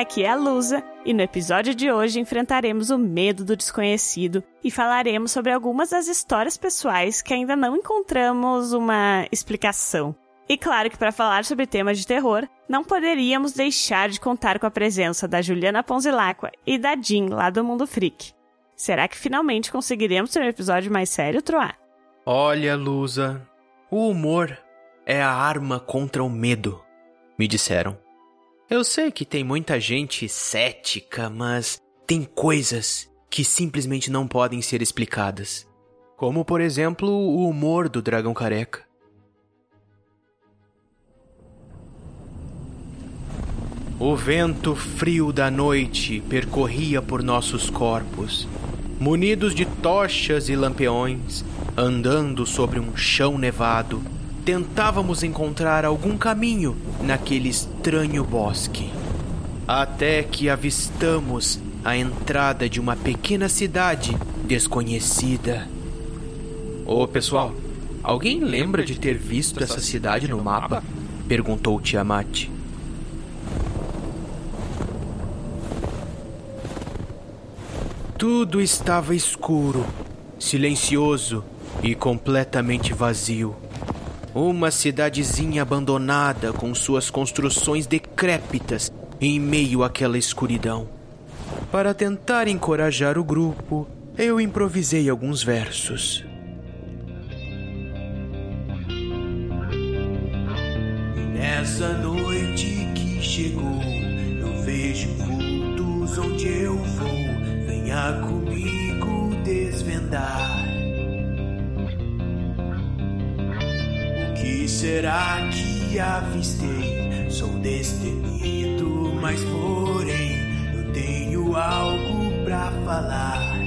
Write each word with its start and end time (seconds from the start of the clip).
Aqui 0.00 0.24
é 0.24 0.30
a 0.30 0.34
Lusa 0.34 0.82
e 1.04 1.12
no 1.12 1.20
episódio 1.20 1.74
de 1.74 1.92
hoje 1.92 2.18
enfrentaremos 2.18 2.88
o 2.88 2.96
medo 2.96 3.44
do 3.44 3.54
desconhecido 3.54 4.42
e 4.64 4.70
falaremos 4.70 5.30
sobre 5.30 5.52
algumas 5.52 5.90
das 5.90 6.08
histórias 6.08 6.56
pessoais 6.56 7.20
que 7.20 7.34
ainda 7.34 7.54
não 7.54 7.76
encontramos 7.76 8.72
uma 8.72 9.26
explicação. 9.30 10.16
E 10.48 10.56
claro 10.56 10.88
que 10.88 10.96
para 10.96 11.12
falar 11.12 11.44
sobre 11.44 11.66
temas 11.66 11.98
de 11.98 12.06
terror, 12.06 12.48
não 12.66 12.82
poderíamos 12.82 13.52
deixar 13.52 14.08
de 14.08 14.18
contar 14.18 14.58
com 14.58 14.64
a 14.64 14.70
presença 14.70 15.28
da 15.28 15.42
Juliana 15.42 15.82
Ponzilacqua 15.82 16.50
e 16.66 16.78
da 16.78 16.96
Jean 16.96 17.26
lá 17.34 17.50
do 17.50 17.62
Mundo 17.62 17.86
Freak. 17.86 18.32
Será 18.74 19.06
que 19.06 19.18
finalmente 19.18 19.70
conseguiremos 19.70 20.30
ter 20.30 20.40
um 20.40 20.48
episódio 20.48 20.90
mais 20.90 21.10
sério, 21.10 21.42
Troá? 21.42 21.74
Olha, 22.24 22.74
Lusa, 22.74 23.46
o 23.90 24.08
humor 24.08 24.56
é 25.04 25.20
a 25.20 25.30
arma 25.30 25.78
contra 25.78 26.24
o 26.24 26.30
medo, 26.30 26.82
me 27.38 27.46
disseram. 27.46 27.98
Eu 28.70 28.84
sei 28.84 29.10
que 29.10 29.24
tem 29.24 29.42
muita 29.42 29.80
gente 29.80 30.28
cética, 30.28 31.28
mas 31.28 31.82
tem 32.06 32.22
coisas 32.22 33.10
que 33.28 33.42
simplesmente 33.42 34.12
não 34.12 34.28
podem 34.28 34.62
ser 34.62 34.80
explicadas. 34.80 35.66
Como, 36.16 36.44
por 36.44 36.60
exemplo, 36.60 37.10
o 37.10 37.48
humor 37.48 37.88
do 37.88 38.00
dragão 38.00 38.32
careca. 38.32 38.84
O 43.98 44.14
vento 44.14 44.76
frio 44.76 45.32
da 45.32 45.50
noite 45.50 46.22
percorria 46.30 47.02
por 47.02 47.24
nossos 47.24 47.68
corpos, 47.68 48.46
munidos 49.00 49.52
de 49.52 49.64
tochas 49.66 50.48
e 50.48 50.54
lampiões, 50.54 51.44
andando 51.76 52.46
sobre 52.46 52.78
um 52.78 52.96
chão 52.96 53.36
nevado 53.36 54.00
tentávamos 54.50 55.22
encontrar 55.22 55.84
algum 55.84 56.18
caminho 56.18 56.76
naquele 57.04 57.48
estranho 57.48 58.24
bosque. 58.24 58.90
Até 59.64 60.24
que 60.24 60.50
avistamos 60.50 61.60
a 61.84 61.96
entrada 61.96 62.68
de 62.68 62.80
uma 62.80 62.96
pequena 62.96 63.48
cidade 63.48 64.16
desconhecida. 64.42 65.68
Ô 66.84 67.06
pessoal, 67.06 67.54
alguém 68.02 68.40
lembra 68.40 68.84
de 68.84 68.98
ter 68.98 69.16
visto 69.16 69.62
essa 69.62 69.80
cidade 69.80 70.26
no 70.26 70.42
mapa? 70.42 70.82
perguntou 71.28 71.80
Tiamat. 71.80 72.48
Tudo 78.18 78.60
estava 78.60 79.14
escuro, 79.14 79.86
silencioso 80.40 81.44
e 81.84 81.94
completamente 81.94 82.92
vazio. 82.92 83.54
Uma 84.34 84.70
cidadezinha 84.70 85.62
abandonada 85.62 86.52
com 86.52 86.72
suas 86.74 87.10
construções 87.10 87.86
decrépitas 87.86 88.92
em 89.20 89.40
meio 89.40 89.82
àquela 89.82 90.16
escuridão. 90.16 90.88
Para 91.72 91.92
tentar 91.92 92.46
encorajar 92.46 93.18
o 93.18 93.24
grupo, 93.24 93.88
eu 94.16 94.40
improvisei 94.40 95.10
alguns 95.10 95.42
versos. 95.42 96.24
Nessa 101.34 101.88
noite 101.98 102.88
que 102.94 103.20
chegou, 103.20 103.82
eu 104.40 104.62
vejo 104.62 105.08
vultos 105.14 106.18
onde 106.18 106.46
eu 106.46 106.76
vou. 106.76 107.66
Venha 107.66 108.20
comigo 108.20 109.34
desvendar. 109.44 110.79
Que 114.40 114.68
será 114.68 115.48
que 115.50 115.98
avistei? 115.98 117.28
Sou 117.30 117.48
destemido, 117.58 119.12
mas 119.20 119.40
porém 119.44 120.38
eu 120.74 120.92
tenho 120.92 121.56
algo 121.56 122.44
pra 122.44 122.72
falar. 122.84 123.58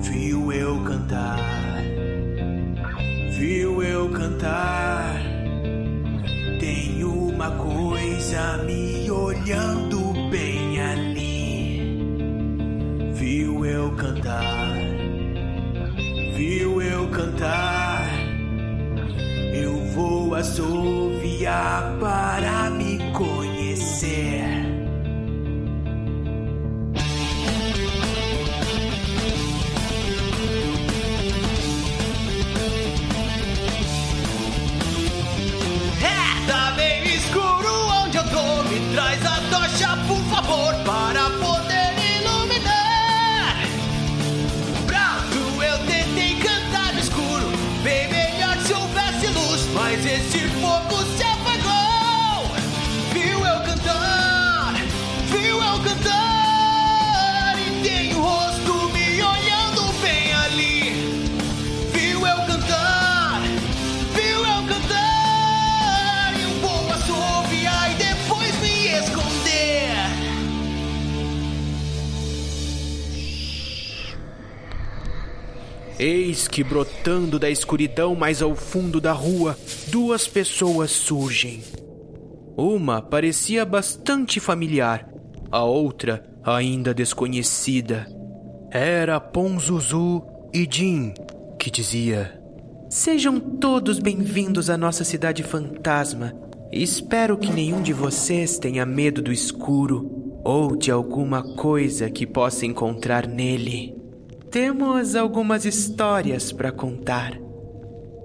Viu 0.00 0.52
eu 0.52 0.80
cantar, 0.84 1.38
viu 3.38 3.82
eu 3.82 4.08
cantar. 4.10 5.22
Tem 6.60 7.04
uma 7.04 7.50
coisa 7.52 8.58
me 8.64 9.10
olhando 9.10 10.30
bem 10.30 10.73
vou 20.58 21.10
assoviar 21.14 21.96
para 21.98 22.70
me 22.70 22.83
Que 76.34 76.64
brotando 76.64 77.38
da 77.38 77.48
escuridão 77.48 78.16
mais 78.16 78.42
ao 78.42 78.56
fundo 78.56 79.00
da 79.00 79.12
rua, 79.12 79.56
duas 79.86 80.26
pessoas 80.26 80.90
surgem. 80.90 81.62
Uma 82.56 83.00
parecia 83.00 83.64
bastante 83.64 84.40
familiar, 84.40 85.08
a 85.50 85.62
outra 85.62 86.24
ainda 86.42 86.92
desconhecida. 86.92 88.06
Era 88.68 89.20
Ponzuzu 89.20 90.22
e 90.52 90.68
Jin, 90.68 91.14
que 91.56 91.70
dizia: 91.70 92.36
Sejam 92.90 93.38
todos 93.38 94.00
bem-vindos 94.00 94.68
à 94.68 94.76
nossa 94.76 95.04
cidade 95.04 95.44
fantasma. 95.44 96.34
Espero 96.72 97.38
que 97.38 97.52
nenhum 97.52 97.80
de 97.80 97.92
vocês 97.92 98.58
tenha 98.58 98.84
medo 98.84 99.22
do 99.22 99.32
escuro 99.32 100.40
ou 100.44 100.74
de 100.76 100.90
alguma 100.90 101.42
coisa 101.54 102.10
que 102.10 102.26
possa 102.26 102.66
encontrar 102.66 103.28
nele. 103.28 104.03
Temos 104.50 105.16
algumas 105.16 105.64
histórias 105.64 106.52
para 106.52 106.70
contar. 106.70 107.38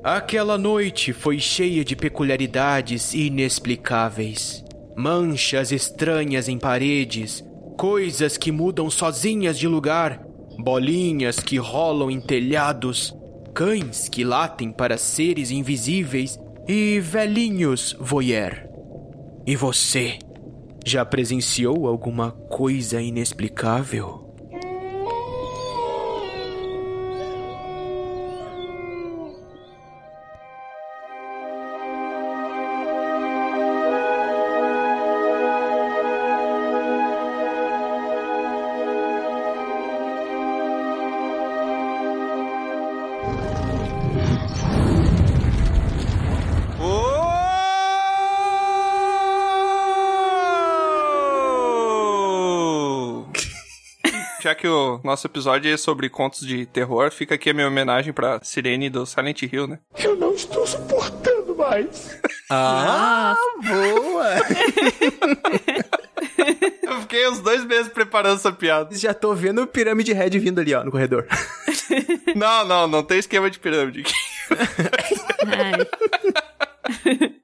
Aquela 0.03 0.57
noite 0.57 1.11
foi 1.11 1.39
cheia 1.39 1.83
de 1.83 1.95
peculiaridades 1.95 3.13
inexplicáveis. 3.13 4.63
Manchas 4.95 5.71
estranhas 5.71 6.47
em 6.47 6.57
paredes, 6.57 7.43
coisas 7.77 8.37
que 8.37 8.51
mudam 8.51 8.89
sozinhas 8.89 9.57
de 9.57 9.67
lugar, 9.67 10.25
bolinhas 10.57 11.39
que 11.39 11.57
rolam 11.57 12.09
em 12.11 12.21
telhados, 12.21 13.15
cães 13.53 14.07
que 14.07 14.23
latem 14.23 14.71
para 14.71 14.97
seres 14.97 15.51
invisíveis 15.51 16.39
e 16.67 16.99
velhinhos 16.99 17.95
voyeur. 17.99 18.67
E 19.45 19.55
você? 19.55 20.19
Já 20.85 21.03
presenciou 21.03 21.87
alguma 21.87 22.31
coisa 22.31 23.01
inexplicável? 23.01 24.28
Que 54.59 54.67
o 54.67 54.99
nosso 55.03 55.25
episódio 55.25 55.73
é 55.73 55.77
sobre 55.77 56.09
contos 56.09 56.45
de 56.45 56.65
terror, 56.65 57.11
fica 57.11 57.35
aqui 57.35 57.49
a 57.49 57.53
minha 57.53 57.67
homenagem 57.67 58.11
pra 58.11 58.39
Sirene 58.43 58.89
do 58.89 59.05
Silent 59.05 59.43
Hill, 59.43 59.67
né? 59.67 59.79
Eu 59.97 60.15
não 60.15 60.33
estou 60.33 60.67
suportando 60.67 61.55
mais. 61.55 62.19
Ah, 62.49 63.35
boa! 63.65 64.25
uns 67.29 67.39
dois 67.39 67.63
meses 67.65 67.91
preparando 67.91 68.35
essa 68.35 68.51
piada. 68.51 68.95
Já 68.95 69.13
tô 69.13 69.33
vendo 69.33 69.61
o 69.61 69.67
Pirâmide 69.67 70.13
Red 70.13 70.31
vindo 70.31 70.59
ali, 70.59 70.73
ó, 70.73 70.83
no 70.83 70.91
corredor. 70.91 71.25
Não, 72.35 72.65
não, 72.65 72.87
não 72.87 73.03
tem 73.03 73.17
esquema 73.17 73.49
de 73.49 73.57
pirâmide 73.57 74.01
aqui. 74.01 74.13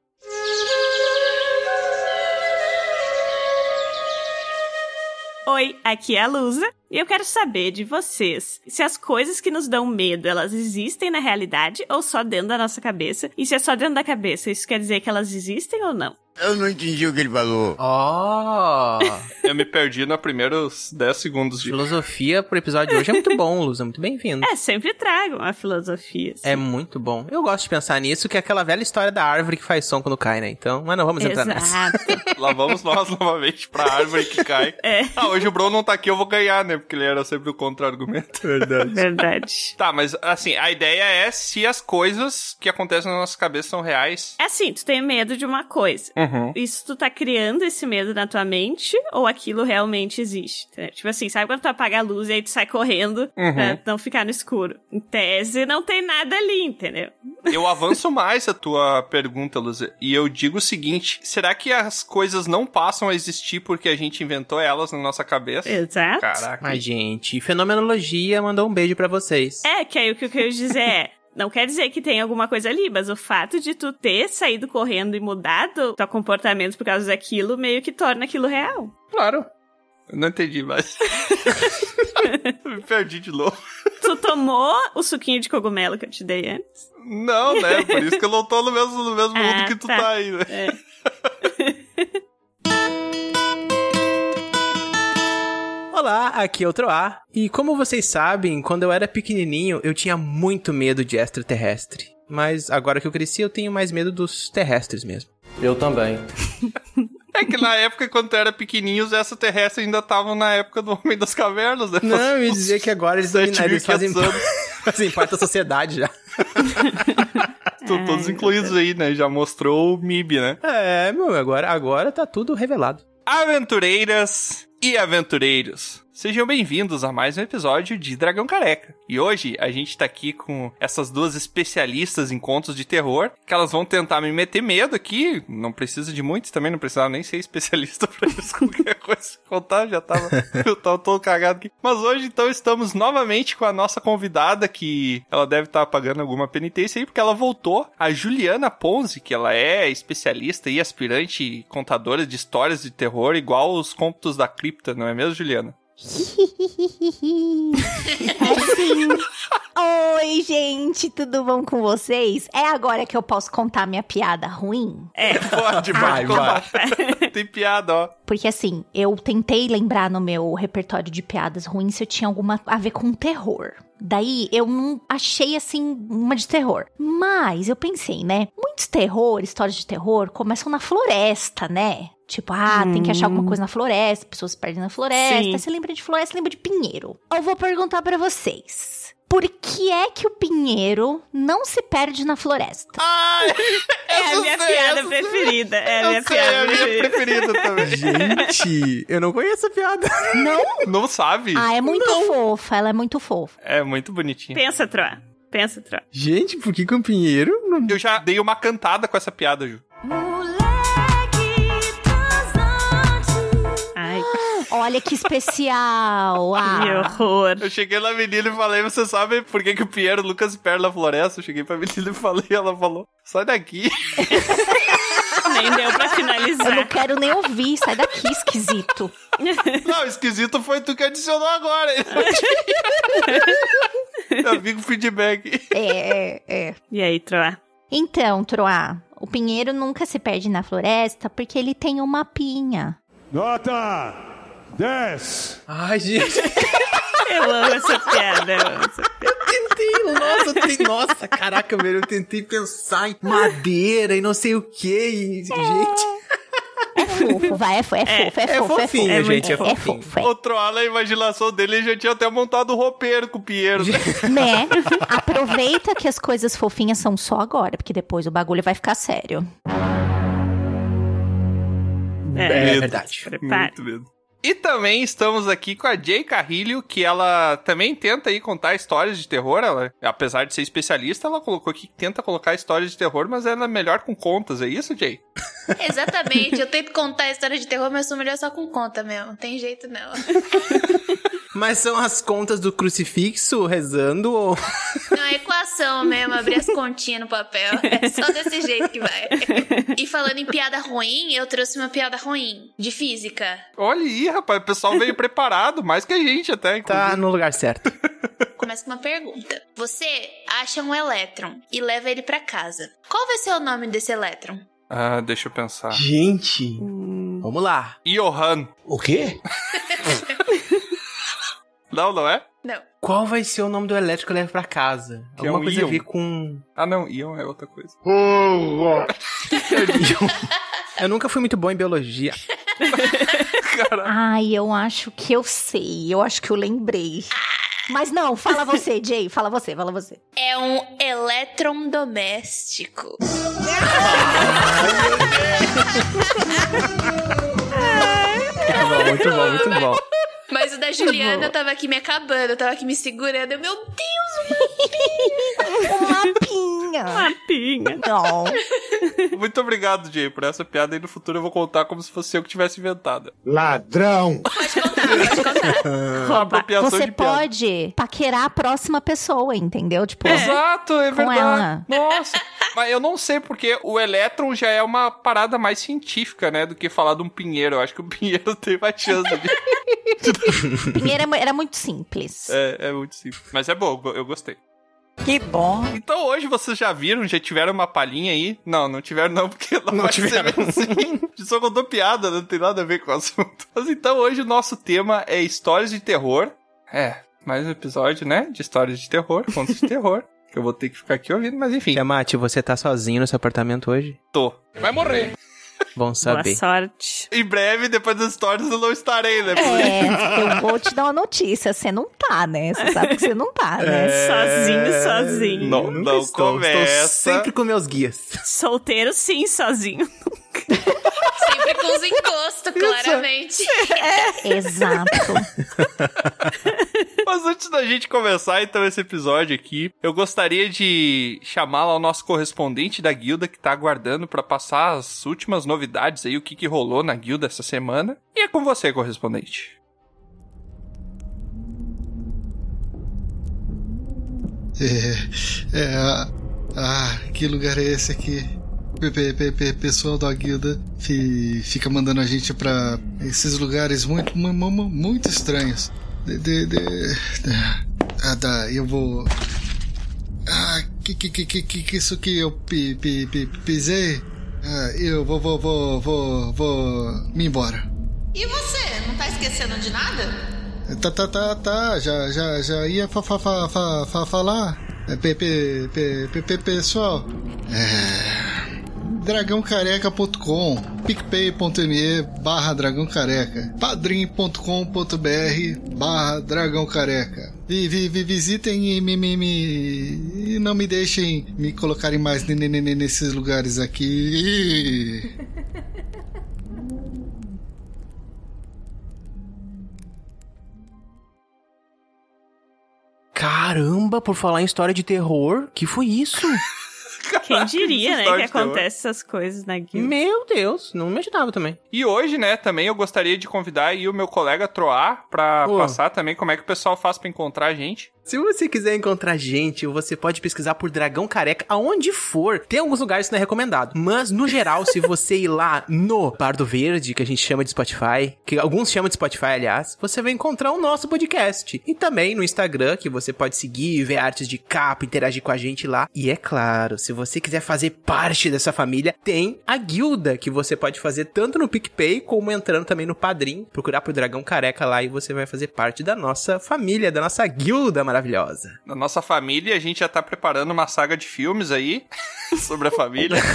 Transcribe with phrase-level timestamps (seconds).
[5.47, 9.51] Oi, aqui é a Lusa e eu quero saber de vocês se as coisas que
[9.51, 13.29] nos dão medo, elas existem na realidade ou só dentro da nossa cabeça?
[13.37, 16.15] E se é só dentro da cabeça, isso quer dizer que elas existem ou não?
[16.41, 17.77] Eu não entendi o que ele falou.
[17.79, 18.99] Ó,
[19.41, 21.69] Eu me perdi nos primeiros 10 segundos de.
[21.69, 24.45] filosofia pro episódio de hoje é muito bom, Lusa, muito bem-vindo.
[24.45, 26.33] É, sempre trago uma filosofia.
[26.33, 26.41] assim.
[26.49, 27.25] É muito bom.
[27.31, 30.01] Eu gosto de pensar nisso, que é aquela velha história da árvore que faz som
[30.01, 30.49] quando cai, né?
[30.49, 31.65] Então, mas não vamos entrar nessa.
[31.65, 32.41] Exato.
[32.41, 34.73] Lá vamos nós novamente pra árvore que cai.
[34.83, 35.05] É.
[35.15, 36.74] Ah, hoje o Bruno não tá aqui, eu vou ganhar, né?
[36.77, 38.41] Porque ele era sempre o contra-argumento.
[38.45, 38.93] Verdade.
[38.93, 39.53] Verdade.
[39.77, 43.81] Tá, mas assim, a ideia é se as coisas que acontecem na nossa cabeça são
[43.81, 44.35] reais.
[44.39, 46.11] É assim, tu tem medo de uma coisa.
[46.15, 46.51] Uhum.
[46.55, 50.67] Isso tu tá criando esse medo na tua mente ou aquilo realmente existe?
[50.71, 50.91] entendeu?
[50.91, 53.53] Tipo assim, sabe quando tu apaga a luz e aí tu sai correndo Uhum.
[53.53, 54.79] pra não ficar no escuro?
[54.91, 57.09] Em tese, não tem nada ali, entendeu?
[57.45, 62.01] Eu avanço mais a tua pergunta, Luzia, e eu digo o seguinte: será que as
[62.03, 65.69] coisas não passam a existir porque a gente inventou elas na nossa cabeça?
[65.69, 66.21] Exato.
[66.21, 66.64] Caraca.
[66.65, 69.63] Mas, gente, Fenomenologia mandou um beijo pra vocês.
[69.63, 71.11] É, que aí o que eu quero dizer é.
[71.35, 74.67] Não quer dizer que tem alguma coisa ali, mas o fato de tu ter saído
[74.67, 78.89] correndo e mudado teu comportamento por causa daquilo meio que torna aquilo real.
[79.11, 79.45] Claro.
[80.09, 80.97] Eu não entendi mais.
[82.65, 83.57] Me perdi de novo.
[84.01, 86.89] Tu tomou o suquinho de cogumelo que eu te dei antes?
[87.05, 87.83] Não, né?
[87.83, 89.97] Por isso que eu não tô no mesmo, no mesmo Ah, mundo que tu tá.
[89.97, 90.45] tá aí, né?
[90.49, 91.74] É.
[96.05, 97.19] Olá, aqui é o Troá.
[97.33, 102.09] E como vocês sabem, quando eu era pequenininho, eu tinha muito medo de extraterrestre.
[102.29, 105.31] Mas agora que eu cresci, eu tenho mais medo dos terrestres mesmo.
[105.59, 106.19] Eu também.
[107.33, 110.91] É que na época, quando tu era pequenininho, os extraterrestres ainda estavam na época do
[110.91, 111.99] Homem das Cavernas, né?
[112.03, 114.13] Não, eu ia dizer que agora eles, Sete dominaram, eles fazem,
[114.85, 116.09] fazem parte da sociedade já.
[117.81, 119.15] Estão todos incluídos aí, né?
[119.15, 120.57] Já mostrou o MIB, né?
[120.61, 123.03] É, meu, agora, agora tá tudo revelado.
[123.25, 128.95] Aventureiras e aventureiros, sejam bem-vindos a mais um episódio de Dragão Careca.
[129.07, 133.53] E hoje a gente tá aqui com essas duas especialistas em contos de terror, que
[133.53, 135.43] elas vão tentar me meter medo aqui.
[135.45, 138.57] Não precisa de muitos também, não precisava nem ser especialista pra isso.
[138.57, 140.29] Qualquer coisa contar, já tava,
[140.65, 141.71] eu tava todo cagado aqui.
[141.83, 146.47] Mas hoje então estamos novamente com a nossa convidada, que ela deve estar pagando alguma
[146.47, 152.25] penitência aí, porque ela voltou, a Juliana Ponzi, que ela é especialista e aspirante contadora
[152.25, 155.75] de histórias de terror, igual os contos da cripta, não é mesmo, Juliana?
[155.97, 156.35] Sim.
[159.77, 162.47] Oi, gente, tudo bom com vocês?
[162.53, 165.07] É agora que eu posso contar minha piada ruim?
[165.13, 165.37] É.
[165.37, 166.63] Pode, Vai, contar.
[167.31, 168.09] Tem piada, ó.
[168.25, 172.59] Porque assim, eu tentei lembrar no meu repertório de piadas ruins se eu tinha alguma
[172.65, 173.73] a ver com terror.
[173.99, 176.85] Daí eu não achei assim uma de terror.
[176.97, 178.47] Mas eu pensei, né?
[178.57, 182.09] Muitos terror, histórias de terror começam na floresta, né?
[182.27, 185.43] Tipo, ah, tem que achar alguma coisa na floresta, pessoas se perdem na floresta.
[185.43, 185.51] Sim.
[185.57, 187.19] Você lembra de floresta, lembra de pinheiro.
[187.33, 189.13] Eu vou perguntar pra vocês.
[189.27, 192.99] Por que é que o pinheiro não se perde na floresta?
[192.99, 193.49] Ai,
[194.07, 195.77] É a minha sei, piada preferida.
[195.77, 197.53] É a minha sei, é piada a minha preferida.
[197.53, 197.87] também.
[197.97, 200.07] Gente, eu não conheço a piada.
[200.35, 200.63] Não?
[200.87, 201.53] Não sabe?
[201.57, 203.59] Ah, é muito fofa, ela é muito fofa.
[203.63, 204.57] É muito bonitinho.
[204.57, 205.21] Pensa, Troa.
[205.51, 206.03] Pensa, Troa.
[206.11, 207.85] Gente, por que que um pinheiro não...
[207.89, 209.81] Eu já dei uma cantada com essa piada, Ju.
[210.09, 210.34] Ai,
[214.79, 216.53] Olha que especial.
[216.55, 217.57] que Ah, horror.
[217.61, 220.57] Eu cheguei na menina e falei, você sabe por que, que o Piero Lucas se
[220.57, 221.39] perde na floresta?
[221.39, 223.89] Eu cheguei pra menina e falei, ela falou, sai daqui.
[225.53, 226.87] Nem deu pra eu não finalizar.
[226.87, 229.11] quero nem ouvir, sai daqui, esquisito.
[229.85, 231.91] Não, esquisito foi tu que adicionou agora.
[234.29, 235.61] Eu vi com feedback.
[235.73, 236.75] É, é, é.
[236.91, 237.57] E aí, Troa?
[237.91, 242.97] Então, Troá, o pinheiro nunca se perde na floresta porque ele tem uma pinha.
[243.31, 244.34] Nota
[244.77, 245.61] 10.
[245.67, 246.39] Ai, gente,
[247.29, 248.53] Eu amo essa piada.
[248.53, 249.35] Eu amo essa piada.
[249.45, 254.55] tentei, nossa, eu tentei, nossa, caraca, velho, eu tentei pensar em madeira e não sei
[254.55, 256.15] o que, e, gente...
[256.97, 259.23] É fofo, vai, é, fo- é fofo, é, É fofo, é fofinho, fofo.
[259.33, 260.01] gente, é É fofinho.
[260.01, 260.21] fofo, é.
[260.23, 263.83] Outro ala, a imaginação dele, ele já tinha até montado o roupeiro com o Piero.
[264.31, 264.67] Né?
[265.09, 269.45] Aproveita que as coisas fofinhas são só agora, porque depois o bagulho vai ficar sério.
[272.37, 273.21] É, verdade.
[273.25, 273.61] Prepara.
[273.63, 274.05] Muito medo.
[274.45, 279.17] E também estamos aqui com a Jay Carrilho, que ela também tenta aí contar histórias
[279.17, 279.63] de terror.
[279.63, 283.65] Ela, apesar de ser especialista, ela colocou que tenta colocar histórias de terror, mas ela
[283.65, 285.19] é melhor com contas, é isso, Jay?
[285.89, 286.61] Exatamente.
[286.61, 289.29] Eu tento contar a história de terror, mas sou melhor só com conta mesmo.
[289.29, 290.13] Não tem jeito não.
[291.55, 294.57] Mas são as contas do crucifixo rezando ou.
[295.09, 297.79] Não, é equação mesmo, abrir as continhas no papel.
[297.81, 299.29] É só desse jeito que vai.
[299.97, 303.57] E falando em piada ruim, eu trouxe uma piada ruim, de física.
[303.77, 306.71] Olha aí, rapaz, o pessoal veio preparado, mais que a gente até.
[306.71, 307.21] Tá inclusive.
[307.21, 307.89] no lugar certo.
[308.57, 309.61] Começa com uma pergunta.
[309.77, 310.05] Você
[310.61, 312.91] acha um elétron e leva ele pra casa.
[313.07, 314.59] Qual vai ser o nome desse elétron?
[314.89, 315.91] Ah, deixa eu pensar.
[315.91, 316.77] Gente,
[317.41, 317.95] vamos lá.
[318.05, 318.67] Johan.
[318.83, 319.39] O quê?
[321.95, 322.43] Não, não é?
[322.63, 322.81] Não.
[323.01, 325.23] Qual vai ser o nome do elétrico que eu levo pra casa?
[325.37, 325.87] Que é Alguma um coisa íon.
[325.87, 326.59] a ver com.
[326.75, 327.95] Ah, não, Ion é outra coisa.
[330.99, 332.33] Eu nunca fui muito bom em biologia.
[334.05, 336.07] Ai, eu acho que eu sei.
[336.13, 337.21] Eu acho que eu lembrei.
[337.89, 339.27] Mas não, fala você, Jay.
[339.27, 340.17] Fala você, fala você.
[340.37, 343.17] É um elétron doméstico.
[348.65, 350.14] Muito bom, muito bom, muito bom.
[350.51, 353.51] Mas o da Juliana tava aqui me acabando, eu tava aqui me segurando.
[353.51, 354.25] Eu, meu Deus,
[355.99, 357.05] Uma pinha.
[357.05, 357.99] Papinha.
[358.05, 358.45] Não.
[359.37, 360.95] Muito obrigado, Jay, por essa piada.
[360.95, 363.33] E no futuro eu vou contar como se fosse eu que tivesse inventado.
[363.45, 364.41] Ladrão!
[364.43, 364.94] contar,
[366.81, 367.37] Você de piada.
[367.37, 370.05] pode paquerar a próxima pessoa, entendeu?
[370.05, 371.39] Tipo, Exato, é Com verdade.
[371.39, 371.85] ela.
[371.87, 372.41] Nossa.
[372.75, 376.65] Mas eu não sei porque o elétron já é uma parada mais científica, né?
[376.65, 377.75] Do que falar de um pinheiro.
[377.75, 379.49] Eu acho que o pinheiro tem mais chance de.
[380.91, 382.49] Pinheiro é era muito simples.
[382.49, 383.43] É, é muito simples.
[383.51, 384.57] Mas é bom, eu gostei.
[385.23, 385.83] Que bom.
[385.95, 388.59] Então hoje vocês já viram, já tiveram uma palhinha aí?
[388.65, 390.51] Não, não tiveram não, porque não, Não vai tiveram.
[390.71, 391.19] ser assim.
[391.45, 393.67] Só contou piada, não tem nada a ver com o assunto.
[393.73, 396.51] Mas então hoje o nosso tema é histórias de terror.
[396.91, 398.47] É, mais um episódio, né?
[398.51, 400.23] De histórias de terror, contos de terror.
[400.51, 403.27] Que eu vou ter que ficar aqui ouvindo, mas enfim, Tiamat, você tá sozinho no
[403.27, 404.19] seu apartamento hoje?
[404.31, 404.53] tô.
[404.79, 404.93] Bom
[405.95, 406.55] Boa saber.
[406.55, 407.27] sorte.
[407.31, 409.53] Em breve, depois das histórias, eu não estarei, né?
[409.57, 411.73] É, eu vou te dar uma notícia.
[411.73, 412.73] Você não tá, né?
[412.73, 414.07] Você sabe que você não tá, né?
[414.27, 415.69] Sozinho, sozinho.
[415.69, 417.05] Não, Nunca não estou, começa.
[417.05, 418.19] Estou sempre com meus guias.
[418.43, 420.09] Solteiro, sim, sozinho.
[421.55, 423.63] Sempre com os encostos, claramente.
[424.43, 425.33] Exato.
[427.25, 431.99] Mas antes da gente começar, então, esse episódio aqui, eu gostaria de chamar lá o
[431.99, 436.55] nosso correspondente da guilda que tá aguardando pra passar as últimas novidades aí, o que
[436.55, 438.17] que rolou na guilda essa semana.
[438.35, 439.75] E é com você, correspondente.
[444.81, 446.27] É, é, ah,
[446.75, 448.43] ah, que lugar é esse aqui?
[449.11, 454.05] Pe- pe- pe- pe- Pessoal da guilda fi- fica mandando a gente pra esses lugares
[454.05, 455.91] muito, mu- mu- mu- muito estranhos.
[456.25, 457.15] De, de, de-
[458.23, 459.25] ah, tá, eu vou.
[460.47, 464.21] Ah, que que que que que que isso que eu pi, pi, pi- pisei?
[464.63, 467.83] Ah, eu vou, vou, vou, vou, vou me embora.
[468.33, 470.55] E você, não tá esquecendo de nada?
[471.01, 474.83] Tá, tá, tá, tá, já, já, já ia fa, fa, fa, fa, fa- falar.
[475.21, 477.27] Pe, pe, pe, pe- pessoal,
[477.71, 478.34] é,
[479.25, 487.51] dragãocareca.com, picpay.me barra dragãocareca, padrim.com.br barra dragãocareca.
[487.67, 492.43] Vi, vi, vi, visitem e, me, me, me, e não me deixem me colocarem mais
[492.43, 495.33] ne- ne- ne- nesses lugares aqui.
[503.33, 506.47] Caramba, por falar em história de terror, que foi isso?
[507.43, 508.43] Quem diria, né, que terror.
[508.43, 510.07] acontece essas coisas na guilda.
[510.07, 511.77] Meu Deus, não imaginava também.
[511.91, 516.09] E hoje, né, também eu gostaria de convidar aí o meu colega Troar pra passar
[516.09, 518.11] também como é que o pessoal faz pra encontrar a gente.
[518.25, 522.57] Se você quiser encontrar gente, você pode pesquisar por Dragão Careca aonde for.
[522.57, 523.91] Tem alguns lugares que não é recomendado.
[523.93, 527.69] Mas, no geral, se você ir lá no Pardo Verde, que a gente chama de
[527.69, 531.79] Spotify, que alguns chamam de Spotify, aliás, você vai encontrar o nosso podcast.
[531.85, 535.57] E também no Instagram, que você pode seguir, ver artes de capa, interagir com a
[535.57, 536.09] gente lá.
[536.15, 540.75] E é claro, se você quiser fazer parte dessa família, tem a guilda, que você
[540.75, 543.67] pode fazer tanto no PicPay, como entrando também no Padrim.
[543.71, 547.45] Procurar por Dragão Careca lá e você vai fazer parte da nossa família, da nossa
[547.45, 548.14] guilda maravilhosa.
[548.85, 552.05] Na nossa família, a gente já tá preparando uma saga de filmes aí
[552.57, 553.41] sobre a família.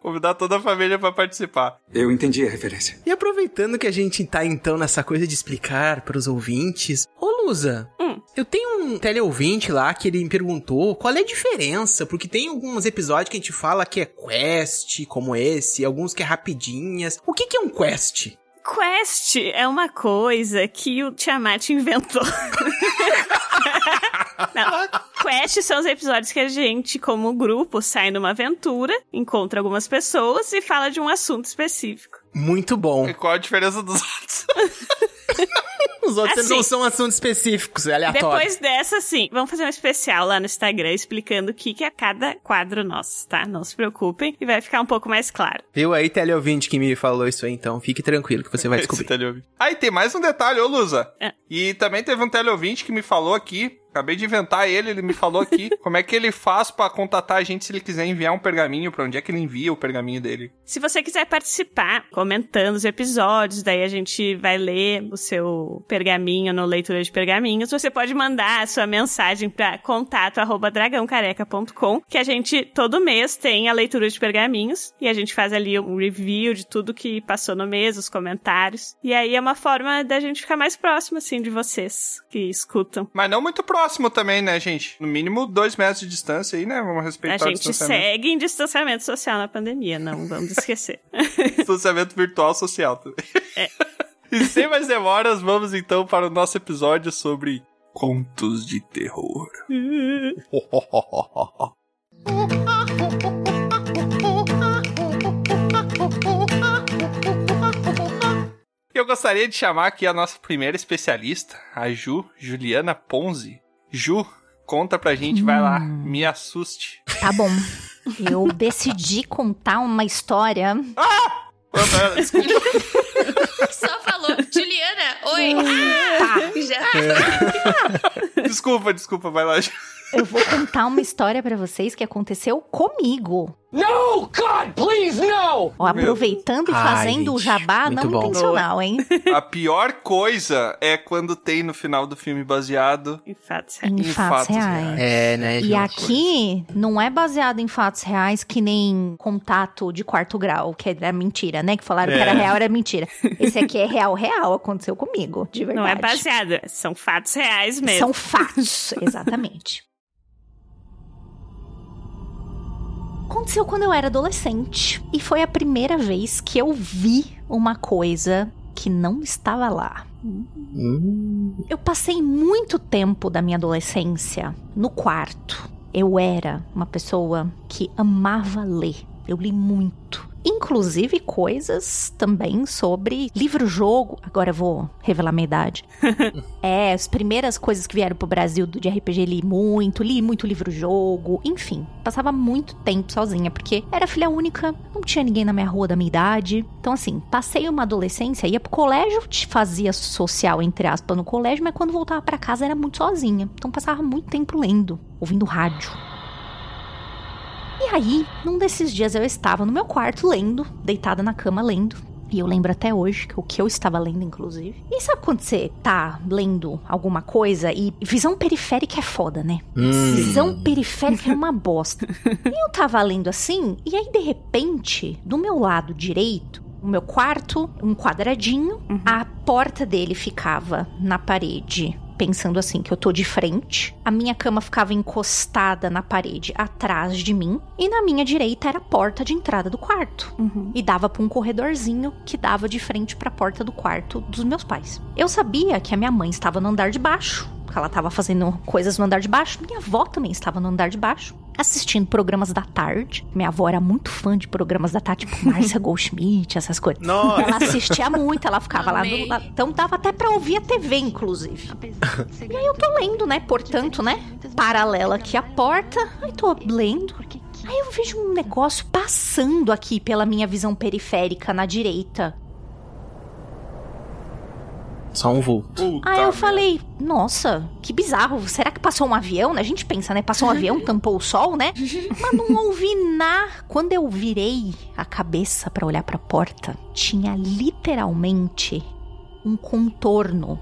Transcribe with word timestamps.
Convidar 0.00 0.34
toda 0.34 0.56
a 0.56 0.60
família 0.60 0.98
pra 0.98 1.12
participar. 1.12 1.78
Eu 1.94 2.10
entendi 2.10 2.44
a 2.44 2.50
referência. 2.50 2.98
E 3.06 3.10
aproveitando 3.10 3.78
que 3.78 3.86
a 3.86 3.90
gente 3.92 4.24
tá 4.26 4.44
então 4.44 4.76
nessa 4.76 5.04
coisa 5.04 5.26
de 5.28 5.34
explicar 5.34 6.00
pros 6.00 6.26
ouvintes, 6.26 7.06
ô 7.20 7.44
Lusa, 7.46 7.88
Hum. 8.00 8.20
eu 8.36 8.44
tenho 8.44 8.84
um 8.84 8.98
teleouvinte 8.98 9.70
lá 9.70 9.94
que 9.94 10.08
ele 10.08 10.22
me 10.22 10.28
perguntou 10.28 10.96
qual 10.96 11.14
é 11.14 11.20
a 11.20 11.24
diferença, 11.24 12.04
porque 12.04 12.26
tem 12.26 12.48
alguns 12.48 12.84
episódios 12.84 13.28
que 13.30 13.36
a 13.36 13.40
gente 13.40 13.52
fala 13.52 13.86
que 13.86 14.00
é 14.00 14.06
quest, 14.06 15.06
como 15.06 15.36
esse, 15.36 15.84
alguns 15.84 16.12
que 16.12 16.22
é 16.22 16.26
rapidinhas. 16.26 17.20
O 17.24 17.32
que 17.32 17.46
que 17.46 17.56
é 17.56 17.60
um 17.60 17.68
quest? 17.68 18.32
Quest 18.62 19.36
é 19.36 19.66
uma 19.66 19.88
coisa 19.88 20.66
que 20.68 21.02
o 21.02 21.12
Tiamat 21.12 21.70
inventou. 21.70 22.22
Não. 24.54 24.88
Quest 25.22 25.62
são 25.62 25.80
os 25.80 25.86
episódios 25.86 26.32
que 26.32 26.40
a 26.40 26.48
gente, 26.48 26.98
como 26.98 27.32
grupo, 27.32 27.80
sai 27.82 28.10
numa 28.10 28.30
aventura, 28.30 28.92
encontra 29.12 29.60
algumas 29.60 29.86
pessoas 29.88 30.52
e 30.52 30.60
fala 30.60 30.90
de 30.90 31.00
um 31.00 31.08
assunto 31.08 31.44
específico. 31.46 32.18
Muito 32.34 32.76
bom. 32.76 33.08
E 33.08 33.14
qual 33.14 33.34
a 33.34 33.38
diferença 33.38 33.82
dos 33.82 34.00
outros? 34.02 34.46
Os 36.12 36.18
outros 36.18 36.44
Assim, 36.44 36.56
não 36.56 36.62
são 36.62 36.84
assuntos 36.84 37.14
específicos, 37.14 37.86
é 37.86 37.94
aleatório. 37.94 38.38
Depois 38.38 38.56
dessa, 38.56 39.00
sim, 39.00 39.28
vamos 39.32 39.50
fazer 39.50 39.64
um 39.64 39.68
especial 39.68 40.26
lá 40.26 40.38
no 40.38 40.46
Instagram 40.46 40.92
explicando 40.92 41.50
o 41.50 41.54
que, 41.54 41.72
que 41.72 41.84
é 41.84 41.90
cada 41.90 42.34
quadro 42.36 42.84
nosso, 42.84 43.26
tá? 43.26 43.46
Não 43.46 43.64
se 43.64 43.74
preocupem 43.74 44.36
e 44.40 44.44
vai 44.44 44.60
ficar 44.60 44.80
um 44.80 44.86
pouco 44.86 45.08
mais 45.08 45.30
claro. 45.30 45.64
Viu 45.72 45.94
aí, 45.94 46.10
teleouvinte, 46.10 46.68
que 46.68 46.78
me 46.78 46.94
falou 46.94 47.26
isso 47.26 47.46
aí, 47.46 47.52
então 47.52 47.80
fique 47.80 48.02
tranquilo 48.02 48.44
que 48.44 48.52
você 48.52 48.68
vai 48.68 48.78
descobrir. 48.86 49.42
Ah, 49.58 49.70
e 49.70 49.74
tem 49.74 49.90
mais 49.90 50.14
um 50.14 50.20
detalhe, 50.20 50.60
ô 50.60 50.68
Lusa. 50.68 51.10
É. 51.18 51.32
E 51.48 51.74
também 51.74 52.02
teve 52.02 52.22
um 52.22 52.28
teleouvinte 52.28 52.84
que 52.84 52.92
me 52.92 53.02
falou 53.02 53.34
aqui. 53.34 53.78
Acabei 53.92 54.16
de 54.16 54.24
inventar 54.24 54.66
ele, 54.66 54.88
ele 54.88 55.02
me 55.02 55.12
falou 55.12 55.42
aqui 55.42 55.68
como 55.82 55.98
é 55.98 56.02
que 56.02 56.16
ele 56.16 56.32
faz 56.32 56.70
pra 56.70 56.88
contatar 56.88 57.36
a 57.36 57.42
gente 57.42 57.66
se 57.66 57.72
ele 57.72 57.80
quiser 57.80 58.06
enviar 58.06 58.32
um 58.32 58.38
pergaminho, 58.38 58.90
pra 58.90 59.04
onde 59.04 59.18
é 59.18 59.20
que 59.20 59.30
ele 59.30 59.38
envia 59.38 59.70
o 59.70 59.76
pergaminho 59.76 60.18
dele. 60.18 60.50
Se 60.64 60.80
você 60.80 61.02
quiser 61.02 61.26
participar, 61.26 62.06
comentando 62.10 62.74
os 62.74 62.86
episódios, 62.86 63.62
daí 63.62 63.82
a 63.82 63.88
gente 63.88 64.34
vai 64.36 64.56
ler 64.56 65.06
o 65.12 65.16
seu 65.18 65.84
pergaminho 65.86 66.54
no 66.54 66.64
Leitura 66.64 67.02
de 67.02 67.12
Pergaminhos, 67.12 67.70
você 67.70 67.90
pode 67.90 68.14
mandar 68.14 68.62
a 68.62 68.66
sua 68.66 68.86
mensagem 68.86 69.50
para 69.50 69.76
contato 69.76 70.38
arroba 70.38 70.70
dragãocareca.com, 70.70 72.00
que 72.08 72.16
a 72.16 72.22
gente 72.22 72.64
todo 72.64 72.98
mês 72.98 73.36
tem 73.36 73.68
a 73.68 73.74
leitura 73.74 74.08
de 74.08 74.18
pergaminhos 74.18 74.94
e 74.98 75.06
a 75.06 75.12
gente 75.12 75.34
faz 75.34 75.52
ali 75.52 75.78
um 75.78 75.96
review 75.96 76.54
de 76.54 76.66
tudo 76.66 76.94
que 76.94 77.20
passou 77.20 77.54
no 77.54 77.66
mês, 77.66 77.98
os 77.98 78.08
comentários. 78.08 78.96
E 79.04 79.12
aí 79.12 79.36
é 79.36 79.40
uma 79.40 79.54
forma 79.54 80.02
da 80.02 80.18
gente 80.18 80.40
ficar 80.40 80.56
mais 80.56 80.76
próximo, 80.76 81.18
assim, 81.18 81.42
de 81.42 81.50
vocês 81.50 82.22
que 82.30 82.38
escutam. 82.48 83.06
Mas 83.12 83.28
não 83.28 83.42
muito 83.42 83.62
próximo 83.62 83.81
também, 84.10 84.42
né, 84.42 84.58
gente? 84.60 84.96
No 85.00 85.06
mínimo 85.06 85.46
dois 85.46 85.76
metros 85.76 86.00
de 86.00 86.08
distância 86.08 86.58
aí, 86.58 86.66
né? 86.66 86.80
Vamos 86.82 87.02
A 87.02 87.02
respeitar 87.02 87.44
o 87.44 87.48
gente 87.48 87.58
distanciamento. 87.58 88.04
segue 88.04 88.28
em 88.28 88.38
distanciamento 88.38 89.04
social 89.04 89.38
na 89.38 89.48
pandemia, 89.48 89.98
não 89.98 90.26
vamos 90.26 90.50
esquecer. 90.50 91.00
distanciamento 91.56 92.14
virtual 92.14 92.54
social 92.54 92.96
também. 92.96 93.24
É. 93.56 93.68
e 94.32 94.44
sem 94.44 94.68
mais 94.68 94.86
demoras, 94.86 95.40
vamos 95.40 95.74
então 95.74 96.06
para 96.06 96.26
o 96.26 96.30
nosso 96.30 96.56
episódio 96.56 97.12
sobre 97.12 97.62
contos 97.92 98.66
de 98.66 98.80
terror. 98.80 99.48
Eu 108.94 109.06
gostaria 109.06 109.48
de 109.48 109.56
chamar 109.56 109.86
aqui 109.86 110.06
a 110.06 110.12
nossa 110.12 110.38
primeira 110.38 110.76
especialista, 110.76 111.58
a 111.74 111.90
Ju, 111.90 112.24
Juliana 112.38 112.94
Ponzi. 112.94 113.61
Ju, 113.92 114.26
conta 114.64 114.98
pra 114.98 115.14
gente, 115.14 115.42
vai 115.42 115.60
lá, 115.60 115.78
me 115.78 116.24
assuste. 116.24 117.02
Tá 117.20 117.30
bom. 117.32 117.50
Eu 118.18 118.48
decidi 118.48 119.22
contar 119.22 119.78
uma 119.80 120.02
história. 120.04 120.74
Desculpa. 122.16 122.48
Só 123.70 124.00
falou, 124.00 124.36
Juliana, 124.52 125.16
oi. 125.34 125.54
Tá. 126.18 126.52
Já. 126.60 128.42
desculpa, 128.42 128.92
desculpa, 128.92 129.30
vai 129.30 129.44
lá. 129.44 129.60
Eu 130.12 130.24
vou 130.24 130.44
contar 130.44 130.86
uma 130.86 131.00
história 131.00 131.42
pra 131.42 131.56
vocês 131.56 131.94
que 131.94 132.04
aconteceu 132.04 132.60
comigo. 132.60 133.56
No, 133.72 134.26
God, 134.26 134.74
please, 134.76 135.18
no! 135.18 135.72
Ó, 135.78 135.86
aproveitando 135.86 136.68
e 136.70 136.74
Ai, 136.74 136.82
fazendo 136.96 137.32
o 137.34 137.38
gente, 137.38 137.46
jabá 137.46 137.88
não 137.88 138.06
bom. 138.10 138.18
intencional, 138.26 138.82
hein? 138.82 138.98
A 139.34 139.40
pior 139.40 139.94
coisa 140.02 140.76
é 140.78 140.98
quando 140.98 141.34
tem 141.34 141.62
no 141.62 141.72
final 141.72 142.06
do 142.06 142.14
filme 142.14 142.44
baseado 142.44 143.18
Em 143.26 143.32
fato, 143.32 143.72
Em 143.82 144.00
em 144.00 144.04
fatos 144.04 144.48
fatos 144.48 144.56
reais. 144.56 145.00
É, 145.00 145.36
né, 145.38 145.60
E 145.62 145.74
aqui 145.74 146.66
não 146.74 147.00
é 147.00 147.08
baseado 147.08 147.60
em 147.60 147.66
fatos 147.68 148.02
reais 148.02 148.44
que 148.44 148.60
nem 148.60 149.14
contato 149.18 149.90
de 149.90 150.04
quarto 150.04 150.38
grau, 150.38 150.74
que 150.74 150.90
era 150.90 151.10
mentira, 151.10 151.62
né? 151.62 151.74
Que 151.74 151.84
falaram 151.84 152.12
que 152.12 152.18
era 152.18 152.32
É. 152.32 152.34
real, 152.34 152.56
era 152.56 152.68
mentira. 152.68 153.08
Esse 153.40 153.58
aqui 153.58 153.78
é 153.78 153.86
real, 153.86 154.12
real, 154.12 154.52
aconteceu 154.52 154.94
comigo, 154.94 155.48
de 155.50 155.64
verdade. 155.64 155.86
não 155.86 155.90
é 155.90 155.94
baseado, 155.94 156.60
são 156.66 156.94
fatos 156.94 157.32
reais 157.32 157.80
mesmo. 157.80 157.98
São 158.00 158.12
fatos, 158.12 158.92
exatamente. 159.00 159.82
Aconteceu 163.32 163.64
quando 163.64 163.82
eu 163.84 163.92
era 163.92 164.08
adolescente. 164.08 165.02
E 165.12 165.18
foi 165.18 165.42
a 165.42 165.46
primeira 165.46 165.96
vez 165.96 166.38
que 166.40 166.58
eu 166.58 166.72
vi 166.72 167.24
uma 167.48 167.74
coisa 167.74 168.52
que 168.74 168.90
não 168.90 169.22
estava 169.22 169.68
lá. 169.70 170.06
Hum, 170.22 171.54
Eu 171.68 171.78
passei 171.78 172.20
muito 172.20 172.78
tempo 172.78 173.30
da 173.30 173.40
minha 173.40 173.56
adolescência 173.56 174.54
no 174.76 174.90
quarto. 174.90 175.68
Eu 175.94 176.18
era 176.18 176.62
uma 176.74 176.84
pessoa 176.86 177.50
que 177.68 177.90
amava 177.96 178.64
ler. 178.64 178.96
Eu 179.26 179.36
li 179.38 179.50
muito. 179.52 180.28
Inclusive 180.44 181.20
coisas 181.20 182.12
também 182.18 182.66
sobre 182.66 183.30
livro-jogo. 183.34 184.18
Agora 184.22 184.50
eu 184.50 184.54
vou 184.54 184.90
revelar 185.00 185.32
minha 185.32 185.44
idade. 185.44 185.84
é, 186.62 186.92
as 186.92 187.06
primeiras 187.06 187.56
coisas 187.56 187.86
que 187.86 187.94
vieram 187.94 188.16
pro 188.16 188.26
Brasil 188.26 188.66
do 188.66 188.80
de 188.80 188.88
RPG 188.88 189.24
li 189.24 189.42
muito, 189.44 190.02
li 190.02 190.20
muito 190.20 190.46
livro-jogo, 190.46 191.40
enfim, 191.44 191.86
passava 192.02 192.32
muito 192.32 192.74
tempo 192.76 193.12
sozinha, 193.12 193.50
porque 193.50 193.84
era 193.92 194.06
filha 194.06 194.28
única, 194.28 194.74
não 194.94 195.02
tinha 195.02 195.24
ninguém 195.24 195.44
na 195.44 195.52
minha 195.52 195.68
rua 195.68 195.86
da 195.86 195.96
minha 195.96 196.08
idade. 196.08 196.66
Então, 196.80 196.92
assim, 196.92 197.20
passei 197.30 197.68
uma 197.68 197.82
adolescência, 197.82 198.46
ia 198.48 198.58
pro 198.58 198.70
colégio, 198.70 199.26
te 199.28 199.46
fazia 199.46 199.92
social, 199.92 200.60
entre 200.60 200.86
aspas, 200.88 201.16
no 201.16 201.24
colégio, 201.24 201.62
mas 201.62 201.74
quando 201.74 201.92
voltava 201.92 202.20
pra 202.20 202.36
casa 202.38 202.64
era 202.64 202.74
muito 202.74 202.98
sozinha. 202.98 203.48
Então 203.54 203.70
passava 203.70 204.02
muito 204.02 204.28
tempo 204.28 204.58
lendo, 204.58 204.98
ouvindo 205.20 205.44
rádio. 205.44 205.90
E 207.84 207.94
aí, 207.94 208.26
num 208.44 208.58
desses 208.58 208.92
dias 208.92 209.16
eu 209.16 209.24
estava 209.24 209.66
no 209.66 209.72
meu 209.72 209.84
quarto 209.84 210.28
lendo, 210.28 210.64
deitada 210.84 211.20
na 211.20 211.34
cama 211.34 211.60
lendo. 211.60 211.96
E 212.30 212.38
eu 212.38 212.46
lembro 212.46 212.70
até 212.70 212.94
hoje 212.94 213.26
que 213.26 213.38
o 213.38 213.42
que 213.42 213.60
eu 213.60 213.66
estava 213.66 213.98
lendo, 213.98 214.22
inclusive. 214.22 214.82
E 214.90 215.00
sabe 215.00 215.20
quando 215.20 215.40
você 215.40 215.70
tá 215.82 216.20
lendo 216.26 216.80
alguma 216.88 217.20
coisa 217.20 217.72
e 217.72 217.92
visão 218.00 218.38
periférica 218.38 219.00
é 219.00 219.02
foda, 219.02 219.42
né? 219.42 219.58
hum. 219.76 220.14
Visão 220.14 220.62
periférica 220.62 221.30
é 221.30 221.34
uma 221.34 221.52
bosta. 221.52 222.06
E 222.06 222.64
eu 222.64 222.70
tava 222.70 223.02
lendo 223.02 223.28
assim, 223.28 223.76
e 223.84 223.96
aí 223.96 224.10
de 224.10 224.20
repente, 224.20 225.18
do 225.24 225.36
meu 225.36 225.58
lado 225.58 225.92
direito, 225.92 226.62
o 226.80 226.86
meu 226.86 227.02
quarto, 227.02 227.68
um 227.82 227.94
quadradinho, 227.94 228.80
a 229.04 229.24
porta 229.24 229.84
dele 229.84 230.14
ficava 230.14 230.88
na 231.00 231.18
parede. 231.18 231.98
Pensando 232.16 232.58
assim, 232.58 232.82
que 232.82 232.92
eu 232.92 232.96
tô 232.96 233.10
de 233.10 233.24
frente, 233.24 233.94
a 234.04 234.10
minha 234.10 234.34
cama 234.34 234.60
ficava 234.60 234.94
encostada 234.94 235.90
na 235.90 236.02
parede 236.02 236.52
atrás 236.56 237.18
de 237.18 237.34
mim, 237.34 237.60
e 237.78 237.88
na 237.88 238.02
minha 238.02 238.24
direita 238.24 238.68
era 238.68 238.78
a 238.78 238.82
porta 238.82 239.24
de 239.24 239.32
entrada 239.32 239.68
do 239.68 239.78
quarto. 239.78 240.34
E 240.74 240.82
dava 240.82 241.08
pra 241.08 241.22
um 241.22 241.28
corredorzinho 241.28 242.12
que 242.24 242.36
dava 242.36 242.68
de 242.68 242.78
frente 242.78 243.16
pra 243.16 243.30
porta 243.30 243.64
do 243.64 243.72
quarto 243.72 244.20
dos 244.20 244.44
meus 244.44 244.62
pais. 244.62 245.00
Eu 245.16 245.28
sabia 245.28 245.80
que 245.80 245.94
a 245.94 245.96
minha 245.96 246.10
mãe 246.10 246.30
estava 246.30 246.60
no 246.60 246.68
andar 246.68 246.90
de 246.90 246.98
baixo, 246.98 247.50
ela 247.74 247.86
estava 247.86 248.10
fazendo 248.10 248.52
coisas 248.66 248.98
no 248.98 249.04
andar 249.04 249.20
de 249.20 249.28
baixo. 249.28 249.58
Minha 249.66 249.78
avó 249.78 250.04
também 250.04 250.30
estava 250.30 250.60
no 250.60 250.68
andar 250.68 250.90
de 250.90 250.98
baixo, 250.98 251.34
assistindo 251.56 252.06
programas 252.06 252.52
da 252.52 252.62
tarde. 252.62 253.26
Minha 253.34 253.48
avó 253.48 253.68
era 253.68 253.80
muito 253.80 254.10
fã 254.10 254.36
de 254.36 254.48
programas 254.48 254.92
da 254.92 255.00
tarde, 255.00 255.26
tipo 255.26 255.36
Márcia 255.48 255.78
Goldschmidt, 255.78 256.58
essas 256.58 256.78
coisas. 256.78 257.04
Nossa. 257.06 257.42
Ela 257.42 257.56
assistia 257.56 258.10
muito, 258.10 258.46
ela 258.46 258.60
ficava 258.60 258.90
lá 258.90 259.00
Amei. 259.00 259.22
do 259.22 259.28
lado. 259.28 259.44
Então 259.46 259.72
dava 259.72 259.96
até 259.96 260.12
pra 260.12 260.30
ouvir 260.30 260.56
a 260.56 260.60
TV, 260.60 260.96
inclusive. 260.96 261.70
E 262.48 262.56
aí 262.56 262.66
eu 262.66 262.74
tô 262.74 262.86
lendo, 262.98 263.26
né? 263.26 263.40
Portanto, 263.40 264.02
né? 264.02 264.20
Paralela 264.56 265.16
aqui 265.16 265.36
à 265.36 265.42
porta. 265.42 266.00
Aí 266.22 266.32
tô 266.32 266.56
lendo. 266.66 267.14
Aí 267.64 267.78
eu 267.78 267.92
vejo 267.92 268.18
um 268.18 268.32
negócio 268.32 268.84
passando 268.86 269.70
aqui 269.70 270.00
pela 270.00 270.26
minha 270.26 270.46
visão 270.46 270.74
periférica 270.74 271.52
na 271.52 271.64
direita. 271.64 272.34
Só 275.12 275.30
um 275.30 275.40
vulto. 275.40 275.68
Puta 275.82 276.08
Aí 276.08 276.16
eu 276.18 276.22
merda. 276.24 276.32
falei, 276.32 276.80
nossa, 276.98 277.68
que 277.82 277.92
bizarro. 277.92 278.48
Será 278.48 278.70
que 278.70 278.80
passou 278.80 279.06
um 279.06 279.14
avião? 279.14 279.52
A 279.52 279.62
gente 279.62 279.84
pensa, 279.84 280.14
né? 280.14 280.22
Passou 280.22 280.48
um 280.48 280.50
avião, 280.52 280.80
tampou 280.80 281.16
o 281.16 281.20
sol, 281.20 281.56
né? 281.56 281.72
Mas 282.20 282.32
não 282.32 282.66
ouvi 282.66 282.94
nada. 283.16 283.50
Quando 283.68 283.92
eu 283.92 284.08
virei 284.08 284.74
a 284.96 285.04
cabeça 285.04 285.70
pra 285.70 285.86
olhar 285.86 286.02
pra 286.02 286.18
porta, 286.18 286.76
tinha 286.94 287.34
literalmente 287.36 288.82
um 289.44 289.56
contorno. 289.56 290.58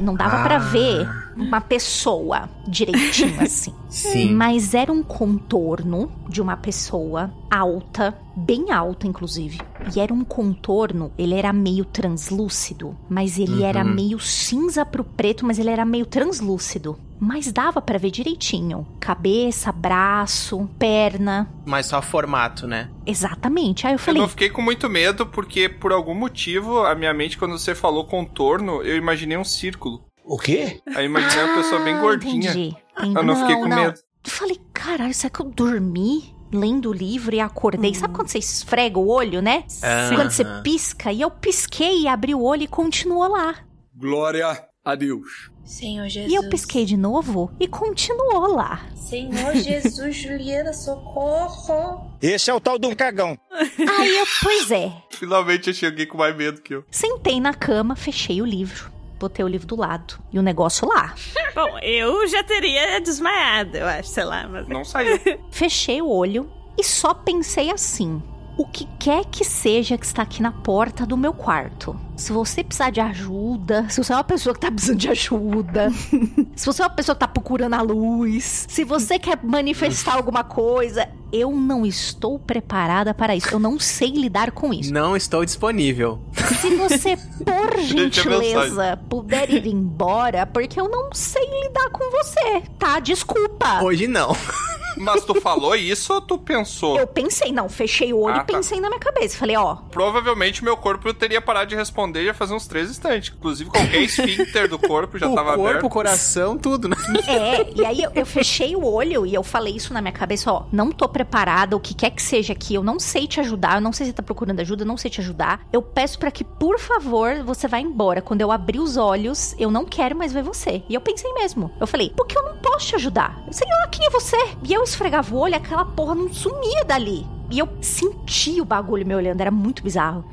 Não 0.00 0.14
dava 0.14 0.42
pra 0.44 0.56
Ah. 0.56 0.58
ver 0.58 1.08
uma 1.38 1.60
pessoa 1.60 2.48
direitinho 2.66 3.40
assim. 3.40 3.72
Sim. 3.88 4.32
Mas 4.34 4.74
era 4.74 4.92
um 4.92 5.02
contorno 5.02 6.10
de 6.28 6.42
uma 6.42 6.56
pessoa 6.56 7.32
alta, 7.50 8.18
bem 8.36 8.70
alta 8.70 9.06
inclusive. 9.06 9.58
E 9.94 10.00
era 10.00 10.12
um 10.12 10.24
contorno, 10.24 11.10
ele 11.16 11.34
era 11.34 11.52
meio 11.52 11.84
translúcido, 11.84 12.96
mas 13.08 13.38
ele 13.38 13.62
era 13.62 13.84
Uhum. 13.84 13.94
meio 13.94 14.18
cinza 14.20 14.84
pro 14.84 15.04
preto, 15.04 15.46
mas 15.46 15.58
ele 15.58 15.70
era 15.70 15.84
meio 15.84 16.04
translúcido. 16.04 16.98
Mas 17.20 17.50
dava 17.50 17.80
pra 17.82 17.98
ver 17.98 18.12
direitinho. 18.12 18.86
Cabeça, 19.00 19.72
braço, 19.72 20.68
perna. 20.78 21.48
Mas 21.66 21.86
só 21.86 22.00
formato, 22.00 22.66
né? 22.66 22.88
Exatamente. 23.04 23.86
Aí 23.86 23.92
eu 23.92 23.96
Eu 23.96 23.98
falei, 23.98 24.20
não 24.22 24.28
fiquei 24.28 24.48
com 24.50 24.62
muito 24.62 24.88
medo, 24.88 25.26
porque 25.26 25.68
por 25.68 25.92
algum 25.92 26.14
motivo, 26.14 26.84
a 26.84 26.94
minha 26.94 27.12
mente, 27.12 27.36
quando 27.36 27.58
você 27.58 27.74
falou 27.74 28.04
contorno, 28.04 28.82
eu 28.82 28.96
imaginei 28.96 29.36
um 29.36 29.44
círculo. 29.44 30.00
O 30.28 30.38
quê? 30.38 30.80
Aí 30.94 31.04
eu 31.04 31.10
imaginei 31.10 31.44
uma 31.44 31.56
pessoa 31.62 31.80
bem 31.82 31.94
"Ah, 31.94 32.00
gordinha. 32.00 32.50
Entendi. 32.50 32.76
Eu 33.16 33.22
não 33.22 33.36
fiquei 33.36 33.56
com 33.56 33.66
medo. 33.68 33.98
Eu 34.24 34.30
falei, 34.30 34.60
caralho, 34.74 35.14
será 35.14 35.30
que 35.30 35.40
eu 35.40 35.46
dormi 35.46 36.34
lendo 36.52 36.90
o 36.90 36.92
livro 36.92 37.34
e 37.34 37.40
acordei? 37.40 37.94
Sabe 37.94 38.14
quando 38.14 38.28
você 38.28 38.38
esfrega 38.38 38.98
o 38.98 39.08
olho, 39.08 39.40
né? 39.40 39.64
Aham. 39.82 40.16
Quando 40.16 40.30
você 40.30 40.44
pisca? 40.62 41.10
E 41.12 41.20
eu 41.22 41.30
pisquei 41.30 42.02
e 42.02 42.08
abri 42.08 42.34
o 42.34 42.42
olho 42.42 42.62
e 42.62 42.68
continuou 42.68 43.26
lá. 43.28 43.54
Glória 43.96 44.64
a 44.84 44.94
Deus. 44.94 45.50
Senhor 45.64 46.08
Jesus. 46.08 46.32
E 46.32 46.34
eu 46.34 46.48
pisquei 46.48 46.84
de 46.84 46.96
novo 46.96 47.50
e 47.60 47.66
continuou 47.68 48.54
lá. 48.54 48.80
Senhor 48.96 49.54
Jesus, 49.54 50.16
Juliana, 50.16 50.72
socorro. 50.72 52.10
Esse 52.20 52.50
é 52.50 52.54
o 52.54 52.60
tal 52.60 52.78
do 52.78 52.94
cagão. 52.96 53.38
Aí 53.50 54.16
eu, 54.18 54.26
pois 54.42 54.70
é, 54.70 54.92
Finalmente 55.10 55.70
achei 55.70 55.88
alguém 55.88 56.06
com 56.06 56.16
mais 56.18 56.36
medo 56.36 56.60
que 56.62 56.74
eu. 56.74 56.84
sentei 56.90 57.40
na 57.40 57.52
cama, 57.54 57.94
fechei 57.96 58.40
o 58.42 58.46
livro. 58.46 58.90
Botei 59.18 59.44
o 59.44 59.48
livro 59.48 59.66
do 59.66 59.76
lado. 59.76 60.18
E 60.32 60.38
o 60.38 60.42
negócio 60.42 60.88
lá. 60.88 61.14
Bom, 61.54 61.78
eu 61.80 62.26
já 62.28 62.42
teria 62.42 63.00
desmaiado, 63.00 63.76
eu 63.76 63.86
acho, 63.86 64.08
sei 64.10 64.24
lá. 64.24 64.46
Mas... 64.46 64.68
Não 64.68 64.84
saiu. 64.84 65.18
Fechei 65.50 66.00
o 66.00 66.08
olho 66.08 66.50
e 66.76 66.84
só 66.84 67.12
pensei 67.12 67.70
assim: 67.70 68.22
o 68.56 68.66
que 68.66 68.86
quer 68.98 69.24
que 69.24 69.44
seja 69.44 69.98
que 69.98 70.06
está 70.06 70.22
aqui 70.22 70.42
na 70.42 70.52
porta 70.52 71.04
do 71.04 71.16
meu 71.16 71.32
quarto. 71.32 71.98
Se 72.18 72.32
você 72.32 72.64
precisar 72.64 72.90
de 72.90 73.00
ajuda, 73.00 73.86
se 73.88 74.02
você 74.02 74.12
é 74.12 74.16
uma 74.16 74.24
pessoa 74.24 74.52
que 74.52 74.60
tá 74.60 74.70
precisando 74.72 74.98
de 74.98 75.08
ajuda, 75.08 75.88
se 76.56 76.66
você 76.66 76.82
é 76.82 76.84
uma 76.84 76.90
pessoa 76.90 77.14
que 77.14 77.20
tá 77.20 77.28
procurando 77.28 77.74
a 77.74 77.80
luz, 77.80 78.66
se 78.68 78.82
você 78.84 79.18
quer 79.20 79.38
manifestar 79.42 80.14
alguma 80.16 80.42
coisa, 80.42 81.08
eu 81.32 81.52
não 81.52 81.86
estou 81.86 82.36
preparada 82.38 83.14
para 83.14 83.36
isso. 83.36 83.48
Eu 83.54 83.60
não 83.60 83.78
sei 83.78 84.10
lidar 84.10 84.50
com 84.50 84.74
isso. 84.74 84.92
Não 84.92 85.16
estou 85.16 85.44
disponível. 85.44 86.20
Se 86.60 86.74
você, 86.74 87.16
por 87.16 87.78
gentileza, 87.80 88.98
puder 89.08 89.48
ir 89.48 89.66
embora, 89.68 90.44
porque 90.44 90.80
eu 90.80 90.88
não 90.88 91.10
sei 91.12 91.44
lidar 91.62 91.88
com 91.90 92.10
você, 92.10 92.62
tá? 92.78 92.98
Desculpa. 92.98 93.80
Hoje 93.82 94.08
não. 94.08 94.36
Mas 95.00 95.24
tu 95.24 95.40
falou 95.40 95.76
isso 95.76 96.12
ou 96.12 96.20
tu 96.20 96.36
pensou? 96.36 96.98
Eu 96.98 97.06
pensei, 97.06 97.52
não, 97.52 97.68
fechei 97.68 98.12
o 98.12 98.18
olho 98.18 98.34
Ah, 98.34 98.38
e 98.38 98.46
tá. 98.46 98.54
pensei 98.54 98.80
na 98.80 98.88
minha 98.88 98.98
cabeça. 98.98 99.36
Falei, 99.36 99.56
ó, 99.56 99.76
Provavelmente 99.92 100.64
meu 100.64 100.76
corpo 100.76 101.14
teria 101.14 101.40
parado 101.40 101.68
de 101.68 101.76
responder 101.76 102.07
já 102.12 102.34
faz 102.34 102.50
uns 102.50 102.66
três 102.66 102.90
instantes. 102.90 103.32
Inclusive, 103.36 103.70
qualquer 103.70 104.02
esfíncter 104.02 104.68
do 104.68 104.78
corpo 104.78 105.18
já 105.18 105.26
o 105.30 105.34
tava 105.34 105.54
corpo, 105.54 105.68
aberto. 105.68 105.86
o 105.86 105.90
coração, 105.90 106.56
tudo, 106.56 106.88
né? 106.88 106.96
É, 107.26 107.72
e 107.74 107.84
aí 107.84 108.02
eu, 108.02 108.10
eu 108.14 108.26
fechei 108.26 108.74
o 108.74 108.84
olho 108.84 109.26
e 109.26 109.34
eu 109.34 109.42
falei 109.42 109.74
isso 109.76 109.92
na 109.92 110.00
minha 110.00 110.12
cabeça, 110.12 110.52
ó, 110.52 110.64
não 110.72 110.90
tô 110.90 111.08
preparada, 111.08 111.76
o 111.76 111.80
que 111.80 111.94
quer 111.94 112.10
que 112.10 112.22
seja 112.22 112.52
aqui, 112.52 112.74
eu 112.74 112.82
não 112.82 112.98
sei 112.98 113.26
te 113.26 113.40
ajudar, 113.40 113.76
eu 113.76 113.80
não 113.80 113.92
sei 113.92 114.06
se 114.06 114.10
você 114.10 114.16
tá 114.16 114.22
procurando 114.22 114.60
ajuda, 114.60 114.82
eu 114.82 114.86
não 114.86 114.96
sei 114.96 115.10
te 115.10 115.20
ajudar. 115.20 115.66
Eu 115.72 115.82
peço 115.82 116.18
pra 116.18 116.30
que, 116.30 116.44
por 116.44 116.78
favor, 116.78 117.42
você 117.44 117.66
vá 117.68 117.78
embora. 117.78 118.20
Quando 118.22 118.40
eu 118.40 118.50
abrir 118.50 118.80
os 118.80 118.96
olhos, 118.96 119.54
eu 119.58 119.70
não 119.70 119.84
quero 119.84 120.16
mais 120.16 120.32
ver 120.32 120.42
você. 120.42 120.82
E 120.88 120.94
eu 120.94 121.00
pensei 121.00 121.32
mesmo. 121.34 121.70
Eu 121.80 121.86
falei, 121.86 122.12
porque 122.16 122.36
eu 122.36 122.42
não 122.42 122.56
posso 122.58 122.86
te 122.88 122.94
ajudar. 122.96 123.42
Eu 123.46 123.52
sei 123.52 123.66
lá 123.68 123.86
quem 123.88 124.06
é 124.06 124.10
você. 124.10 124.36
E 124.64 124.72
eu 124.72 124.82
esfregava 124.82 125.34
o 125.34 125.38
olho, 125.38 125.56
aquela 125.56 125.84
porra 125.84 126.14
não 126.14 126.32
sumia 126.32 126.84
dali. 126.84 127.26
E 127.50 127.58
eu 127.58 127.68
senti 127.80 128.60
o 128.60 128.64
bagulho 128.64 129.06
me 129.06 129.14
olhando, 129.14 129.40
era 129.40 129.50
muito 129.50 129.82
bizarro. 129.82 130.24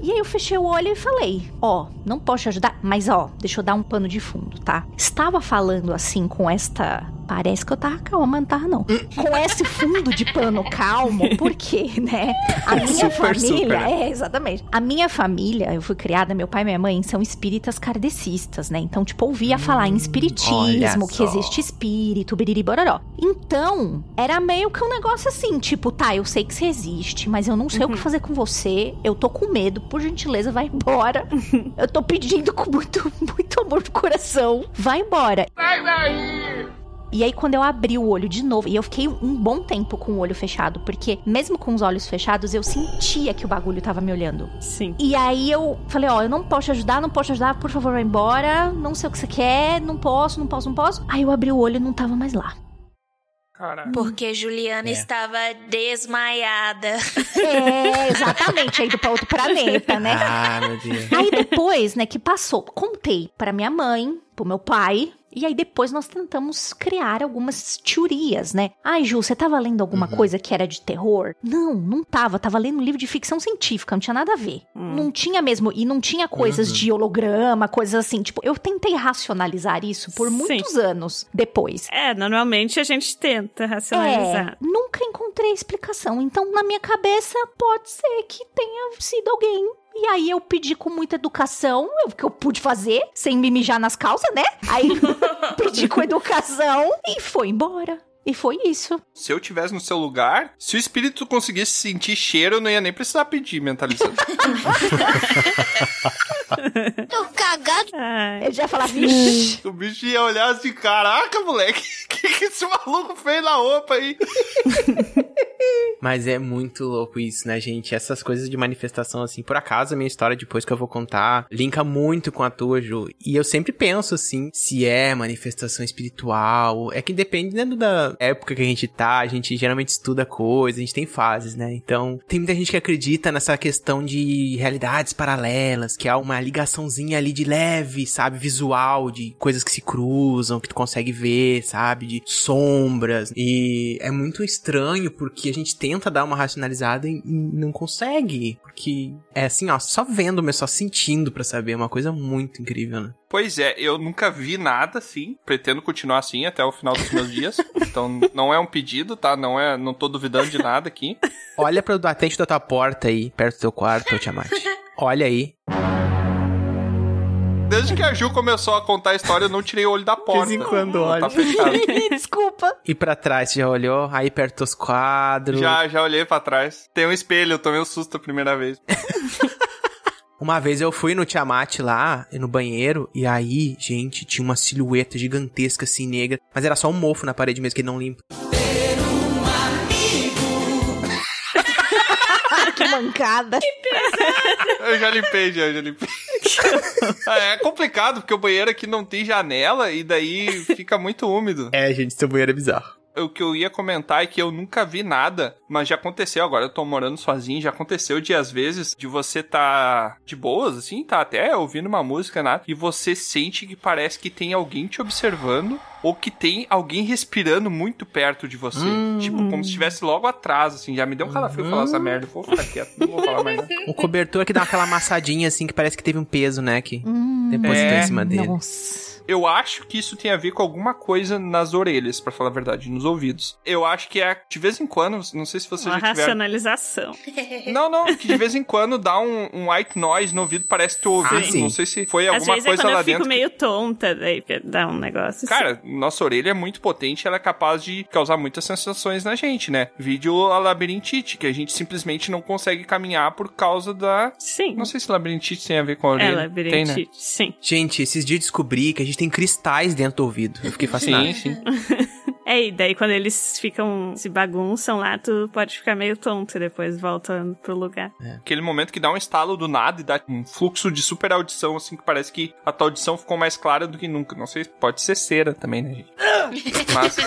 E 0.00 0.12
aí 0.12 0.18
eu 0.18 0.24
fechei 0.24 0.56
o 0.56 0.64
olho 0.64 0.88
e 0.88 0.96
falei: 0.96 1.50
Ó, 1.60 1.86
não 2.04 2.18
posso 2.18 2.44
te 2.44 2.48
ajudar, 2.48 2.78
mas 2.82 3.08
ó, 3.08 3.30
deixa 3.38 3.60
eu 3.60 3.64
dar 3.64 3.74
um 3.74 3.82
pano 3.82 4.08
de 4.08 4.20
fundo, 4.20 4.58
tá? 4.60 4.86
Estava 4.96 5.40
falando 5.40 5.92
assim 5.92 6.28
com 6.28 6.48
esta. 6.48 7.06
Parece 7.28 7.64
que 7.64 7.72
eu 7.74 7.76
tava 7.76 7.98
calma, 7.98 8.26
mas 8.26 8.40
não 8.40 8.46
tava, 8.46 8.66
não. 8.66 8.84
Com 8.84 9.36
esse 9.36 9.62
fundo 9.62 10.10
de 10.14 10.24
pano 10.32 10.64
calmo, 10.70 11.36
porque, 11.36 12.00
né? 12.00 12.32
A 12.66 12.74
minha 12.76 12.88
Super, 12.88 13.10
família. 13.36 13.58
super. 13.58 13.82
É, 13.82 14.08
exatamente. 14.08 14.64
A 14.72 14.80
minha 14.80 15.10
família, 15.10 15.74
eu 15.74 15.82
fui 15.82 15.94
criada, 15.94 16.34
meu 16.34 16.48
pai 16.48 16.62
e 16.62 16.64
minha 16.64 16.78
mãe 16.78 17.02
são 17.02 17.20
espíritas 17.20 17.78
kardecistas, 17.78 18.70
né? 18.70 18.78
Então, 18.78 19.04
tipo, 19.04 19.26
ouvia 19.26 19.58
falar 19.58 19.88
em 19.88 19.94
espiritismo, 19.96 21.06
que 21.06 21.22
existe 21.22 21.60
espírito, 21.60 22.34
biriri 22.34 22.62
bororó. 22.62 23.00
Então, 23.18 24.02
era 24.16 24.40
meio 24.40 24.70
que 24.70 24.82
um 24.82 24.88
negócio 24.88 25.28
assim, 25.28 25.58
tipo, 25.58 25.92
tá, 25.92 26.16
eu 26.16 26.24
sei 26.24 26.44
que 26.44 26.54
você 26.54 26.64
existe, 26.64 27.28
mas 27.28 27.46
eu 27.46 27.56
não 27.56 27.68
sei 27.68 27.84
o 27.84 27.90
que 27.90 27.98
fazer 27.98 28.20
com 28.20 28.32
você. 28.32 28.94
Eu 29.04 29.14
tô 29.14 29.28
com 29.28 29.52
medo, 29.52 29.82
por 29.82 30.00
gentileza, 30.00 30.50
vai 30.50 30.70
embora. 30.72 31.28
eu 31.76 31.86
tô 31.86 32.02
pedindo 32.02 32.54
com 32.54 32.70
muito, 32.70 33.12
muito 33.20 33.60
amor 33.60 33.82
do 33.82 33.90
coração. 33.90 34.64
Vai 34.72 35.00
embora. 35.00 35.46
Sai 35.54 35.84
daí! 35.84 36.77
E 37.10 37.24
aí, 37.24 37.32
quando 37.32 37.54
eu 37.54 37.62
abri 37.62 37.96
o 37.96 38.06
olho 38.06 38.28
de 38.28 38.42
novo, 38.42 38.68
e 38.68 38.76
eu 38.76 38.82
fiquei 38.82 39.08
um 39.08 39.34
bom 39.34 39.60
tempo 39.60 39.96
com 39.96 40.12
o 40.12 40.18
olho 40.18 40.34
fechado, 40.34 40.80
porque 40.80 41.18
mesmo 41.24 41.58
com 41.58 41.74
os 41.74 41.82
olhos 41.82 42.06
fechados, 42.06 42.52
eu 42.52 42.62
sentia 42.62 43.32
que 43.32 43.44
o 43.44 43.48
bagulho 43.48 43.80
tava 43.80 44.00
me 44.00 44.12
olhando. 44.12 44.48
Sim. 44.60 44.94
E 44.98 45.14
aí 45.14 45.50
eu 45.50 45.78
falei, 45.88 46.08
ó, 46.10 46.22
eu 46.22 46.28
não 46.28 46.44
posso 46.44 46.66
te 46.66 46.70
ajudar, 46.72 47.00
não 47.00 47.10
posso 47.10 47.28
te 47.28 47.32
ajudar, 47.32 47.58
por 47.58 47.70
favor, 47.70 47.92
vai 47.92 48.02
embora. 48.02 48.70
Não 48.70 48.94
sei 48.94 49.08
o 49.08 49.12
que 49.12 49.18
você 49.18 49.26
quer, 49.26 49.80
não 49.80 49.96
posso, 49.96 50.38
não 50.38 50.46
posso, 50.46 50.68
não 50.68 50.74
posso. 50.74 51.04
Aí 51.08 51.22
eu 51.22 51.30
abri 51.30 51.50
o 51.50 51.58
olho 51.58 51.76
e 51.76 51.80
não 51.80 51.92
tava 51.92 52.14
mais 52.14 52.34
lá. 52.34 52.54
Caralho. 53.58 53.90
Porque 53.90 54.32
Juliana 54.34 54.88
estava 54.88 55.38
desmaiada. 55.68 56.96
É, 57.38 58.08
exatamente, 58.08 58.82
aí 58.82 58.88
do 58.88 58.98
pra 58.98 59.10
outro 59.10 59.26
planeta, 59.26 59.98
né? 59.98 60.12
Ah, 60.12 60.60
meu 60.60 60.76
Deus. 60.78 61.12
Aí 61.12 61.30
depois, 61.30 61.94
né, 61.94 62.04
que 62.04 62.18
passou, 62.18 62.62
contei 62.62 63.30
pra 63.38 63.52
minha 63.52 63.70
mãe, 63.70 64.18
pro 64.34 64.44
meu 64.44 64.58
pai. 64.58 65.12
E 65.34 65.44
aí 65.44 65.54
depois 65.54 65.92
nós 65.92 66.08
tentamos 66.08 66.72
criar 66.72 67.22
algumas 67.22 67.76
teorias, 67.76 68.54
né? 68.54 68.70
Ai, 68.82 69.04
Ju, 69.04 69.22
você 69.22 69.36
tava 69.36 69.58
lendo 69.58 69.80
alguma 69.80 70.08
coisa 70.08 70.38
que 70.38 70.54
era 70.54 70.66
de 70.66 70.80
terror? 70.80 71.34
Não, 71.42 71.74
não 71.74 72.02
tava. 72.02 72.38
Tava 72.38 72.58
lendo 72.58 72.78
um 72.78 72.82
livro 72.82 72.98
de 72.98 73.06
ficção 73.06 73.38
científica, 73.38 73.94
não 73.94 74.00
tinha 74.00 74.14
nada 74.14 74.32
a 74.32 74.36
ver. 74.36 74.62
Não 74.74 75.10
tinha 75.10 75.42
mesmo. 75.42 75.72
E 75.72 75.84
não 75.84 76.00
tinha 76.00 76.26
coisas 76.28 76.72
de 76.72 76.90
holograma, 76.90 77.68
coisas 77.68 78.06
assim. 78.06 78.22
Tipo, 78.22 78.40
eu 78.44 78.56
tentei 78.56 78.94
racionalizar 78.94 79.84
isso 79.84 80.10
por 80.12 80.28
Sim. 80.28 80.36
muitos 80.36 80.76
anos 80.76 81.26
depois. 81.32 81.88
É, 81.92 82.14
normalmente 82.14 82.80
a 82.80 82.84
gente 82.84 83.16
tenta 83.16 83.66
racionalizar. 83.66 84.52
É, 84.52 84.56
nunca 84.60 85.04
encontrei 85.04 85.52
explicação. 85.52 86.20
Então, 86.22 86.50
na 86.52 86.62
minha 86.62 86.80
cabeça, 86.80 87.38
pode 87.56 87.90
ser 87.90 88.22
que 88.28 88.44
tenha 88.54 88.92
sido 88.98 89.28
alguém. 89.28 89.70
E 90.00 90.06
aí 90.06 90.30
eu 90.30 90.40
pedi 90.40 90.76
com 90.76 90.88
muita 90.88 91.16
educação, 91.16 91.90
o 92.06 92.10
que 92.10 92.22
eu 92.22 92.30
pude 92.30 92.60
fazer, 92.60 93.02
sem 93.12 93.36
me 93.36 93.50
mijar 93.50 93.80
nas 93.80 93.96
calças, 93.96 94.32
né? 94.32 94.44
Aí 94.68 94.90
pedi 95.58 95.88
com 95.88 96.00
educação 96.00 96.88
e 97.04 97.20
foi 97.20 97.48
embora. 97.48 98.07
E 98.28 98.34
foi 98.34 98.58
isso. 98.62 99.00
Se 99.14 99.32
eu 99.32 99.40
tivesse 99.40 99.72
no 99.72 99.80
seu 99.80 99.96
lugar, 99.96 100.52
se 100.58 100.76
o 100.76 100.78
espírito 100.78 101.26
conseguisse 101.26 101.72
sentir 101.72 102.14
cheiro, 102.14 102.56
eu 102.56 102.60
não 102.60 102.70
ia 102.70 102.78
nem 102.78 102.92
precisar 102.92 103.24
pedir 103.24 103.58
mentalizando. 103.58 104.14
Tô 107.08 107.24
cagado. 107.34 107.90
Eu 108.44 108.52
já 108.52 108.64
ia 108.64 108.68
falar, 108.68 108.86
vixe. 108.86 109.66
o 109.66 109.72
bicho 109.72 110.04
ia 110.04 110.22
olhar 110.22 110.50
assim, 110.50 110.74
caraca, 110.74 111.40
moleque, 111.40 111.80
o 111.80 111.84
que, 112.08 112.28
que 112.28 112.44
esse 112.44 112.66
maluco 112.66 113.16
fez 113.16 113.42
na 113.42 113.54
roupa 113.54 113.94
aí? 113.94 114.14
Mas 116.00 116.26
é 116.26 116.38
muito 116.38 116.84
louco 116.84 117.18
isso, 117.18 117.48
né, 117.48 117.60
gente? 117.60 117.94
Essas 117.94 118.22
coisas 118.22 118.48
de 118.48 118.56
manifestação, 118.56 119.22
assim. 119.22 119.42
Por 119.42 119.56
acaso, 119.56 119.94
a 119.94 119.96
minha 119.96 120.06
história, 120.06 120.36
depois 120.36 120.64
que 120.64 120.72
eu 120.72 120.76
vou 120.76 120.86
contar, 120.86 121.46
linka 121.50 121.82
muito 121.82 122.30
com 122.30 122.42
a 122.42 122.50
tua, 122.50 122.80
Ju. 122.80 123.08
E 123.24 123.34
eu 123.34 123.42
sempre 123.42 123.72
penso, 123.72 124.14
assim, 124.14 124.50
se 124.52 124.86
é 124.86 125.14
manifestação 125.14 125.84
espiritual. 125.84 126.92
É 126.92 127.02
que 127.02 127.12
dependendo 127.12 127.76
da 127.76 128.16
época 128.18 128.54
que 128.54 128.62
a 128.62 128.64
gente 128.64 128.86
tá, 128.86 129.18
a 129.18 129.26
gente 129.26 129.56
geralmente 129.56 129.88
estuda 129.88 130.24
coisas, 130.24 130.78
a 130.78 130.80
gente 130.80 130.94
tem 130.94 131.06
fases, 131.06 131.54
né? 131.54 131.72
Então, 131.74 132.18
tem 132.26 132.40
muita 132.40 132.54
gente 132.54 132.70
que 132.70 132.76
acredita 132.76 133.30
nessa 133.32 133.56
questão 133.56 134.04
de 134.04 134.56
realidades 134.56 135.12
paralelas, 135.12 135.96
que 135.96 136.08
há 136.08 136.16
uma 136.16 136.40
ligaçãozinha 136.40 137.18
ali 137.18 137.32
de 137.32 137.44
leve, 137.44 138.06
sabe? 138.06 138.38
Visual, 138.38 139.10
de 139.10 139.34
coisas 139.38 139.62
que 139.62 139.70
se 139.70 139.80
cruzam, 139.80 140.60
que 140.60 140.68
tu 140.68 140.74
consegue 140.74 141.12
ver, 141.12 141.62
sabe? 141.62 142.06
De 142.06 142.22
sombras. 142.24 143.32
E 143.36 143.98
é 144.00 144.10
muito 144.10 144.42
estranho 144.42 145.10
porque 145.10 145.48
a 145.48 145.54
gente 145.54 145.76
tenta 145.76 146.10
dar 146.10 146.24
uma 146.24 146.36
racionalizada 146.36 147.08
e 147.08 147.22
não 147.24 147.72
consegue. 147.72 148.58
Porque 148.62 149.12
é 149.34 149.44
assim, 149.46 149.70
ó, 149.70 149.78
só 149.78 150.04
vendo, 150.04 150.42
mas 150.42 150.56
só 150.56 150.66
sentindo 150.66 151.30
pra 151.30 151.44
saber. 151.44 151.72
É 151.72 151.76
uma 151.76 151.88
coisa 151.88 152.12
muito 152.12 152.60
incrível, 152.62 153.00
né? 153.00 153.14
Pois 153.28 153.58
é, 153.58 153.74
eu 153.76 153.98
nunca 153.98 154.30
vi 154.30 154.56
nada 154.56 154.98
assim. 154.98 155.36
Pretendo 155.44 155.82
continuar 155.82 156.18
assim 156.18 156.46
até 156.46 156.64
o 156.64 156.72
final 156.72 156.94
dos 156.94 157.10
meus 157.10 157.30
dias. 157.30 157.56
Então 157.88 158.20
não 158.34 158.52
é 158.54 158.58
um 158.58 158.66
pedido, 158.66 159.16
tá? 159.16 159.34
Não 159.34 159.58
é, 159.58 159.76
não 159.76 159.92
tô 159.94 160.08
duvidando 160.08 160.48
de 160.50 160.58
nada 160.58 160.88
aqui. 160.88 161.16
Olha 161.56 161.82
pro 161.82 161.98
atente 162.06 162.36
da 162.38 162.44
tua 162.46 162.60
porta 162.60 163.08
aí, 163.08 163.30
perto 163.30 163.56
do 163.56 163.60
teu 163.60 163.72
quarto, 163.72 164.16
Tiamat. 164.18 164.48
Olha 164.96 165.24
aí. 165.26 165.54
Desde 167.68 167.94
que 167.94 168.02
a 168.02 168.14
Ju 168.14 168.30
começou 168.30 168.74
a 168.76 168.82
contar 168.84 169.10
a 169.10 169.14
história, 169.14 169.46
eu 169.46 169.48
não 169.48 169.62
tirei 169.62 169.84
o 169.84 169.90
olho 169.90 170.04
da 170.04 170.16
porta. 170.16 170.46
De 170.46 170.56
vez 170.56 170.60
em 170.60 170.64
quando 170.64 170.92
Tá 170.92 171.00
olha. 171.00 171.30
fechado. 171.30 171.72
Desculpa. 172.10 172.76
E 172.86 172.94
pra 172.94 173.16
trás, 173.16 173.50
você 173.50 173.60
já 173.60 173.68
olhou? 173.68 174.08
Aí 174.12 174.30
perto 174.30 174.58
dos 174.64 174.74
quadros. 174.74 175.58
Já, 175.58 175.88
já 175.88 176.02
olhei 176.02 176.24
pra 176.24 176.40
trás. 176.40 176.88
Tem 176.94 177.06
um 177.06 177.12
espelho, 177.12 177.54
eu 177.54 177.58
tomei 177.58 177.80
um 177.80 177.84
susto 177.84 178.16
a 178.16 178.20
primeira 178.20 178.56
vez. 178.56 178.80
Uma 180.40 180.60
vez 180.60 180.80
eu 180.80 180.92
fui 180.92 181.16
no 181.16 181.24
Tiamat 181.24 181.80
lá, 181.80 182.24
no 182.32 182.46
banheiro, 182.46 183.10
e 183.12 183.26
aí, 183.26 183.76
gente, 183.76 184.24
tinha 184.24 184.44
uma 184.44 184.54
silhueta 184.54 185.18
gigantesca 185.18 185.84
assim, 185.84 186.06
negra. 186.06 186.38
Mas 186.54 186.64
era 186.64 186.76
só 186.76 186.88
um 186.88 186.92
mofo 186.92 187.26
na 187.26 187.34
parede 187.34 187.60
mesmo 187.60 187.74
que 187.74 187.80
ele 187.80 187.86
não 187.86 187.98
limpa. 187.98 188.22
Que 192.76 192.86
mancada. 192.86 193.58
Eu 194.86 194.98
já 195.00 195.10
limpei, 195.10 195.52
já, 195.52 195.72
já 195.72 195.80
limpei. 195.80 196.08
É 197.26 197.56
complicado, 197.56 198.20
porque 198.20 198.32
o 198.32 198.38
banheiro 198.38 198.70
aqui 198.70 198.86
não 198.86 199.04
tem 199.04 199.24
janela 199.24 199.90
e 199.90 200.04
daí 200.04 200.64
fica 200.76 200.96
muito 200.96 201.28
úmido. 201.28 201.70
É, 201.72 201.92
gente, 201.92 202.14
seu 202.14 202.28
banheiro 202.28 202.52
é 202.52 202.54
bizarro. 202.54 202.96
O 203.18 203.28
que 203.28 203.42
eu 203.42 203.54
ia 203.56 203.68
comentar 203.70 204.22
é 204.22 204.26
que 204.26 204.40
eu 204.40 204.50
nunca 204.50 204.84
vi 204.84 205.02
nada, 205.02 205.56
mas 205.68 205.88
já 205.88 205.94
aconteceu. 205.94 206.44
Agora 206.44 206.64
eu 206.64 206.68
tô 206.68 206.84
morando 206.84 207.16
sozinho, 207.16 207.60
já 207.60 207.70
aconteceu 207.70 208.20
de 208.20 208.34
às 208.34 208.50
vezes 208.50 208.94
de 208.98 209.06
você 209.06 209.42
tá 209.42 210.16
de 210.24 210.36
boas, 210.36 210.76
assim, 210.76 211.02
tá 211.04 211.20
até 211.20 211.54
ouvindo 211.56 211.86
uma 211.86 212.02
música, 212.02 212.42
nada, 212.42 212.62
e 212.66 212.74
você 212.74 213.14
sente 213.14 213.66
que 213.66 213.76
parece 213.76 214.18
que 214.18 214.30
tem 214.30 214.52
alguém 214.52 214.86
te 214.86 215.00
observando 215.00 215.78
ou 216.02 216.14
que 216.14 216.30
tem 216.30 216.64
alguém 216.70 217.02
respirando 217.02 217.68
muito 217.68 218.06
perto 218.06 218.46
de 218.46 218.56
você. 218.56 218.78
Tipo, 219.18 219.38
como 219.50 219.64
se 219.64 219.70
estivesse 219.70 220.04
logo 220.04 220.26
atrás, 220.28 220.74
assim. 220.74 220.94
Já 220.94 221.04
me 221.04 221.16
deu 221.16 221.26
um 221.26 221.32
calafrio 221.32 221.68
falar 221.68 221.84
essa 221.84 221.98
merda. 221.98 222.24
Eu 222.26 222.30
vou 222.30 222.44
ficar 222.44 222.62
quieto, 222.64 222.92
não 222.98 223.08
vou 223.08 223.24
falar 223.24 223.42
mais 223.42 223.56
nada. 223.56 223.68
O 223.88 223.94
cobertor 223.94 224.44
que 224.44 224.52
dá 224.52 224.62
aquela 224.62 224.84
amassadinha 224.84 225.48
assim, 225.48 225.66
que 225.66 225.72
parece 225.72 225.96
que 225.96 226.02
teve 226.02 226.16
um 226.18 226.24
peso, 226.24 226.62
né? 226.62 226.80
Que 226.80 226.98
depositou 227.50 227.74
É. 227.74 228.00
em 228.00 228.06
cima 228.06 228.24
dele. 228.24 228.46
Nossa. 228.46 229.07
Eu 229.28 229.46
acho 229.46 229.86
que 229.86 229.98
isso 229.98 230.16
tem 230.16 230.30
a 230.30 230.36
ver 230.36 230.52
com 230.52 230.62
alguma 230.62 230.94
coisa 230.94 231.38
nas 231.38 231.74
orelhas, 231.74 232.18
pra 232.18 232.32
falar 232.32 232.48
a 232.50 232.52
verdade, 232.52 232.90
nos 232.90 233.04
ouvidos. 233.04 233.58
Eu 233.64 233.84
acho 233.84 234.08
que 234.08 234.20
é 234.20 234.40
de 234.48 234.58
vez 234.58 234.80
em 234.80 234.86
quando, 234.86 235.20
não 235.34 235.44
sei 235.44 235.60
se 235.60 235.68
você 235.68 235.88
Uma 235.88 236.00
já 236.00 236.08
tiver. 236.08 236.22
racionalização. 236.22 237.12
Não, 237.68 237.90
não, 237.90 238.06
que 238.16 238.26
de 238.26 238.36
vez 238.36 238.54
em 238.54 238.62
quando 238.64 238.96
dá 238.98 239.18
um, 239.20 239.48
um 239.52 239.70
white 239.70 239.98
noise 239.98 240.34
no 240.34 240.42
ouvido, 240.42 240.64
parece 240.66 240.96
que 240.96 241.02
tu 241.02 241.12
ouve. 241.12 241.36
Ah, 241.36 241.42
sim. 241.42 241.60
Não 241.62 241.70
sei 241.70 241.84
se 241.84 242.06
foi 242.06 242.26
Às 242.28 242.34
alguma 242.36 242.54
vezes 242.54 242.66
é 242.66 242.68
coisa 242.70 242.82
quando 242.82 242.92
lá 242.94 243.00
eu 243.00 243.04
fico 243.04 243.18
dentro. 243.18 243.22
que- 243.24 243.28
meio 243.28 243.50
tonta, 243.50 244.14
daí 244.14 244.42
dá 244.64 244.86
um 244.86 244.96
negócio 244.98 245.28
assim. 245.28 245.46
Cara, 245.46 245.80
nossa 245.84 246.24
orelha 246.24 246.50
é 246.50 246.54
muito 246.54 246.80
potente, 246.80 247.26
ela 247.26 247.36
é 247.36 247.40
capaz 247.40 247.84
de 247.84 248.04
causar 248.10 248.36
muitas 248.36 248.64
sensações 248.64 249.24
na 249.24 249.34
gente, 249.34 249.70
né? 249.70 249.88
Vídeo 249.98 250.46
a 250.46 250.58
labirintite, 250.58 251.36
que 251.36 251.46
a 251.46 251.52
gente 251.52 251.72
simplesmente 251.72 252.30
não 252.30 252.40
consegue 252.40 252.84
caminhar 252.84 253.32
por 253.32 253.52
causa 253.52 253.92
da. 253.92 254.32
Sim. 254.38 254.74
Não 254.74 254.84
sei 254.84 254.98
se 255.00 255.10
labirintite 255.10 255.66
tem 255.66 255.78
a 255.78 255.82
ver 255.82 255.96
com 255.96 256.06
a 256.08 256.10
orelha. 256.12 256.28
É 256.28 256.48
Tem, 256.48 256.84
né? 256.84 256.92
labirintite, 256.94 257.10
sim. 257.14 257.54
Gente, 257.60 258.02
esses 258.02 258.24
dias 258.24 258.38
eu 258.38 258.40
descobri 258.40 258.92
que 258.92 259.02
a 259.02 259.06
gente 259.06 259.17
tem 259.18 259.28
cristais 259.28 259.96
dentro 259.96 260.18
do 260.18 260.24
ouvido. 260.24 260.60
Eu 260.62 260.70
fiquei 260.70 260.86
fascinado. 260.86 261.26
Sim, 261.26 261.34
sim. 261.34 261.56
É, 262.48 262.68
e 262.68 262.72
daí 262.72 262.94
quando 262.94 263.10
eles 263.10 263.58
ficam, 263.60 264.14
se 264.16 264.26
bagunçam 264.26 264.96
lá, 264.96 265.18
tu 265.18 265.50
pode 265.52 265.76
ficar 265.76 265.94
meio 265.94 266.16
tonto 266.16 266.58
depois 266.58 266.98
volta 266.98 267.44
pro 267.62 267.76
lugar. 267.76 268.10
Aquele 268.36 268.62
momento 268.62 268.90
que 268.90 268.98
dá 268.98 269.12
um 269.12 269.18
estalo 269.18 269.54
do 269.54 269.68
nada 269.68 270.00
e 270.00 270.04
dá 270.04 270.18
um 270.26 270.42
fluxo 270.46 270.90
de 270.90 271.02
super 271.02 271.30
audição, 271.30 271.76
assim, 271.76 271.94
que 271.94 272.02
parece 272.02 272.32
que 272.32 272.54
a 272.64 272.72
tua 272.72 272.86
audição 272.86 273.18
ficou 273.18 273.36
mais 273.36 273.54
clara 273.58 273.86
do 273.86 273.98
que 273.98 274.08
nunca. 274.08 274.34
Não 274.34 274.46
sei, 274.46 274.64
pode 274.64 275.02
ser 275.02 275.14
cera 275.14 275.52
também, 275.52 275.82
né, 275.82 275.92
gente? 275.92 276.12
Mas. 276.94 277.18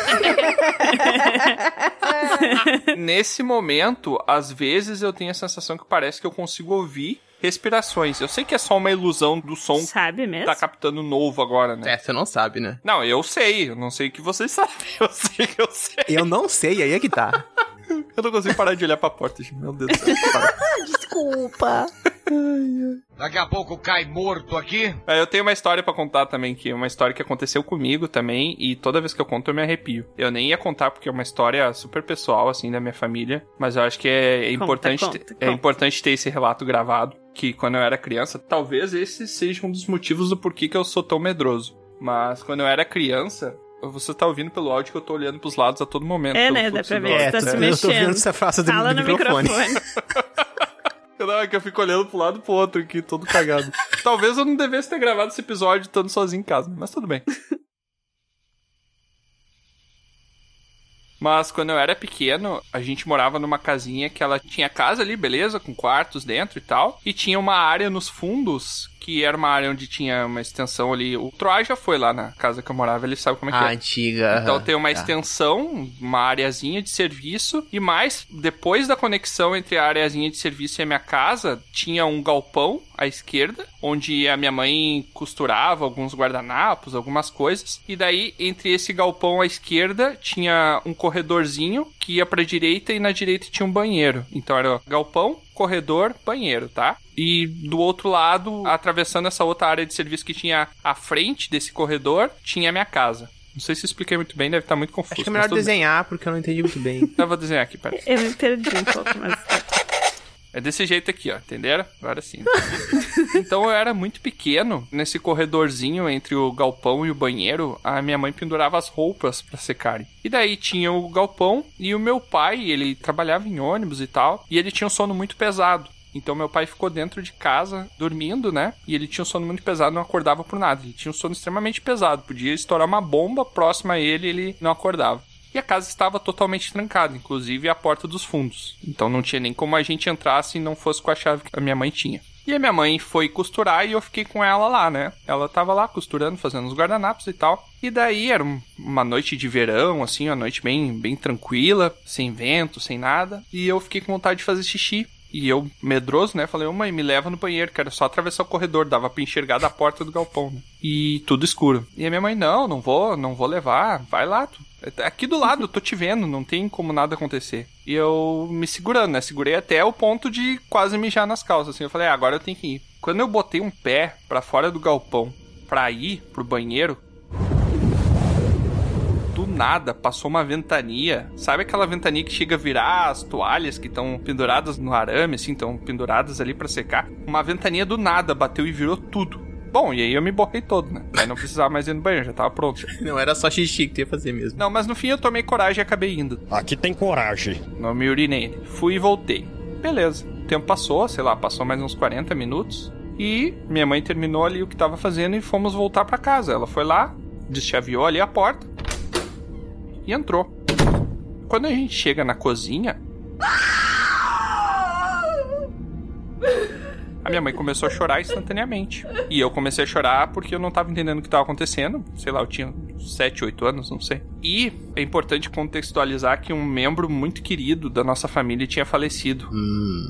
Nesse 2.98 3.44
momento, 3.44 4.18
às 4.26 4.52
vezes 4.52 5.04
eu 5.04 5.14
tenho 5.14 5.30
a 5.30 5.36
sensação 5.36 5.78
que 5.78 5.86
parece 5.86 6.20
que 6.20 6.26
eu 6.26 6.32
consigo 6.32 6.74
ouvir 6.74 7.22
respirações. 7.42 8.20
Eu 8.22 8.28
sei 8.28 8.44
que 8.44 8.54
é 8.56 8.58
só 8.58 8.78
uma 8.78 8.92
ilusão 8.92 9.40
do 9.40 9.56
som 9.56 9.80
Sabe 9.80 10.24
que 10.24 10.28
mesmo? 10.28 10.46
tá 10.46 10.56
captando 10.56 11.02
novo 11.04 11.42
agora, 11.42 11.76
né? 11.76 11.94
É, 11.94 11.98
você 11.98 12.12
não 12.14 12.26
sabe, 12.26 12.60
né? 12.60 12.80
Não, 12.84 13.04
eu 13.04 13.22
sei. 13.24 13.70
Eu 13.70 13.76
não 13.76 13.90
sei 13.92 14.08
o 14.08 14.12
que 14.12 14.22
vocês 14.22 14.50
sabem. 14.52 14.76
Eu 15.00 15.10
sei 15.12 15.48
que 15.48 15.62
eu 15.62 15.70
sei. 15.72 16.04
Eu 16.08 16.26
não 16.26 16.48
sei, 16.48 16.82
aí 16.84 16.94
é 16.94 17.00
que 17.00 17.10
tá. 17.10 17.46
Eu 18.16 18.24
não 18.24 18.32
consigo 18.32 18.56
parar 18.56 18.74
de 18.74 18.86
olhar 18.86 18.96
pra 18.96 19.10
porta, 19.10 19.44
gente. 19.44 19.54
Meu 19.56 19.74
Deus 19.74 19.92
do 19.92 19.98
céu. 19.98 20.16
Para. 20.32 20.56
Desculpa. 20.86 21.86
Daqui 23.18 23.38
a 23.38 23.46
pouco 23.46 23.78
cai 23.78 24.06
morto 24.06 24.56
aqui. 24.56 24.96
É, 25.06 25.20
Eu 25.20 25.28
tenho 25.28 25.44
uma 25.44 25.52
história 25.52 25.84
pra 25.84 25.94
contar 25.94 26.26
também, 26.26 26.56
que 26.56 26.70
é 26.70 26.76
uma 26.76 26.88
história 26.88 27.14
que 27.14 27.22
aconteceu 27.22 27.62
comigo 27.64 28.08
também, 28.08 28.56
e 28.58 28.76
toda 28.78 29.02
vez 29.02 29.14
que 29.14 29.20
eu 29.22 29.26
conto 29.26 29.50
eu 29.52 29.54
me 29.56 29.62
arrepio. 29.62 30.06
Eu 30.18 30.32
nem 30.32 30.48
ia 30.50 30.58
contar 30.58 30.92
porque 30.92 31.10
é 31.10 31.12
uma 31.12 31.22
história 31.22 31.74
super 31.74 32.02
pessoal, 32.02 32.48
assim, 32.48 32.72
da 32.72 32.80
minha 32.80 32.94
família, 32.94 33.46
mas 33.60 33.76
eu 33.76 33.84
acho 33.84 34.00
que 34.00 34.08
é, 34.08 34.46
é 34.46 34.52
Conta, 34.54 34.64
importante, 34.64 35.00
conta, 35.06 35.20
ter- 35.20 35.34
conta. 35.34 35.46
é 35.46 35.52
importante 35.52 36.02
ter 36.04 36.12
esse 36.12 36.30
relato 36.30 36.64
gravado, 36.66 37.18
que 37.34 37.54
quando 37.54 37.76
eu 37.76 37.82
era 37.82 37.98
criança, 37.98 38.38
talvez 38.39 38.94
esse 38.94 39.28
seja 39.28 39.65
um 39.65 39.72
dos 39.72 39.86
motivos 39.88 40.30
do 40.30 40.38
porquê 40.38 40.67
que 40.67 40.76
eu 40.78 40.84
sou 40.84 41.02
tão 41.04 41.20
medroso. 41.20 41.78
Mas 42.00 42.41
quando 42.44 42.62
eu 42.62 42.67
era 42.67 42.84
criança, 42.84 43.56
você 43.84 44.13
tá 44.13 44.26
ouvindo 44.28 44.52
pelo 44.52 44.70
áudio 44.72 44.91
que 44.91 44.98
eu 44.98 45.02
tô 45.02 45.13
olhando 45.13 45.39
pros 45.39 45.56
lados 45.56 45.82
a 45.82 45.86
todo 45.86 46.06
momento. 46.06 46.36
É, 46.36 46.52
né? 46.52 46.70
Dá 46.72 46.84
pra 46.84 47.00
ver 47.00 47.10
que 47.26 47.32
tá 47.32 47.38
É, 47.38 47.41
se 47.41 47.48
eu 47.48 47.54
tô 47.54 47.60
mexendo. 47.60 47.91
vendo 47.94 48.10
essa 48.12 48.34
frase 48.34 48.63
do- 48.63 48.72
Fala 48.72 48.94
do 48.94 49.02
no 49.02 49.08
microfone. 49.08 49.48
microfone. 49.50 49.82
Não, 51.20 51.34
é 51.39 51.46
que 51.46 51.56
eu 51.56 51.62
fico 51.62 51.80
olhando 51.80 52.08
pro 52.08 52.17
lado 52.17 52.39
e 52.39 52.41
pro 52.41 52.54
outro 52.54 52.82
aqui, 52.82 53.00
todo 53.00 53.28
cagado. 53.28 53.72
Talvez 54.04 54.39
eu 54.39 54.44
não 54.44 54.56
devesse 54.56 54.89
ter 54.89 54.98
gravado 54.98 55.32
esse 55.32 55.39
episódio 55.39 55.84
estando 55.84 56.10
sozinho 56.10 56.39
em 56.39 56.44
casa, 56.44 56.74
mas 56.76 56.89
tudo 56.89 57.06
bem. 57.06 57.22
Mas 61.22 61.52
quando 61.52 61.70
eu 61.70 61.78
era 61.78 61.96
pequeno, 61.96 62.64
a 62.74 62.82
gente 62.82 63.08
morava 63.08 63.38
numa 63.38 63.60
casinha 63.60 64.10
que 64.10 64.24
ela 64.24 64.40
tinha 64.40 64.68
casa 64.68 65.04
ali, 65.04 65.16
beleza, 65.16 65.60
com 65.60 65.76
quartos 65.76 66.26
dentro 66.26 66.58
e 66.58 66.62
tal, 66.62 67.00
e 67.06 67.14
tinha 67.14 67.38
uma 67.38 67.54
área 67.54 67.92
nos 67.92 68.10
fundos 68.10 68.90
que 69.02 69.24
era 69.24 69.36
uma 69.36 69.50
área 69.50 69.70
onde 69.70 69.88
tinha 69.88 70.28
uma 70.28 70.40
extensão 70.40 70.94
ali. 70.94 71.18
O 71.18 71.32
Troy 71.32 71.66
já 71.66 71.76
foi 71.76 71.98
lá 71.98 72.14
na 72.14 72.32
casa 72.34 72.62
que 72.62 72.70
eu 72.70 72.76
morava, 72.76 73.06
ele 73.06 73.16
sabe 73.16 73.40
como 73.40 73.50
é 73.50 73.58
que 73.58 73.64
A 73.64 73.72
é. 73.72 73.74
antiga. 73.74 74.40
Então 74.42 74.62
tem 74.62 74.76
uma 74.76 74.94
tá. 74.94 75.00
extensão, 75.00 75.90
uma 76.00 76.20
areazinha 76.20 76.82
de 76.82 76.90
serviço 76.90 77.68
e 77.74 77.80
mais 77.80 78.28
depois 78.30 78.88
da 78.88 78.96
conexão 78.96 79.56
entre 79.56 79.78
a 79.78 79.86
areazinha 79.86 80.30
de 80.30 80.38
serviço 80.38 80.80
e 80.80 80.84
a 80.84 80.86
minha 80.86 81.00
casa, 81.00 81.62
tinha 81.74 82.06
um 82.06 82.22
galpão 82.22 82.80
à 82.96 83.08
esquerda, 83.08 83.66
onde 83.82 84.28
a 84.28 84.38
minha 84.38 84.52
mãe 84.52 85.08
costurava 85.14 85.84
alguns 85.84 86.14
guardanapos, 86.14 86.94
algumas 86.94 87.32
coisas. 87.32 87.82
E 87.88 87.96
daí 87.96 88.36
entre 88.38 88.72
esse 88.72 88.94
galpão 88.94 89.42
à 89.42 89.46
esquerda 89.48 90.16
tinha 90.22 90.80
um 90.86 90.94
corredorzinho 90.94 91.88
que 92.00 92.18
ia 92.18 92.26
pra 92.26 92.44
direita 92.44 92.94
e 92.94 93.00
na 93.00 93.12
direita 93.12 93.48
tinha 93.50 93.66
um 93.66 93.72
banheiro. 93.72 94.24
Então 94.32 94.56
era 94.56 94.80
galpão, 94.88 95.40
corredor, 95.56 96.14
banheiro, 96.24 96.70
tá? 96.70 96.98
E 97.24 97.46
do 97.46 97.78
outro 97.78 98.10
lado, 98.10 98.66
atravessando 98.66 99.28
essa 99.28 99.44
outra 99.44 99.68
área 99.68 99.86
de 99.86 99.94
serviço 99.94 100.26
que 100.26 100.34
tinha 100.34 100.68
à 100.84 100.96
frente 100.96 101.52
desse 101.52 101.72
corredor, 101.72 102.32
tinha 102.44 102.70
a 102.70 102.72
minha 102.72 102.84
casa. 102.84 103.30
Não 103.54 103.62
sei 103.62 103.76
se 103.76 103.86
expliquei 103.86 104.18
muito 104.18 104.36
bem, 104.36 104.50
deve 104.50 104.66
estar 104.66 104.76
muito 104.76 104.92
confuso. 104.92 105.14
Acho 105.14 105.24
que 105.26 105.30
é 105.30 105.32
melhor 105.32 105.44
tudo 105.44 105.56
bem. 105.58 105.66
desenhar, 105.66 106.04
porque 106.06 106.28
eu 106.28 106.32
não 106.32 106.40
entendi 106.40 106.64
muito 106.64 106.80
bem. 106.80 107.08
Eu 107.16 107.28
vou 107.28 107.38
desenhar 107.38 107.64
aqui, 107.64 107.78
pera. 107.78 107.96
Eu 108.08 108.20
me 108.20 108.34
perdi 108.34 108.70
um 108.70 108.84
pouco, 108.84 109.10
mas. 109.20 109.36
É 110.52 110.60
desse 110.60 110.84
jeito 110.88 111.12
aqui, 111.12 111.30
ó, 111.30 111.38
entenderam? 111.38 111.86
Agora 112.02 112.24
sim. 112.24 112.44
então 113.36 113.66
eu 113.66 113.72
era 113.72 113.94
muito 113.94 114.20
pequeno, 114.20 114.86
nesse 114.92 115.20
corredorzinho 115.20 116.10
entre 116.10 116.34
o 116.34 116.52
galpão 116.52 117.06
e 117.06 117.12
o 117.12 117.16
banheiro, 117.16 117.80
a 117.84 118.02
minha 118.02 118.18
mãe 118.18 118.34
pendurava 118.34 118.80
as 118.80 118.88
roupas 118.88 119.44
pra 119.44 119.58
secarem. 119.60 120.08
E 120.24 120.30
daí 120.30 120.58
tinha 120.58 120.92
o 120.92 121.08
galpão 121.08 121.64
e 121.80 121.94
o 121.94 122.00
meu 122.00 122.20
pai, 122.20 122.70
ele 122.70 122.96
trabalhava 122.96 123.48
em 123.48 123.60
ônibus 123.60 124.02
e 124.02 124.08
tal, 124.08 124.44
e 124.50 124.58
ele 124.58 124.72
tinha 124.72 124.88
um 124.88 124.90
sono 124.90 125.14
muito 125.14 125.36
pesado. 125.36 125.88
Então 126.13 126.36
meu 126.36 126.50
pai 126.50 126.65
ficou 126.65 126.89
dentro 126.89 127.21
de 127.21 127.32
casa 127.34 127.89
dormindo, 127.97 128.52
né? 128.52 128.74
E 128.88 128.93
ele 128.95 129.08
tinha 129.08 129.24
um 129.24 129.26
sono 129.26 129.45
muito 129.45 129.63
pesado, 129.63 129.93
não 129.95 130.02
acordava 130.02 130.43
por 130.43 130.60
nada. 130.60 130.84
Ele 130.84 130.93
tinha 130.93 131.10
um 131.10 131.13
sono 131.13 131.34
extremamente 131.34 131.82
pesado, 131.82 132.24
podia 132.24 132.54
estourar 132.54 132.88
uma 132.88 133.02
bomba 133.02 133.45
próxima 133.45 133.93
a 133.95 134.00
ele, 134.00 134.28
e 134.28 134.30
ele 134.30 134.56
não 134.60 134.71
acordava. 134.71 135.24
E 135.54 135.58
a 135.58 135.62
casa 135.63 135.89
estava 135.89 136.19
totalmente 136.19 136.71
trancada, 136.71 137.15
inclusive 137.15 137.67
a 137.67 137.76
porta 137.76 138.08
dos 138.08 138.24
fundos. 138.24 138.78
Então 138.88 139.10
não 139.10 139.21
tinha 139.21 139.39
nem 139.39 139.54
como 139.54 139.76
a 139.76 139.84
gente 139.84 140.10
entrar 140.10 140.41
se 140.43 140.60
não 140.60 140.76
fosse 140.76 141.02
com 141.02 141.12
a 141.12 141.15
chave 141.15 141.43
que 141.43 141.50
a 141.58 141.62
minha 141.62 141.76
mãe 141.76 141.89
tinha. 141.89 142.21
E 142.47 142.54
a 142.56 142.60
minha 142.60 142.74
mãe 142.74 142.97
foi 142.97 143.30
costurar 143.30 143.88
e 143.88 143.91
eu 143.91 144.02
fiquei 144.02 144.26
com 144.26 144.43
ela 144.43 144.67
lá, 144.67 144.89
né? 144.89 145.13
Ela 145.28 145.47
tava 145.47 145.74
lá 145.74 145.88
costurando, 145.88 146.38
fazendo 146.38 146.67
os 146.67 146.74
guardanapos 146.74 147.28
e 147.28 147.34
tal. 147.34 147.67
E 147.84 147.91
daí 147.91 148.32
era 148.32 148.43
um- 148.43 148.60
uma 148.80 149.04
noite 149.04 149.38
de 149.38 149.47
verão, 149.47 150.02
assim, 150.02 150.28
uma 150.28 150.36
noite 150.36 150.62
bem, 150.63 150.97
bem 150.97 151.15
tranquila, 151.15 151.95
sem 152.06 152.32
vento, 152.32 152.80
sem 152.80 152.97
nada. 152.97 153.43
E 153.54 153.67
eu 153.67 153.80
fiquei 153.80 154.02
com 154.02 154.13
vontade 154.13 154.39
de 154.39 154.43
fazer 154.43 154.63
xixi. 154.63 155.06
E 155.34 155.48
eu, 155.48 155.70
medroso, 155.82 156.36
né? 156.36 156.48
Falei, 156.48 156.67
ô 156.67 156.74
mãe, 156.74 156.91
me 156.91 157.02
leva 157.02 157.30
no 157.30 157.38
banheiro, 157.38 157.72
quero 157.72 157.91
só 157.91 158.06
atravessar 158.06 158.44
o 158.44 158.48
corredor. 158.48 158.86
Dava 158.86 159.10
pra 159.10 159.24
enxergar 159.24 159.60
da 159.60 159.70
porta 159.70 160.04
do 160.04 160.12
galpão, 160.12 160.52
né? 160.52 160.62
E 160.84 161.24
tudo 161.26 161.46
escuro. 161.46 161.88
E 161.96 162.06
a 162.06 162.10
minha 162.10 162.22
mãe, 162.22 162.36
não, 162.36 162.67
não 162.67 162.82
vou, 162.82 163.15
não 163.15 163.36
vou 163.36 163.48
levar. 163.48 164.04
Vai 164.10 164.26
lá, 164.26 164.48
tu. 164.48 164.60
Aqui 165.04 165.28
do 165.28 165.39
lado, 165.39 165.63
eu 165.63 165.67
tô 165.67 165.80
te 165.80 165.96
vendo, 165.96 166.26
não 166.26 166.44
tem 166.44 166.67
como 166.67 166.91
nada 166.91 167.13
acontecer. 167.15 167.67
E 167.86 167.94
eu 167.94 168.48
me 168.52 168.65
segurando, 168.65 169.12
né? 169.12 169.22
Segurei 169.22 169.56
até 169.56 169.84
o 169.86 169.94
ponto 169.94 170.30
de 170.30 170.60
quase 170.70 170.98
mijar 170.98 171.28
nas 171.28 171.44
calças, 171.44 171.76
assim. 171.76 171.84
Eu 171.84 171.89
falei, 171.89 172.08
ah, 172.08 172.13
agora 172.13 172.36
eu 172.36 172.39
tenho 172.39 172.58
que 172.58 172.76
ir. 172.76 172.82
Quando 173.00 173.20
eu 173.20 173.28
botei 173.28 173.62
um 173.62 173.72
pé 173.72 174.15
pra 174.28 174.41
fora 174.41 174.72
do 174.72 174.80
galpão 174.80 175.32
pra 175.67 175.89
ir 175.91 176.22
pro 176.34 176.44
banheiro, 176.44 176.98
do 179.42 179.48
nada 179.48 179.94
passou 179.94 180.30
uma 180.30 180.44
ventania. 180.44 181.32
Sabe 181.36 181.64
aquela 181.64 181.88
ventania 181.88 182.24
que 182.24 182.32
chega 182.32 182.56
a 182.56 182.58
virar 182.58 183.10
as 183.10 183.24
toalhas 183.24 183.78
que 183.78 183.88
estão 183.88 184.20
penduradas 184.24 184.78
no 184.78 184.94
arame, 184.94 185.36
assim, 185.36 185.54
estão 185.54 185.78
penduradas 185.78 186.40
ali 186.40 186.54
pra 186.54 186.68
secar? 186.68 187.10
Uma 187.26 187.42
ventania 187.42 187.86
do 187.86 187.98
nada 187.98 188.36
bateu 188.36 188.68
e 188.68 188.72
virou 188.72 188.96
tudo. 188.96 189.40
Bom, 189.72 189.94
e 189.94 190.02
aí 190.02 190.14
eu 190.14 190.22
me 190.22 190.32
borrei 190.32 190.62
todo, 190.62 190.92
né? 190.92 191.02
Aí 191.18 191.26
não 191.26 191.36
precisava 191.36 191.70
mais 191.70 191.88
ir 191.88 191.94
no 191.94 192.02
banheiro, 192.02 192.26
já 192.26 192.34
tava 192.34 192.52
pronto. 192.52 192.86
Não 193.02 193.18
era 193.18 193.34
só 193.34 193.50
xixi 193.50 193.88
que 193.88 193.94
tu 193.94 194.00
ia 194.00 194.06
fazer 194.06 194.34
mesmo. 194.34 194.60
Não, 194.60 194.70
mas 194.70 194.86
no 194.86 194.94
fim 194.94 195.08
eu 195.08 195.18
tomei 195.18 195.42
coragem 195.42 195.80
e 195.80 195.82
acabei 195.82 196.20
indo. 196.20 196.42
Aqui 196.52 196.76
tem 196.76 196.94
coragem. 196.94 197.62
Não 197.80 197.96
me 197.96 198.10
urinei. 198.10 198.60
Fui 198.66 198.96
e 198.96 199.00
voltei. 199.00 199.48
Beleza. 199.82 200.28
O 200.28 200.46
tempo 200.46 200.66
passou, 200.66 201.08
sei 201.08 201.24
lá, 201.24 201.38
passou 201.38 201.66
mais 201.66 201.82
uns 201.82 201.96
40 201.96 202.36
minutos. 202.36 202.92
E 203.18 203.54
minha 203.70 203.86
mãe 203.86 204.02
terminou 204.02 204.46
ali 204.46 204.62
o 204.62 204.68
que 204.68 204.76
tava 204.76 204.98
fazendo 204.98 205.38
e 205.38 205.42
fomos 205.42 205.74
voltar 205.74 206.04
pra 206.04 206.18
casa. 206.18 206.52
Ela 206.52 206.68
foi 206.68 206.84
lá, 206.84 207.16
deschaveou 207.50 208.06
ali 208.06 208.20
a 208.20 208.28
porta 208.28 208.68
e 210.06 210.14
entrou. 210.14 210.52
Quando 211.48 211.66
a 211.66 211.70
gente 211.70 211.94
chega 211.94 212.24
na 212.24 212.34
cozinha. 212.34 213.00
A 217.24 217.30
minha 217.30 217.42
mãe 217.42 217.54
começou 217.54 217.88
a 217.88 217.90
chorar 217.90 218.20
instantaneamente. 218.20 219.06
E 219.30 219.40
eu 219.40 219.52
comecei 219.52 219.84
a 219.84 219.88
chorar 219.88 220.32
porque 220.32 220.56
eu 220.56 220.60
não 220.60 220.72
tava 220.72 220.90
entendendo 220.90 221.20
o 221.20 221.22
que 221.22 221.30
tava 221.30 221.44
acontecendo. 221.44 222.04
Sei 222.16 222.32
lá, 222.32 222.40
eu 222.40 222.48
tinha 222.48 222.74
7, 223.00 223.46
8 223.46 223.66
anos, 223.66 223.92
não 223.92 224.00
sei. 224.00 224.22
E 224.42 224.74
é 224.96 225.02
importante 225.02 225.50
contextualizar 225.50 226.42
que 226.42 226.52
um 226.52 226.66
membro 226.66 227.08
muito 227.08 227.44
querido 227.44 227.90
da 227.90 228.04
nossa 228.04 228.28
família 228.28 228.66
tinha 228.66 228.86
falecido. 228.86 229.50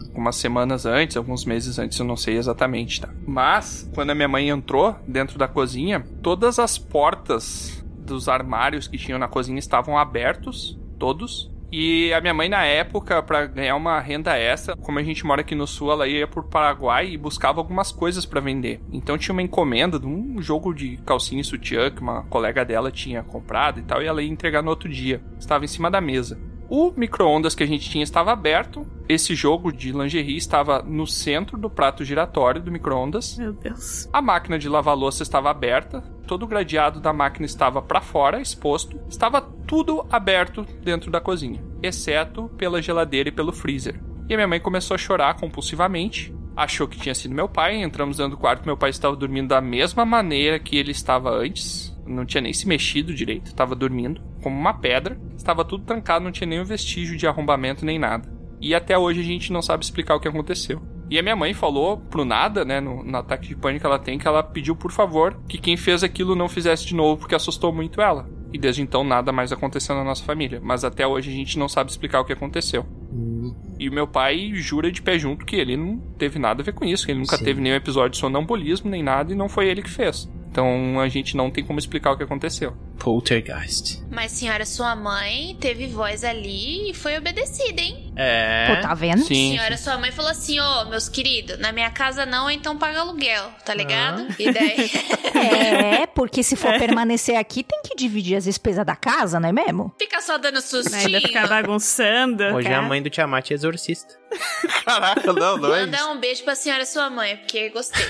Algumas 0.10 0.38
semanas 0.38 0.86
antes, 0.86 1.18
alguns 1.18 1.44
meses 1.44 1.78
antes, 1.78 2.00
eu 2.00 2.06
não 2.06 2.16
sei 2.16 2.38
exatamente, 2.38 3.02
tá? 3.02 3.10
Mas, 3.28 3.90
quando 3.94 4.12
a 4.12 4.16
minha 4.16 4.28
mãe 4.28 4.50
entrou 4.50 4.96
dentro 5.06 5.38
da 5.38 5.48
cozinha, 5.48 6.06
todas 6.22 6.60
as 6.60 6.78
portas 6.78 7.71
dos 8.02 8.28
armários 8.28 8.88
que 8.88 8.98
tinham 8.98 9.20
na 9.20 9.28
cozinha 9.28 9.60
estavam 9.60 9.98
abertos, 9.98 10.80
todos. 11.00 11.52
E 11.72 12.14
a 12.14 12.20
minha 12.20 12.34
mãe, 12.34 12.50
na 12.50 12.66
época, 12.66 13.24
pra 13.24 13.46
ganhar 13.46 13.78
uma 13.78 13.98
renda 14.02 14.38
extra, 14.38 14.76
como 14.76 15.00
a 15.00 15.04
gente 15.04 15.26
mora 15.26 15.40
aqui 15.40 15.56
no 15.56 15.66
sul, 15.66 15.90
ela 15.90 16.06
ia 16.06 16.28
pro 16.28 16.44
Paraguai 16.44 17.08
e 17.12 17.18
buscava 17.18 17.62
algumas 17.62 17.94
coisas 17.94 18.26
pra 18.26 18.42
vender. 18.42 18.82
Então 18.92 19.18
tinha 19.18 19.32
uma 19.32 19.42
encomenda 19.42 19.98
de 19.98 20.06
um 20.06 20.42
jogo 20.42 20.74
de 20.74 20.98
calcinha 21.06 21.40
e 21.40 21.46
sutiã 21.46 21.90
que 21.90 22.02
uma 22.02 22.24
colega 22.24 22.66
dela 22.66 22.92
tinha 22.92 23.24
comprado 23.24 23.80
e 23.80 23.84
tal, 23.84 24.04
e 24.04 24.06
ela 24.06 24.22
ia 24.22 24.30
entregar 24.30 24.62
no 24.62 24.70
outro 24.70 24.90
dia. 24.90 25.22
Estava 25.40 25.64
em 25.64 25.70
cima 25.70 25.90
da 25.90 26.02
mesa. 26.02 26.38
O 26.74 26.94
micro-ondas 26.96 27.54
que 27.54 27.64
a 27.64 27.68
gente 27.68 27.90
tinha 27.90 28.02
estava 28.02 28.32
aberto. 28.32 28.88
Esse 29.10 29.36
jogo 29.36 29.74
de 29.74 29.92
lingerie 29.92 30.38
estava 30.38 30.82
no 30.82 31.06
centro 31.06 31.58
do 31.58 31.70
prato 31.70 32.06
giratório 32.06 32.62
do 32.62 32.72
micro-ondas. 32.72 33.38
Meu 33.38 33.52
Deus. 33.52 34.08
A 34.14 34.22
máquina 34.22 34.58
de 34.58 34.70
lavar 34.70 34.96
louça 34.96 35.22
estava 35.22 35.50
aberta, 35.50 36.00
todo 36.26 36.44
o 36.44 36.48
gradeado 36.48 37.02
da 37.02 37.12
máquina 37.12 37.46
estava 37.46 37.82
para 37.82 38.00
fora, 38.00 38.40
exposto. 38.40 38.98
Estava 39.10 39.42
tudo 39.42 40.06
aberto 40.10 40.66
dentro 40.82 41.12
da 41.12 41.20
cozinha, 41.20 41.62
exceto 41.84 42.50
pela 42.58 42.82
geladeira 42.82 43.28
e 43.28 43.34
pelo 43.34 43.52
freezer. 43.52 44.02
E 44.30 44.34
a 44.34 44.38
minha 44.38 44.48
mãe 44.48 44.62
começou 44.62 44.96
a 44.96 44.98
chorar 44.98 45.34
compulsivamente. 45.34 46.34
Achou 46.56 46.88
que 46.88 46.98
tinha 46.98 47.14
sido 47.14 47.36
meu 47.36 47.50
pai. 47.50 47.84
Entramos 47.84 48.16
dentro 48.16 48.32
do 48.32 48.38
quarto. 48.38 48.66
Meu 48.66 48.78
pai 48.78 48.92
estava 48.92 49.14
dormindo 49.14 49.50
da 49.50 49.60
mesma 49.60 50.06
maneira 50.06 50.58
que 50.58 50.78
ele 50.78 50.92
estava 50.92 51.32
antes. 51.32 51.91
Não 52.06 52.26
tinha 52.26 52.42
nem 52.42 52.54
se 52.54 52.68
mexido 52.68 53.14
direito. 53.14 53.48
Estava 53.48 53.76
dormindo 53.76 54.22
como 54.42 54.58
uma 54.58 54.74
pedra. 54.74 55.20
Estava 55.38 55.64
tudo 55.64 55.86
trancado. 55.86 56.24
Não 56.24 56.32
tinha 56.32 56.48
nenhum 56.48 56.66
vestígio 56.66 57.18
de 57.18 57.28
arrombamento 57.28 57.86
nem 57.86 58.00
nada. 58.00 58.32
E 58.60 58.76
até 58.76 58.98
hoje 58.98 59.22
a 59.22 59.24
gente 59.24 59.52
não 59.52 59.62
sabe 59.62 59.84
explicar 59.84 60.16
o 60.16 60.20
que 60.20 60.28
aconteceu. 60.28 60.82
E 61.10 61.20
a 61.20 61.22
minha 61.22 61.36
mãe 61.36 61.54
falou 61.54 61.98
pro 61.98 62.24
nada, 62.24 62.64
né, 62.64 62.80
no, 62.80 63.04
no 63.04 63.18
ataque 63.18 63.50
de 63.50 63.56
pânico 63.56 63.82
que 63.82 63.86
ela 63.86 64.00
tem, 64.00 64.18
que 64.18 64.26
ela 64.26 64.42
pediu 64.42 64.78
por 64.78 64.94
favor 64.94 65.38
que 65.46 65.58
quem 65.58 65.76
fez 65.76 66.06
aquilo 66.06 66.38
não 66.38 66.48
fizesse 66.48 66.86
de 66.86 66.96
novo, 66.96 67.20
porque 67.20 67.36
assustou 67.36 67.74
muito 67.74 68.00
ela. 68.00 68.30
E 68.54 68.58
desde 68.58 68.82
então 68.82 69.04
nada 69.04 69.32
mais 69.32 69.52
aconteceu 69.52 69.94
na 69.94 70.06
nossa 70.06 70.24
família. 70.24 70.62
Mas 70.64 70.86
até 70.86 71.06
hoje 71.06 71.30
a 71.30 71.34
gente 71.34 71.60
não 71.60 71.68
sabe 71.68 71.90
explicar 71.90 72.22
o 72.22 72.26
que 72.26 72.32
aconteceu. 72.32 72.86
E 73.78 73.90
o 73.90 73.92
meu 73.92 74.08
pai 74.08 74.52
jura 74.54 74.92
de 74.92 75.02
pé 75.02 75.18
junto 75.18 75.46
que 75.46 75.56
ele 75.56 75.76
não 75.76 75.98
teve 76.18 76.38
nada 76.38 76.62
a 76.62 76.66
ver 76.66 76.74
com 76.74 76.86
isso, 76.86 77.06
que 77.06 77.12
ele 77.12 77.20
nunca 77.20 77.36
Sim. 77.36 77.44
teve 77.44 77.60
nenhum 77.60 77.76
episódio 77.76 78.12
de 78.12 78.18
sonambulismo 78.18 78.90
nem 78.90 79.04
nada 79.04 79.34
e 79.34 79.36
não 79.36 79.50
foi 79.50 79.68
ele 79.68 79.82
que 79.82 79.90
fez. 79.90 80.32
Então 80.52 81.00
a 81.00 81.08
gente 81.08 81.36
não 81.38 81.50
tem 81.50 81.64
como 81.64 81.80
explicar 81.80 82.12
o 82.12 82.18
que 82.18 82.24
aconteceu. 82.24 82.76
Poltergeist. 83.00 84.04
Mas, 84.12 84.32
senhora, 84.34 84.66
sua 84.66 84.96
mãe 84.96 85.58
teve 85.60 85.88
voz 85.88 86.24
ali 86.24 86.92
e 86.92 86.94
foi 86.94 87.18
obedecida, 87.18 87.82
hein? 87.82 88.14
É. 88.16 88.68
Pô, 88.76 88.82
tá 88.82 88.94
vendo? 88.94 89.24
Sim. 89.24 89.52
Senhora, 89.52 89.78
sua 89.78 89.98
mãe 89.98 90.12
falou 90.12 90.30
assim: 90.30 90.60
Ô, 90.60 90.86
meus 90.86 91.08
queridos, 91.10 91.58
na 91.58 91.72
minha 91.72 91.90
casa 91.90 92.26
não, 92.26 92.52
então 92.52 92.78
paga 92.78 93.00
aluguel, 93.00 93.50
tá 93.66 93.74
ligado? 93.74 94.28
E 94.38 94.52
daí. 94.52 94.92
É, 95.42 96.06
porque 96.06 96.44
se 96.44 96.56
for 96.56 96.78
permanecer 96.78 97.36
aqui, 97.36 97.64
tem 97.64 97.82
que 97.84 97.96
dividir 97.96 98.36
as 98.36 98.44
despesas 98.44 98.86
da 98.86 98.96
casa, 98.96 99.40
não 99.40 99.50
é 99.50 99.52
mesmo? 99.52 99.92
Fica 99.98 100.22
só 100.22 100.38
dando 100.38 100.62
sustinho. 100.62 101.16
Ainda 101.16 101.22
ficar 101.22 101.48
bagunçando. 101.48 102.44
Hoje 102.44 102.68
é 102.68 102.76
a 102.76 102.82
mãe 102.82 103.02
do 103.02 103.10
Tiamat 103.10 103.50
é 103.50 103.54
exorcista. 103.56 104.20
Caraca, 104.86 105.34
não, 105.34 105.58
não 105.58 105.74
é. 105.74 105.82
Mandar 105.82 106.12
um 106.12 106.20
beijo 106.20 106.44
pra 106.44 106.54
senhora, 106.54 106.86
sua 106.86 107.10
mãe, 107.10 107.38
porque 107.38 107.70
gostei. 107.70 108.06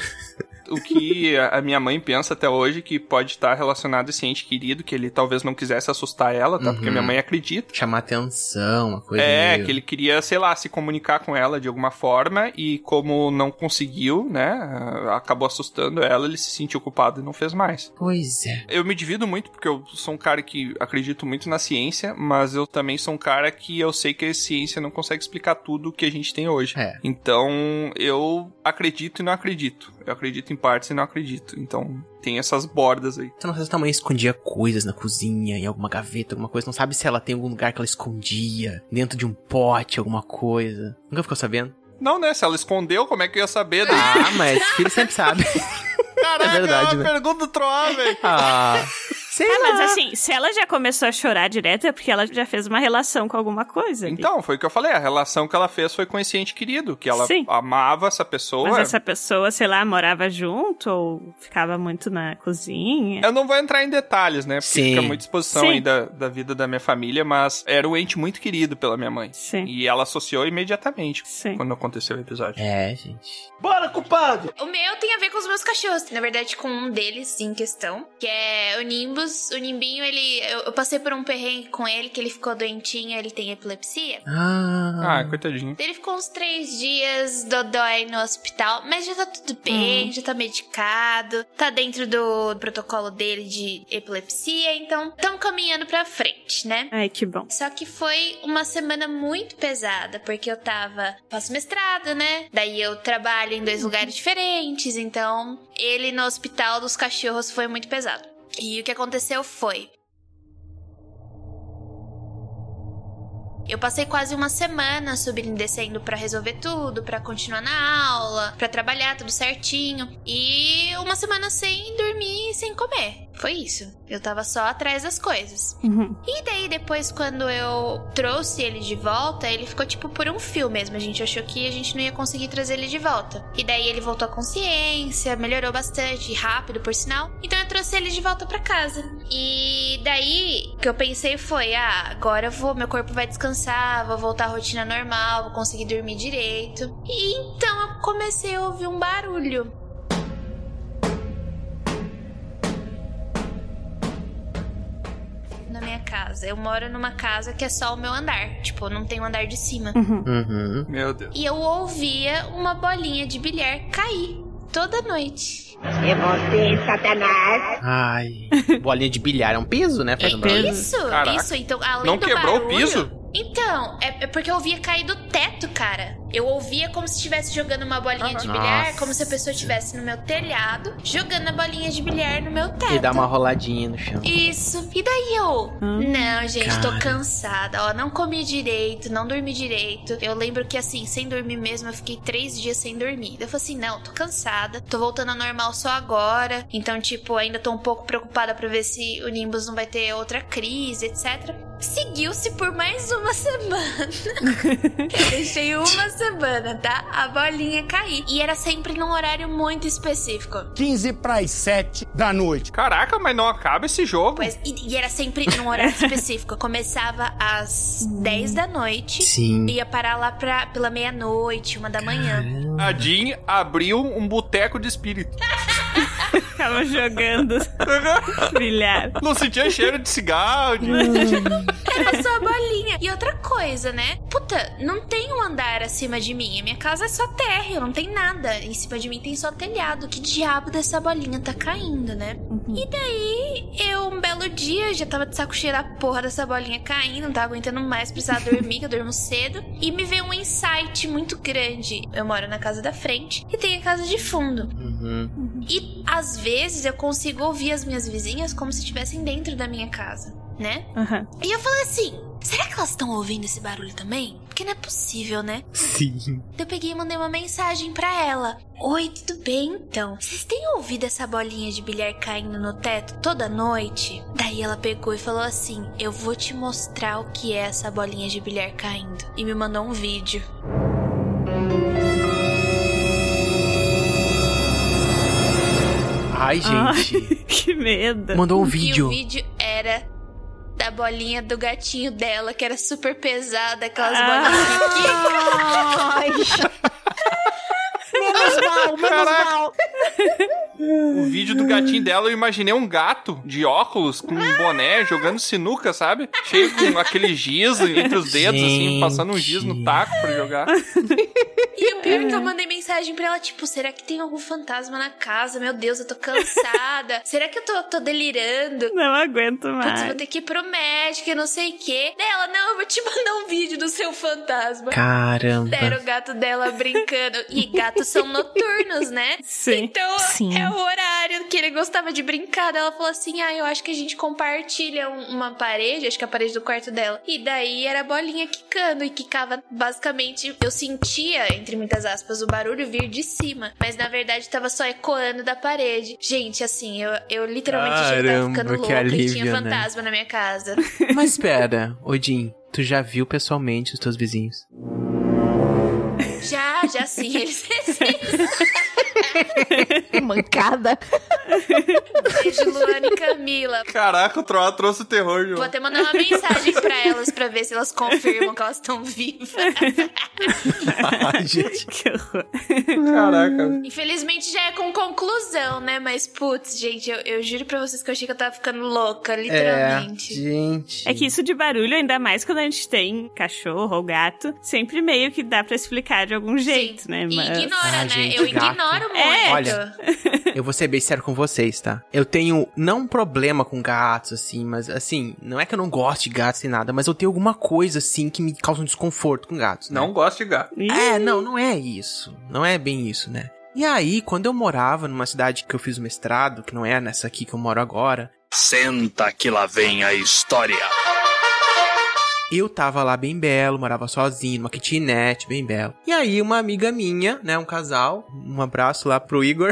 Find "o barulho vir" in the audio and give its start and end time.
342.41-343.07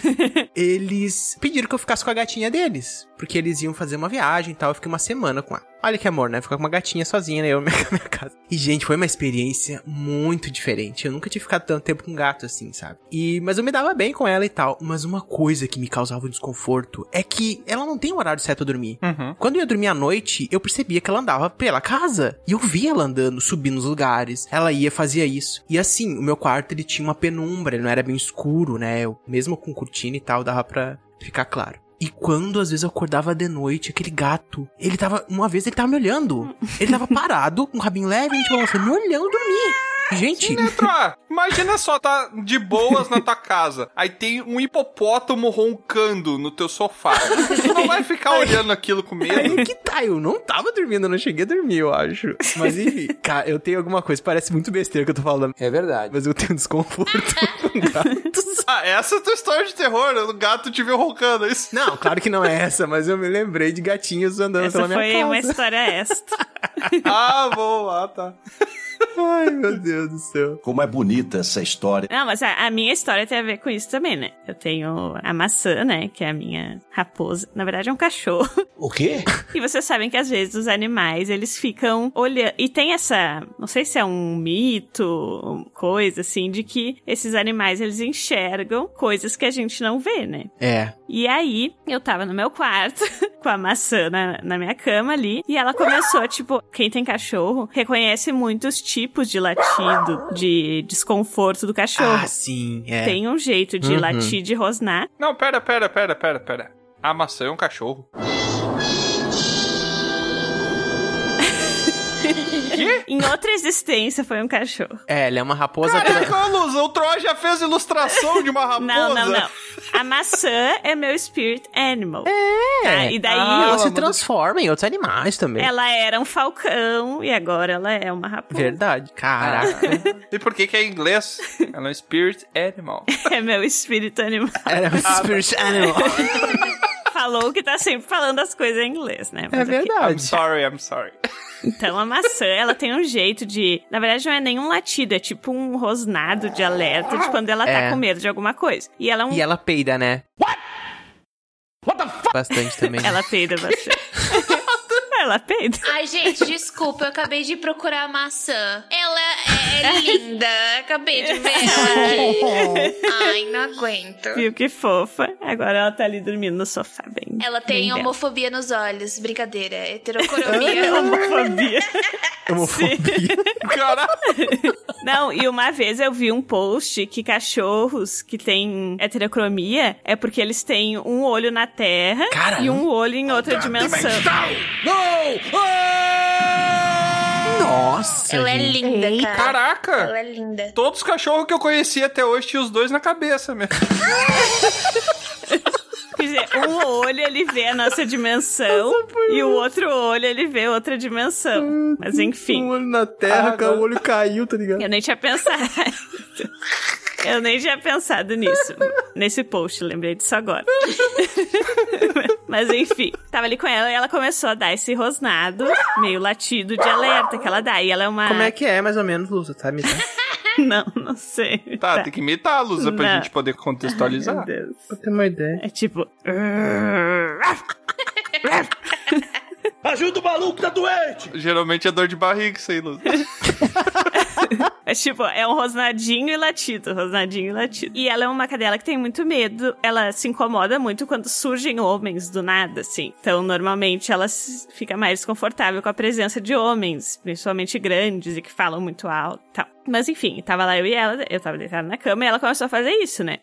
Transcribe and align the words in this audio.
eles 0.54 1.36
pediram 1.40 1.68
que 1.68 1.74
eu 1.74 1.78
ficasse 1.78 2.04
com 2.04 2.10
a 2.10 2.14
gatinha 2.14 2.50
deles. 2.50 3.08
Porque 3.20 3.36
eles 3.36 3.60
iam 3.60 3.74
fazer 3.74 3.96
uma 3.96 4.08
viagem 4.08 4.52
e 4.52 4.54
tal, 4.54 4.70
eu 4.70 4.74
fiquei 4.74 4.88
uma 4.88 4.98
semana 4.98 5.42
com 5.42 5.54
ela. 5.54 5.62
Olha 5.82 5.98
que 5.98 6.08
amor, 6.08 6.30
né? 6.30 6.40
Ficar 6.40 6.56
com 6.56 6.62
uma 6.62 6.70
gatinha 6.70 7.04
sozinha, 7.04 7.42
né? 7.42 7.48
Eu 7.50 7.60
na 7.60 7.70
minha 7.70 8.08
casa. 8.08 8.34
E, 8.50 8.56
gente, 8.56 8.86
foi 8.86 8.96
uma 8.96 9.04
experiência 9.04 9.82
muito 9.86 10.50
diferente. 10.50 11.04
Eu 11.04 11.12
nunca 11.12 11.28
tinha 11.28 11.42
ficado 11.42 11.66
tanto 11.66 11.84
tempo 11.84 12.02
com 12.02 12.14
gato 12.14 12.46
assim, 12.46 12.72
sabe? 12.72 12.98
E, 13.12 13.38
mas 13.42 13.58
eu 13.58 13.64
me 13.64 13.70
dava 13.70 13.92
bem 13.92 14.10
com 14.10 14.26
ela 14.26 14.42
e 14.42 14.48
tal. 14.48 14.78
Mas 14.80 15.04
uma 15.04 15.20
coisa 15.20 15.68
que 15.68 15.78
me 15.78 15.86
causava 15.86 16.24
um 16.24 16.30
desconforto 16.30 17.06
é 17.12 17.22
que 17.22 17.62
ela 17.66 17.84
não 17.84 17.98
tem 17.98 18.10
um 18.10 18.16
horário 18.16 18.42
certo 18.42 18.58
pra 18.58 18.72
dormir. 18.72 18.98
Uhum. 19.02 19.34
Quando 19.38 19.56
eu 19.56 19.60
ia 19.60 19.66
dormir 19.66 19.88
à 19.88 19.94
noite, 19.94 20.48
eu 20.50 20.58
percebia 20.58 20.98
que 20.98 21.10
ela 21.10 21.20
andava 21.20 21.50
pela 21.50 21.80
casa. 21.80 22.40
E 22.48 22.52
eu 22.52 22.58
via 22.58 22.90
ela 22.90 23.04
andando, 23.04 23.38
subindo 23.38 23.74
nos 23.74 23.84
lugares. 23.84 24.48
Ela 24.50 24.72
ia, 24.72 24.90
fazia 24.90 25.26
isso. 25.26 25.62
E 25.68 25.78
assim, 25.78 26.16
o 26.16 26.22
meu 26.22 26.38
quarto, 26.38 26.72
ele 26.72 26.84
tinha 26.84 27.06
uma 27.06 27.14
penumbra, 27.14 27.76
ele 27.76 27.84
não 27.84 27.90
era 27.90 28.02
bem 28.02 28.16
escuro, 28.16 28.78
né? 28.78 29.02
Eu, 29.02 29.18
mesmo 29.28 29.58
com 29.58 29.74
cortina 29.74 30.16
e 30.16 30.20
tal, 30.20 30.42
dava 30.42 30.64
pra 30.64 30.98
ficar 31.20 31.44
claro. 31.44 31.89
E 32.00 32.08
quando 32.08 32.60
às 32.60 32.70
vezes 32.70 32.82
eu 32.82 32.88
acordava 32.88 33.34
de 33.34 33.46
noite, 33.46 33.90
aquele 33.90 34.10
gato, 34.10 34.66
ele 34.78 34.96
tava. 34.96 35.24
Uma 35.28 35.48
vez 35.48 35.66
ele 35.66 35.76
tava 35.76 35.88
me 35.88 35.96
olhando. 35.96 36.54
Ele 36.80 36.90
tava 36.90 37.06
parado, 37.06 37.66
com 37.66 37.76
o 37.76 37.80
rabinho 37.80 38.08
leve, 38.08 38.42
tipo, 38.42 38.56
você 38.58 38.78
me 38.78 38.90
olhando 38.90 39.28
dormir. 39.28 39.99
Gente. 40.12 40.54
Netra, 40.54 41.16
imagina 41.30 41.78
só, 41.78 41.98
tá 41.98 42.30
de 42.44 42.58
boas 42.58 43.08
na 43.08 43.20
tua 43.20 43.36
casa. 43.36 43.90
Aí 43.94 44.08
tem 44.08 44.42
um 44.42 44.60
hipopótamo 44.60 45.48
roncando 45.50 46.38
no 46.38 46.50
teu 46.50 46.68
sofá. 46.68 47.14
Tu 47.16 47.72
não 47.74 47.86
vai 47.86 48.02
ficar 48.02 48.32
olhando 48.38 48.72
aquilo 48.72 49.02
com 49.02 49.14
medo. 49.14 49.38
Aí 49.38 49.64
que 49.64 49.74
tá, 49.74 50.04
eu 50.04 50.20
não 50.20 50.38
tava 50.40 50.72
dormindo, 50.72 51.04
eu 51.04 51.08
não 51.08 51.18
cheguei 51.18 51.44
a 51.44 51.48
dormir, 51.48 51.78
eu 51.78 51.92
acho. 51.94 52.36
Mas 52.56 52.76
enfim, 52.78 53.08
cara, 53.22 53.48
eu 53.48 53.58
tenho 53.58 53.78
alguma 53.78 54.02
coisa, 54.02 54.22
parece 54.22 54.52
muito 54.52 54.70
besteira 54.70 55.04
que 55.04 55.10
eu 55.10 55.14
tô 55.14 55.22
falando. 55.22 55.54
É 55.58 55.70
verdade. 55.70 56.10
Mas 56.12 56.26
eu 56.26 56.34
tenho 56.34 56.54
desconforto 56.54 57.12
com 57.62 57.80
gatos. 57.80 58.64
Ah, 58.66 58.86
essa 58.86 59.16
é 59.16 59.18
a 59.18 59.20
tua 59.20 59.32
história 59.34 59.66
de 59.66 59.74
terror, 59.74 60.16
o 60.28 60.34
gato 60.34 60.70
te 60.70 60.82
viu 60.82 60.96
roncando, 60.96 61.44
é 61.46 61.48
isso? 61.48 61.74
Não, 61.74 61.96
claro 61.96 62.20
que 62.20 62.30
não 62.30 62.44
é 62.44 62.54
essa, 62.62 62.86
mas 62.86 63.08
eu 63.08 63.16
me 63.16 63.28
lembrei 63.28 63.72
de 63.72 63.80
gatinhos 63.80 64.38
andando 64.38 64.66
Essa 64.66 64.78
pela 64.78 64.88
minha 64.88 65.00
foi 65.00 65.12
casa. 65.12 65.24
uma 65.24 65.38
história 65.38 65.76
extra. 65.90 66.46
Ah, 67.04 67.50
bom, 67.54 67.88
ah, 67.90 68.08
tá. 68.08 68.34
Ai, 69.16 69.50
meu 69.50 69.78
Deus 69.78 70.10
do 70.10 70.18
céu. 70.18 70.56
Como 70.58 70.82
é 70.82 70.86
bonita 70.86 71.38
essa 71.38 71.62
história. 71.62 72.08
Não, 72.10 72.26
mas 72.26 72.42
a, 72.42 72.66
a 72.66 72.70
minha 72.70 72.92
história 72.92 73.26
tem 73.26 73.38
a 73.38 73.42
ver 73.42 73.58
com 73.58 73.70
isso 73.70 73.90
também, 73.90 74.16
né? 74.16 74.30
Eu 74.46 74.54
tenho 74.54 75.14
a 75.22 75.32
maçã, 75.32 75.84
né? 75.84 76.08
Que 76.08 76.24
é 76.24 76.30
a 76.30 76.34
minha 76.34 76.80
raposa. 76.90 77.48
Na 77.54 77.64
verdade, 77.64 77.88
é 77.88 77.92
um 77.92 77.96
cachorro. 77.96 78.48
O 78.80 78.88
quê? 78.88 79.22
E 79.54 79.60
vocês 79.60 79.84
sabem 79.84 80.08
que 80.08 80.16
às 80.16 80.30
vezes 80.30 80.54
os 80.54 80.66
animais, 80.66 81.28
eles 81.28 81.58
ficam 81.58 82.10
olhando. 82.14 82.54
E 82.56 82.66
tem 82.66 82.94
essa. 82.94 83.46
Não 83.58 83.66
sei 83.66 83.84
se 83.84 83.98
é 83.98 84.04
um 84.04 84.34
mito, 84.34 85.66
coisa 85.74 86.22
assim, 86.22 86.50
de 86.50 86.62
que 86.62 86.96
esses 87.06 87.34
animais, 87.34 87.78
eles 87.78 88.00
enxergam 88.00 88.88
coisas 88.88 89.36
que 89.36 89.44
a 89.44 89.50
gente 89.50 89.82
não 89.82 89.98
vê, 89.98 90.26
né? 90.26 90.44
É. 90.58 90.94
E 91.06 91.28
aí, 91.28 91.74
eu 91.86 92.00
tava 92.00 92.24
no 92.24 92.32
meu 92.32 92.50
quarto, 92.50 93.04
com 93.42 93.48
a 93.50 93.58
maçã 93.58 94.08
na, 94.08 94.38
na 94.42 94.56
minha 94.56 94.74
cama 94.74 95.12
ali, 95.12 95.42
e 95.46 95.58
ela 95.58 95.74
começou, 95.74 96.26
tipo, 96.26 96.62
quem 96.72 96.88
tem 96.88 97.04
cachorro 97.04 97.68
reconhece 97.70 98.32
muitos 98.32 98.80
tipos 98.92 99.28
de 99.30 99.38
latido, 99.38 100.28
de 100.34 100.82
desconforto 100.88 101.66
do 101.66 101.72
cachorro. 101.74 102.20
Ah, 102.22 102.26
sim, 102.26 102.82
é. 102.86 103.04
Tem 103.04 103.28
um 103.28 103.38
jeito 103.38 103.78
de 103.78 103.92
Uhum. 103.94 104.00
latir, 104.00 104.42
de 104.42 104.54
rosnar. 104.54 105.08
Não, 105.18 105.34
pera, 105.34 105.60
pera, 105.60 105.88
pera, 105.88 106.14
pera, 106.14 106.40
pera. 106.40 106.72
A 107.02 107.14
maçã 107.14 107.46
é 107.46 107.50
um 107.50 107.56
cachorro. 107.56 108.08
Em 113.08 113.24
outra 113.24 113.50
existência 113.52 114.24
foi 114.24 114.42
um 114.42 114.48
cachorro. 114.48 114.98
É, 115.06 115.28
ela 115.28 115.38
é 115.38 115.42
uma 115.42 115.54
raposa. 115.54 116.00
Caraca, 116.00 116.46
Luz, 116.46 116.74
o 116.74 116.88
Troy 116.90 117.20
já 117.20 117.34
fez 117.34 117.60
ilustração 117.60 118.42
de 118.42 118.50
uma 118.50 118.62
raposa. 118.62 118.80
Não, 118.80 119.14
não, 119.14 119.26
não. 119.26 119.48
A 119.92 120.04
maçã 120.04 120.76
é 120.82 120.94
meu 120.94 121.18
spirit 121.18 121.68
animal. 121.74 122.24
É. 122.26 122.82
Tá? 122.82 123.04
E 123.10 123.18
daí 123.18 123.38
ela 123.38 123.78
se 123.78 123.90
transforma 123.90 124.60
em 124.60 124.70
outros 124.70 124.84
animais 124.84 125.36
também. 125.36 125.64
ela 125.64 125.88
era 125.90 126.20
um 126.20 126.24
falcão 126.24 127.22
e 127.22 127.32
agora 127.32 127.74
ela 127.74 127.92
é 127.92 128.12
uma 128.12 128.28
raposa. 128.28 128.60
Verdade. 128.62 129.12
Caraca. 129.14 129.80
E 130.30 130.38
por 130.38 130.54
que 130.54 130.66
que 130.66 130.76
é 130.76 130.84
em 130.84 130.90
inglês? 130.90 131.38
Ela 131.72 131.88
é 131.88 131.90
um 131.90 131.94
spirit 131.94 132.46
animal. 132.54 133.04
É 133.30 133.40
meu 133.40 133.62
espírito 133.62 134.20
animal. 134.22 134.50
Era 134.66 134.88
um 134.94 135.16
spirit 135.16 135.56
animal. 135.56 135.94
Falou 137.20 137.52
que 137.52 137.62
tá 137.62 137.76
sempre 137.76 138.08
falando 138.08 138.38
as 138.38 138.54
coisas 138.54 138.82
em 138.82 138.88
inglês, 138.88 139.30
né? 139.30 139.48
É 139.52 139.56
Mas 139.56 139.68
aqui- 139.68 139.88
I'm 139.92 140.18
sorry, 140.18 140.62
I'm 140.64 140.78
sorry. 140.78 141.12
Então 141.62 141.98
a 141.98 142.06
maçã, 142.06 142.46
ela 142.46 142.74
tem 142.74 142.94
um 142.94 143.04
jeito 143.04 143.44
de. 143.44 143.82
Na 143.90 144.00
verdade, 144.00 144.24
não 144.26 144.32
é 144.32 144.40
nenhum 144.40 144.68
latido, 144.68 145.14
é 145.14 145.18
tipo 145.18 145.52
um 145.52 145.76
rosnado 145.76 146.48
de 146.48 146.62
alerta 146.62 147.18
de 147.18 147.28
quando 147.30 147.50
ela 147.50 147.66
tá 147.66 147.70
É. 147.72 147.90
com 147.90 147.96
medo 147.96 148.18
de 148.18 148.26
alguma 148.26 148.54
coisa. 148.54 148.88
E 148.98 149.10
ela 149.10 149.24
é 149.24 149.26
um. 149.26 149.32
E 149.32 149.40
ela 149.40 149.58
peida, 149.58 149.98
né? 149.98 150.22
What? 150.40 150.58
What 151.86 151.98
the 152.02 152.08
fuck? 152.08 152.32
Bastante 152.32 152.76
também. 152.78 153.00
Ela 153.04 153.22
peida 153.22 153.54
bastante. 153.56 153.90
ela 155.20 155.38
peida. 155.38 155.78
Ai, 155.92 156.06
gente, 156.06 156.46
desculpa, 156.46 157.04
eu 157.04 157.08
acabei 157.10 157.42
de 157.42 157.54
procurar 157.56 158.04
a 158.04 158.08
maçã. 158.08 158.82
Ela 158.90 159.20
é 159.82 160.00
linda, 160.00 160.46
acabei 160.80 161.22
de 161.24 161.34
ver 161.34 161.52
ela 161.62 162.06
aqui. 162.06 162.96
Ai, 163.22 163.44
não 163.46 163.60
aguento. 163.60 164.34
Viu 164.34 164.52
que 164.52 164.68
fofa? 164.68 165.32
Agora 165.40 165.78
ela 165.78 165.92
tá 165.92 166.04
ali 166.04 166.20
dormindo 166.20 166.56
no 166.56 166.66
sofá, 166.66 167.04
bem. 167.08 167.38
Ela 167.42 167.60
tem 167.60 167.78
bem 167.80 167.88
bela. 167.88 168.00
homofobia 168.00 168.50
nos 168.50 168.70
olhos, 168.70 169.18
brincadeira, 169.18 169.76
heterocromia. 169.76 170.94
Homofobia. 171.00 171.80
Homofobia. 172.50 172.98
Caralho. 173.68 174.76
Não, 175.04 175.32
e 175.32 175.48
uma 175.48 175.70
vez 175.70 176.00
eu 176.00 176.12
vi 176.12 176.30
um 176.32 176.42
post 176.42 177.06
que 177.06 177.22
cachorros 177.22 178.22
que 178.22 178.36
têm 178.36 178.96
heterocromia 179.00 179.96
é 180.04 180.16
porque 180.16 180.40
eles 180.40 180.62
têm 180.62 180.98
um 180.98 181.22
olho 181.22 181.50
na 181.50 181.66
Terra 181.66 182.28
Caramba. 182.30 182.62
e 182.62 182.70
um 182.70 182.86
olho 182.88 183.14
em 183.14 183.30
outra 183.32 183.56
dimensão. 183.58 184.10
Nossa. 187.60 188.36
Ela 188.36 188.50
é 188.50 188.58
gente. 188.58 188.82
linda, 188.82 189.06
Eita. 189.10 189.26
cara. 189.26 189.36
Caraca! 189.44 189.92
Ela 189.92 190.18
é 190.18 190.32
linda. 190.32 190.72
Todos 190.74 191.00
os 191.00 191.02
cachorros 191.02 191.44
que 191.46 191.52
eu 191.54 191.58
conheci 191.58 192.02
até 192.02 192.24
hoje 192.24 192.46
tinham 192.48 192.64
os 192.64 192.70
dois 192.70 192.90
na 192.90 192.98
cabeça 193.00 193.54
mesmo. 193.54 193.70
Quer 196.16 196.22
dizer, 196.26 196.48
um 196.68 196.76
olho 196.98 197.20
ele 197.20 197.44
vê 197.46 197.68
a 197.68 197.74
nossa 197.74 198.04
dimensão 198.04 198.92
e 199.30 199.42
o 199.42 199.50
outro 199.52 199.88
olho 199.90 200.26
ele 200.26 200.46
vê 200.48 200.68
outra 200.68 200.98
dimensão. 200.98 201.96
Mas 201.98 202.18
Um 202.18 202.22
enfim, 202.22 202.68
olho 202.68 202.84
na 202.86 203.06
terra, 203.06 203.56
Ah, 203.58 203.70
o 203.70 203.80
olho 203.80 203.98
caiu, 203.98 204.46
tá 204.46 204.56
ligado? 204.58 204.82
eu 204.82 204.88
nem 204.88 205.00
tinha 205.00 205.16
pensado. 205.16 205.58
Eu 207.24 207.40
nem 207.40 207.58
tinha 207.58 207.78
pensado 207.78 208.34
nisso. 208.34 208.74
Nesse 209.14 209.44
post, 209.44 209.84
lembrei 209.84 210.14
disso 210.14 210.34
agora. 210.34 210.64
Mas 212.48 212.68
enfim, 212.70 213.12
tava 213.30 213.46
ali 213.46 213.56
com 213.56 213.66
ela 213.66 213.90
e 213.90 213.94
ela 213.94 214.08
começou 214.08 214.50
a 214.50 214.54
dar 214.54 214.72
esse 214.72 214.94
rosnado, 214.94 215.64
meio 215.98 216.18
latido 216.18 216.76
de 216.76 216.88
alerta 216.88 217.38
que 217.38 217.46
ela 217.46 217.60
dá. 217.60 217.82
E 217.82 217.90
ela 217.90 218.04
é 218.04 218.08
uma. 218.08 218.28
Como 218.28 218.42
é 218.42 218.50
que 218.50 218.64
é, 218.64 218.80
mais 218.80 218.96
ou 218.96 219.04
menos, 219.04 219.28
Lúcia? 219.30 219.54
Tá 219.54 219.70
me 219.70 219.82
Não, 220.58 220.84
não 220.96 221.16
sei. 221.16 221.58
Tá, 221.78 222.02
tem 222.02 222.12
que 222.12 222.20
imitar 222.20 222.58
a 222.58 222.60
Lusa 222.60 222.92
pra 222.92 223.06
Não. 223.06 223.14
gente 223.16 223.30
poder 223.30 223.54
contextualizar. 223.54 224.34
Meu 224.34 224.44
Deus. 224.44 224.76
Pra 224.88 224.96
ter 224.96 225.10
uma 225.10 225.26
ideia. 225.26 225.60
É 225.62 225.68
tipo. 225.68 226.06
Ajuda 229.82 230.20
o 230.20 230.22
maluco, 230.22 230.60
tá 230.60 230.68
doente! 230.68 231.30
Geralmente 231.34 231.88
é 231.88 231.90
dor 231.90 232.06
de 232.06 232.16
barriga 232.16 232.58
isso 232.58 232.70
aí, 232.70 232.80
Lusa. 232.80 233.00
É 234.90 234.92
tipo, 234.94 235.22
é 235.22 235.46
um 235.46 235.54
rosnadinho 235.54 236.30
e 236.30 236.36
latido, 236.36 236.92
rosnadinho 236.92 237.50
e 237.50 237.52
latido. 237.52 237.96
E 237.96 238.08
ela 238.08 238.24
é 238.24 238.28
uma 238.28 238.48
cadela 238.48 238.76
que 238.76 238.84
tem 238.84 238.98
muito 238.98 239.24
medo, 239.24 239.76
ela 239.84 240.10
se 240.10 240.26
incomoda 240.26 240.80
muito 240.80 241.06
quando 241.06 241.28
surgem 241.28 241.78
homens 241.78 242.28
do 242.28 242.42
nada, 242.42 242.80
assim. 242.80 243.14
Então, 243.20 243.40
normalmente, 243.40 244.10
ela 244.10 244.26
fica 244.70 244.96
mais 244.96 245.20
desconfortável 245.20 245.80
com 245.80 245.88
a 245.88 245.94
presença 245.94 246.40
de 246.40 246.56
homens, 246.56 247.16
principalmente 247.22 247.78
grandes 247.78 248.36
e 248.36 248.42
que 248.42 248.50
falam 248.50 248.80
muito 248.80 249.06
alto 249.06 249.40
e 249.50 249.52
tal. 249.52 249.66
Mas 249.86 250.08
enfim, 250.08 250.42
tava 250.42 250.64
lá 250.64 250.76
eu 250.76 250.84
e 250.84 250.92
ela, 250.92 251.24
eu 251.30 251.38
tava 251.38 251.56
deitada 251.56 251.86
na 251.86 251.96
cama 251.96 252.24
e 252.24 252.28
ela 252.28 252.40
começou 252.40 252.64
a 252.64 252.68
fazer 252.68 252.90
isso, 252.90 253.22
né? 253.22 253.38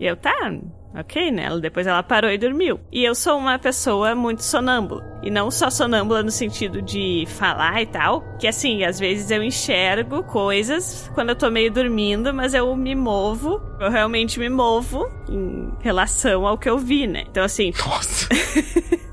E 0.00 0.06
eu, 0.06 0.16
tá, 0.16 0.50
ok, 0.94 1.30
né? 1.30 1.48
Depois 1.60 1.86
ela 1.86 2.02
parou 2.02 2.30
e 2.30 2.38
dormiu. 2.38 2.80
E 2.90 3.04
eu 3.04 3.14
sou 3.14 3.38
uma 3.38 3.58
pessoa 3.58 4.14
muito 4.14 4.42
sonâmbula. 4.42 5.04
E 5.22 5.30
não 5.30 5.50
só 5.50 5.70
sonâmbula 5.70 6.22
no 6.22 6.30
sentido 6.30 6.82
de 6.82 7.24
falar 7.28 7.80
e 7.80 7.86
tal, 7.86 8.22
que 8.38 8.46
assim, 8.48 8.82
às 8.84 8.98
vezes 8.98 9.30
eu 9.30 9.42
enxergo 9.42 10.22
coisas 10.24 11.10
quando 11.14 11.30
eu 11.30 11.36
tô 11.36 11.50
meio 11.50 11.70
dormindo, 11.70 12.34
mas 12.34 12.54
eu 12.54 12.74
me 12.74 12.94
movo, 12.94 13.60
eu 13.80 13.90
realmente 13.90 14.40
me 14.40 14.48
movo 14.48 15.08
em 15.28 15.72
relação 15.80 16.46
ao 16.46 16.58
que 16.58 16.68
eu 16.68 16.76
vi, 16.78 17.06
né? 17.06 17.24
Então 17.30 17.44
assim, 17.44 17.72
Nossa. 17.86 18.28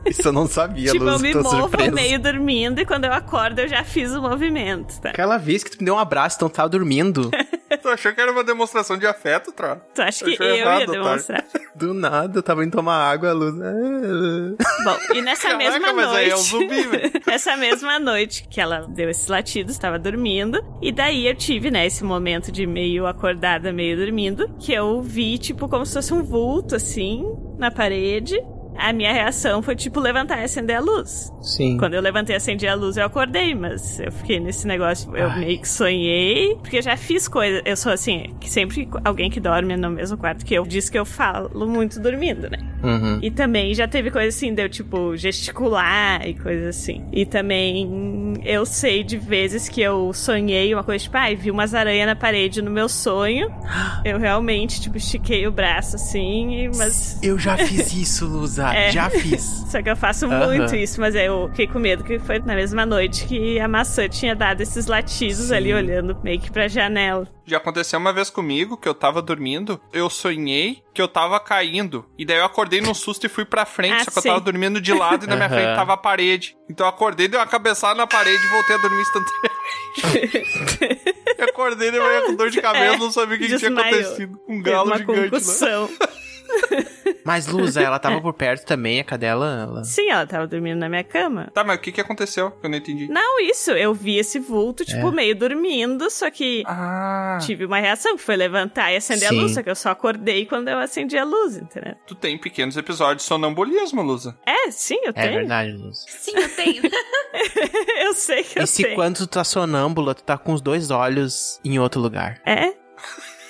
Isso 0.10 0.28
eu 0.28 0.32
não 0.34 0.48
sabia, 0.48 0.92
tipo, 0.92 1.04
eu 1.06 1.12
Lúcia, 1.14 1.28
me 1.28 1.36
movo 1.36 1.50
surpresa. 1.50 1.92
meio 1.92 2.20
dormindo 2.20 2.80
e 2.80 2.86
quando 2.86 3.06
eu 3.06 3.14
acordo 3.14 3.60
eu 3.60 3.68
já 3.68 3.84
fiz 3.84 4.12
o 4.16 4.22
movimento, 4.22 5.00
tá? 5.00 5.10
Aquela 5.10 5.38
vez 5.38 5.64
que 5.64 5.70
tu 5.72 5.78
me 5.80 5.86
deu 5.86 5.94
um 5.94 6.00
abraço, 6.00 6.38
então 6.38 6.50
tava 6.50 6.70
dormindo. 6.70 7.30
tu 7.80 7.90
achou 7.90 8.14
que 8.14 8.22
era 8.22 8.32
uma 8.32 8.44
demonstração 8.44 8.98
de 8.98 9.08
afeto, 9.08 9.52
Tro? 9.52 9.82
Tu 9.94 10.02
acha 10.02 10.26
que 10.26 10.42
eu 10.42 10.56
errado, 10.56 10.80
ia 10.82 10.88
demonstrar? 10.88 11.44
Do 11.76 11.94
nada, 11.94 12.38
eu 12.38 12.44
tava 12.44 12.64
indo 12.64 12.72
tomar 12.72 13.10
água, 13.10 13.30
a 13.30 13.34
luz. 13.34 13.54
Bom, 13.54 15.16
e 15.16 15.22
nessa 15.22 15.50
Caraca, 15.50 15.58
mesma 15.58 15.94
noite. 15.94 16.18
aí 16.18 16.30
é 16.30 16.36
um 16.36 16.40
zumbi, 16.40 16.86
nessa 17.26 17.56
mesma 17.58 18.00
noite 18.00 18.48
que 18.50 18.60
ela 18.60 18.86
deu 18.88 19.10
esses 19.10 19.28
latidos, 19.28 19.74
estava 19.74 19.98
dormindo. 19.98 20.60
E 20.82 20.92
daí 20.92 21.28
eu 21.28 21.36
tive, 21.36 21.72
né, 21.72 21.86
esse 21.86 22.04
momento 22.04 22.52
de 22.52 22.68
meio 22.68 23.08
acordada, 23.08 23.72
meio 23.72 23.98
dormindo. 23.98 24.50
Que 24.60 24.74
eu 24.74 25.02
vi, 25.02 25.38
tipo, 25.38 25.70
como 25.70 25.86
se 25.86 25.94
fosse 25.94 26.14
um 26.14 26.24
vulto, 26.24 26.76
assim, 26.76 27.24
na 27.58 27.72
parede. 27.72 28.36
A 28.80 28.94
minha 28.94 29.12
reação 29.12 29.62
foi, 29.62 29.76
tipo, 29.76 30.00
levantar 30.00 30.40
e 30.40 30.44
acender 30.46 30.78
a 30.78 30.80
luz. 30.80 31.32
Sim. 31.42 31.78
Quando 31.78 31.94
eu 31.94 32.02
levantei 32.02 32.36
e 32.36 32.38
acendi 32.38 32.68
a 32.68 32.76
luz, 32.76 32.98
eu 32.98 33.06
acordei, 33.06 33.54
mas 33.54 34.00
eu 34.00 34.12
fiquei 34.12 34.40
nesse 34.40 34.66
negócio, 34.66 35.16
eu 35.16 35.32
meio 35.38 35.60
que 35.60 35.68
sonhei, 35.68 36.56
porque 36.56 36.78
eu 36.78 36.82
já 36.82 36.96
fiz 36.96 37.28
coisa. 37.28 37.62
Eu 37.66 37.76
sou 37.76 37.92
assim, 37.92 38.36
que 38.40 38.50
sempre 38.50 38.88
alguém 39.04 39.30
que 39.30 39.40
dorme 39.40 39.76
no 39.76 39.90
mesmo 39.90 40.18
quarto 40.18 40.46
que 40.46 40.54
eu 40.54 40.64
diz 40.66 40.90
que 40.90 40.98
eu 40.98 41.06
falo 41.06 41.68
muito 41.68 42.00
dormindo, 42.00 42.50
né? 42.50 42.58
Uhum. 42.84 43.20
E 43.22 43.30
também 43.30 43.74
já 43.74 43.88
teve 43.88 44.10
coisa 44.10 44.30
assim, 44.30 44.54
deu 44.54 44.70
tipo 44.70 45.16
gesticular 45.18 46.26
e 46.28 46.34
coisa 46.34 46.70
assim. 46.70 47.04
E 47.12 47.26
também 47.26 48.34
eu 48.44 48.66
sei 48.66 49.04
de 49.04 49.18
vezes 49.18 49.68
que 49.68 49.82
eu 49.82 50.14
sonhei 50.14 50.74
uma 50.74 50.84
coisa, 50.84 51.04
tipo, 51.04 51.18
ai, 51.18 51.36
vi 51.36 51.52
umas 51.52 51.74
aranhas 51.74 52.08
na 52.08 52.16
parede 52.16 52.62
no 52.62 52.72
meu 52.72 52.88
sonho. 52.88 53.50
Eu 54.06 54.18
realmente, 54.18 54.80
tipo, 54.80 54.98
estiquei 54.98 55.46
o 55.46 55.52
braço 55.52 55.96
assim, 55.98 56.70
mas. 56.78 57.20
Eu 57.22 57.38
já 57.38 57.58
fiz 57.58 57.94
isso, 57.94 58.26
Lusa. 58.26 58.69
É. 58.76 58.92
Já 58.92 59.10
fiz. 59.10 59.42
Só 59.70 59.82
que 59.82 59.90
eu 59.90 59.96
faço 59.96 60.26
Aham. 60.26 60.48
muito 60.48 60.76
isso, 60.76 61.00
mas 61.00 61.14
eu 61.16 61.48
fiquei 61.50 61.68
com 61.68 61.78
medo 61.80 62.04
que 62.04 62.18
foi 62.20 62.40
na 62.40 62.56
mesma 62.56 62.86
noite 62.86 63.26
que 63.26 63.60
a 63.60 63.68
maçã 63.68 64.08
tinha 64.10 64.36
dado 64.36 64.62
esses 64.62 64.88
latidos 64.88 65.52
ali, 65.52 65.74
olhando 65.74 66.18
meio 66.24 66.40
que 66.40 66.52
pra 66.52 66.68
janela. 66.68 67.28
Já 67.46 67.58
aconteceu 67.58 67.98
uma 68.00 68.14
vez 68.14 68.30
comigo 68.30 68.78
que 68.78 68.88
eu 68.88 68.94
tava 68.94 69.22
dormindo, 69.22 69.80
eu 69.94 70.10
sonhei 70.10 70.84
que 70.94 71.02
eu 71.02 71.08
tava 71.08 71.40
caindo. 71.40 72.06
E 72.18 72.26
daí 72.26 72.38
eu 72.38 72.46
acordei 72.46 72.80
num 72.82 72.94
susto 72.94 73.26
e 73.26 73.30
fui 73.30 73.46
pra 73.46 73.66
frente, 73.66 74.02
Ah, 74.02 74.06
só 74.06 74.12
que 74.12 74.22
sim. 74.22 74.28
eu 74.30 74.34
tava 74.36 74.46
dormindo 74.46 74.80
de 74.82 74.94
lado 74.94 75.26
e 75.26 75.28
na 75.28 75.36
minha 75.36 75.48
Aham. 75.48 75.56
frente 75.56 75.76
tava 75.76 75.94
a 75.94 75.98
parede. 75.98 76.56
Então 76.70 76.86
eu 76.86 76.90
acordei, 76.90 77.28
dei 77.28 77.40
uma 77.40 77.48
cabeçada 77.48 77.96
na 77.96 78.06
parede 78.08 78.44
e 78.44 78.48
voltei 78.50 78.76
a 78.76 78.80
dormir 78.80 79.02
instantaneamente. 79.02 79.60
eu 81.38 81.46
acordei 81.46 81.92
de 81.92 82.00
manhã 82.00 82.22
com 82.26 82.36
dor 82.36 82.50
de 82.50 82.62
cabeça, 82.62 82.96
É, 82.96 82.98
não 82.98 83.12
sabia 83.12 83.36
o 83.36 83.40
que, 83.40 83.48
que 83.48 83.58
tinha 83.58 83.72
acontecido. 83.72 84.40
Um 84.48 84.62
galo 84.62 84.88
uma 84.90 84.98
gigante 84.98 85.20
lá. 85.20 85.30
concussão. 85.30 85.90
Mas, 87.26 87.46
Lusa, 87.48 87.82
ela 87.82 88.00
tava 88.00 88.20
por 88.22 88.34
perto 88.34 88.66
também, 88.66 89.00
a 89.00 89.04
cadela. 89.04 89.62
Ela... 89.70 89.84
Sim, 89.84 90.10
ela 90.10 90.26
tava 90.26 90.48
dormindo 90.48 90.80
na 90.80 90.90
minha 90.90 91.04
cama. 91.04 91.52
Tá, 91.54 91.64
mas 91.64 91.78
o 91.78 91.82
que 91.82 91.92
que 91.92 92.02
aconteceu? 92.02 92.50
Que 92.52 92.66
eu 92.66 92.70
não 92.70 92.78
entendi. 92.78 93.08
Não, 93.08 93.40
isso, 93.40 93.72
eu 93.72 93.94
vi 93.94 94.18
esse 94.18 94.40
vulto, 94.40 94.84
tipo, 94.84 95.10
É. 95.10 95.12
meio 95.12 95.36
dormindo, 95.36 96.10
só 96.10 96.30
que 96.32 96.64
Ah, 96.66 97.38
tive 97.42 97.66
uma 97.66 97.80
reação, 97.80 98.16
que 98.18 98.24
foi 98.24 98.36
levantar 98.36 98.92
e 98.92 98.96
acender 98.96 99.30
Sim. 99.30 99.38
a 99.38 99.42
luz, 99.42 99.54
só 99.54 99.62
que 99.62 99.70
eu 99.70 99.76
só 99.76 99.90
acordei 99.92 100.46
quando 100.46 100.70
eu 100.70 100.80
acendi 100.80 101.18
a 101.18 101.24
luz, 101.24 101.58
entendeu? 101.58 101.96
tu 102.08 102.16
tem 102.16 102.38
pequenos 102.38 102.76
episódios 102.78 103.24
de 103.24 103.28
sonambulismo, 103.28 104.02
Lusa. 104.02 104.38
É, 104.46 104.72
sim, 104.72 104.98
eu 105.04 105.10
É 105.10 105.14
tenho. 105.14 105.34
verdade, 105.34 105.72
Lusa. 105.74 106.06
Sim, 106.08 106.32
eu 106.36 106.50
tenho. 106.56 106.82
eu 108.06 108.14
sei 108.14 108.44
que 108.44 108.60
eu 108.60 108.64
E 108.64 108.68
se 108.68 108.84
tenho. 108.84 108.96
quando 108.96 109.18
tu 109.18 109.28
tá 109.28 109.44
sonâmbula, 109.44 110.16
tu 110.16 110.24
tá 110.24 110.38
com 110.38 110.54
os 110.54 110.62
dois 110.62 110.90
olhos 110.92 111.60
em 111.64 111.78
outro 111.80 112.00
lugar? 112.02 112.42
É? 112.46 112.74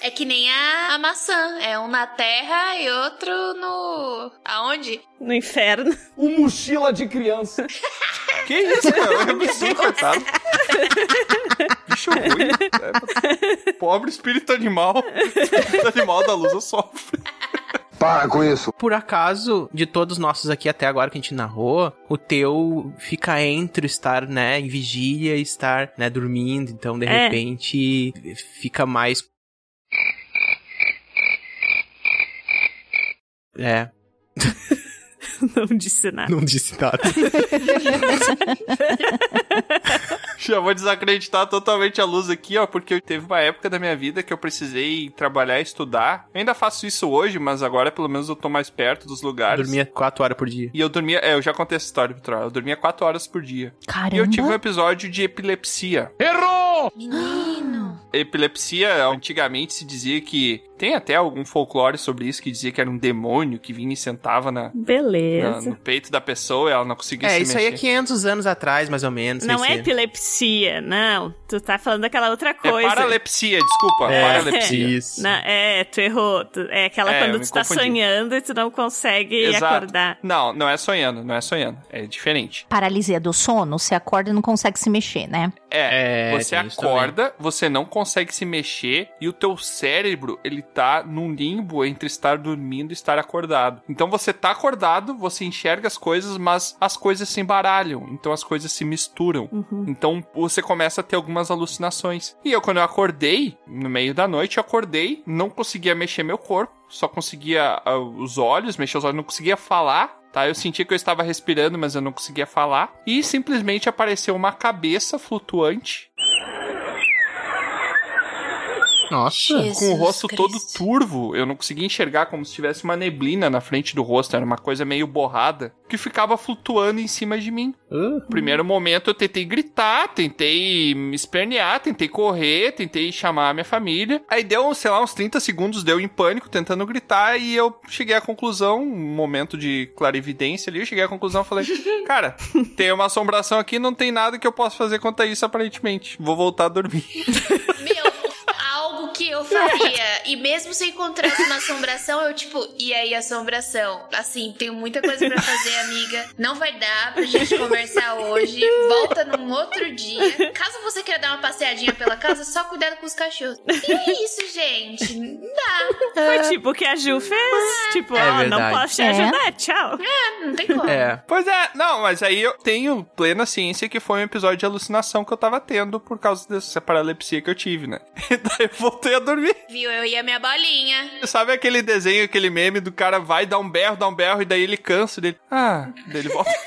É 0.01 0.09
que 0.09 0.23
nem 0.25 0.49
a, 0.49 0.95
a 0.95 0.97
maçã. 0.97 1.59
É 1.59 1.77
um 1.79 1.87
na 1.87 2.07
terra 2.07 2.77
e 2.79 2.89
outro 2.89 3.29
no. 3.55 4.31
Aonde? 4.45 5.01
No 5.19 5.33
inferno. 5.33 5.95
O 6.15 6.29
mochila 6.29 6.91
de 6.93 7.07
criança. 7.07 7.65
Que 8.47 8.57
isso, 8.61 8.91
cara? 8.91 9.29
Eu 9.29 9.35
me 9.35 9.47
sinto 9.49 9.75
coitado. 9.75 10.25
Bicho 11.87 12.09
ruim. 12.09 12.49
É, 13.67 13.73
pobre 13.73 14.09
espírito 14.09 14.51
animal. 14.53 15.03
espírito 15.35 15.87
animal 15.87 16.25
da 16.25 16.33
Lusa 16.33 16.59
sofre. 16.61 17.19
Para 17.99 18.27
com 18.27 18.43
isso. 18.43 18.71
Por 18.73 18.91
acaso, 18.93 19.69
de 19.73 19.85
todos 19.85 20.13
os 20.13 20.19
nossos 20.19 20.49
aqui 20.49 20.67
até 20.69 20.87
agora 20.87 21.11
que 21.11 21.17
a 21.17 21.21
gente 21.21 21.33
narrou, 21.33 21.93
o 22.07 22.17
teu 22.17 22.91
fica 22.97 23.39
entre 23.39 23.85
estar, 23.85 24.25
né, 24.25 24.59
em 24.59 24.67
vigília 24.67 25.35
e 25.35 25.41
estar, 25.41 25.91
né, 25.97 26.09
dormindo. 26.09 26.71
Então, 26.71 26.97
de 26.97 27.05
É. 27.05 27.25
repente, 27.25 28.13
fica 28.59 28.85
mais. 28.85 29.23
É, 33.59 33.89
Não 35.55 35.65
disse 35.77 36.11
nada. 36.11 36.29
não 36.33 36.43
disse 36.43 36.79
nada. 36.79 36.99
Já 40.37 40.59
vou 40.59 40.73
desacreditar 40.73 41.47
totalmente 41.47 41.99
a 42.01 42.05
luz 42.05 42.29
aqui, 42.29 42.57
ó, 42.57 42.65
porque 42.65 42.99
teve 43.01 43.25
uma 43.25 43.39
época 43.39 43.69
da 43.69 43.77
minha 43.79 43.95
vida 43.95 44.23
que 44.23 44.31
eu 44.31 44.37
precisei 44.37 45.09
trabalhar 45.09 45.59
e 45.59 45.63
estudar. 45.63 46.27
Eu 46.33 46.39
ainda 46.39 46.53
faço 46.53 46.85
isso 46.87 47.09
hoje, 47.09 47.37
mas 47.39 47.61
agora 47.61 47.91
pelo 47.91 48.07
menos 48.07 48.29
eu 48.29 48.35
tô 48.35 48.49
mais 48.49 48.69
perto 48.69 49.07
dos 49.07 49.21
lugares. 49.21 49.65
Dormia 49.67 49.85
quatro 49.85 50.23
horas 50.23 50.37
por 50.37 50.47
dia. 50.49 50.71
E 50.73 50.79
eu 50.79 50.89
dormia, 50.89 51.19
é, 51.19 51.33
eu 51.33 51.41
já 51.41 51.53
contei 51.53 51.75
essa 51.75 51.85
história, 51.85 52.15
Vitor. 52.15 52.35
Eu 52.35 52.51
dormia 52.51 52.75
quatro 52.77 53.05
horas 53.05 53.27
por 53.27 53.41
dia. 53.41 53.73
Caramba. 53.87 54.15
E 54.15 54.19
eu 54.19 54.27
tive 54.29 54.47
um 54.47 54.53
episódio 54.53 55.09
de 55.09 55.23
epilepsia. 55.23 56.11
Errou! 56.19 56.91
Menino. 56.95 57.88
Epilepsia, 58.11 59.05
antigamente 59.07 59.73
se 59.73 59.85
dizia 59.85 60.19
que. 60.21 60.63
Tem 60.79 60.95
até 60.95 61.15
algum 61.15 61.43
folclore 61.43 61.97
sobre 61.97 62.25
isso 62.25 62.41
que 62.41 62.49
dizia 62.49 62.71
que 62.71 62.79
era 62.79 62.89
um 62.89 62.97
demônio 62.97 63.59
que 63.59 63.73
vinha 63.73 63.91
e 63.91 63.97
sentava 63.97 64.49
na, 64.49 64.63
na- 64.63 64.71
Beleza. 64.73 65.69
no 65.69 65.75
peito 65.75 66.09
da 66.09 66.21
pessoa 66.21 66.69
e 66.69 66.73
ela 66.73 66.85
não 66.85 66.95
conseguia 66.95 67.27
É, 67.27 67.31
se 67.35 67.41
isso 67.41 67.57
aí 67.57 67.65
é 67.65 67.71
mexer. 67.71 67.81
500 67.87 68.25
anos 68.25 68.47
atrás, 68.47 68.87
mais 68.87 69.03
ou 69.03 69.11
menos. 69.11 69.43
Não 69.45 69.55
é 69.55 69.67
600. 69.75 69.79
epilepsia, 69.87 70.79
não. 70.79 71.35
Tu 71.49 71.59
tá 71.59 71.77
falando 71.77 72.03
daquela 72.03 72.29
outra 72.29 72.51
É 72.51 72.53
coisa. 72.53 72.87
paralepsia, 72.87 73.59
desculpa. 73.59 74.09
É, 74.09 74.21
paralepsia. 74.21 74.87
Isso. 74.87 75.21
Não, 75.21 75.29
é, 75.43 75.83
tu 75.83 75.99
errou. 75.99 76.45
Tu- 76.45 76.61
é 76.69 76.85
aquela 76.85 77.11
É, 77.13 77.15
eu 77.17 77.25
quando 77.25 77.39
me 77.39 77.45
tu 77.45 77.51
tá 77.51 77.59
confundi. 77.59 77.79
sonhando 77.81 78.35
e 78.35 78.41
tu 78.41 78.53
não 78.53 78.71
consegue 78.71 79.35
Exato. 79.35 79.65
acordar. 79.75 80.17
Não, 80.23 80.53
não 80.53 80.69
é 80.69 80.77
sonhando, 80.77 81.25
não 81.25 81.35
é 81.35 81.41
sonhando. 81.41 81.77
É 81.89 82.05
diferente. 82.05 82.65
Paralisia 82.69 83.19
do 83.19 83.33
sono, 83.33 83.77
você 83.77 83.93
acorda 83.95 84.29
e 84.29 84.33
não 84.33 84.41
consegue 84.41 84.79
se 84.79 84.89
mexer, 84.89 85.27
né? 85.27 85.51
É, 85.71 86.31
É, 86.33 86.37
você 86.37 86.55
acorda, 86.55 87.33
você 87.39 87.69
não 87.69 87.85
consegue 87.85 88.33
se 88.33 88.45
mexer 88.45 89.09
e 89.21 89.27
o 89.27 89.33
teu 89.33 89.57
cérebro, 89.57 90.39
ele 90.43 90.61
tá 90.61 91.03
num 91.03 91.31
limbo 91.33 91.85
entre 91.85 92.07
estar 92.07 92.37
dormindo 92.37 92.91
e 92.91 92.93
estar 92.93 93.17
acordado. 93.19 93.81
Então 93.87 94.09
você 94.09 94.33
tá 94.33 94.51
acordado, 94.51 95.15
você 95.17 95.45
enxerga 95.45 95.87
as 95.87 95.97
coisas, 95.97 96.37
mas 96.37 96.75
as 96.79 96.97
coisas 96.97 97.29
se 97.29 97.39
embaralham, 97.41 98.07
então 98.11 98.31
as 98.31 98.43
coisas 98.43 98.71
se 98.71 98.83
misturam. 98.83 99.49
Então 99.87 100.23
você 100.33 100.61
começa 100.61 101.01
a 101.01 101.03
ter 101.03 101.15
algumas 101.15 101.51
alucinações. 101.51 102.35
E 102.43 102.51
eu 102.51 102.61
quando 102.61 102.77
eu 102.77 102.83
acordei, 102.83 103.57
no 103.67 103.89
meio 103.89 104.13
da 104.13 104.27
noite, 104.27 104.57
eu 104.57 104.61
acordei, 104.61 105.23
não 105.25 105.49
conseguia 105.49 105.95
mexer 105.95 106.23
meu 106.23 106.37
corpo, 106.37 106.73
só 106.89 107.07
conseguia 107.07 107.81
ah, 107.85 107.97
os 107.97 108.37
olhos, 108.37 108.77
mexer 108.77 108.97
os 108.97 109.03
olhos, 109.03 109.15
não 109.15 109.23
conseguia 109.23 109.55
falar. 109.55 110.18
Tá, 110.31 110.47
eu 110.47 110.53
sentia 110.53 110.85
que 110.85 110.93
eu 110.93 110.95
estava 110.95 111.23
respirando, 111.23 111.77
mas 111.77 111.95
eu 111.95 112.01
não 112.01 112.11
conseguia 112.11 112.45
falar. 112.45 112.93
E 113.05 113.23
simplesmente 113.23 113.89
apareceu 113.89 114.35
uma 114.35 114.51
cabeça 114.51 115.17
flutuante 115.17 116.08
Nossa. 119.09 119.61
Jesus 119.61 119.77
com 119.79 119.91
o 119.91 119.95
rosto 119.95 120.27
Cristo. 120.27 120.47
todo 120.47 120.59
turvo. 120.73 121.35
Eu 121.35 121.45
não 121.45 121.55
conseguia 121.55 121.85
enxergar 121.85 122.27
como 122.27 122.45
se 122.45 122.53
tivesse 122.53 122.83
uma 122.83 122.95
neblina 122.95 123.49
na 123.49 123.61
frente 123.61 123.95
do 123.95 124.03
rosto. 124.03 124.35
Era 124.35 124.45
uma 124.45 124.57
coisa 124.57 124.85
meio 124.85 125.07
borrada 125.07 125.73
que 125.87 125.97
ficava 125.97 126.37
flutuando 126.37 126.99
em 126.99 127.07
cima 127.07 127.37
de 127.37 127.49
mim. 127.49 127.73
Uh, 127.89 128.21
Primeiro 128.29 128.63
momento 128.63 129.09
eu 129.09 129.13
tentei 129.13 129.43
gritar, 129.43 130.07
tentei 130.09 130.93
me 130.93 131.15
espernear, 131.15 131.79
tentei 131.79 132.07
correr, 132.07 132.73
tentei 132.73 133.11
chamar 133.11 133.49
a 133.49 133.53
minha 133.53 133.65
família. 133.65 134.21
Aí 134.29 134.43
deu, 134.43 134.73
sei 134.75 134.91
lá, 134.91 135.01
uns 135.01 135.13
30 135.13 135.39
segundos, 135.39 135.83
deu 135.83 135.99
em 135.99 136.07
pânico 136.07 136.49
tentando 136.49 136.85
gritar 136.85 137.37
e 137.37 137.55
eu 137.55 137.75
cheguei 137.87 138.15
à 138.15 138.21
conclusão, 138.21 138.83
um 138.83 139.15
momento 139.15 139.57
de 139.57 139.91
clarividência 139.95 140.69
ali, 140.69 140.79
eu 140.79 140.85
cheguei 140.85 141.03
à 141.03 141.07
conclusão 141.07 141.41
e 141.41 141.45
falei, 141.45 141.65
cara, 142.05 142.35
tem 142.75 142.91
uma 142.91 143.05
assombração 143.05 143.57
aqui, 143.57 143.79
não 143.79 143.93
tem 143.93 144.11
nada 144.11 144.37
que 144.37 144.45
eu 144.45 144.51
possa 144.51 144.77
fazer 144.77 144.99
quanto 144.99 145.21
a 145.21 145.25
isso 145.25 145.45
aparentemente. 145.45 146.17
Vou 146.19 146.35
voltar 146.35 146.65
a 146.65 146.69
dormir. 146.69 147.03
Eu 149.39 149.45
faria. 149.45 150.21
E 150.25 150.35
mesmo 150.35 150.73
se 150.73 150.83
eu 150.85 150.89
encontrasse 150.89 151.41
uma 151.43 151.55
assombração, 151.55 152.21
eu, 152.21 152.33
tipo, 152.33 152.67
e 152.77 152.93
aí, 152.93 153.13
assombração? 153.15 154.07
Assim, 154.13 154.53
tenho 154.57 154.73
muita 154.73 155.01
coisa 155.01 155.27
pra 155.29 155.41
fazer, 155.41 155.75
amiga. 155.79 156.29
Não 156.37 156.55
vai 156.55 156.77
dar 156.77 157.13
pra 157.13 157.23
gente 157.23 157.57
conversar 157.57 158.15
hoje. 158.15 158.59
Volta 158.87 159.25
num 159.25 159.51
outro 159.51 159.93
dia. 159.95 160.51
Caso 160.51 160.79
você 160.83 161.03
queira 161.03 161.19
dar 161.19 161.29
uma 161.33 161.37
passeadinha 161.41 161.93
pela 161.93 162.15
casa, 162.15 162.43
só 162.43 162.63
cuidado 162.65 162.97
com 162.97 163.05
os 163.05 163.13
cachorros. 163.13 163.59
E 163.67 163.91
é 163.91 164.23
isso, 164.23 164.41
gente. 164.53 165.15
Não 165.17 165.41
dá. 165.41 166.25
Foi 166.25 166.39
tipo 166.49 166.69
o 166.71 166.73
que 166.73 166.85
a 166.85 166.95
Ju 166.95 167.19
fez. 167.19 167.65
Tipo, 167.93 168.15
É 168.15 168.29
ó, 168.31 168.43
não 168.43 168.69
posso 168.71 168.95
te 168.95 169.01
É. 169.01 169.09
ajudar, 169.09 169.51
tchau. 169.53 169.97
Não 170.41 170.55
tem 170.55 170.67
como. 170.67 170.89
é. 170.89 171.21
Pois 171.27 171.47
é, 171.47 171.69
não, 171.75 172.01
mas 172.01 172.21
aí 172.23 172.41
eu 172.41 172.53
tenho 172.59 173.03
plena 173.15 173.45
ciência 173.45 173.87
que 173.89 173.99
foi 173.99 174.19
um 174.19 174.23
episódio 174.23 174.57
de 174.57 174.65
alucinação 174.65 175.23
que 175.23 175.31
eu 175.33 175.37
tava 175.37 175.59
tendo 175.59 175.99
por 175.99 176.17
causa 176.19 176.47
dessa 176.47 176.79
paralepsia 176.81 177.41
que 177.41 177.49
eu 177.49 177.55
tive, 177.55 177.87
né? 177.87 177.99
E 178.29 178.37
daí 178.37 178.57
eu 178.59 178.69
voltei 178.77 179.15
a 179.15 179.19
dormir. 179.35 179.55
Viu? 179.69 179.91
Eu 179.91 180.05
ia 180.05 180.23
minha 180.23 180.39
bolinha. 180.39 181.09
Sabe 181.23 181.51
aquele 181.51 181.81
desenho, 181.81 182.25
aquele 182.25 182.49
meme 182.49 182.79
do 182.79 182.91
cara 182.91 183.19
vai 183.19 183.45
dar 183.45 183.59
um 183.59 183.69
berro, 183.69 183.95
dá 183.95 184.07
um 184.07 184.15
berro, 184.15 184.41
e 184.41 184.45
daí 184.45 184.61
ele 184.61 184.77
cansa 184.77 185.21
dele. 185.21 185.37
Ah, 185.49 185.89
daí 186.07 186.21
ele 186.21 186.29
volta. 186.29 186.51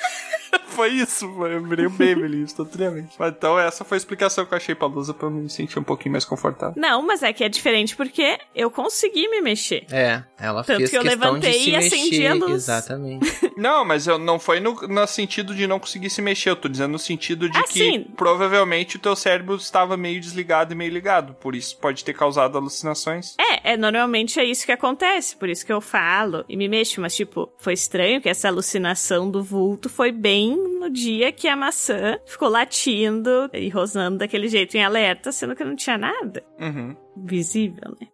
foi 0.66 0.90
isso, 0.90 1.32
foi, 1.34 1.54
eu 1.54 1.62
virei 1.62 1.86
um 1.86 2.42
instantaneamente. 2.42 3.14
Mas 3.18 3.34
Então 3.36 3.58
essa 3.58 3.84
foi 3.84 3.96
a 3.96 3.98
explicação 3.98 4.44
que 4.44 4.52
eu 4.52 4.56
achei 4.56 4.74
pra 4.74 4.86
Lusa 4.86 5.14
pra 5.14 5.26
eu 5.26 5.30
me 5.30 5.48
sentir 5.48 5.78
um 5.78 5.82
pouquinho 5.82 6.12
mais 6.12 6.24
confortável. 6.24 6.74
Não, 6.76 7.02
mas 7.02 7.22
é 7.22 7.32
que 7.32 7.44
é 7.44 7.48
diferente 7.48 7.96
porque 7.96 8.38
eu 8.54 8.70
consegui 8.70 9.28
me 9.28 9.40
mexer. 9.40 9.86
É, 9.90 10.22
ela 10.38 10.64
Tanto 10.64 10.78
fez 10.78 10.90
que 10.90 10.96
eu 10.96 11.02
questão 11.02 11.38
de 11.38 11.46
levantei 11.46 11.64
se 11.64 11.70
e 11.70 11.76
acendi 11.76 12.10
mexer. 12.10 12.26
a 12.26 12.34
luz. 12.34 12.52
Exatamente. 12.52 13.32
Não, 13.56 13.84
mas 13.84 14.06
eu 14.06 14.18
não 14.18 14.38
foi 14.38 14.60
no, 14.60 14.74
no 14.74 15.06
sentido 15.06 15.54
de 15.54 15.66
não 15.66 15.78
conseguir 15.78 16.08
se 16.10 16.22
mexer, 16.22 16.50
eu 16.50 16.56
tô 16.56 16.68
dizendo 16.68 16.92
no 16.92 16.98
sentido 16.98 17.48
de 17.48 17.58
Ah, 17.58 17.64
que 17.64 18.06
provavelmente 18.16 18.96
o 18.96 18.98
teu 18.98 19.14
cérebro 19.14 19.54
estava 19.56 19.96
meio 19.96 20.20
desligado 20.20 20.72
e 20.72 20.76
meio 20.76 20.90
ligado, 20.90 21.34
por 21.34 21.54
isso 21.54 21.76
pode 21.76 22.02
ter 22.02 22.14
causado 22.14 22.56
alucinações. 22.56 23.36
É, 23.38 23.72
é, 23.72 23.76
normalmente 23.76 24.40
é 24.40 24.44
isso 24.44 24.64
que 24.64 24.72
acontece, 24.72 25.36
por 25.36 25.48
isso 25.48 25.64
que 25.66 25.72
eu 25.72 25.80
falo 25.80 26.44
e 26.48 26.56
me 26.56 26.66
mexo, 26.66 27.00
mas 27.00 27.14
tipo, 27.14 27.52
foi 27.58 27.74
estranho 27.74 28.20
que 28.20 28.28
essa 28.28 28.48
alucinação 28.48 29.30
do 29.30 29.42
vulto 29.42 29.88
foi 29.88 30.10
bem 30.10 30.41
no 30.50 30.90
dia 30.90 31.30
que 31.32 31.46
a 31.48 31.56
maçã 31.56 32.18
ficou 32.26 32.48
latindo 32.48 33.48
e 33.52 33.68
rosnando 33.68 34.18
daquele 34.18 34.48
jeito 34.48 34.76
em 34.76 34.84
alerta, 34.84 35.30
sendo 35.32 35.54
que 35.54 35.64
não 35.64 35.76
tinha 35.76 35.96
nada 35.98 36.42
Uhum. 36.60 36.96
visível, 37.16 37.96
né? 38.00 38.08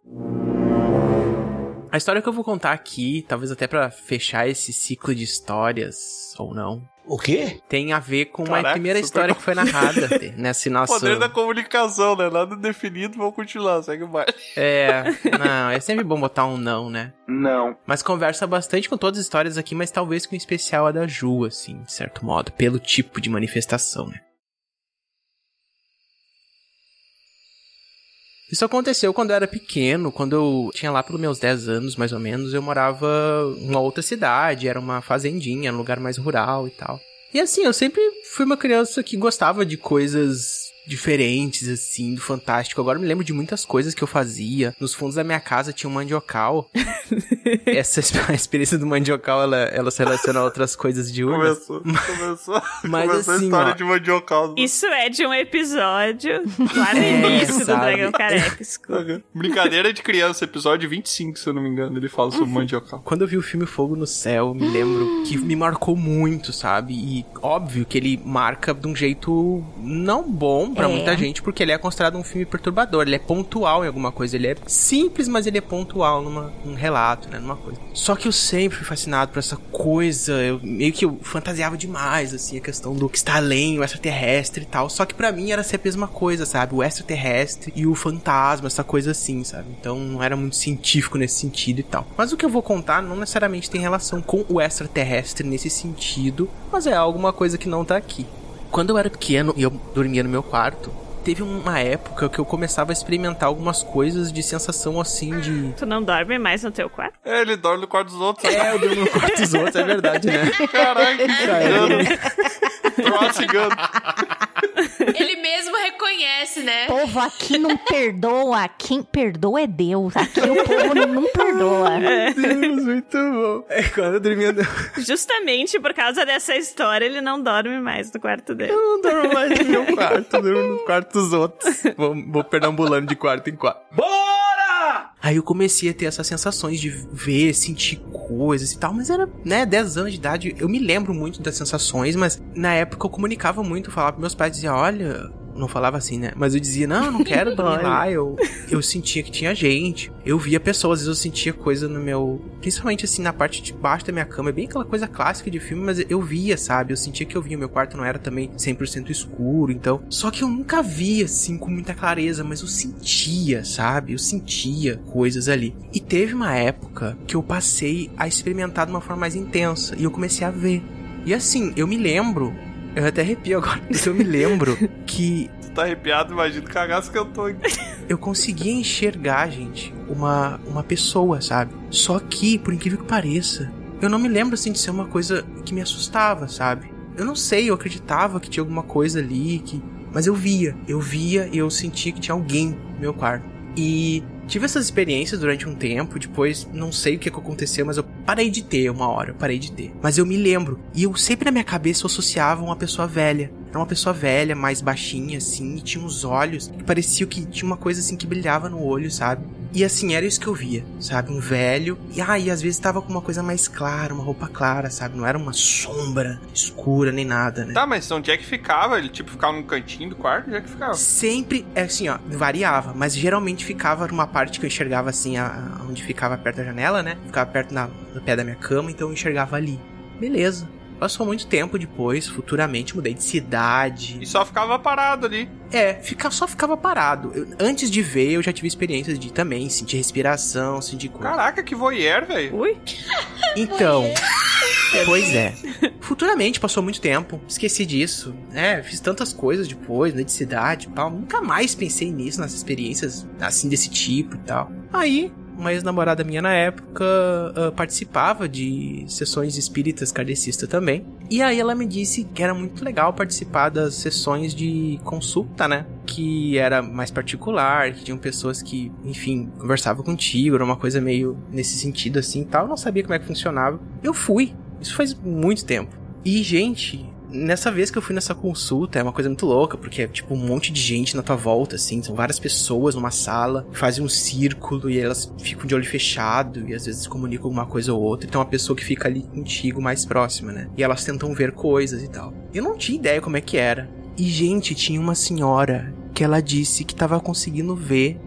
A 1.91 1.97
história 1.97 2.21
que 2.21 2.29
eu 2.29 2.33
vou 2.33 2.43
contar 2.43 2.71
aqui, 2.71 3.25
talvez 3.27 3.51
até 3.51 3.65
pra 3.67 3.89
fechar 3.89 4.47
esse 4.47 4.71
ciclo 4.71 5.13
de 5.15 5.23
histórias, 5.23 6.35
ou 6.37 6.53
não. 6.53 6.87
O 7.09 7.17
quê? 7.17 7.59
Tem 7.67 7.91
a 7.91 7.97
ver 7.99 8.25
com 8.25 8.43
uma 8.43 8.57
Caraca, 8.57 8.73
primeira 8.73 8.99
história 9.01 9.33
que 9.33 9.41
foi 9.41 9.55
narrada 9.55 10.07
nesse 10.37 10.69
nosso... 10.69 10.93
Poder 10.93 11.17
da 11.17 11.27
comunicação, 11.27 12.15
né? 12.15 12.29
Nada 12.29 12.55
definido, 12.55 13.17
vamos 13.17 13.33
continuar, 13.33 13.81
segue 13.81 14.05
mais. 14.05 14.27
É, 14.55 15.05
não, 15.37 15.71
é 15.71 15.79
sempre 15.79 16.03
bom 16.03 16.19
botar 16.19 16.45
um 16.45 16.55
não, 16.55 16.87
né? 16.87 17.11
Não. 17.27 17.75
Mas 17.85 18.03
conversa 18.03 18.45
bastante 18.45 18.87
com 18.87 18.95
todas 18.95 19.19
as 19.19 19.25
histórias 19.25 19.57
aqui, 19.57 19.73
mas 19.73 19.89
talvez 19.89 20.27
com 20.27 20.35
especial 20.35 20.85
a 20.85 20.91
da 20.91 21.07
Ju, 21.07 21.45
assim, 21.45 21.81
de 21.81 21.91
certo 21.91 22.23
modo, 22.23 22.51
pelo 22.51 22.77
tipo 22.77 23.19
de 23.19 23.29
manifestação, 23.29 24.05
né? 24.05 24.19
Isso 28.51 28.65
aconteceu 28.65 29.13
quando 29.13 29.29
eu 29.29 29.35
era 29.35 29.47
pequeno, 29.47 30.11
quando 30.11 30.33
eu 30.33 30.71
tinha 30.73 30.91
lá 30.91 31.03
pelos 31.03 31.21
meus 31.21 31.39
10 31.39 31.69
anos, 31.69 31.95
mais 31.95 32.11
ou 32.11 32.19
menos, 32.19 32.53
eu 32.53 32.61
morava 32.61 33.07
em 33.57 33.69
uma 33.69 33.79
outra 33.79 34.01
cidade, 34.01 34.67
era 34.67 34.79
uma 34.79 35.01
fazendinha, 35.01 35.71
um 35.71 35.77
lugar 35.77 35.99
mais 35.99 36.17
rural 36.17 36.67
e 36.67 36.71
tal. 36.71 36.99
E 37.33 37.39
assim, 37.39 37.63
eu 37.63 37.73
sempre 37.73 38.01
fui 38.33 38.45
uma 38.45 38.57
criança 38.57 39.03
que 39.03 39.15
gostava 39.15 39.63
de 39.63 39.77
coisas 39.77 40.68
diferentes, 40.89 41.67
assim, 41.67 42.15
do 42.15 42.21
Fantástico. 42.21 42.81
Agora 42.81 42.97
eu 42.97 43.01
me 43.01 43.07
lembro 43.07 43.23
de 43.23 43.31
muitas 43.31 43.63
coisas 43.63 43.93
que 43.93 44.03
eu 44.03 44.07
fazia. 44.07 44.75
Nos 44.79 44.93
fundos 44.93 45.15
da 45.15 45.23
minha 45.23 45.39
casa 45.39 45.71
tinha 45.71 45.89
um 45.89 45.93
mandiocal. 45.93 46.69
Essa 47.65 48.01
a 48.27 48.33
experiência 48.33 48.77
do 48.77 48.85
mandiocal, 48.85 49.41
ela, 49.43 49.57
ela 49.57 49.91
se 49.91 50.03
relaciona 50.03 50.39
a 50.39 50.43
outras 50.43 50.75
coisas 50.75 51.11
de 51.11 51.23
urnas. 51.23 51.59
Começou, 51.59 51.81
começou, 52.17 52.61
Mas 52.83 53.09
começou 53.09 53.33
assim, 53.35 53.43
a 53.43 53.47
história 53.47 53.71
ó, 53.71 53.75
de 53.75 53.83
mandiocal. 53.83 54.55
Isso 54.57 54.85
é 54.87 55.09
de 55.09 55.25
um 55.25 55.33
episódio 55.33 56.33
lá 56.75 56.93
no 56.93 56.99
É, 56.99 57.37
início 57.37 57.59
do? 57.59 57.65
Dragão 57.65 58.11
Careca. 58.11 58.61
escuta. 58.61 59.23
Brincadeira 59.33 59.93
de 59.93 60.01
criança, 60.01 60.43
episódio 60.43 60.89
25, 60.89 61.37
se 61.37 61.47
eu 61.47 61.53
não 61.53 61.61
me 61.61 61.69
engano, 61.69 61.97
ele 61.97 62.09
fala 62.09 62.31
sobre 62.31 62.47
mandiocal. 62.49 63.01
Quando 63.03 63.21
eu 63.21 63.27
vi 63.27 63.37
o 63.37 63.41
filme 63.41 63.65
Fogo 63.65 63.95
no 63.95 64.07
Céu, 64.07 64.53
me 64.53 64.67
lembro 64.67 65.23
que 65.25 65.37
me 65.37 65.55
marcou 65.55 65.95
muito, 65.95 66.51
sabe? 66.51 66.93
E 66.93 67.25
óbvio 67.41 67.85
que 67.85 67.97
ele 67.97 68.19
marca 68.23 68.73
de 68.73 68.87
um 68.87 68.95
jeito 68.95 69.63
não 69.77 70.29
bom 70.29 70.73
pra 70.79 70.89
É. 70.89 70.91
muita 70.95 71.17
gente, 71.17 71.41
porque 71.41 71.61
ele 71.63 71.71
é 71.71 71.77
considerado 71.77 72.17
um 72.17 72.23
filme 72.23 72.45
perturbador. 72.45 73.03
Ele 73.03 73.15
é 73.15 73.19
pontual 73.19 73.83
em 73.83 73.87
alguma 73.87 74.11
coisa. 74.11 74.35
Ele 74.35 74.47
é 74.47 74.55
simples, 74.67 75.27
mas 75.27 75.45
ele 75.47 75.57
é 75.57 75.61
pontual 75.61 76.21
numa, 76.21 76.51
num 76.65 76.73
relato, 76.73 77.29
né? 77.29 77.39
Numa 77.39 77.55
coisa. 77.55 77.79
Só 77.93 78.15
que 78.15 78.27
eu 78.27 78.31
sempre 78.31 78.77
fui 78.77 78.85
fascinado 78.85 79.31
por 79.31 79.39
essa 79.39 79.57
coisa. 79.57 80.33
Eu 80.33 80.59
meio 80.63 80.91
que 80.93 81.05
eu 81.05 81.19
fantasiava 81.21 81.77
demais, 81.77 82.33
assim, 82.33 82.57
a 82.57 82.61
questão 82.61 82.93
do 82.95 83.07
que 83.09 83.17
está 83.17 83.35
além, 83.35 83.77
o 83.79 83.83
extraterrestre 83.83 84.63
e 84.63 84.65
tal. 84.65 84.89
Só 84.89 85.05
que 85.05 85.13
pra 85.13 85.31
mim 85.31 85.51
era 85.51 85.63
sempre 85.63 85.89
a 85.89 85.91
mesma 85.91 86.07
coisa, 86.07 86.45
sabe? 86.45 86.73
O 86.75 86.83
extraterrestre 86.83 87.71
e 87.75 87.85
o 87.85 87.95
fantasma, 87.95 88.67
essa 88.67 88.83
coisa 88.83 89.11
assim, 89.11 89.43
sabe? 89.43 89.67
Então 89.79 89.97
não 89.99 90.23
era 90.23 90.35
muito 90.35 90.55
científico 90.55 91.17
nesse 91.17 91.35
sentido 91.39 91.79
e 91.79 91.83
tal. 91.83 92.07
Mas 92.17 92.31
o 92.31 92.37
que 92.37 92.45
eu 92.45 92.49
vou 92.49 92.61
contar 92.63 93.01
não 93.01 93.15
necessariamente 93.15 93.69
tem 93.69 93.81
relação 93.81 94.21
com 94.21 94.45
o 94.47 94.61
extraterrestre 94.61 95.47
nesse 95.47 95.69
sentido, 95.69 96.49
mas 96.71 96.87
é 96.87 96.93
alguma 96.93 97.33
coisa 97.33 97.57
que 97.57 97.67
não 97.69 97.83
tá 97.85 97.97
aqui. 97.97 98.25
Quando 98.71 98.91
eu 98.91 98.97
era 98.97 99.09
pequeno 99.09 99.53
e 99.57 99.63
eu 99.63 99.69
dormia 99.69 100.23
no 100.23 100.29
meu 100.29 100.43
quarto, 100.43 100.91
teve 101.23 101.41
uma 101.43 101.79
época 101.79 102.29
que 102.29 102.39
eu 102.39 102.45
começava 102.45 102.91
a 102.91 102.93
experimentar 102.93 103.47
algumas 103.47 103.83
coisas 103.83 104.31
de 104.31 104.41
sensação 104.43 104.99
assim 104.99 105.39
de. 105.39 105.73
Tu 105.77 105.85
não 105.85 106.01
dorme 106.03 106.37
mais 106.37 106.63
no 106.63 106.71
teu 106.71 106.89
quarto? 106.89 107.13
É, 107.25 107.41
ele 107.41 107.55
dorme 107.55 107.81
no 107.81 107.87
quarto 107.87 108.09
dos 108.09 108.21
outros. 108.21 108.51
É, 108.53 108.73
eu 108.73 108.79
durmo 108.79 109.01
no 109.01 109.09
quarto 109.09 109.41
dos 109.41 109.53
outros, 109.53 109.75
é 109.75 109.83
verdade, 109.83 110.27
né? 110.27 110.51
Caraca, 110.71 111.15
que 111.17 111.33
cigano. 111.33 111.95
Troll 112.95 113.33
cigano. 113.33 113.75
Ele 115.15 115.35
mesmo 115.37 115.75
reconhece, 115.77 116.61
né? 116.61 116.85
povo 116.87 117.19
aqui 117.19 117.57
não 117.57 117.77
perdoa. 117.77 118.67
Quem 118.77 119.03
perdoa 119.03 119.61
é 119.61 119.67
Deus. 119.67 120.15
Aqui 120.15 120.41
o 120.41 120.63
povo 120.63 120.95
não, 120.95 121.07
não 121.07 121.23
perdoa. 121.31 121.99
Meu 121.99 122.33
Deus, 122.33 122.83
muito 122.85 123.17
bom. 123.17 123.65
É, 123.69 123.83
quando 123.83 124.15
eu 124.15 124.19
dormia. 124.19 124.53
Justamente 124.97 125.79
por 125.79 125.93
causa 125.93 126.25
dessa 126.25 126.55
história, 126.55 127.05
ele 127.05 127.21
não 127.21 127.41
dorme 127.41 127.79
mais 127.79 128.11
no 128.11 128.19
quarto 128.19 128.55
dele. 128.55 128.71
Eu 128.71 128.77
não 128.77 129.01
durmo 129.01 129.33
mais 129.33 129.59
no 129.59 129.65
meu 129.65 129.85
quarto, 129.95 130.35
eu 130.35 130.41
durmo 130.41 130.63
no 130.73 130.79
quarto 130.79 131.13
dos 131.13 131.33
outros. 131.33 131.83
Vou, 131.95 132.15
vou 132.27 132.43
perambulando 132.43 133.07
de 133.07 133.15
quarto 133.15 133.49
em 133.49 133.55
quarto. 133.55 133.81
Bora! 133.91 134.58
Aí 135.21 135.35
eu 135.35 135.43
comecei 135.43 135.89
a 135.89 135.93
ter 135.93 136.05
essas 136.05 136.25
sensações 136.25 136.79
de 136.79 136.89
ver, 136.89 137.53
sentir 137.53 137.97
coisas 137.97 138.71
e 138.71 138.77
tal, 138.77 138.93
mas 138.93 139.09
era, 139.09 139.29
né, 139.43 139.65
10 139.65 139.97
anos 139.97 140.11
de 140.11 140.17
idade. 140.17 140.55
Eu 140.57 140.69
me 140.69 140.79
lembro 140.79 141.13
muito 141.13 141.41
das 141.41 141.55
sensações, 141.55 142.15
mas 142.15 142.41
na 142.55 142.73
época 142.73 143.05
eu 143.05 143.09
comunicava 143.09 143.63
muito, 143.63 143.91
falava 143.91 144.13
pros 144.13 144.21
meus 144.21 144.35
pais, 144.35 144.53
dizia, 144.53 144.73
olha. 144.73 145.31
Não 145.59 145.67
falava 145.67 145.97
assim, 145.97 146.17
né? 146.17 146.31
Mas 146.35 146.53
eu 146.53 146.59
dizia, 146.59 146.87
não, 146.87 147.05
eu 147.05 147.11
não 147.11 147.23
quero 147.23 147.55
dormir 147.55 147.83
lá. 147.83 148.09
Eu, 148.09 148.37
eu 148.69 148.81
sentia 148.81 149.21
que 149.21 149.31
tinha 149.31 149.53
gente. 149.53 150.11
Eu 150.25 150.39
via 150.39 150.59
pessoas, 150.59 150.99
às 150.99 151.05
vezes 151.05 151.17
eu 151.17 151.21
sentia 151.21 151.53
coisa 151.53 151.87
no 151.87 151.99
meu. 151.99 152.41
Principalmente 152.61 153.05
assim, 153.05 153.21
na 153.21 153.33
parte 153.33 153.61
de 153.61 153.73
baixo 153.73 154.05
da 154.05 154.13
minha 154.13 154.25
cama. 154.25 154.49
É 154.49 154.53
bem 154.53 154.65
aquela 154.65 154.85
coisa 154.85 155.07
clássica 155.07 155.51
de 155.51 155.59
filme, 155.59 155.83
mas 155.83 155.99
eu 156.09 156.21
via, 156.21 156.57
sabe? 156.57 156.93
Eu 156.93 156.97
sentia 156.97 157.25
que 157.25 157.35
eu 157.35 157.41
via. 157.41 157.57
Meu 157.57 157.69
quarto 157.69 157.97
não 157.97 158.05
era 158.05 158.17
também 158.17 158.49
100% 158.57 159.09
escuro, 159.09 159.71
então. 159.71 160.01
Só 160.09 160.31
que 160.31 160.43
eu 160.43 160.47
nunca 160.47 160.81
via 160.81 161.25
assim 161.25 161.57
com 161.57 161.69
muita 161.69 161.93
clareza, 161.93 162.43
mas 162.43 162.61
eu 162.61 162.67
sentia, 162.67 163.63
sabe? 163.65 164.13
Eu 164.13 164.19
sentia 164.19 164.97
coisas 165.07 165.49
ali. 165.49 165.75
E 165.93 165.99
teve 165.99 166.33
uma 166.33 166.55
época 166.55 167.17
que 167.27 167.35
eu 167.35 167.43
passei 167.43 168.09
a 168.15 168.27
experimentar 168.27 168.85
de 168.85 168.91
uma 168.91 169.01
forma 169.01 169.21
mais 169.21 169.35
intensa 169.35 169.95
e 169.97 170.03
eu 170.03 170.11
comecei 170.11 170.45
a 170.45 170.51
ver. 170.51 170.83
E 171.25 171.33
assim, 171.33 171.73
eu 171.75 171.87
me 171.87 171.97
lembro. 171.97 172.53
Eu 172.99 173.07
até 173.07 173.21
arrepio 173.21 173.59
agora, 173.59 173.79
porque 173.79 174.09
eu 174.09 174.13
me 174.13 174.25
lembro 174.25 174.77
que 175.07 175.49
Tu 175.61 175.71
tá 175.71 175.83
arrepiado, 175.83 176.33
imagina 176.33 176.65
o 176.65 176.69
cagaço 176.69 177.09
que 177.11 177.17
eu 177.17 177.25
tô. 177.25 177.43
eu 178.09 178.17
conseguia 178.17 178.73
enxergar, 178.73 179.49
gente, 179.49 179.93
uma, 180.09 180.59
uma 180.67 180.83
pessoa, 180.83 181.39
sabe? 181.39 181.73
Só 181.89 182.19
que, 182.19 182.57
por 182.59 182.73
incrível 182.73 182.99
que 182.99 183.05
pareça, 183.05 183.71
eu 184.01 184.09
não 184.09 184.19
me 184.19 184.27
lembro 184.27 184.55
assim 184.55 184.71
de 184.71 184.79
ser 184.79 184.91
uma 184.91 185.05
coisa 185.05 185.45
que 185.63 185.73
me 185.73 185.81
assustava, 185.81 186.47
sabe? 186.47 186.91
Eu 187.15 187.23
não 187.23 187.35
sei, 187.35 187.69
eu 187.69 187.73
acreditava 187.73 188.39
que 188.39 188.49
tinha 188.49 188.61
alguma 188.61 188.83
coisa 188.83 189.19
ali, 189.19 189.59
que. 189.59 189.81
Mas 190.11 190.25
eu 190.25 190.33
via, 190.33 190.75
eu 190.87 190.99
via 190.99 191.47
e 191.53 191.57
eu 191.57 191.69
sentia 191.69 192.11
que 192.11 192.19
tinha 192.19 192.33
alguém 192.33 192.75
no 192.95 192.99
meu 192.99 193.13
quarto. 193.13 193.45
E 193.81 194.21
tive 194.45 194.65
essas 194.65 194.83
experiências 194.83 195.39
durante 195.39 195.65
um 195.65 195.73
tempo, 195.73 196.19
depois 196.19 196.67
não 196.73 196.91
sei 196.91 197.15
o 197.15 197.19
que 197.19 197.29
aconteceu, 197.29 197.85
mas 197.85 197.95
eu 197.95 198.03
parei 198.25 198.49
de 198.49 198.61
ter 198.61 198.89
uma 198.89 199.07
hora, 199.07 199.29
eu 199.29 199.35
parei 199.35 199.57
de 199.57 199.71
ter. 199.71 199.93
Mas 200.01 200.17
eu 200.17 200.25
me 200.25 200.35
lembro, 200.35 200.77
e 200.93 201.03
eu 201.03 201.15
sempre 201.15 201.45
na 201.45 201.51
minha 201.51 201.63
cabeça 201.63 202.03
eu 202.03 202.07
associava 202.07 202.61
uma 202.61 202.75
pessoa 202.75 203.07
velha. 203.07 203.49
Era 203.69 203.79
uma 203.79 203.85
pessoa 203.85 204.11
velha, 204.11 204.53
mais 204.53 204.81
baixinha 204.81 205.37
assim, 205.37 205.77
e 205.77 205.81
tinha 205.81 206.03
uns 206.03 206.25
olhos 206.25 206.67
que 206.67 206.83
parecia 206.83 207.25
que 207.25 207.45
tinha 207.45 207.65
uma 207.65 207.77
coisa 207.77 208.01
assim 208.01 208.17
que 208.17 208.27
brilhava 208.27 208.67
no 208.67 208.83
olho, 208.83 209.09
sabe? 209.09 209.45
E 209.71 209.83
assim, 209.83 210.15
era 210.15 210.25
isso 210.25 210.39
que 210.39 210.47
eu 210.47 210.53
via, 210.55 210.83
sabe? 210.99 211.31
Um 211.31 211.39
velho. 211.39 211.97
E 212.15 212.19
aí, 212.21 212.49
às 212.49 212.59
vezes 212.61 212.79
tava 212.79 213.01
com 213.03 213.09
uma 213.11 213.21
coisa 213.21 213.43
mais 213.43 213.67
clara, 213.67 214.11
uma 214.13 214.23
roupa 214.23 214.47
clara, 214.47 214.89
sabe? 214.89 215.15
Não 215.15 215.25
era 215.25 215.37
uma 215.37 215.53
sombra 215.53 216.41
escura 216.53 217.11
nem 217.11 217.23
nada, 217.23 217.65
né? 217.65 217.73
Tá, 217.73 217.85
mas 217.85 218.09
onde 218.09 218.31
é 218.31 218.37
que 218.37 218.45
ficava? 218.45 218.97
Ele, 218.97 219.09
tipo, 219.09 219.29
ficava 219.29 219.53
num 219.53 219.61
cantinho 219.63 220.09
do 220.09 220.15
quarto? 220.15 220.47
Onde 220.47 220.57
é 220.57 220.61
que 220.61 220.69
ficava? 220.69 220.95
Sempre, 220.95 221.67
é 221.75 221.83
assim, 221.83 222.09
ó, 222.09 222.17
variava, 222.27 222.93
mas 222.95 223.13
geralmente 223.15 223.63
ficava 223.63 224.07
numa 224.07 224.25
parte 224.25 224.59
que 224.59 224.65
eu 224.65 224.67
enxergava 224.67 225.09
assim, 225.11 225.37
a, 225.37 225.45
a- 225.45 225.83
onde 225.87 226.03
ficava 226.03 226.35
perto 226.37 226.57
da 226.57 226.63
janela, 226.63 227.03
né? 227.03 227.15
Ficava 227.27 227.49
perto 227.51 227.71
na, 227.71 227.87
no 228.13 228.21
pé 228.21 228.35
da 228.35 228.43
minha 228.43 228.55
cama, 228.55 228.89
então 228.89 229.07
eu 229.09 229.13
enxergava 229.13 229.55
ali. 229.55 229.79
Beleza. 230.19 230.67
Passou 230.99 231.25
muito 231.25 231.47
tempo 231.47 231.79
depois, 231.79 232.27
futuramente 232.27 232.95
mudei 232.95 233.13
de 233.13 233.23
cidade. 233.23 234.17
E 234.21 234.25
só 234.25 234.45
ficava 234.45 234.77
parado 234.77 235.25
ali. 235.27 235.49
É, 235.71 235.93
fica, 235.95 236.29
só 236.29 236.47
ficava 236.47 236.75
parado. 236.75 237.31
Eu- 237.33 237.47
antes 237.59 237.89
de 237.89 238.01
ver, 238.01 238.31
eu 238.33 238.41
já 238.41 238.51
tive 238.51 238.67
experiências 238.67 239.17
de 239.17 239.31
também 239.31 239.69
sentir 239.69 239.97
respiração, 239.97 240.81
sentir 240.81 241.07
coisa. 241.09 241.29
Caraca, 241.29 241.63
que 241.63 241.73
voyeur, 241.73 242.25
velho. 242.25 242.55
Ui. 242.57 242.75
Então, 243.55 244.03
pois 245.05 245.33
é. 245.33 245.53
Futuramente, 246.01 246.59
passou 246.59 246.83
muito 246.83 246.99
tempo, 246.99 247.39
esqueci 247.47 247.85
disso. 247.85 248.35
É, 248.53 248.81
fiz 248.83 248.99
tantas 248.99 249.31
coisas 249.31 249.67
depois, 249.67 250.13
né, 250.13 250.23
de 250.23 250.31
cidade 250.31 250.87
e 250.87 250.91
tal. 250.91 251.09
Nunca 251.09 251.41
mais 251.41 251.73
pensei 251.75 252.11
nisso, 252.11 252.41
nessas 252.41 252.57
experiências 252.57 253.25
assim 253.39 253.69
desse 253.69 253.89
tipo 253.89 254.35
e 254.35 254.39
tal. 254.39 254.71
Aí, 254.91 255.31
uma 255.59 255.73
ex-namorada 255.73 256.23
minha 256.23 256.41
na 256.41 256.53
época 256.53 257.05
ah, 257.55 257.71
participava 257.75 258.47
de 258.47 259.03
sessões 259.07 259.57
espíritas 259.57 260.11
kardecista 260.11 260.65
também. 260.65 261.05
E 261.29 261.41
aí 261.41 261.59
ela 261.59 261.75
me 261.75 261.85
disse 261.85 262.23
que 262.23 262.41
era 262.41 262.53
muito 262.53 262.83
legal 262.83 263.13
participar 263.13 263.69
das 263.69 263.95
sessões 263.95 264.55
de 264.55 264.99
consulta, 265.03 265.67
né? 265.67 265.85
Que 266.05 266.57
era 266.57 266.81
mais 266.81 267.11
particular, 267.11 267.93
que 267.93 268.05
tinham 268.05 268.17
pessoas 268.17 268.61
que, 268.61 268.91
enfim, 269.03 269.49
conversavam 269.59 270.03
contigo, 270.03 270.55
era 270.55 270.63
uma 270.63 270.77
coisa 270.77 270.99
meio 271.01 271.37
nesse 271.51 271.77
sentido 271.77 272.17
assim 272.17 272.41
e 272.41 272.45
tal. 272.45 272.63
Eu 272.63 272.69
não 272.69 272.77
sabia 272.77 273.03
como 273.03 273.13
é 273.13 273.19
que 273.19 273.25
funcionava. 273.25 273.79
Eu 274.01 274.13
fui. 274.13 274.53
Isso 274.81 274.95
faz 274.95 275.13
muito 275.13 275.65
tempo. 275.65 275.95
E, 276.23 276.41
gente, 276.43 277.05
nessa 277.29 277.71
vez 277.71 277.91
que 277.91 277.97
eu 277.97 278.01
fui 278.01 278.13
nessa 278.13 278.33
consulta, 278.35 278.99
é 278.99 279.03
uma 279.03 279.13
coisa 279.13 279.29
muito 279.29 279.45
louca, 279.45 279.77
porque 279.77 280.01
é 280.01 280.07
tipo 280.07 280.33
um 280.33 280.37
monte 280.37 280.71
de 280.71 280.81
gente 280.81 281.15
na 281.15 281.23
tua 281.23 281.35
volta, 281.35 281.75
assim, 281.75 282.01
são 282.01 282.15
várias 282.15 282.39
pessoas 282.39 282.95
numa 282.95 283.11
sala, 283.11 283.67
fazem 283.71 284.03
um 284.03 284.09
círculo 284.09 284.89
e 284.89 284.99
elas 284.99 285.31
ficam 285.39 285.65
de 285.65 285.75
olho 285.75 285.85
fechado 285.85 286.67
e 286.67 286.73
às 286.73 286.85
vezes 286.85 287.07
comunicam 287.07 287.45
alguma 287.45 287.65
coisa 287.65 287.93
ou 287.93 288.01
outra. 288.01 288.27
Então, 288.27 288.41
uma 288.41 288.47
pessoa 288.47 288.75
que 288.75 288.83
fica 288.83 289.07
ali 289.07 289.23
contigo 289.23 289.81
mais 289.81 290.05
próxima, 290.05 290.51
né? 290.51 290.69
E 290.77 290.83
elas 290.83 291.03
tentam 291.03 291.33
ver 291.33 291.51
coisas 291.51 292.03
e 292.03 292.07
tal. 292.07 292.33
Eu 292.53 292.63
não 292.63 292.77
tinha 292.77 292.97
ideia 292.97 293.21
como 293.21 293.37
é 293.37 293.41
que 293.41 293.57
era. 293.57 293.89
E, 294.17 294.23
gente, 294.23 294.75
tinha 294.75 294.99
uma 294.99 295.15
senhora 295.15 295.93
que 296.13 296.23
ela 296.23 296.41
disse 296.41 296.83
que 296.83 296.93
tava 296.93 297.19
conseguindo 297.19 297.75
ver 297.75 298.19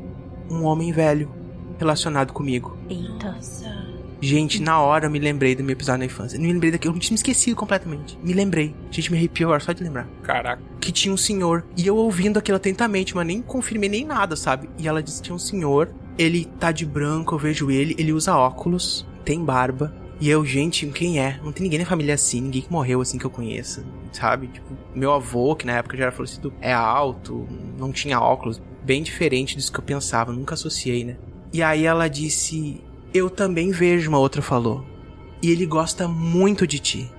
um 0.51 0.65
homem 0.65 0.93
velho 0.93 1.31
relacionado 1.79 2.33
comigo. 2.33 2.79
Eita. 2.89 3.82
Gente, 4.25 4.63
na 4.63 4.81
hora 4.81 5.07
eu 5.07 5.11
me 5.11 5.19
lembrei 5.19 5.57
do 5.57 5.65
meu 5.65 5.73
episódio 5.73 5.99
na 5.99 6.05
infância. 6.05 6.39
Me 6.39 6.47
lembrei 6.47 6.71
daquilo, 6.71 6.95
eu 6.95 7.01
tinha 7.01 7.13
me 7.13 7.17
esquecido 7.17 7.57
completamente. 7.57 8.17
Me 8.23 8.33
lembrei. 8.33 8.73
Gente, 8.89 9.11
me 9.11 9.19
arrepiou 9.19 9.49
agora 9.49 9.59
só 9.59 9.73
de 9.73 9.83
lembrar. 9.83 10.09
Caraca. 10.23 10.63
Que 10.81 10.93
tinha 10.93 11.13
um 11.13 11.17
senhor. 11.17 11.67
E 11.77 11.85
eu 11.85 11.97
ouvindo 11.97 12.39
aquilo 12.39 12.57
atentamente, 12.57 13.17
mas 13.17 13.27
nem 13.27 13.43
confirmei 13.43 13.89
nem 13.89 14.05
nada, 14.05 14.37
sabe? 14.37 14.71
E 14.79 14.87
ela 14.87 15.03
disse 15.03 15.17
que 15.17 15.25
tinha 15.25 15.35
um 15.35 15.41
senhor. 15.41 15.93
Ele 16.17 16.45
tá 16.45 16.71
de 16.71 16.87
branco, 16.87 17.35
eu 17.35 17.39
vejo 17.41 17.69
ele. 17.69 17.97
Ele 17.99 18.13
usa 18.13 18.37
óculos, 18.37 19.05
tem 19.25 19.45
barba. 19.45 19.93
E 20.21 20.31
eu, 20.31 20.45
gente, 20.47 20.87
quem 20.87 21.19
é? 21.19 21.41
Não 21.43 21.51
tem 21.51 21.65
ninguém 21.65 21.81
na 21.81 21.85
família 21.85 22.15
assim, 22.15 22.41
ninguém 22.41 22.63
que 22.63 22.71
morreu 22.71 23.01
assim 23.01 23.19
que 23.19 23.25
eu 23.25 23.31
conheça, 23.31 23.85
sabe? 24.13 24.47
Tipo, 24.47 24.73
meu 24.95 25.13
avô, 25.13 25.57
que 25.57 25.67
na 25.67 25.73
época 25.73 25.97
já 25.97 26.05
era 26.05 26.13
falecido, 26.13 26.55
é 26.61 26.73
alto, 26.73 27.49
não 27.77 27.91
tinha 27.91 28.21
óculos. 28.21 28.63
Bem 28.85 29.03
diferente 29.03 29.57
disso 29.57 29.73
que 29.73 29.81
eu 29.81 29.85
pensava, 29.85 30.31
nunca 30.31 30.55
associei, 30.55 31.03
né? 31.03 31.17
E 31.53 31.61
aí 31.61 31.85
ela 31.85 32.07
disse: 32.07 32.81
Eu 33.15 33.29
também 33.29 33.71
vejo, 33.71 34.09
uma 34.09 34.19
outra 34.19 34.41
falou. 34.41 34.87
E 35.43 35.51
ele 35.51 35.67
gosta 35.67 36.09
muito 36.09 36.67
de 36.67 36.79
ti. 36.79 37.13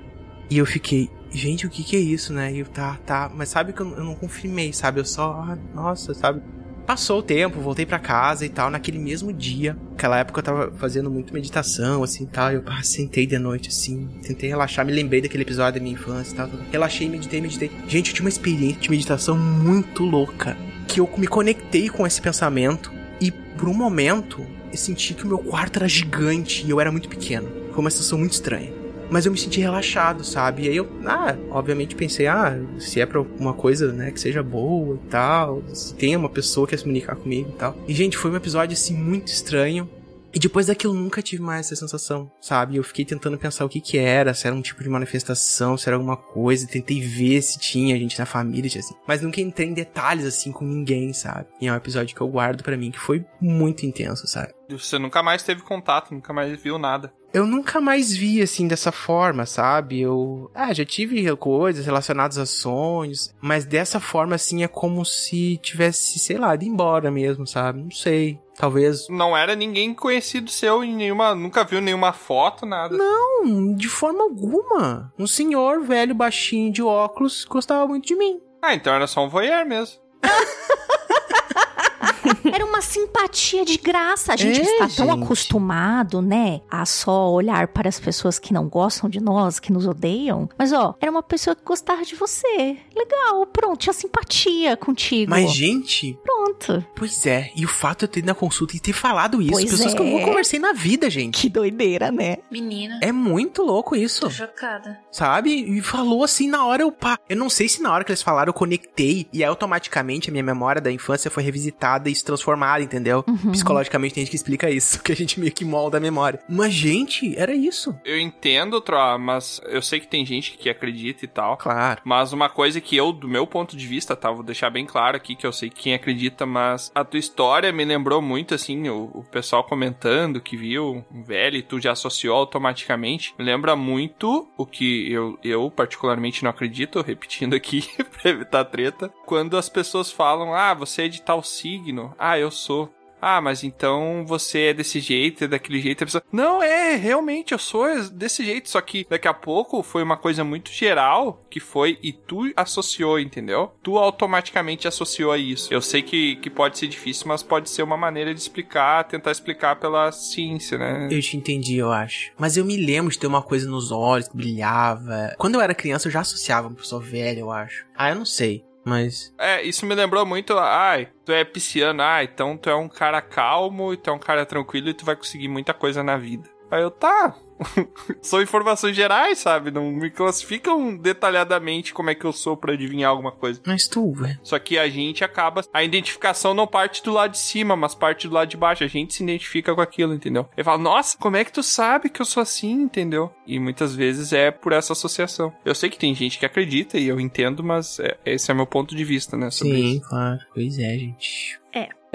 E 0.49 0.57
eu 0.57 0.65
fiquei, 0.65 1.09
gente, 1.31 1.67
o 1.67 1.69
que 1.69 1.83
que 1.83 1.95
é 1.95 1.99
isso, 1.99 2.33
né? 2.33 2.51
E 2.51 2.59
eu, 2.59 2.65
tá, 2.65 2.97
tá. 3.05 3.31
Mas 3.33 3.49
sabe 3.49 3.73
que 3.73 3.81
eu, 3.81 3.89
eu 3.95 4.03
não 4.03 4.15
confirmei, 4.15 4.73
sabe? 4.73 4.99
Eu 4.99 5.05
só, 5.05 5.31
ah, 5.33 5.57
nossa, 5.73 6.13
sabe? 6.13 6.41
Passou 6.85 7.19
o 7.19 7.23
tempo, 7.23 7.61
voltei 7.61 7.85
para 7.85 7.99
casa 7.99 8.45
e 8.45 8.49
tal, 8.49 8.71
naquele 8.71 8.97
mesmo 8.97 9.31
dia. 9.31 9.77
Naquela 9.91 10.17
época 10.17 10.39
eu 10.39 10.43
tava 10.43 10.71
fazendo 10.77 11.11
muito 11.11 11.31
meditação, 11.33 12.01
assim, 12.01 12.25
tal. 12.25 12.51
Eu 12.51 12.63
ah, 12.65 12.81
sentei 12.81 13.27
de 13.27 13.37
noite, 13.37 13.69
assim, 13.69 14.07
tentei 14.21 14.49
relaxar, 14.49 14.85
me 14.85 14.91
lembrei 14.91 15.21
daquele 15.21 15.43
episódio 15.43 15.79
da 15.79 15.83
minha 15.83 15.93
infância 15.93 16.33
e 16.33 16.35
tal. 16.35 16.49
Relaxei, 16.71 17.07
meditei, 17.07 17.39
meditei. 17.39 17.71
Gente, 17.87 18.09
eu 18.09 18.15
tinha 18.15 18.25
uma 18.25 18.29
experiência 18.29 18.81
de 18.81 18.89
meditação 18.89 19.37
muito 19.37 20.03
louca. 20.03 20.57
Que 20.87 20.99
eu 20.99 21.09
me 21.17 21.27
conectei 21.27 21.87
com 21.87 22.05
esse 22.05 22.19
pensamento 22.21 22.91
e 23.21 23.31
por 23.31 23.69
um 23.69 23.73
momento 23.73 24.45
eu 24.73 24.77
senti 24.77 25.13
que 25.13 25.23
o 25.23 25.27
meu 25.27 25.37
quarto 25.37 25.77
era 25.77 25.87
gigante 25.87 26.65
e 26.65 26.69
eu 26.71 26.81
era 26.81 26.91
muito 26.91 27.07
pequeno. 27.07 27.47
Foi 27.71 27.79
uma 27.79 27.91
sensação 27.91 28.17
muito 28.17 28.33
estranha. 28.33 28.73
Mas 29.09 29.25
eu 29.25 29.31
me 29.31 29.37
senti 29.37 29.61
relaxado, 29.61 30.23
sabe? 30.23 30.63
E 30.63 30.69
aí 30.69 30.75
eu, 30.75 30.89
ah, 31.05 31.35
obviamente 31.51 31.95
pensei, 31.95 32.25
ah, 32.25 32.59
se 32.79 32.99
é 32.99 33.05
pra 33.05 33.21
uma 33.21 33.53
coisa, 33.53 33.93
né, 33.93 34.09
que 34.09 34.19
seja 34.19 34.41
boa 34.41 34.95
e 34.95 35.09
tal, 35.09 35.61
se 35.71 35.93
tem 35.93 36.15
uma 36.15 36.29
pessoa 36.29 36.65
que 36.65 36.71
quer 36.71 36.77
se 36.77 36.83
comunicar 36.83 37.15
comigo 37.15 37.49
e 37.53 37.57
tal. 37.57 37.77
E, 37.87 37.93
gente, 37.93 38.17
foi 38.17 38.31
um 38.31 38.35
episódio, 38.35 38.73
assim, 38.73 38.95
muito 38.95 39.27
estranho. 39.27 39.87
E 40.33 40.39
depois 40.39 40.65
daquilo 40.65 40.93
nunca 40.93 41.21
tive 41.21 41.43
mais 41.43 41.67
essa 41.67 41.75
sensação, 41.75 42.31
sabe? 42.41 42.75
Eu 42.75 42.83
fiquei 42.83 43.05
tentando 43.05 43.37
pensar 43.37 43.65
o 43.65 43.69
que 43.69 43.79
que 43.79 43.97
era, 43.97 44.33
se 44.33 44.47
era 44.47 44.55
um 44.55 44.61
tipo 44.61 44.81
de 44.81 44.89
manifestação, 44.89 45.77
se 45.77 45.87
era 45.87 45.95
alguma 45.95 46.17
coisa, 46.17 46.67
tentei 46.67 47.01
ver 47.01 47.41
se 47.41 47.59
tinha 47.59 47.97
gente 47.97 48.17
na 48.17 48.25
família, 48.25 48.67
assim. 48.79 48.95
Mas 49.07 49.21
nunca 49.21 49.39
entrei 49.39 49.67
em 49.67 49.73
detalhes 49.73 50.25
assim 50.25 50.51
com 50.51 50.65
ninguém, 50.65 51.13
sabe? 51.13 51.45
E 51.61 51.67
é 51.67 51.71
um 51.71 51.75
episódio 51.75 52.15
que 52.15 52.21
eu 52.21 52.27
guardo 52.27 52.63
para 52.63 52.75
mim 52.75 52.89
que 52.89 52.99
foi 52.99 53.23
muito 53.39 53.85
intenso, 53.85 54.25
sabe? 54.25 54.53
Você 54.69 54.97
nunca 54.97 55.21
mais 55.21 55.43
teve 55.43 55.61
contato, 55.61 56.13
nunca 56.13 56.33
mais 56.33 56.59
viu 56.59 56.79
nada. 56.79 57.13
Eu 57.33 57.47
nunca 57.47 57.81
mais 57.81 58.15
vi 58.15 58.43
assim 58.43 58.67
dessa 58.67 58.91
forma, 58.91 59.45
sabe? 59.47 59.99
Eu, 59.99 60.51
ah, 60.53 60.71
já 60.71 60.85
tive 60.85 61.35
coisas 61.35 61.83
relacionadas 61.83 62.37
a 62.37 62.45
sonhos, 62.45 63.33
mas 63.41 63.65
dessa 63.65 63.99
forma 63.99 64.35
assim 64.35 64.63
é 64.63 64.67
como 64.67 65.03
se 65.03 65.57
tivesse, 65.57 66.19
sei 66.19 66.37
lá, 66.37 66.53
ido 66.53 66.65
embora 66.65 67.09
mesmo, 67.09 67.47
sabe? 67.47 67.81
Não 67.81 67.89
sei. 67.89 68.39
Talvez. 68.55 69.07
Não 69.09 69.35
era 69.35 69.55
ninguém 69.55 69.95
conhecido 69.95 70.51
seu 70.51 70.83
em 70.83 70.95
nenhuma. 70.95 71.33
Nunca 71.33 71.63
viu 71.63 71.81
nenhuma 71.81 72.13
foto, 72.13 72.67
nada. 72.67 72.95
Não, 72.95 73.73
de 73.73 73.89
forma 73.89 74.23
alguma. 74.23 75.11
Um 75.17 75.25
senhor 75.25 75.81
velho, 75.81 76.13
baixinho, 76.13 76.71
de 76.71 76.83
óculos, 76.83 77.45
gostava 77.45 77.87
muito 77.87 78.07
de 78.07 78.15
mim. 78.15 78.39
Ah, 78.61 78.75
então 78.75 78.93
era 78.93 79.07
só 79.07 79.25
um 79.25 79.29
voyeur 79.29 79.65
mesmo. 79.65 79.97
Era 82.53 82.65
uma 82.65 82.81
simpatia 82.81 83.65
de 83.65 83.77
graça. 83.77 84.33
A 84.33 84.35
gente 84.35 84.59
É, 84.59 84.63
está 84.63 84.87
tão 85.03 85.11
gente. 85.13 85.23
acostumado, 85.23 86.21
né, 86.21 86.61
a 86.69 86.85
só 86.85 87.31
olhar 87.31 87.67
para 87.69 87.89
as 87.89 87.99
pessoas 87.99 88.39
que 88.39 88.53
não 88.53 88.67
gostam 88.67 89.09
de 89.09 89.19
nós, 89.19 89.59
que 89.59 89.71
nos 89.71 89.85
odeiam. 89.87 90.49
Mas 90.57 90.71
ó, 90.73 90.95
era 91.01 91.11
uma 91.11 91.23
pessoa 91.23 91.55
que 91.55 91.63
gostava 91.63 92.03
de 92.03 92.15
você. 92.15 92.77
Legal, 92.95 93.45
pronto, 93.47 93.77
tinha 93.79 93.93
simpatia 93.93 94.75
contigo. 94.77 95.29
Mas, 95.29 95.51
gente, 95.51 96.17
Pronto. 96.23 96.85
pois 96.95 97.25
é. 97.25 97.51
E 97.55 97.65
o 97.65 97.67
fato 97.67 97.99
de 97.99 98.05
eu 98.05 98.07
ter 98.09 98.19
ido 98.19 98.27
na 98.27 98.35
consulta 98.35 98.75
e 98.75 98.79
ter 98.79 98.93
falado 98.93 99.41
isso, 99.41 99.51
Pois 99.51 99.69
pessoas 99.71 99.93
que 99.93 100.01
eu 100.01 100.05
é. 100.05 100.09
nunca 100.11 100.25
conversei 100.25 100.59
na 100.59 100.73
vida, 100.73 101.09
gente. 101.09 101.39
Que 101.41 101.49
doideira, 101.49 102.11
né? 102.11 102.37
Menina. 102.51 102.99
É 103.01 103.11
muito 103.11 103.63
louco 103.63 103.95
isso. 103.95 104.21
Tô 104.21 104.29
chocada. 104.29 104.99
Sabe? 105.11 105.51
E 105.77 105.81
falou 105.81 106.23
assim 106.23 106.47
na 106.49 106.65
hora 106.65 106.83
eu 106.83 106.91
pá. 106.91 107.17
Eu 107.29 107.37
não 107.37 107.49
sei 107.49 107.67
se 107.67 107.81
na 107.81 107.91
hora 107.93 108.03
que 108.03 108.11
eles 108.11 108.21
falaram 108.21 108.49
eu 108.49 108.53
conectei 108.53 109.27
e 109.33 109.43
aí 109.43 109.49
automaticamente 109.49 110.29
a 110.29 110.31
minha 110.31 110.43
memória 110.43 110.81
da 110.81 110.91
infância 110.91 111.29
foi 111.31 111.43
revisitada 111.43 112.09
e 112.09 112.11
se 112.23 112.25
transformada, 112.25 112.83
entendeu? 112.83 113.23
Uhum. 113.27 113.51
Psicologicamente 113.51 114.15
tem 114.15 114.23
gente 114.23 114.31
que 114.31 114.37
explica 114.37 114.69
isso, 114.69 115.01
que 115.03 115.11
a 115.11 115.15
gente 115.15 115.39
meio 115.39 115.51
que 115.51 115.65
molda 115.65 115.97
a 115.97 116.01
memória. 116.01 116.39
Mas, 116.49 116.73
gente, 116.73 117.37
era 117.37 117.53
isso. 117.53 117.95
Eu 118.03 118.19
entendo, 118.19 118.81
Troa, 118.81 119.17
mas 119.17 119.61
eu 119.65 119.81
sei 119.81 119.99
que 119.99 120.07
tem 120.07 120.25
gente 120.25 120.57
que 120.57 120.69
acredita 120.69 121.25
e 121.25 121.27
tal. 121.27 121.57
Claro. 121.57 122.01
Mas 122.03 122.31
uma 122.33 122.49
coisa 122.49 122.79
que 122.79 122.95
eu, 122.95 123.11
do 123.11 123.27
meu 123.27 123.45
ponto 123.45 123.75
de 123.75 123.85
vista, 123.85 124.15
tá? 124.15 124.31
Vou 124.31 124.43
deixar 124.43 124.69
bem 124.69 124.85
claro 124.85 125.17
aqui 125.17 125.35
que 125.35 125.45
eu 125.45 125.51
sei 125.51 125.69
quem 125.69 125.93
acredita, 125.93 126.45
mas 126.45 126.91
a 126.95 127.03
tua 127.03 127.19
história 127.19 127.71
me 127.71 127.83
lembrou 127.83 128.21
muito, 128.21 128.55
assim, 128.55 128.87
o, 128.87 129.11
o 129.13 129.23
pessoal 129.23 129.63
comentando 129.63 130.41
que 130.41 130.55
viu 130.55 131.05
um 131.11 131.23
velho 131.23 131.57
e 131.57 131.61
tu 131.61 131.79
já 131.79 131.91
associou 131.91 132.35
automaticamente. 132.35 133.33
Me 133.37 133.45
lembra 133.45 133.75
muito 133.75 134.47
o 134.57 134.65
que 134.65 135.11
eu, 135.11 135.37
eu 135.43 135.69
particularmente 135.69 136.43
não 136.43 136.51
acredito, 136.51 137.01
repetindo 137.05 137.53
aqui 137.53 137.83
pra 138.21 138.31
evitar 138.31 138.65
treta. 138.65 139.11
Quando 139.25 139.57
as 139.57 139.69
pessoas 139.69 140.11
falam, 140.11 140.53
ah, 140.53 140.73
você 140.73 141.03
é 141.03 141.07
de 141.07 141.21
tal 141.21 141.41
signo. 141.43 142.13
Ah, 142.17 142.37
eu 142.37 142.51
sou. 142.51 142.89
Ah, 143.25 143.39
mas 143.39 143.63
então 143.63 144.25
você 144.27 144.63
é 144.63 144.73
desse 144.73 144.99
jeito, 144.99 145.45
é 145.45 145.47
daquele 145.47 145.79
jeito. 145.79 146.03
A 146.03 146.05
pessoa, 146.05 146.23
não, 146.29 146.61
é, 146.61 146.97
realmente, 146.97 147.53
eu 147.53 147.57
sou 147.57 147.87
desse 148.11 148.43
jeito. 148.43 148.69
Só 148.69 148.81
que 148.81 149.07
daqui 149.09 149.29
a 149.29 149.33
pouco 149.33 149.81
foi 149.81 150.03
uma 150.03 150.17
coisa 150.17 150.43
muito 150.43 150.69
geral 150.69 151.41
que 151.49 151.61
foi 151.61 151.97
e 152.03 152.11
tu 152.11 152.51
associou, 152.53 153.17
entendeu? 153.17 153.71
Tu 153.81 153.97
automaticamente 153.97 154.89
associou 154.89 155.31
a 155.31 155.37
isso. 155.37 155.73
Eu 155.73 155.81
sei 155.81 156.01
que, 156.01 156.35
que 156.35 156.49
pode 156.49 156.77
ser 156.77 156.87
difícil, 156.87 157.29
mas 157.29 157.41
pode 157.41 157.69
ser 157.69 157.81
uma 157.81 157.95
maneira 157.95 158.33
de 158.33 158.41
explicar, 158.41 159.05
tentar 159.05 159.31
explicar 159.31 159.77
pela 159.77 160.11
ciência, 160.11 160.77
né? 160.77 161.07
Eu 161.09 161.21
te 161.21 161.37
entendi, 161.37 161.77
eu 161.77 161.93
acho. 161.93 162.33
Mas 162.37 162.57
eu 162.57 162.65
me 162.65 162.75
lembro 162.75 163.09
de 163.09 163.17
ter 163.17 163.27
uma 163.27 163.41
coisa 163.41 163.69
nos 163.69 163.89
olhos 163.89 164.27
que 164.27 164.35
brilhava. 164.35 165.33
Quando 165.37 165.55
eu 165.55 165.61
era 165.61 165.73
criança, 165.73 166.09
eu 166.09 166.11
já 166.11 166.19
associava 166.19 166.67
uma 166.67 166.75
pessoa 166.75 167.01
velha, 167.01 167.39
eu 167.39 167.51
acho. 167.51 167.85
Ah, 167.95 168.09
eu 168.09 168.15
não 168.17 168.25
sei. 168.25 168.65
Mas. 168.85 169.33
É, 169.37 169.61
isso 169.61 169.85
me 169.85 169.95
lembrou 169.95 170.25
muito, 170.25 170.57
ai, 170.57 171.09
tu 171.25 171.31
é 171.31 171.43
pisciano, 171.43 172.01
ah, 172.01 172.23
então 172.23 172.57
tu 172.57 172.69
é 172.69 172.75
um 172.75 172.89
cara 172.89 173.21
calmo, 173.21 173.95
tu 173.95 174.09
é 174.09 174.13
um 174.13 174.19
cara 174.19 174.45
tranquilo 174.45 174.89
e 174.89 174.93
tu 174.93 175.05
vai 175.05 175.15
conseguir 175.15 175.47
muita 175.47 175.73
coisa 175.73 176.03
na 176.03 176.17
vida. 176.17 176.49
Aí 176.69 176.81
eu, 176.81 176.91
tá. 176.91 177.35
São 178.21 178.41
informações 178.41 178.95
gerais, 178.95 179.39
sabe? 179.39 179.71
Não 179.71 179.91
me 179.91 180.09
classificam 180.09 180.95
detalhadamente 180.95 181.93
como 181.93 182.09
é 182.09 182.15
que 182.15 182.25
eu 182.25 182.33
sou 182.33 182.55
pra 182.57 182.73
adivinhar 182.73 183.09
alguma 183.11 183.31
coisa. 183.31 183.61
Mas 183.65 183.87
tu, 183.87 184.11
velho. 184.13 184.39
Só 184.43 184.57
que 184.59 184.77
a 184.77 184.89
gente 184.89 185.23
acaba. 185.23 185.61
A 185.73 185.83
identificação 185.83 186.53
não 186.53 186.67
parte 186.67 187.03
do 187.03 187.11
lado 187.11 187.31
de 187.31 187.39
cima, 187.39 187.75
mas 187.75 187.95
parte 187.95 188.27
do 188.27 188.33
lado 188.33 188.49
de 188.49 188.57
baixo. 188.57 188.83
A 188.83 188.87
gente 188.87 189.13
se 189.13 189.23
identifica 189.23 189.73
com 189.73 189.81
aquilo, 189.81 190.13
entendeu? 190.13 190.47
Ele 190.55 190.63
fala, 190.63 190.77
nossa, 190.77 191.17
como 191.17 191.37
é 191.37 191.43
que 191.43 191.51
tu 191.51 191.63
sabe 191.63 192.09
que 192.09 192.21
eu 192.21 192.25
sou 192.25 192.41
assim, 192.41 192.71
entendeu? 192.73 193.31
E 193.45 193.59
muitas 193.59 193.95
vezes 193.95 194.33
é 194.33 194.51
por 194.51 194.71
essa 194.73 194.93
associação. 194.93 195.53
Eu 195.65 195.75
sei 195.75 195.89
que 195.89 195.97
tem 195.97 196.13
gente 196.15 196.37
que 196.39 196.45
acredita 196.45 196.97
e 196.97 197.07
eu 197.07 197.19
entendo, 197.19 197.63
mas 197.63 197.99
é- 197.99 198.17
esse 198.25 198.49
é 198.51 198.53
meu 198.53 198.65
ponto 198.67 198.95
de 198.95 199.03
vista, 199.03 199.35
né? 199.37 199.49
Sobre 199.49 199.75
Sim, 199.75 199.97
isso. 199.97 200.09
claro. 200.09 200.39
Pois 200.53 200.77
é, 200.79 200.97
gente. 200.97 201.59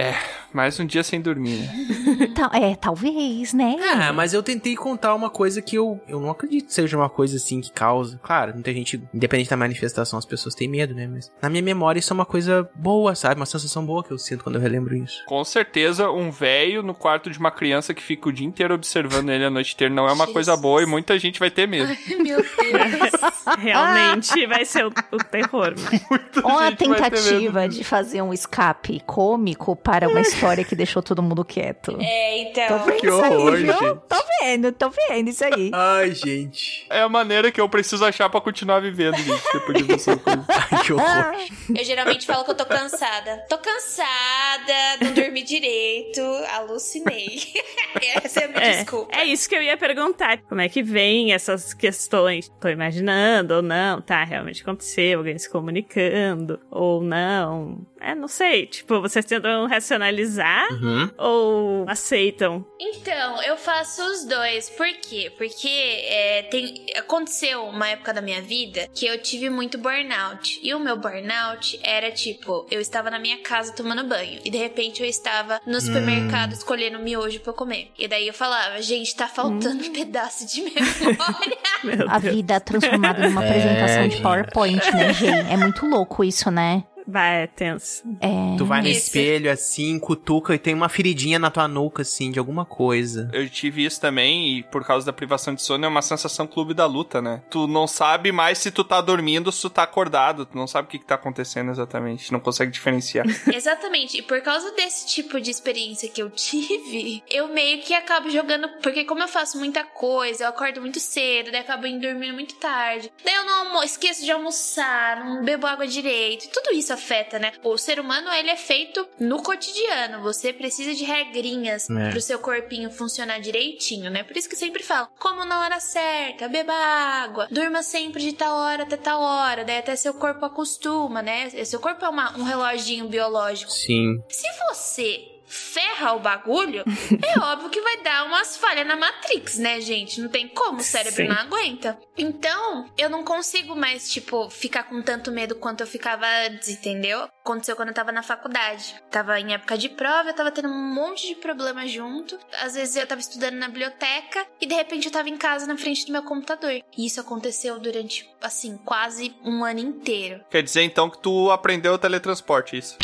É, 0.00 0.14
mais 0.52 0.78
um 0.78 0.86
dia 0.86 1.02
sem 1.02 1.20
dormir, 1.20 1.56
né? 1.56 1.72
Tal- 2.34 2.50
é, 2.54 2.74
talvez, 2.76 3.52
né? 3.52 3.76
Ah, 3.94 4.12
mas 4.12 4.32
eu 4.34 4.42
tentei 4.42 4.74
contar 4.76 5.14
uma 5.14 5.30
coisa 5.30 5.60
que 5.62 5.76
eu, 5.76 6.00
eu 6.08 6.20
não 6.20 6.30
acredito 6.30 6.66
que 6.66 6.74
seja 6.74 6.96
uma 6.96 7.08
coisa 7.08 7.36
assim 7.36 7.60
que 7.60 7.70
causa. 7.72 8.18
Claro, 8.22 8.52
muita 8.54 8.72
gente, 8.72 9.02
independente 9.12 9.50
da 9.50 9.56
manifestação, 9.56 10.18
as 10.18 10.24
pessoas 10.24 10.54
têm 10.54 10.68
medo, 10.68 10.94
né? 10.94 11.06
Mas 11.06 11.30
na 11.40 11.48
minha 11.48 11.62
memória 11.62 11.98
isso 11.98 12.12
é 12.12 12.14
uma 12.14 12.26
coisa 12.26 12.68
boa, 12.74 13.14
sabe? 13.14 13.36
Uma 13.36 13.46
sensação 13.46 13.84
boa 13.84 14.02
que 14.04 14.10
eu 14.12 14.18
sinto 14.18 14.42
quando 14.44 14.56
eu 14.56 14.60
relembro 14.62 14.94
isso. 14.96 15.22
Com 15.26 15.42
certeza, 15.44 16.10
um 16.10 16.30
velho 16.30 16.82
no 16.82 16.94
quarto 16.94 17.30
de 17.30 17.38
uma 17.38 17.50
criança 17.50 17.94
que 17.94 18.02
fica 18.02 18.28
o 18.28 18.32
dia 18.32 18.46
inteiro 18.46 18.74
observando 18.74 19.30
ele 19.30 19.44
a 19.44 19.50
noite 19.50 19.74
inteira 19.74 19.92
não 19.92 20.08
é 20.08 20.12
uma 20.12 20.26
coisa 20.26 20.56
boa 20.56 20.82
e 20.82 20.86
muita 20.86 21.18
gente 21.18 21.38
vai 21.38 21.50
ter 21.50 21.66
medo. 21.66 21.92
Meu 22.08 22.24
Deus. 22.24 22.46
Realmente 23.58 24.46
vai 24.46 24.64
ser 24.64 24.86
o, 24.86 24.88
o 25.12 25.18
terror. 25.18 25.70
né? 25.70 26.00
Ou 26.42 26.58
a 26.58 26.70
gente 26.70 26.86
vai 26.88 27.10
ter 27.10 27.16
tentativa 27.16 27.60
medo. 27.62 27.74
de 27.74 27.84
fazer 27.84 28.22
um 28.22 28.32
escape 28.32 29.00
cômico 29.06 29.74
para 29.76 30.08
uma 30.08 30.20
história 30.20 30.64
que 30.64 30.74
deixou 30.76 31.02
todo 31.02 31.22
mundo 31.22 31.44
quieto. 31.44 31.96
É, 32.08 32.38
então. 32.42 32.84
vendo 32.84 32.96
Que 33.00 33.06
aí, 33.06 33.12
horror, 33.12 33.56
viu? 33.56 33.66
gente. 33.72 33.78
Tô 34.08 34.16
vendo, 34.40 34.72
tô 34.72 34.90
vendo 34.90 35.28
isso 35.28 35.44
aí. 35.44 35.70
Ai, 35.72 36.12
gente. 36.14 36.86
É 36.90 37.00
a 37.00 37.08
maneira 37.08 37.50
que 37.52 37.60
eu 37.60 37.68
preciso 37.68 38.04
achar 38.04 38.28
pra 38.28 38.40
continuar 38.40 38.80
vivendo, 38.80 39.16
gente, 39.16 39.42
depois 39.52 39.78
de 39.78 39.84
coisa. 39.84 40.20
Ai, 40.70 40.82
que 40.84 40.92
horror. 40.92 41.34
Eu 41.76 41.84
geralmente 41.84 42.26
falo 42.26 42.44
que 42.44 42.50
eu 42.50 42.56
tô 42.56 42.66
cansada. 42.66 43.44
Tô 43.48 43.58
cansada, 43.58 45.04
não 45.04 45.12
dormi 45.12 45.42
direito, 45.42 46.20
alucinei. 46.54 47.38
Essa 48.24 48.40
é 48.40 48.44
a 48.44 48.48
minha 48.48 48.60
É, 48.60 48.70
desculpa. 48.76 49.16
é 49.16 49.24
isso 49.24 49.48
que 49.48 49.54
eu 49.54 49.62
ia 49.62 49.76
perguntar. 49.76 50.38
Como 50.48 50.60
é 50.60 50.68
que 50.68 50.82
vem 50.82 51.32
essas 51.32 51.72
questões? 51.74 52.48
Tô 52.60 52.68
imaginando, 52.68 52.88
imaginando, 52.88 53.54
ou 53.54 53.62
não, 53.62 54.00
tá, 54.00 54.24
realmente 54.24 54.62
aconteceu, 54.62 55.18
alguém 55.18 55.38
se 55.38 55.48
comunicando, 55.50 56.58
ou 56.70 57.02
não. 57.02 57.86
É, 58.00 58.14
não 58.14 58.28
sei. 58.28 58.66
Tipo, 58.66 59.00
vocês 59.00 59.24
tentam 59.24 59.66
racionalizar 59.66 60.66
Uhum. 60.72 61.10
ou 61.18 61.84
aceitam? 61.98 62.64
Então, 62.80 63.42
eu 63.42 63.56
faço 63.56 64.02
os 64.02 64.24
dois. 64.24 64.70
Por 64.70 64.86
quê? 64.86 65.32
Porque 65.36 65.68
é, 65.68 66.42
tem, 66.50 66.86
aconteceu 66.96 67.64
uma 67.64 67.88
época 67.88 68.14
da 68.14 68.22
minha 68.22 68.40
vida 68.40 68.88
que 68.94 69.06
eu 69.06 69.20
tive 69.20 69.50
muito 69.50 69.76
burnout. 69.76 70.60
E 70.62 70.72
o 70.72 70.80
meu 70.80 70.96
burnout 70.96 71.78
era 71.82 72.10
tipo, 72.10 72.66
eu 72.70 72.80
estava 72.80 73.10
na 73.10 73.18
minha 73.18 73.38
casa 73.38 73.72
tomando 73.72 74.04
banho. 74.04 74.40
E 74.44 74.50
de 74.50 74.58
repente 74.58 75.02
eu 75.02 75.08
estava 75.08 75.60
no 75.66 75.80
supermercado 75.80 76.52
escolhendo 76.52 76.98
miojo 76.98 77.40
pra 77.40 77.52
comer. 77.52 77.90
E 77.98 78.06
daí 78.06 78.28
eu 78.28 78.34
falava, 78.34 78.80
gente, 78.80 79.14
tá 79.14 79.26
faltando 79.26 79.84
um 79.84 79.92
pedaço 79.92 80.46
de 80.46 80.62
memória. 80.62 82.08
A 82.08 82.18
vida 82.18 82.54
é 82.54 82.60
transformada 82.60 83.28
numa 83.28 83.44
apresentação 83.44 84.04
de 84.04 84.10
gente. 84.10 84.22
PowerPoint, 84.22 84.90
né, 84.92 85.12
gente? 85.12 85.52
É 85.52 85.56
muito 85.56 85.84
louco 85.86 86.22
isso, 86.22 86.50
né? 86.50 86.84
Vai, 87.10 87.44
é 87.44 87.46
tenso. 87.46 88.02
É. 88.20 88.56
Tu 88.58 88.64
vai 88.66 88.82
no 88.82 88.88
Esse- 88.88 89.06
espelho 89.06 89.50
assim, 89.50 89.98
cutuca 89.98 90.54
e 90.54 90.58
tem 90.58 90.74
uma 90.74 90.88
feridinha 90.90 91.38
na 91.38 91.50
tua 91.50 91.66
nuca, 91.66 92.02
assim, 92.02 92.30
de 92.30 92.38
alguma 92.38 92.66
coisa. 92.66 93.30
Eu 93.32 93.48
tive 93.48 93.84
isso 93.84 93.98
também, 94.00 94.58
e 94.58 94.62
por 94.64 94.84
causa 94.84 95.06
da 95.06 95.12
privação 95.12 95.54
de 95.54 95.62
sono, 95.62 95.84
é 95.84 95.88
uma 95.88 96.02
sensação 96.02 96.46
clube 96.46 96.74
da 96.74 96.84
luta, 96.84 97.22
né? 97.22 97.42
Tu 97.50 97.66
não 97.66 97.86
sabe 97.86 98.30
mais 98.30 98.58
se 98.58 98.70
tu 98.70 98.84
tá 98.84 99.00
dormindo 99.00 99.46
ou 99.46 99.52
se 99.52 99.62
tu 99.62 99.70
tá 99.70 99.82
acordado. 99.84 100.44
Tu 100.44 100.56
não 100.56 100.66
sabe 100.66 100.86
o 100.86 100.90
que, 100.90 100.98
que 100.98 101.06
tá 101.06 101.14
acontecendo 101.14 101.70
exatamente. 101.70 102.30
Não 102.32 102.40
consegue 102.40 102.70
diferenciar. 102.70 103.24
Exatamente. 103.52 104.18
E 104.18 104.22
por 104.22 104.40
causa 104.42 104.70
desse 104.72 105.06
tipo 105.06 105.40
de 105.40 105.50
experiência 105.50 106.08
que 106.08 106.22
eu 106.22 106.28
tive, 106.30 107.22
eu 107.30 107.48
meio 107.48 107.80
que 107.82 107.94
acabo 107.94 108.28
jogando. 108.30 108.68
Porque, 108.82 109.04
como 109.04 109.22
eu 109.22 109.28
faço 109.28 109.58
muita 109.58 109.82
coisa, 109.84 110.44
eu 110.44 110.48
acordo 110.48 110.80
muito 110.80 111.00
cedo, 111.00 111.50
daí 111.50 111.60
acabo 111.60 111.86
indo 111.86 112.00
dormindo 112.06 112.34
muito 112.34 112.54
tarde. 112.56 113.10
Daí 113.24 113.34
eu 113.34 113.44
não 113.44 113.66
almo 113.68 113.82
esqueço 113.82 114.24
de 114.24 114.30
almoçar, 114.30 115.24
não 115.24 115.44
bebo 115.44 115.66
água 115.66 115.86
direito. 115.86 116.48
Tudo 116.52 116.74
isso 116.76 116.92
afeta, 116.98 117.38
né? 117.38 117.52
O 117.62 117.76
ser 117.78 117.98
humano, 118.00 118.30
ele 118.32 118.50
é 118.50 118.56
feito 118.56 119.06
no 119.18 119.42
cotidiano. 119.42 120.22
Você 120.22 120.52
precisa 120.52 120.94
de 120.94 121.04
regrinhas 121.04 121.88
É. 121.88 122.10
pro 122.10 122.20
seu 122.20 122.38
corpinho 122.38 122.90
funcionar 122.90 123.38
direitinho, 123.40 124.10
né? 124.10 124.22
Por 124.22 124.36
isso 124.36 124.48
que 124.48 124.54
eu 124.54 124.58
sempre 124.58 124.82
falo: 124.82 125.08
como 125.18 125.44
na 125.44 125.60
hora 125.60 125.80
certa, 125.80 126.48
beba 126.48 126.72
água, 126.74 127.48
durma 127.50 127.82
sempre 127.82 128.22
de 128.22 128.32
tal 128.32 128.54
hora 128.56 128.82
até 128.82 128.96
tal 128.96 129.20
hora. 129.20 129.64
Daí 129.64 129.78
até 129.78 129.96
seu 129.96 130.14
corpo 130.14 130.44
acostuma, 130.44 131.22
né? 131.22 131.48
Seu 131.64 131.80
corpo 131.80 132.04
é 132.04 132.08
uma- 132.08 132.36
um 132.36 132.42
reloginho 132.42 133.08
biológico. 133.08 133.70
Sim. 133.72 134.20
Se 134.28 134.46
você 134.68 135.37
ferra 135.48 136.12
o 136.12 136.20
bagulho, 136.20 136.84
é 137.22 137.38
óbvio 137.40 137.70
que 137.70 137.80
vai 137.80 138.02
dar 138.02 138.26
umas 138.26 138.56
falhas 138.56 138.86
na 138.86 138.96
Matrix, 138.96 139.58
né, 139.58 139.80
gente? 139.80 140.20
Não 140.20 140.28
tem 140.28 140.48
como, 140.48 140.78
o 140.78 140.84
cérebro 140.84 141.16
Sim. 141.16 141.28
não 141.28 141.36
aguenta. 141.36 141.98
Então, 142.16 142.88
eu 142.96 143.08
não 143.08 143.24
consigo 143.24 143.74
mais, 143.74 144.10
tipo, 144.10 144.50
ficar 144.50 144.84
com 144.84 145.00
tanto 145.02 145.30
medo 145.30 145.54
quanto 145.54 145.80
eu 145.82 145.86
ficava 145.86 146.26
antes, 146.46 146.68
entendeu? 146.68 147.28
Aconteceu 147.40 147.76
quando 147.76 147.88
eu 147.88 147.94
tava 147.94 148.12
na 148.12 148.22
faculdade. 148.22 148.94
Tava 149.10 149.40
em 149.40 149.54
época 149.54 149.78
de 149.78 149.88
prova, 149.88 150.28
eu 150.28 150.34
tava 150.34 150.50
tendo 150.50 150.68
um 150.68 150.94
monte 150.94 151.28
de 151.28 151.34
problema 151.34 151.86
junto. 151.86 152.38
Às 152.60 152.74
vezes 152.74 152.96
eu 152.96 153.06
tava 153.06 153.20
estudando 153.20 153.54
na 153.54 153.68
biblioteca 153.68 154.46
e 154.60 154.66
de 154.66 154.74
repente 154.74 155.06
eu 155.06 155.12
tava 155.12 155.28
em 155.28 155.36
casa 155.36 155.66
na 155.66 155.76
frente 155.76 156.04
do 156.04 156.12
meu 156.12 156.22
computador. 156.22 156.82
E 156.96 157.06
isso 157.06 157.20
aconteceu 157.20 157.78
durante, 157.78 158.28
assim, 158.42 158.76
quase 158.84 159.34
um 159.42 159.64
ano 159.64 159.80
inteiro. 159.80 160.44
Quer 160.50 160.62
dizer, 160.62 160.82
então, 160.82 161.08
que 161.08 161.18
tu 161.18 161.50
aprendeu 161.50 161.94
o 161.94 161.98
teletransporte, 161.98 162.76
isso. 162.76 162.98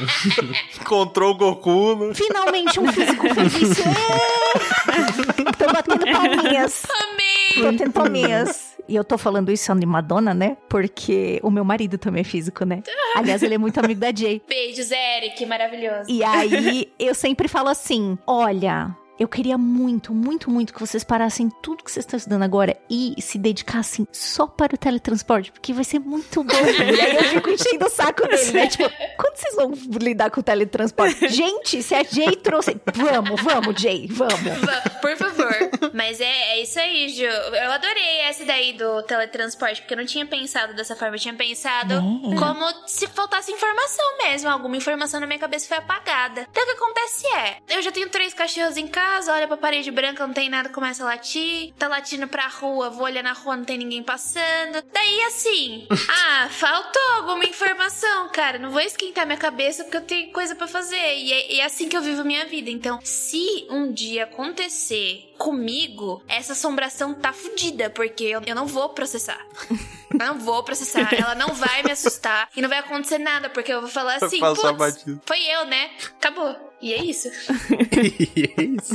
Encontrou 0.80 1.32
o 1.32 1.34
Goku 1.34 1.94
no... 1.96 2.14
Finalmente 2.14 2.80
um 2.80 2.92
físico 2.92 3.34
fez 3.34 3.54
isso. 3.54 3.82
Ê! 3.88 5.44
Tô 5.52 5.72
batendo 5.72 6.04
palminhas. 6.10 6.82
Amei! 6.90 7.54
Tô 7.54 7.62
batendo 7.64 7.92
palminhas. 7.92 8.72
E 8.88 8.96
eu 8.96 9.04
tô 9.04 9.16
falando 9.16 9.50
isso 9.50 9.74
de 9.74 9.86
Madonna, 9.86 10.34
né? 10.34 10.56
Porque 10.68 11.40
o 11.42 11.50
meu 11.50 11.64
marido 11.64 11.98
também 11.98 12.22
é 12.22 12.24
físico, 12.24 12.64
né? 12.64 12.82
Aliás, 13.14 13.42
ele 13.42 13.54
é 13.54 13.58
muito 13.58 13.78
amigo 13.78 14.00
da 14.00 14.12
Jay. 14.14 14.42
Beijos, 14.48 14.90
Eric, 14.90 15.46
maravilhoso. 15.46 16.04
E 16.08 16.24
aí 16.24 16.92
eu 16.98 17.14
sempre 17.14 17.48
falo 17.48 17.68
assim: 17.68 18.18
olha. 18.26 18.94
Eu 19.18 19.28
queria 19.28 19.56
muito, 19.56 20.12
muito, 20.12 20.50
muito 20.50 20.72
que 20.74 20.80
vocês 20.80 21.04
parassem 21.04 21.48
tudo 21.62 21.84
que 21.84 21.90
vocês 21.92 22.04
estão 22.04 22.16
estudando 22.16 22.42
agora 22.42 22.76
e 22.90 23.14
se 23.20 23.38
dedicassem 23.38 24.06
só 24.10 24.46
para 24.46 24.74
o 24.74 24.78
teletransporte, 24.78 25.52
porque 25.52 25.72
vai 25.72 25.84
ser 25.84 26.00
muito 26.00 26.42
bom. 26.42 26.54
e 26.56 27.00
aí 27.00 27.16
eu 27.16 27.24
fico 27.24 27.50
enchendo 27.50 27.86
o 27.86 27.90
saco 27.90 28.26
dele, 28.26 28.52
né? 28.52 28.66
Tipo, 28.66 28.90
quando 29.16 29.36
vocês 29.36 29.54
vão 29.54 29.72
lidar 30.00 30.30
com 30.30 30.40
o 30.40 30.42
teletransporte? 30.42 31.28
Gente, 31.30 31.82
se 31.82 31.94
a 31.94 32.02
Jay 32.02 32.34
trouxe. 32.36 32.80
Vamos, 32.94 33.40
vamos, 33.42 33.80
Jay, 33.80 34.08
vamos. 34.10 34.40
Va- 34.60 34.82
Por 35.00 35.16
favor. 35.16 35.52
Mas 35.94 36.20
é, 36.20 36.24
é 36.54 36.62
isso 36.62 36.78
aí, 36.80 37.08
Ju. 37.10 37.22
Eu 37.24 37.70
adorei 37.72 38.18
essa 38.22 38.44
daí 38.44 38.72
do 38.72 39.02
teletransporte, 39.02 39.82
porque 39.82 39.94
eu 39.94 39.98
não 39.98 40.06
tinha 40.06 40.26
pensado 40.26 40.74
dessa 40.74 40.96
forma. 40.96 41.14
Eu 41.16 41.20
tinha 41.20 41.34
pensado 41.34 41.94
É. 41.94 42.36
como 42.38 42.64
se 42.88 43.06
faltasse 43.08 43.52
informação 43.52 44.18
mesmo. 44.18 44.48
Alguma 44.48 44.76
informação 44.76 45.20
na 45.20 45.26
minha 45.26 45.38
cabeça 45.38 45.68
foi 45.68 45.76
apagada. 45.76 46.46
Então 46.50 46.62
o 46.62 46.66
que 46.66 46.72
acontece 46.72 47.26
é: 47.36 47.58
eu 47.76 47.82
já 47.82 47.92
tenho 47.92 48.08
três 48.08 48.34
cachorros 48.34 48.76
em 48.76 48.86
casa, 48.88 49.11
olha 49.28 49.46
pra 49.46 49.56
parede 49.56 49.90
branca, 49.90 50.26
não 50.26 50.34
tem 50.34 50.48
nada, 50.48 50.68
começa 50.68 51.02
a 51.02 51.06
latir. 51.06 51.72
Tá 51.78 51.88
latindo 51.88 52.26
pra 52.26 52.48
rua, 52.48 52.90
vou 52.90 53.04
olhar 53.04 53.22
na 53.22 53.32
rua, 53.32 53.56
não 53.56 53.64
tem 53.64 53.78
ninguém 53.78 54.02
passando. 54.02 54.82
Daí 54.92 55.22
assim, 55.24 55.86
ah, 56.08 56.48
faltou 56.50 57.02
alguma 57.16 57.44
informação, 57.44 58.28
cara. 58.30 58.58
Não 58.58 58.70
vou 58.70 58.80
esquentar 58.80 59.26
minha 59.26 59.38
cabeça 59.38 59.84
porque 59.84 59.96
eu 59.96 60.02
tenho 60.02 60.32
coisa 60.32 60.54
pra 60.54 60.66
fazer. 60.66 61.16
E 61.16 61.32
é, 61.32 61.56
é 61.56 61.64
assim 61.64 61.88
que 61.88 61.96
eu 61.96 62.02
vivo 62.02 62.24
minha 62.24 62.46
vida. 62.46 62.70
Então, 62.70 63.00
se 63.02 63.66
um 63.70 63.92
dia 63.92 64.24
acontecer 64.24 65.32
comigo, 65.38 66.22
essa 66.28 66.52
assombração 66.52 67.14
tá 67.14 67.32
fudida, 67.32 67.90
porque 67.90 68.24
eu, 68.24 68.42
eu 68.46 68.54
não 68.54 68.66
vou 68.66 68.90
processar. 68.90 69.40
Eu 70.12 70.18
não 70.18 70.38
vou 70.38 70.62
processar, 70.62 71.08
ela 71.14 71.34
não 71.34 71.54
vai 71.54 71.82
me 71.82 71.90
assustar 71.90 72.46
e 72.54 72.60
não 72.60 72.68
vai 72.68 72.80
acontecer 72.80 73.16
nada, 73.16 73.48
porque 73.48 73.72
eu 73.72 73.80
vou 73.80 73.88
falar 73.88 74.16
assim, 74.16 74.40
putz, 74.40 74.70
batido." 74.72 75.22
foi 75.24 75.42
eu, 75.42 75.64
né? 75.64 75.90
Acabou. 76.18 76.71
E 76.82 76.92
é 76.92 77.04
isso. 77.04 77.28
é 78.58 78.62
isso. 78.62 78.94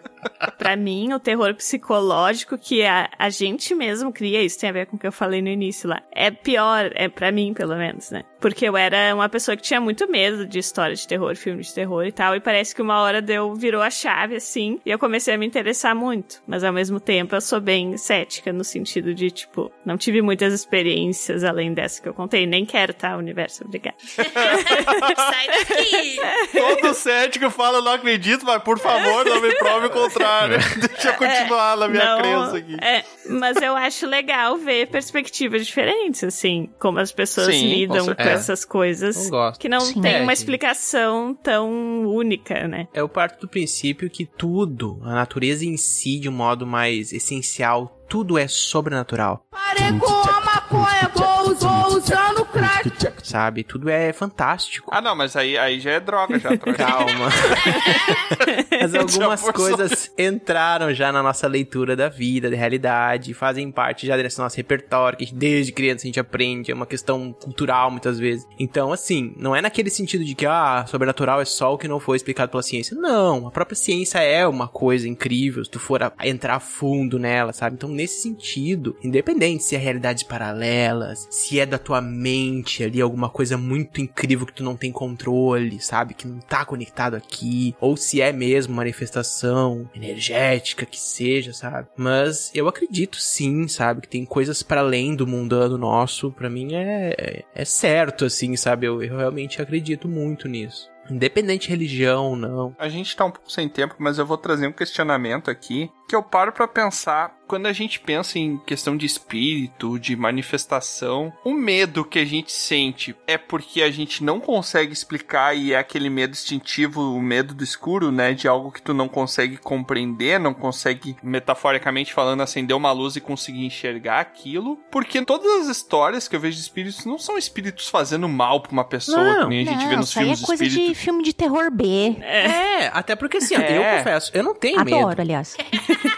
Pra 0.56 0.76
mim, 0.76 1.12
o 1.12 1.20
terror 1.20 1.54
psicológico 1.54 2.56
que 2.56 2.82
a, 2.82 3.10
a 3.18 3.28
gente 3.28 3.74
mesmo 3.74 4.12
cria, 4.12 4.42
isso 4.42 4.58
tem 4.58 4.70
a 4.70 4.72
ver 4.72 4.86
com 4.86 4.96
o 4.96 4.98
que 4.98 5.06
eu 5.06 5.12
falei 5.12 5.42
no 5.42 5.48
início 5.48 5.88
lá, 5.88 6.02
é 6.10 6.30
pior, 6.30 6.90
é 6.94 7.08
pra 7.08 7.30
mim 7.30 7.52
pelo 7.52 7.76
menos, 7.76 8.10
né? 8.10 8.24
Porque 8.40 8.68
eu 8.68 8.76
era 8.76 9.14
uma 9.14 9.28
pessoa 9.28 9.56
que 9.56 9.62
tinha 9.62 9.80
muito 9.80 10.08
medo 10.10 10.46
de 10.46 10.58
história 10.58 10.94
de 10.94 11.06
terror, 11.06 11.34
filme 11.36 11.62
de 11.62 11.74
terror 11.74 12.04
e 12.04 12.12
tal, 12.12 12.36
e 12.36 12.40
parece 12.40 12.74
que 12.74 12.82
uma 12.82 13.00
hora 13.00 13.20
deu, 13.20 13.54
virou 13.54 13.82
a 13.82 13.90
chave 13.90 14.36
assim, 14.36 14.80
e 14.84 14.90
eu 14.90 14.98
comecei 14.98 15.34
a 15.34 15.38
me 15.38 15.46
interessar 15.46 15.94
muito. 15.94 16.40
Mas 16.46 16.62
ao 16.62 16.72
mesmo 16.72 17.00
tempo 17.00 17.34
eu 17.34 17.40
sou 17.40 17.60
bem 17.60 17.96
cética 17.96 18.52
no 18.52 18.62
sentido 18.64 19.14
de, 19.14 19.30
tipo, 19.30 19.72
não 19.84 19.96
tive 19.96 20.22
muitas 20.22 20.52
experiências 20.52 21.42
além 21.44 21.72
dessa 21.74 22.00
que 22.00 22.08
eu 22.08 22.14
contei, 22.14 22.46
nem 22.46 22.64
quero, 22.64 22.94
tá, 22.94 23.16
universo, 23.16 23.64
obrigada. 23.64 23.96
Sai 24.06 25.46
daqui! 25.46 26.18
Todo 26.52 26.94
cético 26.94 27.50
fala, 27.50 27.82
não 27.82 27.92
acredito, 27.92 28.44
mas 28.44 28.62
por 28.62 28.78
favor, 28.78 29.24
não 29.24 29.40
me 29.40 29.54
prove 29.56 29.86
o 29.86 29.90
contrário. 29.90 30.58
Deixa 30.92 31.08
eu 31.08 31.14
continuar 31.14 31.76
na 31.76 31.88
minha 31.88 32.04
Não, 32.04 32.18
crença 32.18 32.56
aqui. 32.58 32.76
É, 32.80 33.04
mas 33.28 33.56
eu 33.60 33.74
acho 33.76 34.06
legal 34.06 34.56
ver 34.56 34.86
perspectivas 34.88 35.66
diferentes, 35.66 36.22
assim, 36.22 36.68
como 36.78 36.98
as 36.98 37.12
pessoas 37.12 37.48
Sim, 37.48 37.68
lidam 37.68 38.06
com 38.06 38.27
com, 38.28 38.34
certeza. 38.36 38.52
essas 38.52 38.64
coisas 38.64 39.30
gosto. 39.30 39.60
que 39.60 39.68
não 39.68 39.80
Sim. 39.80 40.00
tem 40.00 40.16
É, 40.16 40.22
uma 40.22 40.32
explicação 40.32 41.34
tão 41.34 42.06
única, 42.06 42.66
né? 42.68 42.88
Eu 42.94 43.08
parto 43.08 43.40
do 43.42 43.48
princípio 43.48 44.08
que 44.10 44.24
tudo, 44.26 45.00
a 45.02 45.14
natureza 45.14 45.64
em 45.64 45.76
si, 45.76 46.18
de 46.18 46.28
um 46.28 46.32
modo 46.32 46.66
mais 46.66 47.12
essencial, 47.12 47.98
tudo 48.08 48.38
é 48.38 48.48
sobrenatural. 48.48 49.44
Parei 49.50 49.98
com 49.98 50.06
a 50.06 50.40
maconha, 50.40 51.10
vou, 51.14 51.54
vou 51.54 51.98
usando 51.98 52.44
crack. 52.46 52.90
Sabe? 53.22 53.64
Tudo 53.64 53.88
é 53.88 54.12
fantástico. 54.12 54.90
Ah, 54.92 55.00
não, 55.00 55.14
mas 55.16 55.36
aí, 55.36 55.56
aí 55.58 55.80
já 55.80 55.92
é 55.92 56.00
droga, 56.00 56.38
já. 56.38 56.56
Calma. 56.58 57.28
Mas 58.80 58.94
algumas 58.94 59.42
coisas 59.50 60.12
entraram 60.16 60.92
já 60.94 61.10
na 61.10 61.22
nossa 61.22 61.46
leitura 61.48 61.96
da 61.96 62.08
vida, 62.08 62.48
da 62.50 62.56
realidade, 62.56 63.34
fazem 63.34 63.70
parte 63.72 64.06
já 64.06 64.16
desse 64.16 64.38
nosso 64.38 64.56
repertório, 64.56 65.18
que 65.18 65.34
desde 65.34 65.72
criança 65.72 66.04
a 66.04 66.06
gente 66.06 66.20
aprende, 66.20 66.70
é 66.70 66.74
uma 66.74 66.86
questão 66.86 67.32
cultural 67.32 67.90
muitas 67.90 68.18
vezes. 68.18 68.46
Então, 68.58 68.92
assim, 68.92 69.34
não 69.36 69.54
é 69.56 69.60
naquele 69.60 69.90
sentido 69.90 70.24
de 70.24 70.34
que, 70.34 70.46
ah, 70.46 70.84
sobrenatural 70.86 71.40
é 71.40 71.44
só 71.44 71.74
o 71.74 71.78
que 71.78 71.88
não 71.88 71.98
foi 71.98 72.16
explicado 72.16 72.50
pela 72.50 72.62
ciência. 72.62 72.96
Não, 72.96 73.48
a 73.48 73.50
própria 73.50 73.74
ciência 73.76 74.18
é 74.20 74.46
uma 74.46 74.68
coisa 74.68 75.08
incrível, 75.08 75.64
se 75.64 75.70
tu 75.70 75.80
for 75.80 76.02
a- 76.02 76.12
a 76.16 76.28
entrar 76.28 76.54
a 76.56 76.60
fundo 76.60 77.18
nela, 77.18 77.52
sabe? 77.52 77.74
Então, 77.74 77.88
nesse 77.88 78.22
sentido, 78.22 78.96
independente 79.02 79.64
se 79.64 79.74
é 79.74 79.78
realidades 79.78 80.22
paralelas, 80.22 81.26
se 81.30 81.58
é 81.58 81.66
da 81.66 81.78
tua 81.78 82.00
mente 82.00 82.84
ali, 82.84 83.00
alguma 83.00 83.17
coisa 83.26 83.56
muito 83.56 84.02
incrível 84.02 84.44
que 84.44 84.52
tu 84.52 84.62
não 84.62 84.76
tem 84.76 84.92
controle, 84.92 85.80
sabe? 85.80 86.12
Que 86.12 86.28
não 86.28 86.40
tá 86.40 86.62
conectado 86.62 87.14
aqui, 87.14 87.74
ou 87.80 87.96
se 87.96 88.20
é 88.20 88.30
mesmo 88.30 88.74
manifestação 88.74 89.88
energética 89.94 90.84
que 90.84 91.00
seja, 91.00 91.54
sabe? 91.54 91.88
Mas 91.96 92.50
eu 92.54 92.68
acredito 92.68 93.16
sim, 93.16 93.66
sabe? 93.66 94.02
Que 94.02 94.08
tem 94.08 94.26
coisas 94.26 94.62
para 94.62 94.82
além 94.82 95.16
do 95.16 95.26
mundano 95.26 95.78
nosso, 95.78 96.30
pra 96.32 96.50
mim 96.50 96.74
é, 96.74 97.44
é 97.54 97.64
certo, 97.64 98.26
assim, 98.26 98.54
sabe? 98.56 98.86
Eu, 98.86 99.02
eu 99.02 99.16
realmente 99.16 99.62
acredito 99.62 100.06
muito 100.06 100.46
nisso. 100.48 100.90
Independente 101.10 101.62
de 101.62 101.70
religião 101.70 102.36
não. 102.36 102.76
A 102.78 102.88
gente 102.88 103.16
tá 103.16 103.24
um 103.24 103.30
pouco 103.30 103.50
sem 103.50 103.68
tempo, 103.68 103.94
mas 103.98 104.18
eu 104.18 104.26
vou 104.26 104.36
trazer 104.36 104.66
um 104.66 104.72
questionamento 104.72 105.50
aqui 105.50 105.90
que 106.06 106.14
eu 106.14 106.22
paro 106.22 106.52
pra 106.52 106.68
pensar 106.68 107.37
Quando 107.48 107.64
a 107.66 107.72
gente 107.72 107.98
pensa 107.98 108.38
em 108.38 108.58
questão 108.58 108.94
de 108.94 109.06
espírito, 109.06 109.98
de 109.98 110.14
manifestação, 110.14 111.32
o 111.42 111.52
medo 111.54 112.04
que 112.04 112.18
a 112.18 112.24
gente 112.24 112.52
sente 112.52 113.16
é 113.26 113.38
porque 113.38 113.80
a 113.82 113.90
gente 113.90 114.22
não 114.22 114.38
consegue 114.38 114.92
explicar 114.92 115.56
e 115.56 115.72
é 115.72 115.78
aquele 115.78 116.10
medo 116.10 116.32
instintivo, 116.32 117.00
o 117.14 117.22
medo 117.22 117.54
do 117.54 117.64
escuro, 117.64 118.12
né? 118.12 118.34
De 118.34 118.46
algo 118.46 118.70
que 118.70 118.82
tu 118.82 118.92
não 118.92 119.08
consegue 119.08 119.56
compreender, 119.56 120.38
não 120.38 120.52
consegue, 120.52 121.16
metaforicamente 121.22 122.12
falando, 122.12 122.42
acender 122.42 122.76
uma 122.76 122.92
luz 122.92 123.16
e 123.16 123.20
conseguir 123.20 123.64
enxergar 123.64 124.20
aquilo. 124.20 124.76
Porque 124.90 125.24
todas 125.24 125.50
as 125.62 125.68
histórias 125.74 126.28
que 126.28 126.36
eu 126.36 126.40
vejo 126.40 126.56
de 126.56 126.62
espíritos 126.62 127.06
não 127.06 127.18
são 127.18 127.38
espíritos 127.38 127.88
fazendo 127.88 128.28
mal 128.28 128.60
pra 128.60 128.72
uma 128.72 128.84
pessoa, 128.84 129.22
Não, 129.22 129.42
que 129.44 129.48
nem 129.48 129.66
a 129.66 129.70
gente 129.72 129.82
não, 129.84 129.88
vê 129.88 129.96
nos 129.96 130.12
filmes 130.12 130.42
é 130.42 130.46
coisa 130.46 130.64
de 130.64 130.68
espírito. 130.70 130.92
de 130.92 130.98
filme 131.00 131.22
de 131.22 131.32
terror 131.32 131.70
B. 131.70 132.16
É, 132.20 132.88
até 132.92 133.16
porque 133.16 133.38
assim, 133.38 133.54
É. 133.54 133.78
eu 133.78 133.98
confesso, 133.98 134.30
eu 134.34 134.42
não 134.44 134.54
tenho 134.54 134.78
Adoro, 134.80 135.08
medo. 135.08 135.20
aliás. 135.22 135.56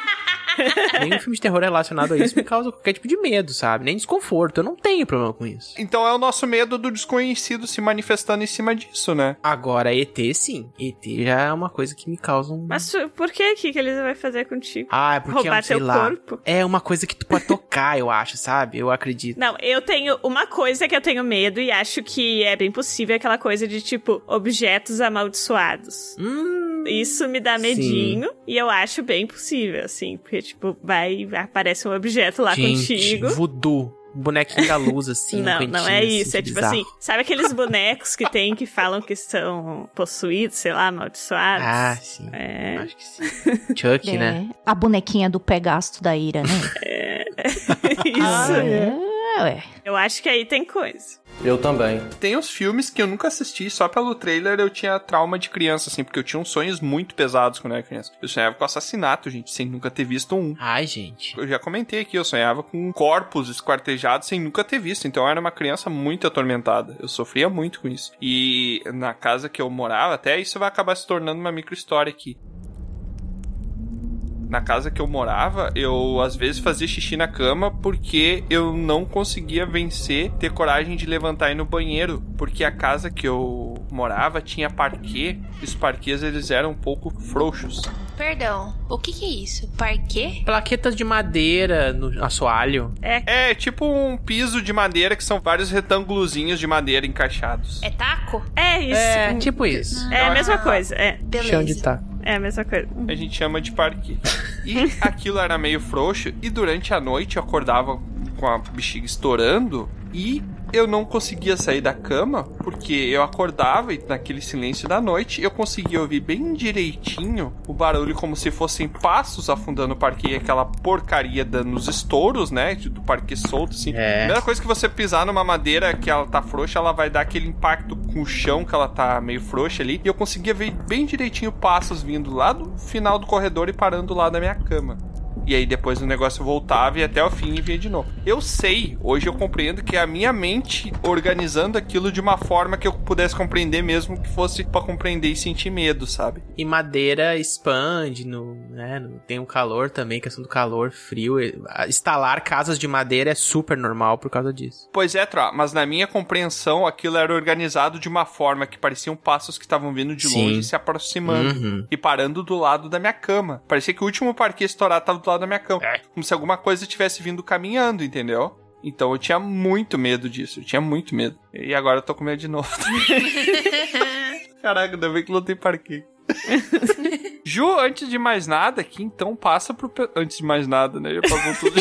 Nenhum 1.01 1.19
filme 1.19 1.35
de 1.37 1.41
terror 1.41 1.61
relacionado 1.61 2.13
a 2.15 2.17
isso 2.19 2.37
me 2.37 2.45
causa 2.45 2.71
qualquer 2.71 2.93
tipo 2.93 3.09
de 3.09 3.17
medo, 3.17 3.53
sabe? 3.53 3.85
Nem 3.85 3.97
desconforto. 3.97 4.59
Eu 4.59 4.65
não 4.65 4.77
tenho 4.77 5.07
problema 5.07 5.33
com 5.33 5.47
isso. 5.47 5.75
Então 5.79 6.07
é 6.07 6.13
o 6.13 6.19
nosso 6.19 6.47
medo 6.47 6.77
do 6.79 6.91
desconhecido 6.91 7.67
se 7.67 7.81
manifestando 7.81 8.43
em 8.43 8.47
cima 8.47 8.75
disso, 8.75 9.15
né? 9.15 9.37
Agora, 9.43 9.95
ET, 9.95 10.17
sim. 10.35 10.71
ET 10.79 11.05
já 11.25 11.41
é 11.43 11.53
uma 11.53 11.71
coisa 11.71 11.95
que 11.95 12.09
me 12.11 12.17
causa 12.17 12.53
um. 12.53 12.67
Mas 12.69 12.93
por 13.17 13.31
que 13.31 13.55
que 13.57 13.73
que 13.73 13.79
eles 13.79 13.97
vai 14.01 14.15
fazer 14.15 14.47
contigo? 14.47 14.89
Ah, 14.93 15.17
é 15.17 15.21
porque, 15.21 15.39
Roubar 15.41 15.63
sei 15.63 15.77
teu 15.77 15.87
lá, 15.87 16.05
corpo? 16.09 16.41
é 16.45 16.65
uma 16.65 16.81
coisa 16.81 17.07
que 17.07 17.15
tu 17.17 17.27
pode 17.27 17.45
tocar, 17.47 17.99
eu 17.99 18.11
acho, 18.11 18.37
sabe? 18.37 18.79
Eu 18.79 18.91
acredito. 18.91 19.39
Não, 19.39 19.57
eu 19.61 19.81
tenho 19.83 20.19
uma 20.23 20.47
coisa 20.47 20.87
que 20.89 20.95
eu 20.97 21.01
tenho 21.01 21.23
medo 21.25 21.61
e 21.61 21.71
acho 21.71 22.03
que 22.03 22.43
é 22.43 22.57
bem 22.57 22.71
possível, 22.71 23.17
aquela 23.17 23.39
coisa 23.39 23.67
de 23.67 23.81
tipo 23.81 24.23
objetos 24.27 25.01
amaldiçoados. 25.01 26.17
Hum, 26.19 26.85
Isso 26.87 27.29
me 27.29 27.41
dá 27.41 27.59
medinho 27.59 28.31
e 28.47 28.57
eu 28.57 28.69
acho 28.71 29.03
bem 29.03 29.27
possível, 29.27 29.85
assim, 29.85 30.17
porque 30.17 30.43
tipo 30.51 30.77
vai 30.83 31.29
aparece 31.35 31.89
um 31.89 31.95
objeto 31.95 32.43
lá 32.43 32.55
Gente, 32.55 32.87
contigo. 32.89 33.29
voodoo. 33.31 33.97
Bonequinho 34.13 34.67
da 34.67 34.75
luz, 34.75 35.09
assim. 35.09 35.41
não, 35.41 35.61
um 35.63 35.69
não 35.69 35.87
é 35.89 36.01
assim, 36.01 36.09
isso. 36.19 36.37
É 36.37 36.43
tipo 36.43 36.57
bizarro. 36.57 36.75
assim, 36.81 36.85
sabe 36.99 37.21
aqueles 37.21 37.53
bonecos 37.53 38.17
que 38.17 38.29
tem 38.29 38.57
que 38.57 38.67
falam 38.67 39.01
que 39.01 39.15
são 39.15 39.89
possuídos, 39.95 40.57
sei 40.57 40.73
lá, 40.73 40.89
amaldiçoados? 40.89 41.65
Ah, 41.65 41.97
sim. 42.03 42.29
É. 42.33 42.77
Acho 42.79 42.97
que 42.97 43.05
sim. 43.05 43.23
Chuck, 43.77 44.11
É, 44.11 44.19
né? 44.19 44.51
A 44.67 44.75
bonequinha 44.75 45.31
do 45.31 45.39
Pegasto 45.39 46.03
da 46.03 46.17
Ira, 46.17 46.43
né? 46.43 46.49
Isso. 48.05 48.53
é, 48.53 48.93
ué. 49.43 49.63
Eu 49.85 49.97
acho 49.97 50.23
que 50.23 50.29
aí 50.29 50.45
tem 50.45 50.65
coisa. 50.65 51.21
Eu 51.43 51.57
também. 51.57 52.01
Tem 52.21 52.37
uns 52.37 52.51
filmes 52.51 52.91
que 52.91 53.01
eu 53.01 53.07
nunca 53.07 53.29
assisti, 53.29 53.71
só 53.71 53.89
pelo 53.89 54.15
trailer 54.15 54.61
eu 54.61 54.69
tinha 54.69 54.99
trauma 54.99 55.39
de 55.39 55.49
criança, 55.49 55.89
assim, 55.89 56.05
porque 56.05 56.19
eu 56.19 56.23
tinha 56.23 56.39
uns 56.39 56.51
sonhos 56.51 56.81
muito 56.81 57.15
pesados 57.15 57.59
quando 57.59 57.73
eu 57.73 57.79
era 57.79 57.87
criança. 57.87 58.13
Eu 58.21 58.29
sonhava 58.29 58.55
com 58.57 58.65
assassinato, 58.65 59.31
gente, 59.31 59.51
sem 59.51 59.67
nunca 59.67 59.91
ter 59.91 60.05
visto 60.05 60.37
um. 60.37 60.55
Ai, 60.59 60.87
gente. 60.87 61.39
Eu 61.39 61.49
já 61.49 61.59
comentei 61.59 62.01
aqui, 62.01 62.19
eu 62.19 62.25
sonhava 62.25 62.63
com 62.63 62.93
corpos 62.93 63.49
esquartejados 63.49 64.29
sem 64.29 64.39
nunca 64.39 64.63
ter 64.63 64.79
visto. 64.79 65.09
Então 65.09 65.23
eu 65.23 65.29
era 65.31 65.41
uma 65.41 65.51
criança 65.51 65.89
muito 65.89 66.27
atormentada. 66.27 66.97
Eu 67.01 67.09
sofria 67.09 67.49
muito 67.49 67.81
com 67.81 67.89
isso. 67.89 68.13
E 68.21 68.83
na 68.93 69.15
casa 69.15 69.49
que 69.49 69.63
eu 69.63 69.71
morava, 69.71 70.15
até 70.15 70.39
isso 70.39 70.59
vai 70.59 70.69
acabar 70.69 70.95
se 70.95 71.07
tornando 71.07 71.41
uma 71.41 71.53
micro 71.53 71.73
história 71.73 72.11
aqui. 72.11 72.37
Na 74.51 74.61
casa 74.61 74.91
que 74.91 75.01
eu 75.01 75.07
morava, 75.07 75.71
eu 75.77 76.21
às 76.21 76.35
vezes 76.35 76.59
fazia 76.59 76.89
xixi 76.89 77.17
na 77.17 77.29
cama 77.29 77.71
porque 77.71 78.43
eu 78.51 78.77
não 78.77 79.05
conseguia 79.05 79.65
vencer, 79.65 80.33
ter 80.33 80.51
coragem 80.51 80.97
de 80.97 81.07
levantar 81.07 81.51
e 81.51 81.53
ir 81.53 81.55
no 81.55 81.65
banheiro. 81.65 82.21
Porque 82.37 82.65
a 82.65 82.73
casa 82.73 83.13
que 83.13 83.29
eu 83.29 83.75
morava 83.93 84.41
tinha 84.41 84.69
parquê, 84.69 85.39
e 85.63 85.65
os 85.65 85.73
parquês 85.73 86.25
eles 86.25 86.51
eram 86.51 86.71
um 86.71 86.75
pouco 86.75 87.11
frouxos. 87.11 87.83
Perdão, 88.17 88.75
o 88.89 88.99
que 88.99 89.13
que 89.13 89.25
é 89.25 89.29
isso? 89.29 89.69
Parquê? 89.79 90.43
Plaquetas 90.45 90.97
de 90.97 91.05
madeira 91.05 91.93
no 91.93 92.23
assoalho. 92.23 92.93
É 93.01 93.55
tipo 93.55 93.87
um 93.87 94.17
piso 94.17 94.61
de 94.61 94.73
madeira 94.73 95.15
que 95.15 95.23
são 95.23 95.41
vários 95.41 95.71
retângulozinhos 95.71 96.59
de 96.59 96.67
madeira 96.67 97.07
encaixados. 97.07 97.81
É 97.83 97.91
taco? 97.91 98.45
É 98.57 98.81
isso. 98.81 99.01
É, 99.01 99.35
tipo 99.37 99.65
isso. 99.65 100.13
É 100.13 100.27
a 100.27 100.33
mesma 100.33 100.59
coisa, 100.59 100.95
é. 100.97 101.19
Beleza. 101.23 101.51
Chão 101.51 101.65
de 101.65 101.81
taco. 101.81 102.10
É 102.23 102.37
a 102.37 102.41
mesma 102.41 102.65
coisa. 102.65 102.89
A 103.09 103.15
gente 103.15 103.37
chama 103.37 103.61
de 103.61 103.73
parquê. 103.73 104.17
E 104.65 104.77
aquilo 105.01 105.39
era 105.39 105.57
meio 105.57 105.81
frouxo 105.81 106.33
e 106.43 106.51
durante 106.51 106.93
a 106.93 107.01
noite 107.01 107.37
eu 107.37 107.43
acordava 107.43 108.01
com 108.37 108.47
a 108.47 108.59
bexiga 108.59 109.07
estourando 109.07 109.89
e 110.13 110.43
eu 110.73 110.87
não 110.87 111.05
conseguia 111.05 111.57
sair 111.57 111.81
da 111.81 111.93
cama 111.93 112.45
porque 112.63 112.93
eu 112.93 113.23
acordava 113.23 113.93
e 113.93 114.03
naquele 114.07 114.41
silêncio 114.41 114.89
da 114.89 115.01
noite 115.01 115.43
eu 115.43 115.51
conseguia 115.51 116.01
ouvir 116.01 116.21
bem 116.21 116.53
direitinho 116.53 117.53
o 117.67 117.73
barulho 117.73 118.15
como 118.15 118.37
se 118.37 118.51
fossem 118.51 118.89
passos 118.89 119.49
afundando 119.51 119.95
o 119.95 119.97
parquê 119.97 120.29
e 120.29 120.35
aquela 120.37 120.65
porcaria 120.65 121.45
dando 121.45 121.71
nos 121.71 121.89
estouros, 121.89 122.51
né? 122.51 122.75
Do 122.75 123.01
parquê 123.03 123.37
solto, 123.37 123.73
assim. 123.73 123.93
É. 123.95 124.19
Primeira 124.19 124.43
coisa 124.43 124.61
que 124.61 124.67
você 124.67 124.89
pisar 124.89 125.27
numa 125.27 125.45
madeira 125.45 125.95
que 125.95 126.11
ela 126.11 126.27
tá 126.27 126.43
frouxa, 126.43 126.79
ela 126.79 126.93
vai 126.93 127.11
dar 127.11 127.23
aquele 127.23 127.49
impacto 127.49 127.97
com 127.97 128.23
o 128.23 128.27
chão 128.27 128.65
que 128.65 128.75
ela 128.75 128.89
tá 128.89 129.21
meio 129.21 129.41
frouxa 129.41 129.83
ali. 129.83 130.01
E 130.05 130.09
eu 130.09 130.15
conseguia 130.15 130.55
ver 130.55 130.73
bem 130.89 131.07
direitinho 131.07 131.53
passos 131.53 132.03
vindo 132.03 132.35
lá 132.35 132.53
do 132.53 132.77
final 132.79 133.19
do 133.19 133.27
corredor 133.27 133.69
e 133.69 133.73
parando 133.73 134.15
lá 134.15 134.29
da 134.29 134.39
minha 134.39 134.55
cama. 134.55 134.99
E 135.47 135.55
aí 135.55 135.67
depois 135.67 136.01
o 136.01 136.07
negócio 136.07 136.45
voltava 136.45 136.99
e 136.99 137.05
até 137.05 137.23
o 137.25 137.31
fim 137.31 137.55
e 137.55 137.61
vinha 137.61 137.79
de 137.79 137.89
novo. 137.89 138.09
Eu 138.25 138.41
sei, 138.41 138.97
hoje 139.03 139.27
eu 139.29 139.33
compreendo 139.33 139.83
que 139.83 139.97
é 139.97 140.01
a 140.01 140.07
minha 140.07 140.33
mente 140.33 140.93
organizando 141.03 141.77
aquilo 141.79 142.13
de 142.13 142.21
uma 142.21 142.37
forma 142.37 142.77
que 142.77 142.87
eu 142.87 142.93
pudesse 142.93 143.35
compreender 143.35 143.83
mesmo 143.83 144.21
que 144.21 144.29
fosse 144.29 144.63
pra 144.65 144.81
compreender 144.81 145.29
e 145.29 145.37
sentir 145.37 145.71
medo, 145.71 146.07
sabe? 146.07 146.43
E 146.57 146.65
madeira 146.65 147.37
expande, 147.37 148.27
no, 148.27 148.55
né? 148.71 148.99
no- 148.99 149.19
tem 149.27 149.39
o 149.39 149.47
calor 149.47 149.91
também, 149.91 150.21
questão 150.21 150.43
do 150.43 150.49
calor, 150.49 150.91
frio. 150.93 151.37
Instalar 151.89 152.43
casas 152.43 152.79
de 152.79 152.87
madeira 152.89 153.31
é 153.31 153.35
super 153.35 153.77
normal 153.77 154.19
por 154.19 154.31
causa 154.31 154.53
disso. 154.53 154.89
Pois 154.93 155.15
é, 155.15 155.25
Tra, 155.27 155.53
mas 155.53 155.73
na 155.73 155.85
minha 155.87 156.07
compreensão 156.07 156.87
aquilo 156.87 157.17
era 157.17 157.35
organizado 157.35 157.99
de 157.99 158.09
uma 158.09 158.25
forma 158.25 158.67
que 158.67 158.79
pareciam 158.79 159.17
passos 159.17 159.59
que 159.59 159.65
estavam 159.65 159.93
vindo 159.93 160.15
de 160.15 160.29
Sim. 160.29 160.43
longe 160.45 160.59
e 160.61 160.63
se 160.65 160.77
aproximando 160.77 161.41
Uhum. 161.61 161.87
e 161.91 161.97
parando 161.97 162.43
do 162.43 162.57
lado 162.57 162.89
da 162.89 162.99
minha 162.99 163.13
cama. 163.13 163.63
Parecia 163.67 163.95
que 163.95 164.03
o 164.03 164.07
último 164.07 164.35
parquê 164.35 164.65
estourado 164.65 165.05
tava 165.05 165.19
do 165.19 165.29
lado 165.31 165.40
da 165.41 165.47
minha 165.47 165.59
cama. 165.59 165.81
Como 166.15 166.23
se 166.23 166.33
alguma 166.33 166.57
coisa 166.57 166.87
tivesse 166.87 167.23
vindo 167.23 167.43
caminhando, 167.43 168.05
entendeu? 168.05 168.59
Então 168.83 169.13
eu 169.13 169.19
tinha 169.19 169.39
muito 169.39 169.99
medo 169.99 170.29
disso, 170.29 170.61
eu 170.61 170.65
tinha 170.65 170.81
muito 170.81 171.15
medo. 171.15 171.39
E 171.53 171.75
agora 171.75 171.99
eu 171.99 172.03
tô 172.03 172.15
com 172.15 172.25
medo 172.25 172.39
de 172.39 172.49
novo. 172.49 172.69
Caraca, 174.63 174.95
ainda 174.95 175.09
bem 175.09 175.25
que 175.25 175.33
não 175.33 175.43
tem 175.43 175.57
parquê. 175.57 176.05
Ju, 177.45 177.79
antes 177.79 178.09
de 178.09 178.19
mais 178.19 178.47
nada 178.47 178.81
aqui, 178.81 179.03
então 179.03 179.35
passa 179.35 179.75
pro. 179.75 179.91
Antes 180.15 180.39
de 180.39 180.45
mais 180.45 180.67
nada, 180.67 181.01
né? 181.01 181.15
Já 181.15 181.21
pagou 181.23 181.55
tudo. 181.59 181.81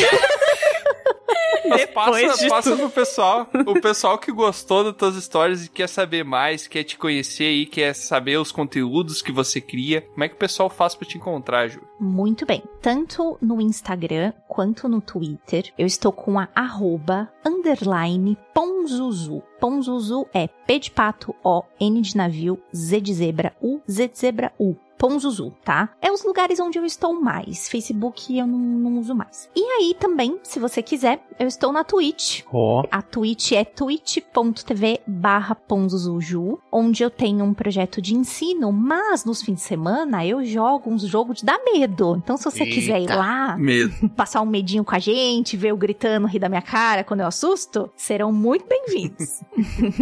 Mas 1.68 1.86
passa, 1.86 2.36
de 2.36 2.48
passa 2.48 2.76
pro 2.76 2.90
pessoal. 2.90 3.46
O 3.66 3.80
pessoal 3.80 4.18
que 4.18 4.32
gostou 4.32 4.84
das 4.84 4.96
tuas 4.96 5.16
histórias 5.16 5.64
e 5.64 5.68
quer 5.70 5.88
saber 5.88 6.24
mais, 6.24 6.66
quer 6.66 6.84
te 6.84 6.96
conhecer 6.96 7.44
aí, 7.44 7.66
quer 7.66 7.94
saber 7.94 8.38
os 8.38 8.52
conteúdos 8.52 9.22
que 9.22 9.32
você 9.32 9.60
cria. 9.60 10.02
Como 10.02 10.24
é 10.24 10.28
que 10.28 10.34
o 10.34 10.38
pessoal 10.38 10.70
faz 10.70 10.94
pra 10.94 11.06
te 11.06 11.16
encontrar, 11.18 11.68
Ju? 11.68 11.80
Muito 11.98 12.46
bem. 12.46 12.62
Tanto 12.80 13.38
no 13.40 13.60
Instagram 13.60 14.32
quanto 14.48 14.88
no 14.88 15.00
Twitter, 15.00 15.72
eu 15.78 15.86
estou 15.86 16.12
com 16.12 16.38
a 16.38 16.48
arroba 16.54 17.30
underline 17.44 18.36
Ponzuzu. 18.54 19.42
Ponzuzu 19.60 20.26
é 20.32 20.48
P 20.48 20.78
de 20.78 20.90
pato, 20.90 21.34
O, 21.44 21.62
N 21.78 22.00
de 22.00 22.16
navio, 22.16 22.58
Z 22.74 23.00
de 23.00 23.14
zebra, 23.14 23.54
U, 23.60 23.80
Z 23.90 24.08
de 24.08 24.18
zebra, 24.18 24.52
U. 24.58 24.74
Ponzuzu, 25.00 25.54
tá? 25.64 25.88
É 26.02 26.12
os 26.12 26.22
lugares 26.22 26.60
onde 26.60 26.78
eu 26.78 26.84
estou 26.84 27.18
mais. 27.18 27.70
Facebook 27.70 28.36
eu 28.36 28.46
não, 28.46 28.58
não 28.58 28.98
uso 28.98 29.14
mais. 29.14 29.48
E 29.56 29.62
aí 29.62 29.96
também, 29.98 30.38
se 30.42 30.60
você 30.60 30.82
quiser, 30.82 31.26
eu 31.38 31.48
estou 31.48 31.72
na 31.72 31.82
Twitch. 31.82 32.42
Ó. 32.52 32.84
A 32.90 33.00
Twitch 33.00 33.52
é 33.52 33.64
twitch.tv 33.64 35.00
barra 35.06 35.54
ponzuzu, 35.54 36.58
onde 36.70 37.02
eu 37.02 37.08
tenho 37.08 37.46
um 37.46 37.54
projeto 37.54 38.02
de 38.02 38.14
ensino, 38.14 38.70
mas 38.70 39.24
nos 39.24 39.40
fins 39.40 39.54
de 39.54 39.60
semana 39.62 40.26
eu 40.26 40.44
jogo 40.44 40.90
uns 40.90 41.00
jogos 41.00 41.38
de 41.38 41.46
dar 41.46 41.58
medo. 41.64 42.20
Então 42.22 42.36
se 42.36 42.44
você 42.44 42.66
quiser 42.66 42.98
ir 42.98 43.04
Eita. 43.04 43.16
lá, 43.16 43.56
Medo. 43.56 44.06
passar 44.14 44.42
um 44.42 44.46
medinho 44.46 44.84
com 44.84 44.94
a 44.94 44.98
gente, 44.98 45.56
ver 45.56 45.68
eu 45.68 45.78
gritando, 45.78 46.26
rir 46.26 46.40
da 46.40 46.50
minha 46.50 46.60
cara 46.60 47.02
quando 47.04 47.20
eu 47.20 47.26
assusto, 47.26 47.90
serão 47.96 48.30
muito 48.30 48.66
bem-vindos. 48.68 49.40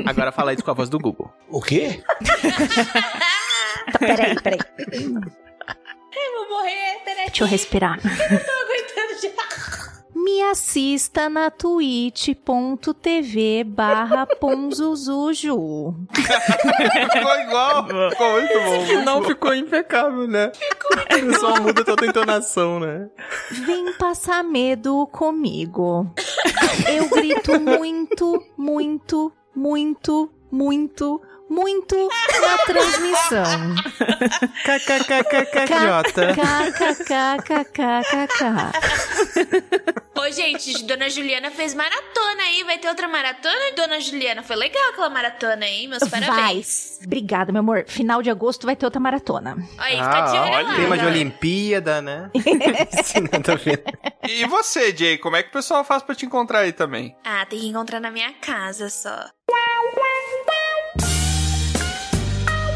Agora 0.05 0.33
fala 0.33 0.53
isso 0.53 0.65
com 0.65 0.73
a 0.73 0.75
voz 0.75 0.89
do 0.89 0.99
Google. 0.99 1.31
O 1.49 1.63
quê? 1.63 2.03
peraí, 3.99 4.35
peraí. 4.41 4.59
Eu 6.17 6.33
vou 6.35 6.49
morrer, 6.59 7.01
peraí. 7.05 7.27
Deixa 7.27 7.45
eu 7.45 7.49
respirar. 7.49 8.01
Tô 8.01 8.09
aguentando 8.09 9.21
já. 9.23 9.33
Me 10.15 10.43
assista 10.43 11.29
na 11.29 11.51
twitch.tv 11.51 13.65
barra 13.65 14.27
ponzuzuju. 14.27 15.95
Ficou 16.13 17.39
igual. 17.41 17.87
Ficou 18.11 18.33
muito 18.33 18.55
bom. 18.55 18.85
muito 18.85 19.05
Não 19.05 19.21
bom. 19.21 19.29
ficou 19.29 19.55
impecável, 19.55 20.27
né? 20.27 20.51
Só 21.39 21.61
muda 21.61 21.85
toda 21.85 22.05
a 22.05 22.09
entonação, 22.09 22.81
né? 22.81 23.09
Vem 23.51 23.93
passar 23.95 24.43
medo 24.43 25.07
comigo. 25.07 26.11
Eu 26.93 27.09
grito 27.09 27.61
muito, 27.61 28.43
muito, 28.57 29.33
muito, 29.55 30.31
muito, 30.51 31.23
muito 31.49 31.97
na 31.97 32.59
transmissão. 32.59 33.75
KKKKKJ. 34.65 36.35
KKKKKKK. 37.69 38.43
Ô, 40.17 40.31
gente, 40.31 40.83
Dona 40.85 41.09
Juliana 41.09 41.51
fez 41.51 41.75
maratona 41.75 42.43
aí. 42.43 42.65
Vai 42.65 42.79
ter 42.79 42.89
outra 42.89 43.07
maratona? 43.09 43.73
Dona 43.77 44.01
Juliana, 44.01 44.43
foi 44.43 44.57
legal 44.57 44.91
aquela 44.91 45.09
maratona 45.09 45.65
aí. 45.65 45.87
Meus 45.87 46.03
Vai. 46.09 46.21
parabéns. 46.21 46.99
Obrigada, 47.05 47.53
meu 47.53 47.61
amor. 47.61 47.85
Final 47.87 48.21
de 48.23 48.31
agosto 48.31 48.67
vai 48.67 48.75
ter 48.77 48.85
outra 48.85 49.01
maratona. 49.01 49.57
Aí, 49.79 49.97
fica 49.97 50.21
de 50.23 50.37
olho 50.39 50.67
lá. 50.67 50.75
Tema 50.75 50.99
de. 50.99 51.07
Olimpíada, 51.07 52.03
né? 52.03 52.31
Nada 53.33 53.53
a 53.53 53.57
ver. 53.57 53.83
E 54.29 54.45
você, 54.47 54.95
Jay, 54.95 55.17
como 55.19 55.37
é 55.37 55.43
que 55.43 55.49
o 55.49 55.53
pessoal 55.53 55.83
faz 55.85 56.03
pra 56.03 56.15
te 56.15 56.27
encontrar 56.27 56.61
aí 56.61 56.73
também? 56.73 57.17
Ah, 57.25 57.47
tem 57.47 57.61
que 57.61 57.67
encontrar 57.67 58.01
na 58.01 58.11
minha 58.11 58.33
casa 58.35 58.91
só. 58.91 59.31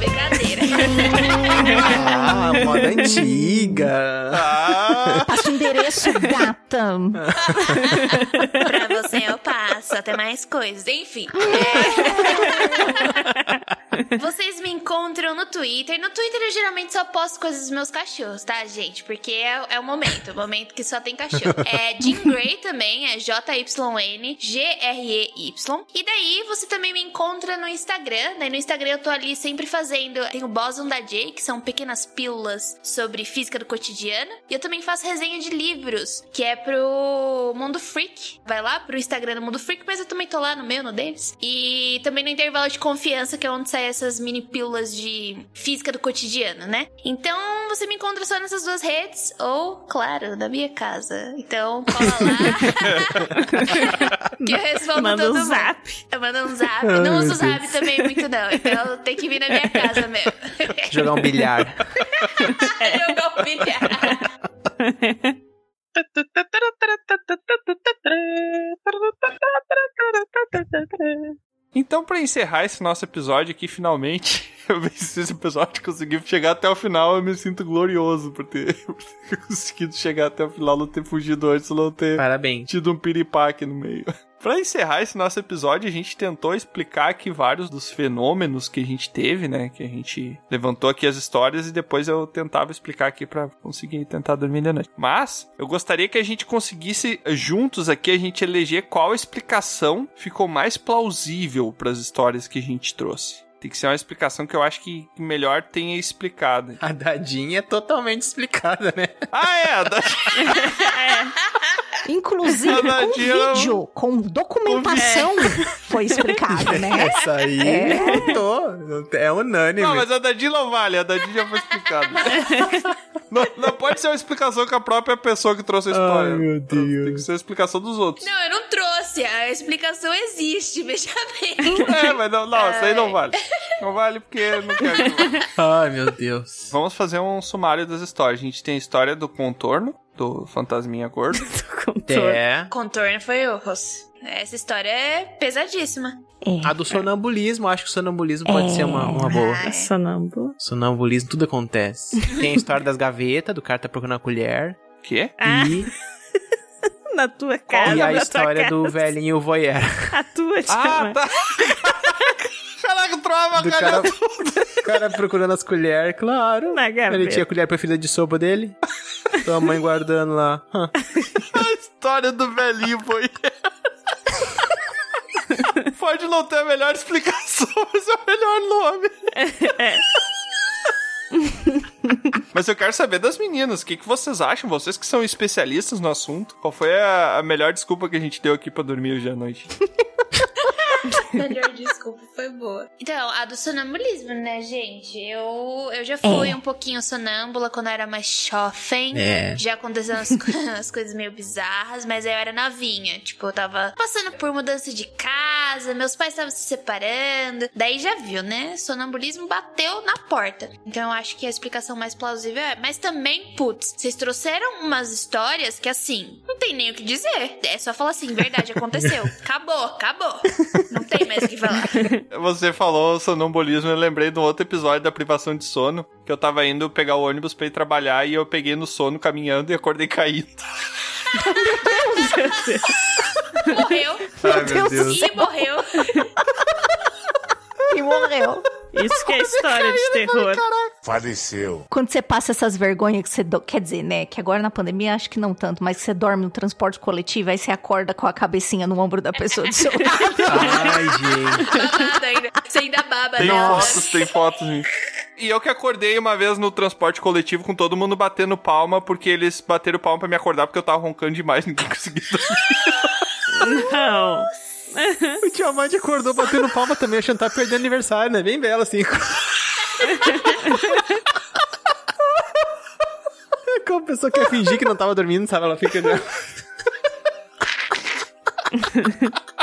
Brincadeira. 0.02 0.62
Ah, 2.24 2.52
moda 2.64 2.88
antiga. 2.88 4.30
Ah, 4.34 5.24
endereço, 5.62 6.12
gata. 6.12 6.98
pra 8.50 9.02
você 9.02 9.18
eu 9.26 9.38
passo, 9.38 9.94
até 9.94 10.16
mais 10.16 10.44
coisas. 10.44 10.86
Enfim. 10.86 11.26
é. 11.28 13.82
Vocês 14.18 14.60
me 14.60 14.70
encontram 14.70 15.34
no 15.34 15.46
Twitter. 15.46 16.00
No 16.00 16.10
Twitter 16.10 16.42
eu 16.42 16.50
geralmente 16.50 16.92
só 16.92 17.04
posto 17.04 17.40
coisas 17.40 17.62
dos 17.62 17.70
meus 17.70 17.90
cachorros, 17.90 18.44
tá, 18.44 18.64
gente? 18.64 19.04
Porque 19.04 19.32
é, 19.32 19.66
é 19.70 19.80
o 19.80 19.82
momento, 19.82 20.30
o 20.30 20.34
momento 20.34 20.74
que 20.74 20.82
só 20.82 21.00
tem 21.00 21.16
cachorro. 21.16 21.42
É 21.72 21.96
Jim 22.00 22.20
Gray 22.24 22.58
também, 22.58 23.12
é 23.12 23.18
J-Y-N, 23.18 24.36
G-R-E-Y. 24.38 25.84
E 25.94 26.04
daí 26.04 26.44
você 26.46 26.66
também 26.66 26.92
me 26.92 27.02
encontra 27.02 27.56
no 27.56 27.66
Instagram, 27.66 28.34
né? 28.38 28.48
No 28.48 28.56
Instagram 28.56 28.90
eu 28.90 28.98
tô 28.98 29.10
ali 29.10 29.34
sempre 29.34 29.66
fazendo. 29.66 30.20
Tem 30.30 30.44
o 30.44 30.48
Boson 30.48 30.86
da 30.86 31.00
Jay, 31.00 31.32
que 31.32 31.42
são 31.42 31.60
pequenas 31.60 32.04
pílulas 32.04 32.78
sobre 32.82 33.24
física 33.24 33.58
do 33.58 33.64
cotidiano. 33.64 34.30
E 34.50 34.54
eu 34.54 34.60
também 34.60 34.82
faço 34.82 35.06
resenha 35.06 35.40
de 35.40 35.50
livros, 35.52 36.22
que 36.32 36.42
é 36.42 36.56
pro 36.56 37.52
Mundo 37.54 37.78
Freak. 37.78 38.40
Vai 38.46 38.60
lá 38.62 38.80
pro 38.80 38.96
Instagram 38.96 39.34
do 39.36 39.42
Mundo 39.42 39.58
Freak, 39.58 39.82
mas 39.86 40.00
eu 40.00 40.06
também 40.06 40.26
tô 40.26 40.40
lá 40.40 40.56
no 40.56 40.64
meu, 40.64 40.82
no 40.82 40.92
deles. 40.92 41.36
E 41.40 42.00
também 42.02 42.24
no 42.24 42.30
intervalo 42.30 42.68
de 42.70 42.78
confiança, 42.78 43.38
que 43.38 43.46
é 43.46 43.50
onde 43.50 43.70
saem 43.70 43.86
essas 43.86 44.18
mini 44.18 44.42
pílulas 44.42 44.94
de 44.96 45.36
física 45.54 45.92
do 45.92 45.98
cotidiano, 45.98 46.66
né? 46.66 46.86
Então 47.04 47.38
você 47.68 47.86
me 47.86 47.94
encontra 47.94 48.24
só 48.24 48.38
nessas 48.40 48.64
duas 48.64 48.82
redes, 48.82 49.32
ou, 49.38 49.76
claro, 49.88 50.36
na 50.36 50.48
minha 50.48 50.68
casa. 50.68 51.34
Então, 51.38 51.84
cola 51.84 52.10
lá. 52.20 52.32
que 54.44 54.52
eu 54.52 54.58
respondo 54.58 55.02
Manda 55.02 55.22
todo 55.24 55.34
um 55.34 55.38
mundo. 55.38 55.48
zap. 55.48 56.06
Eu 56.10 56.20
mando 56.20 56.38
um 56.38 56.56
zap. 56.56 56.86
Ai, 56.86 57.00
não 57.00 57.18
uso 57.18 57.34
zap 57.34 57.68
também 57.68 58.02
muito, 58.02 58.28
não. 58.28 58.50
Então 58.50 58.98
tem 58.98 59.16
que 59.16 59.28
vir 59.28 59.40
na 59.40 59.48
minha 59.48 59.68
casa 59.68 60.08
mesmo. 60.08 60.32
Jogar 60.90 61.12
um 61.14 61.20
bilhar. 61.22 61.66
Jogar 63.08 63.34
um 63.38 63.44
bilhar. 63.44 63.80
Então, 71.74 72.04
pra 72.04 72.20
encerrar 72.20 72.64
esse 72.64 72.82
nosso 72.82 73.04
episódio 73.04 73.52
aqui, 73.52 73.66
finalmente, 73.66 74.52
eu 74.68 74.80
venci 74.80 75.20
esse 75.20 75.32
episódio, 75.32 75.82
consegui 75.82 76.20
chegar 76.24 76.50
até 76.52 76.68
o 76.68 76.74
final, 76.74 77.16
eu 77.16 77.22
me 77.22 77.34
sinto 77.34 77.64
glorioso 77.64 78.30
por 78.30 78.44
ter, 78.44 78.74
por 78.84 78.96
ter 79.28 79.36
conseguido 79.46 79.94
chegar 79.94 80.26
até 80.26 80.44
o 80.44 80.50
final, 80.50 80.76
não 80.76 80.86
ter 80.86 81.04
fugido 81.04 81.48
antes, 81.50 81.70
não 81.70 81.90
ter 81.90 82.16
Parabéns. 82.16 82.68
tido 82.68 82.92
um 82.92 82.98
piripaque 82.98 83.64
no 83.64 83.74
meio. 83.74 84.04
Pra 84.42 84.58
encerrar 84.58 85.00
esse 85.00 85.16
nosso 85.16 85.38
episódio, 85.38 85.88
a 85.88 85.92
gente 85.92 86.16
tentou 86.16 86.52
explicar 86.52 87.10
aqui 87.10 87.30
vários 87.30 87.70
dos 87.70 87.92
fenômenos 87.92 88.68
que 88.68 88.80
a 88.80 88.84
gente 88.84 89.08
teve, 89.08 89.46
né? 89.46 89.68
Que 89.68 89.84
a 89.84 89.88
gente 89.88 90.36
levantou 90.50 90.90
aqui 90.90 91.06
as 91.06 91.14
histórias 91.14 91.68
e 91.68 91.72
depois 91.72 92.08
eu 92.08 92.26
tentava 92.26 92.72
explicar 92.72 93.06
aqui 93.06 93.24
pra 93.24 93.48
conseguir 93.62 94.04
tentar 94.04 94.34
dormir 94.34 94.62
de 94.62 94.72
noite. 94.72 94.90
Mas 94.96 95.48
eu 95.56 95.68
gostaria 95.68 96.08
que 96.08 96.18
a 96.18 96.24
gente 96.24 96.44
conseguisse 96.44 97.20
juntos 97.28 97.88
aqui 97.88 98.10
a 98.10 98.18
gente 98.18 98.42
eleger 98.42 98.88
qual 98.88 99.14
explicação 99.14 100.08
ficou 100.16 100.48
mais 100.48 100.76
plausível 100.76 101.72
pras 101.72 102.00
histórias 102.00 102.48
que 102.48 102.58
a 102.58 102.62
gente 102.62 102.96
trouxe. 102.96 103.44
Tem 103.60 103.70
que 103.70 103.78
ser 103.78 103.86
uma 103.86 103.94
explicação 103.94 104.44
que 104.44 104.56
eu 104.56 104.62
acho 104.62 104.80
que 104.80 105.08
melhor 105.16 105.62
tenha 105.62 105.96
explicado. 105.96 106.76
A 106.80 106.90
dadinha 106.90 107.60
é 107.60 107.62
totalmente 107.62 108.22
explicada, 108.22 108.92
né? 108.96 109.06
Ah, 109.30 109.56
é! 109.56 109.72
A 109.74 109.84
da... 109.86 110.00
Inclusive, 112.08 112.82
com 112.82 113.12
vídeo, 113.12 113.86
com 113.94 114.16
documentação, 114.20 115.34
foi 115.88 116.04
explicado, 116.06 116.78
né? 116.78 116.90
Essa 117.08 117.32
aí 117.36 117.60
É. 117.60 118.32
tô. 118.32 118.62
É 119.16 119.30
unânime. 119.32 119.86
Não, 119.86 119.94
mas 119.94 120.10
a 120.10 120.18
Dadi 120.18 120.48
não 120.48 120.70
vale, 120.70 120.98
a 120.98 121.02
Dadi 121.02 121.32
já 121.32 121.46
foi 121.46 121.58
explicada. 121.58 122.08
não, 123.30 123.46
não 123.56 123.70
pode 123.72 124.00
ser 124.00 124.08
uma 124.08 124.14
explicação 124.16 124.66
que 124.66 124.74
a 124.74 124.80
própria 124.80 125.16
pessoa 125.16 125.54
que 125.56 125.62
trouxe 125.62 125.88
a 125.88 125.92
história. 125.92 126.32
Ai, 126.32 126.38
meu 126.38 126.60
Deus. 126.60 127.04
Tem 127.04 127.14
que 127.14 127.20
ser 127.20 127.32
a 127.32 127.36
explicação 127.36 127.80
dos 127.80 127.98
outros. 127.98 128.26
Não, 128.26 128.42
eu 128.44 128.50
não 128.50 128.68
trouxe. 128.68 129.24
A 129.24 129.50
explicação 129.50 130.12
existe, 130.12 130.82
veja 130.82 131.10
bem. 131.40 131.56
É, 132.08 132.12
mas 132.12 132.30
não, 132.30 132.46
não, 132.46 132.70
isso 132.70 132.84
aí 132.84 132.94
não 132.94 133.12
vale. 133.12 133.36
Não 133.80 133.92
vale 133.92 134.20
porque 134.20 134.50
não 134.60 134.74
quero. 134.74 135.46
Ai, 135.56 135.90
meu 135.90 136.10
Deus. 136.10 136.68
Vamos 136.70 136.94
fazer 136.94 137.18
um 137.20 137.40
sumário 137.42 137.86
das 137.86 138.00
histórias. 138.00 138.40
A 138.40 138.42
gente 138.42 138.62
tem 138.62 138.74
a 138.74 138.78
história 138.78 139.14
do 139.16 139.28
contorno, 139.28 139.94
do 140.16 140.46
fantasminha 140.46 141.08
gordo. 141.08 141.38
É. 142.08 142.66
Contorno 142.70 143.20
foi 143.20 143.46
Orros. 143.48 144.08
Essa 144.24 144.54
história 144.54 144.88
é 144.88 145.24
pesadíssima. 145.24 146.12
É. 146.44 146.60
A 146.64 146.72
do 146.72 146.84
sonambulismo, 146.84 147.66
acho 147.68 147.84
que 147.84 147.90
o 147.90 147.92
sonambulismo 147.92 148.46
pode 148.46 148.66
É. 148.66 148.70
ser 148.70 148.84
uma, 148.84 149.04
uma 149.06 149.28
boa. 149.28 149.54
Ai. 149.64 149.72
Sonâmbulo. 149.72 150.54
Sonambulismo, 150.58 151.30
tudo 151.30 151.44
acontece. 151.44 152.20
Tem 152.40 152.52
a 152.52 152.56
história 152.56 152.84
das 152.84 152.96
gavetas, 152.96 153.54
do 153.54 153.60
cara 153.62 153.78
tá 153.80 153.88
procurando 153.88 154.16
a 154.16 154.18
colher. 154.20 154.76
Quê? 155.02 155.30
Ah, 155.38 155.64
E, 155.66 155.84
na 157.16 157.26
tua 157.28 157.58
cara. 157.58 157.94
e 157.96 158.02
a 158.02 158.12
história 158.12 158.68
do 158.68 158.84
casa. 158.84 158.98
velhinho 158.98 159.40
voyeur. 159.40 159.76
A 160.12 160.22
tua, 160.24 160.58
Ah, 160.58 160.62
chama. 160.62 161.12
tá. 161.14 161.28
Caraca, 162.82 163.16
trova, 163.18 163.62
Do 163.62 163.70
cara. 163.70 164.02
cara, 164.02 164.02
o 164.02 164.82
cara 164.84 165.10
procurando 165.10 165.52
as 165.52 165.62
colheres, 165.62 166.16
claro. 166.18 166.74
Na 166.74 166.90
gaveta. 166.90 167.14
Ele 167.14 167.28
tinha 167.28 167.44
a 167.44 167.46
colher 167.46 167.66
preferida 167.66 167.96
de 167.96 168.08
sopa 168.08 168.38
dele. 168.38 168.74
Sua 169.44 169.60
mãe 169.60 169.80
guardando 169.80 170.34
lá. 170.34 170.62
A 170.72 171.72
história 171.78 172.32
do 172.32 172.50
velhinho 172.54 172.98
foi. 173.04 173.30
Pode 175.98 176.26
não 176.26 176.44
ter 176.44 176.58
a 176.58 176.64
melhor 176.64 176.94
explicação, 176.94 177.68
mas 177.92 178.08
é 178.08 178.14
o 178.14 178.26
melhor 178.26 178.60
nome. 178.68 179.10
Mas 182.52 182.68
eu 182.68 182.76
quero 182.76 182.92
saber 182.92 183.18
das 183.18 183.38
meninas, 183.38 183.82
o 183.82 183.86
que, 183.86 183.96
que 183.96 184.06
vocês 184.06 184.40
acham? 184.40 184.68
Vocês 184.68 184.96
que 184.96 185.06
são 185.06 185.22
especialistas 185.22 186.00
no 186.00 186.10
assunto, 186.10 186.54
qual 186.56 186.72
foi 186.72 186.98
a, 187.00 187.38
a 187.38 187.42
melhor 187.42 187.72
desculpa 187.72 188.08
que 188.08 188.16
a 188.16 188.20
gente 188.20 188.42
deu 188.42 188.54
aqui 188.54 188.70
pra 188.70 188.82
dormir 188.82 189.12
hoje 189.16 189.30
à 189.30 189.36
noite? 189.36 189.66
Melhor 191.48 191.72
desculpa, 191.72 192.20
foi 192.34 192.48
boa. 192.50 192.90
Então, 193.00 193.30
a 193.30 193.44
do 193.44 193.56
sonambulismo, 193.56 194.34
né, 194.34 194.60
gente? 194.62 195.18
Eu, 195.18 195.90
eu 195.92 196.04
já 196.04 196.16
fui 196.18 196.50
É. 196.50 196.56
um 196.56 196.60
pouquinho 196.60 197.00
sonâmbula 197.02 197.70
quando 197.70 197.86
eu 197.86 197.92
era 197.92 198.06
mais 198.06 198.26
jovem. 198.50 199.14
É. 199.18 199.56
Já 199.56 199.74
aconteceram 199.74 200.20
as, 200.20 200.30
as 200.78 200.90
coisas 200.90 201.14
meio 201.14 201.32
bizarras, 201.32 202.04
mas 202.04 202.24
eu 202.24 202.32
era 202.32 202.52
novinha. 202.52 203.18
Tipo, 203.20 203.46
eu 203.48 203.52
tava 203.52 203.94
passando 203.96 204.32
por 204.32 204.52
mudança 204.52 204.92
de 204.92 205.04
casa, 205.06 205.94
meus 205.94 206.14
pais 206.16 206.30
estavam 206.32 206.50
se 206.50 206.60
separando. 206.60 207.68
Daí 207.74 207.98
já 207.98 208.16
viu, 208.16 208.42
né? 208.42 208.76
Sonambulismo 208.76 209.46
bateu 209.48 210.02
na 210.02 210.16
porta. 210.28 210.70
Então 210.86 211.04
eu 211.04 211.10
acho 211.12 211.36
que 211.36 211.46
a 211.46 211.50
explicação 211.50 211.96
mais 211.96 212.14
plausível 212.14 212.62
é. 212.62 212.76
Mas 212.76 212.98
também, 212.98 213.54
putz, 213.56 213.94
vocês 213.96 214.14
trouxeram 214.14 214.84
umas 214.84 215.12
histórias 215.12 215.78
que 215.78 215.88
assim, 215.88 216.42
não 216.46 216.58
tem 216.58 216.74
nem 216.74 216.90
o 216.90 216.94
que 216.94 217.02
dizer. 217.02 217.58
É 217.64 217.78
só 217.78 217.92
falar 217.94 218.10
assim, 218.10 218.34
verdade, 218.34 218.72
aconteceu. 218.72 219.22
Acabou, 219.42 219.84
acabou. 219.84 220.40
Não 220.90 221.02
tem 221.04 221.21
mais 221.26 221.42
o 221.44 221.48
que 221.48 221.56
falar. 221.56 221.88
Você 222.40 222.72
falou 222.72 223.18
sonambulismo, 223.20 223.90
eu 223.90 223.96
lembrei 223.96 224.30
de 224.30 224.38
um 224.38 224.42
outro 224.42 224.64
episódio 224.64 225.00
da 225.00 225.12
privação 225.12 225.56
de 225.56 225.64
sono, 225.64 226.04
que 226.24 226.32
eu 226.32 226.36
tava 226.36 226.64
indo 226.64 226.88
pegar 226.90 227.16
o 227.16 227.22
ônibus 227.22 227.54
pra 227.54 227.66
ir 227.66 227.70
trabalhar 227.70 228.26
e 228.26 228.34
eu 228.34 228.46
peguei 228.46 228.76
no 228.76 228.86
sono 228.86 229.18
caminhando 229.18 229.70
e 229.70 229.74
acordei 229.74 230.06
caído. 230.06 230.48
Morreu. 233.66 234.16
Ai, 234.44 234.74
meu 234.74 234.88
Deus. 234.88 235.22
E 235.22 235.36
morreu. 235.36 235.76
E 237.94 238.02
morreu. 238.02 238.62
Isso 238.92 239.26
que 239.26 239.32
é 239.32 239.38
história 239.38 239.92
de 239.92 240.10
terror. 240.12 240.54
Faleceu. 241.04 241.84
Quando 241.90 242.10
você 242.10 242.22
passa 242.22 242.52
essas 242.52 242.76
vergonhas 242.76 243.22
que 243.24 243.28
você. 243.28 243.42
do- 243.42 243.60
Quer 243.60 243.80
dizer, 243.80 244.02
né? 244.04 244.24
Que 244.24 244.40
agora 244.40 244.62
na 244.62 244.70
pandemia 244.70 245.14
acho 245.14 245.28
que 245.28 245.38
não 245.40 245.52
tanto, 245.52 245.82
mas 245.82 245.96
que 245.96 246.02
você 246.04 246.14
dorme 246.14 246.44
no 246.44 246.50
transporte 246.50 246.98
coletivo, 247.00 247.50
aí 247.50 247.58
você 247.58 247.72
acorda 247.72 248.14
com 248.14 248.24
a 248.26 248.32
cabecinha 248.32 248.86
no 248.86 248.96
ombro 249.00 249.20
da 249.20 249.32
pessoa 249.32 249.66
do 249.66 249.74
seu 249.74 249.90
lado. 249.98 250.36
Ai, 250.94 251.04
gente. 251.04 252.52
Você 252.68 252.78
ainda 252.78 253.02
baba, 253.02 253.36
Tem 253.38 253.48
né? 253.48 253.68
fotos, 253.68 254.06
tem 254.06 254.26
fotos. 254.26 254.60
gente. 254.66 254.88
E 255.38 255.48
eu 255.48 255.60
que 255.60 255.68
acordei 255.68 256.16
uma 256.18 256.36
vez 256.36 256.56
no 256.56 256.70
transporte 256.70 257.20
coletivo 257.20 257.64
com 257.64 257.74
todo 257.74 257.96
mundo 257.96 258.14
batendo 258.14 258.56
palma, 258.56 259.00
porque 259.00 259.28
eles 259.28 259.60
bateram 259.60 259.98
palma 259.98 260.20
pra 260.20 260.28
me 260.28 260.36
acordar 260.36 260.68
porque 260.68 260.78
eu 260.78 260.82
tava 260.84 260.98
roncando 260.98 261.32
demais, 261.32 261.66
ninguém 261.66 261.88
conseguia 261.88 262.22
dormir. 262.30 263.84
Não. 263.90 264.44
O 265.42 265.50
Tiamat 265.50 265.92
acordou 265.94 266.34
batendo 266.34 266.68
palma 266.68 266.94
também, 266.94 267.18
achando 267.18 267.38
que 267.38 267.44
tá 267.44 267.50
perdendo 267.50 267.76
aniversário, 267.76 268.30
né? 268.30 268.42
Bem 268.42 268.60
bela, 268.60 268.82
assim. 268.82 269.02
Como 273.86 274.00
a 274.00 274.06
pessoa 274.06 274.30
quer 274.30 274.48
fingir 274.48 274.78
que 274.78 274.84
não 274.84 274.96
tava 274.96 275.14
dormindo, 275.14 275.46
sabe? 275.46 275.66
Ela 275.66 275.76
fica... 275.76 276.00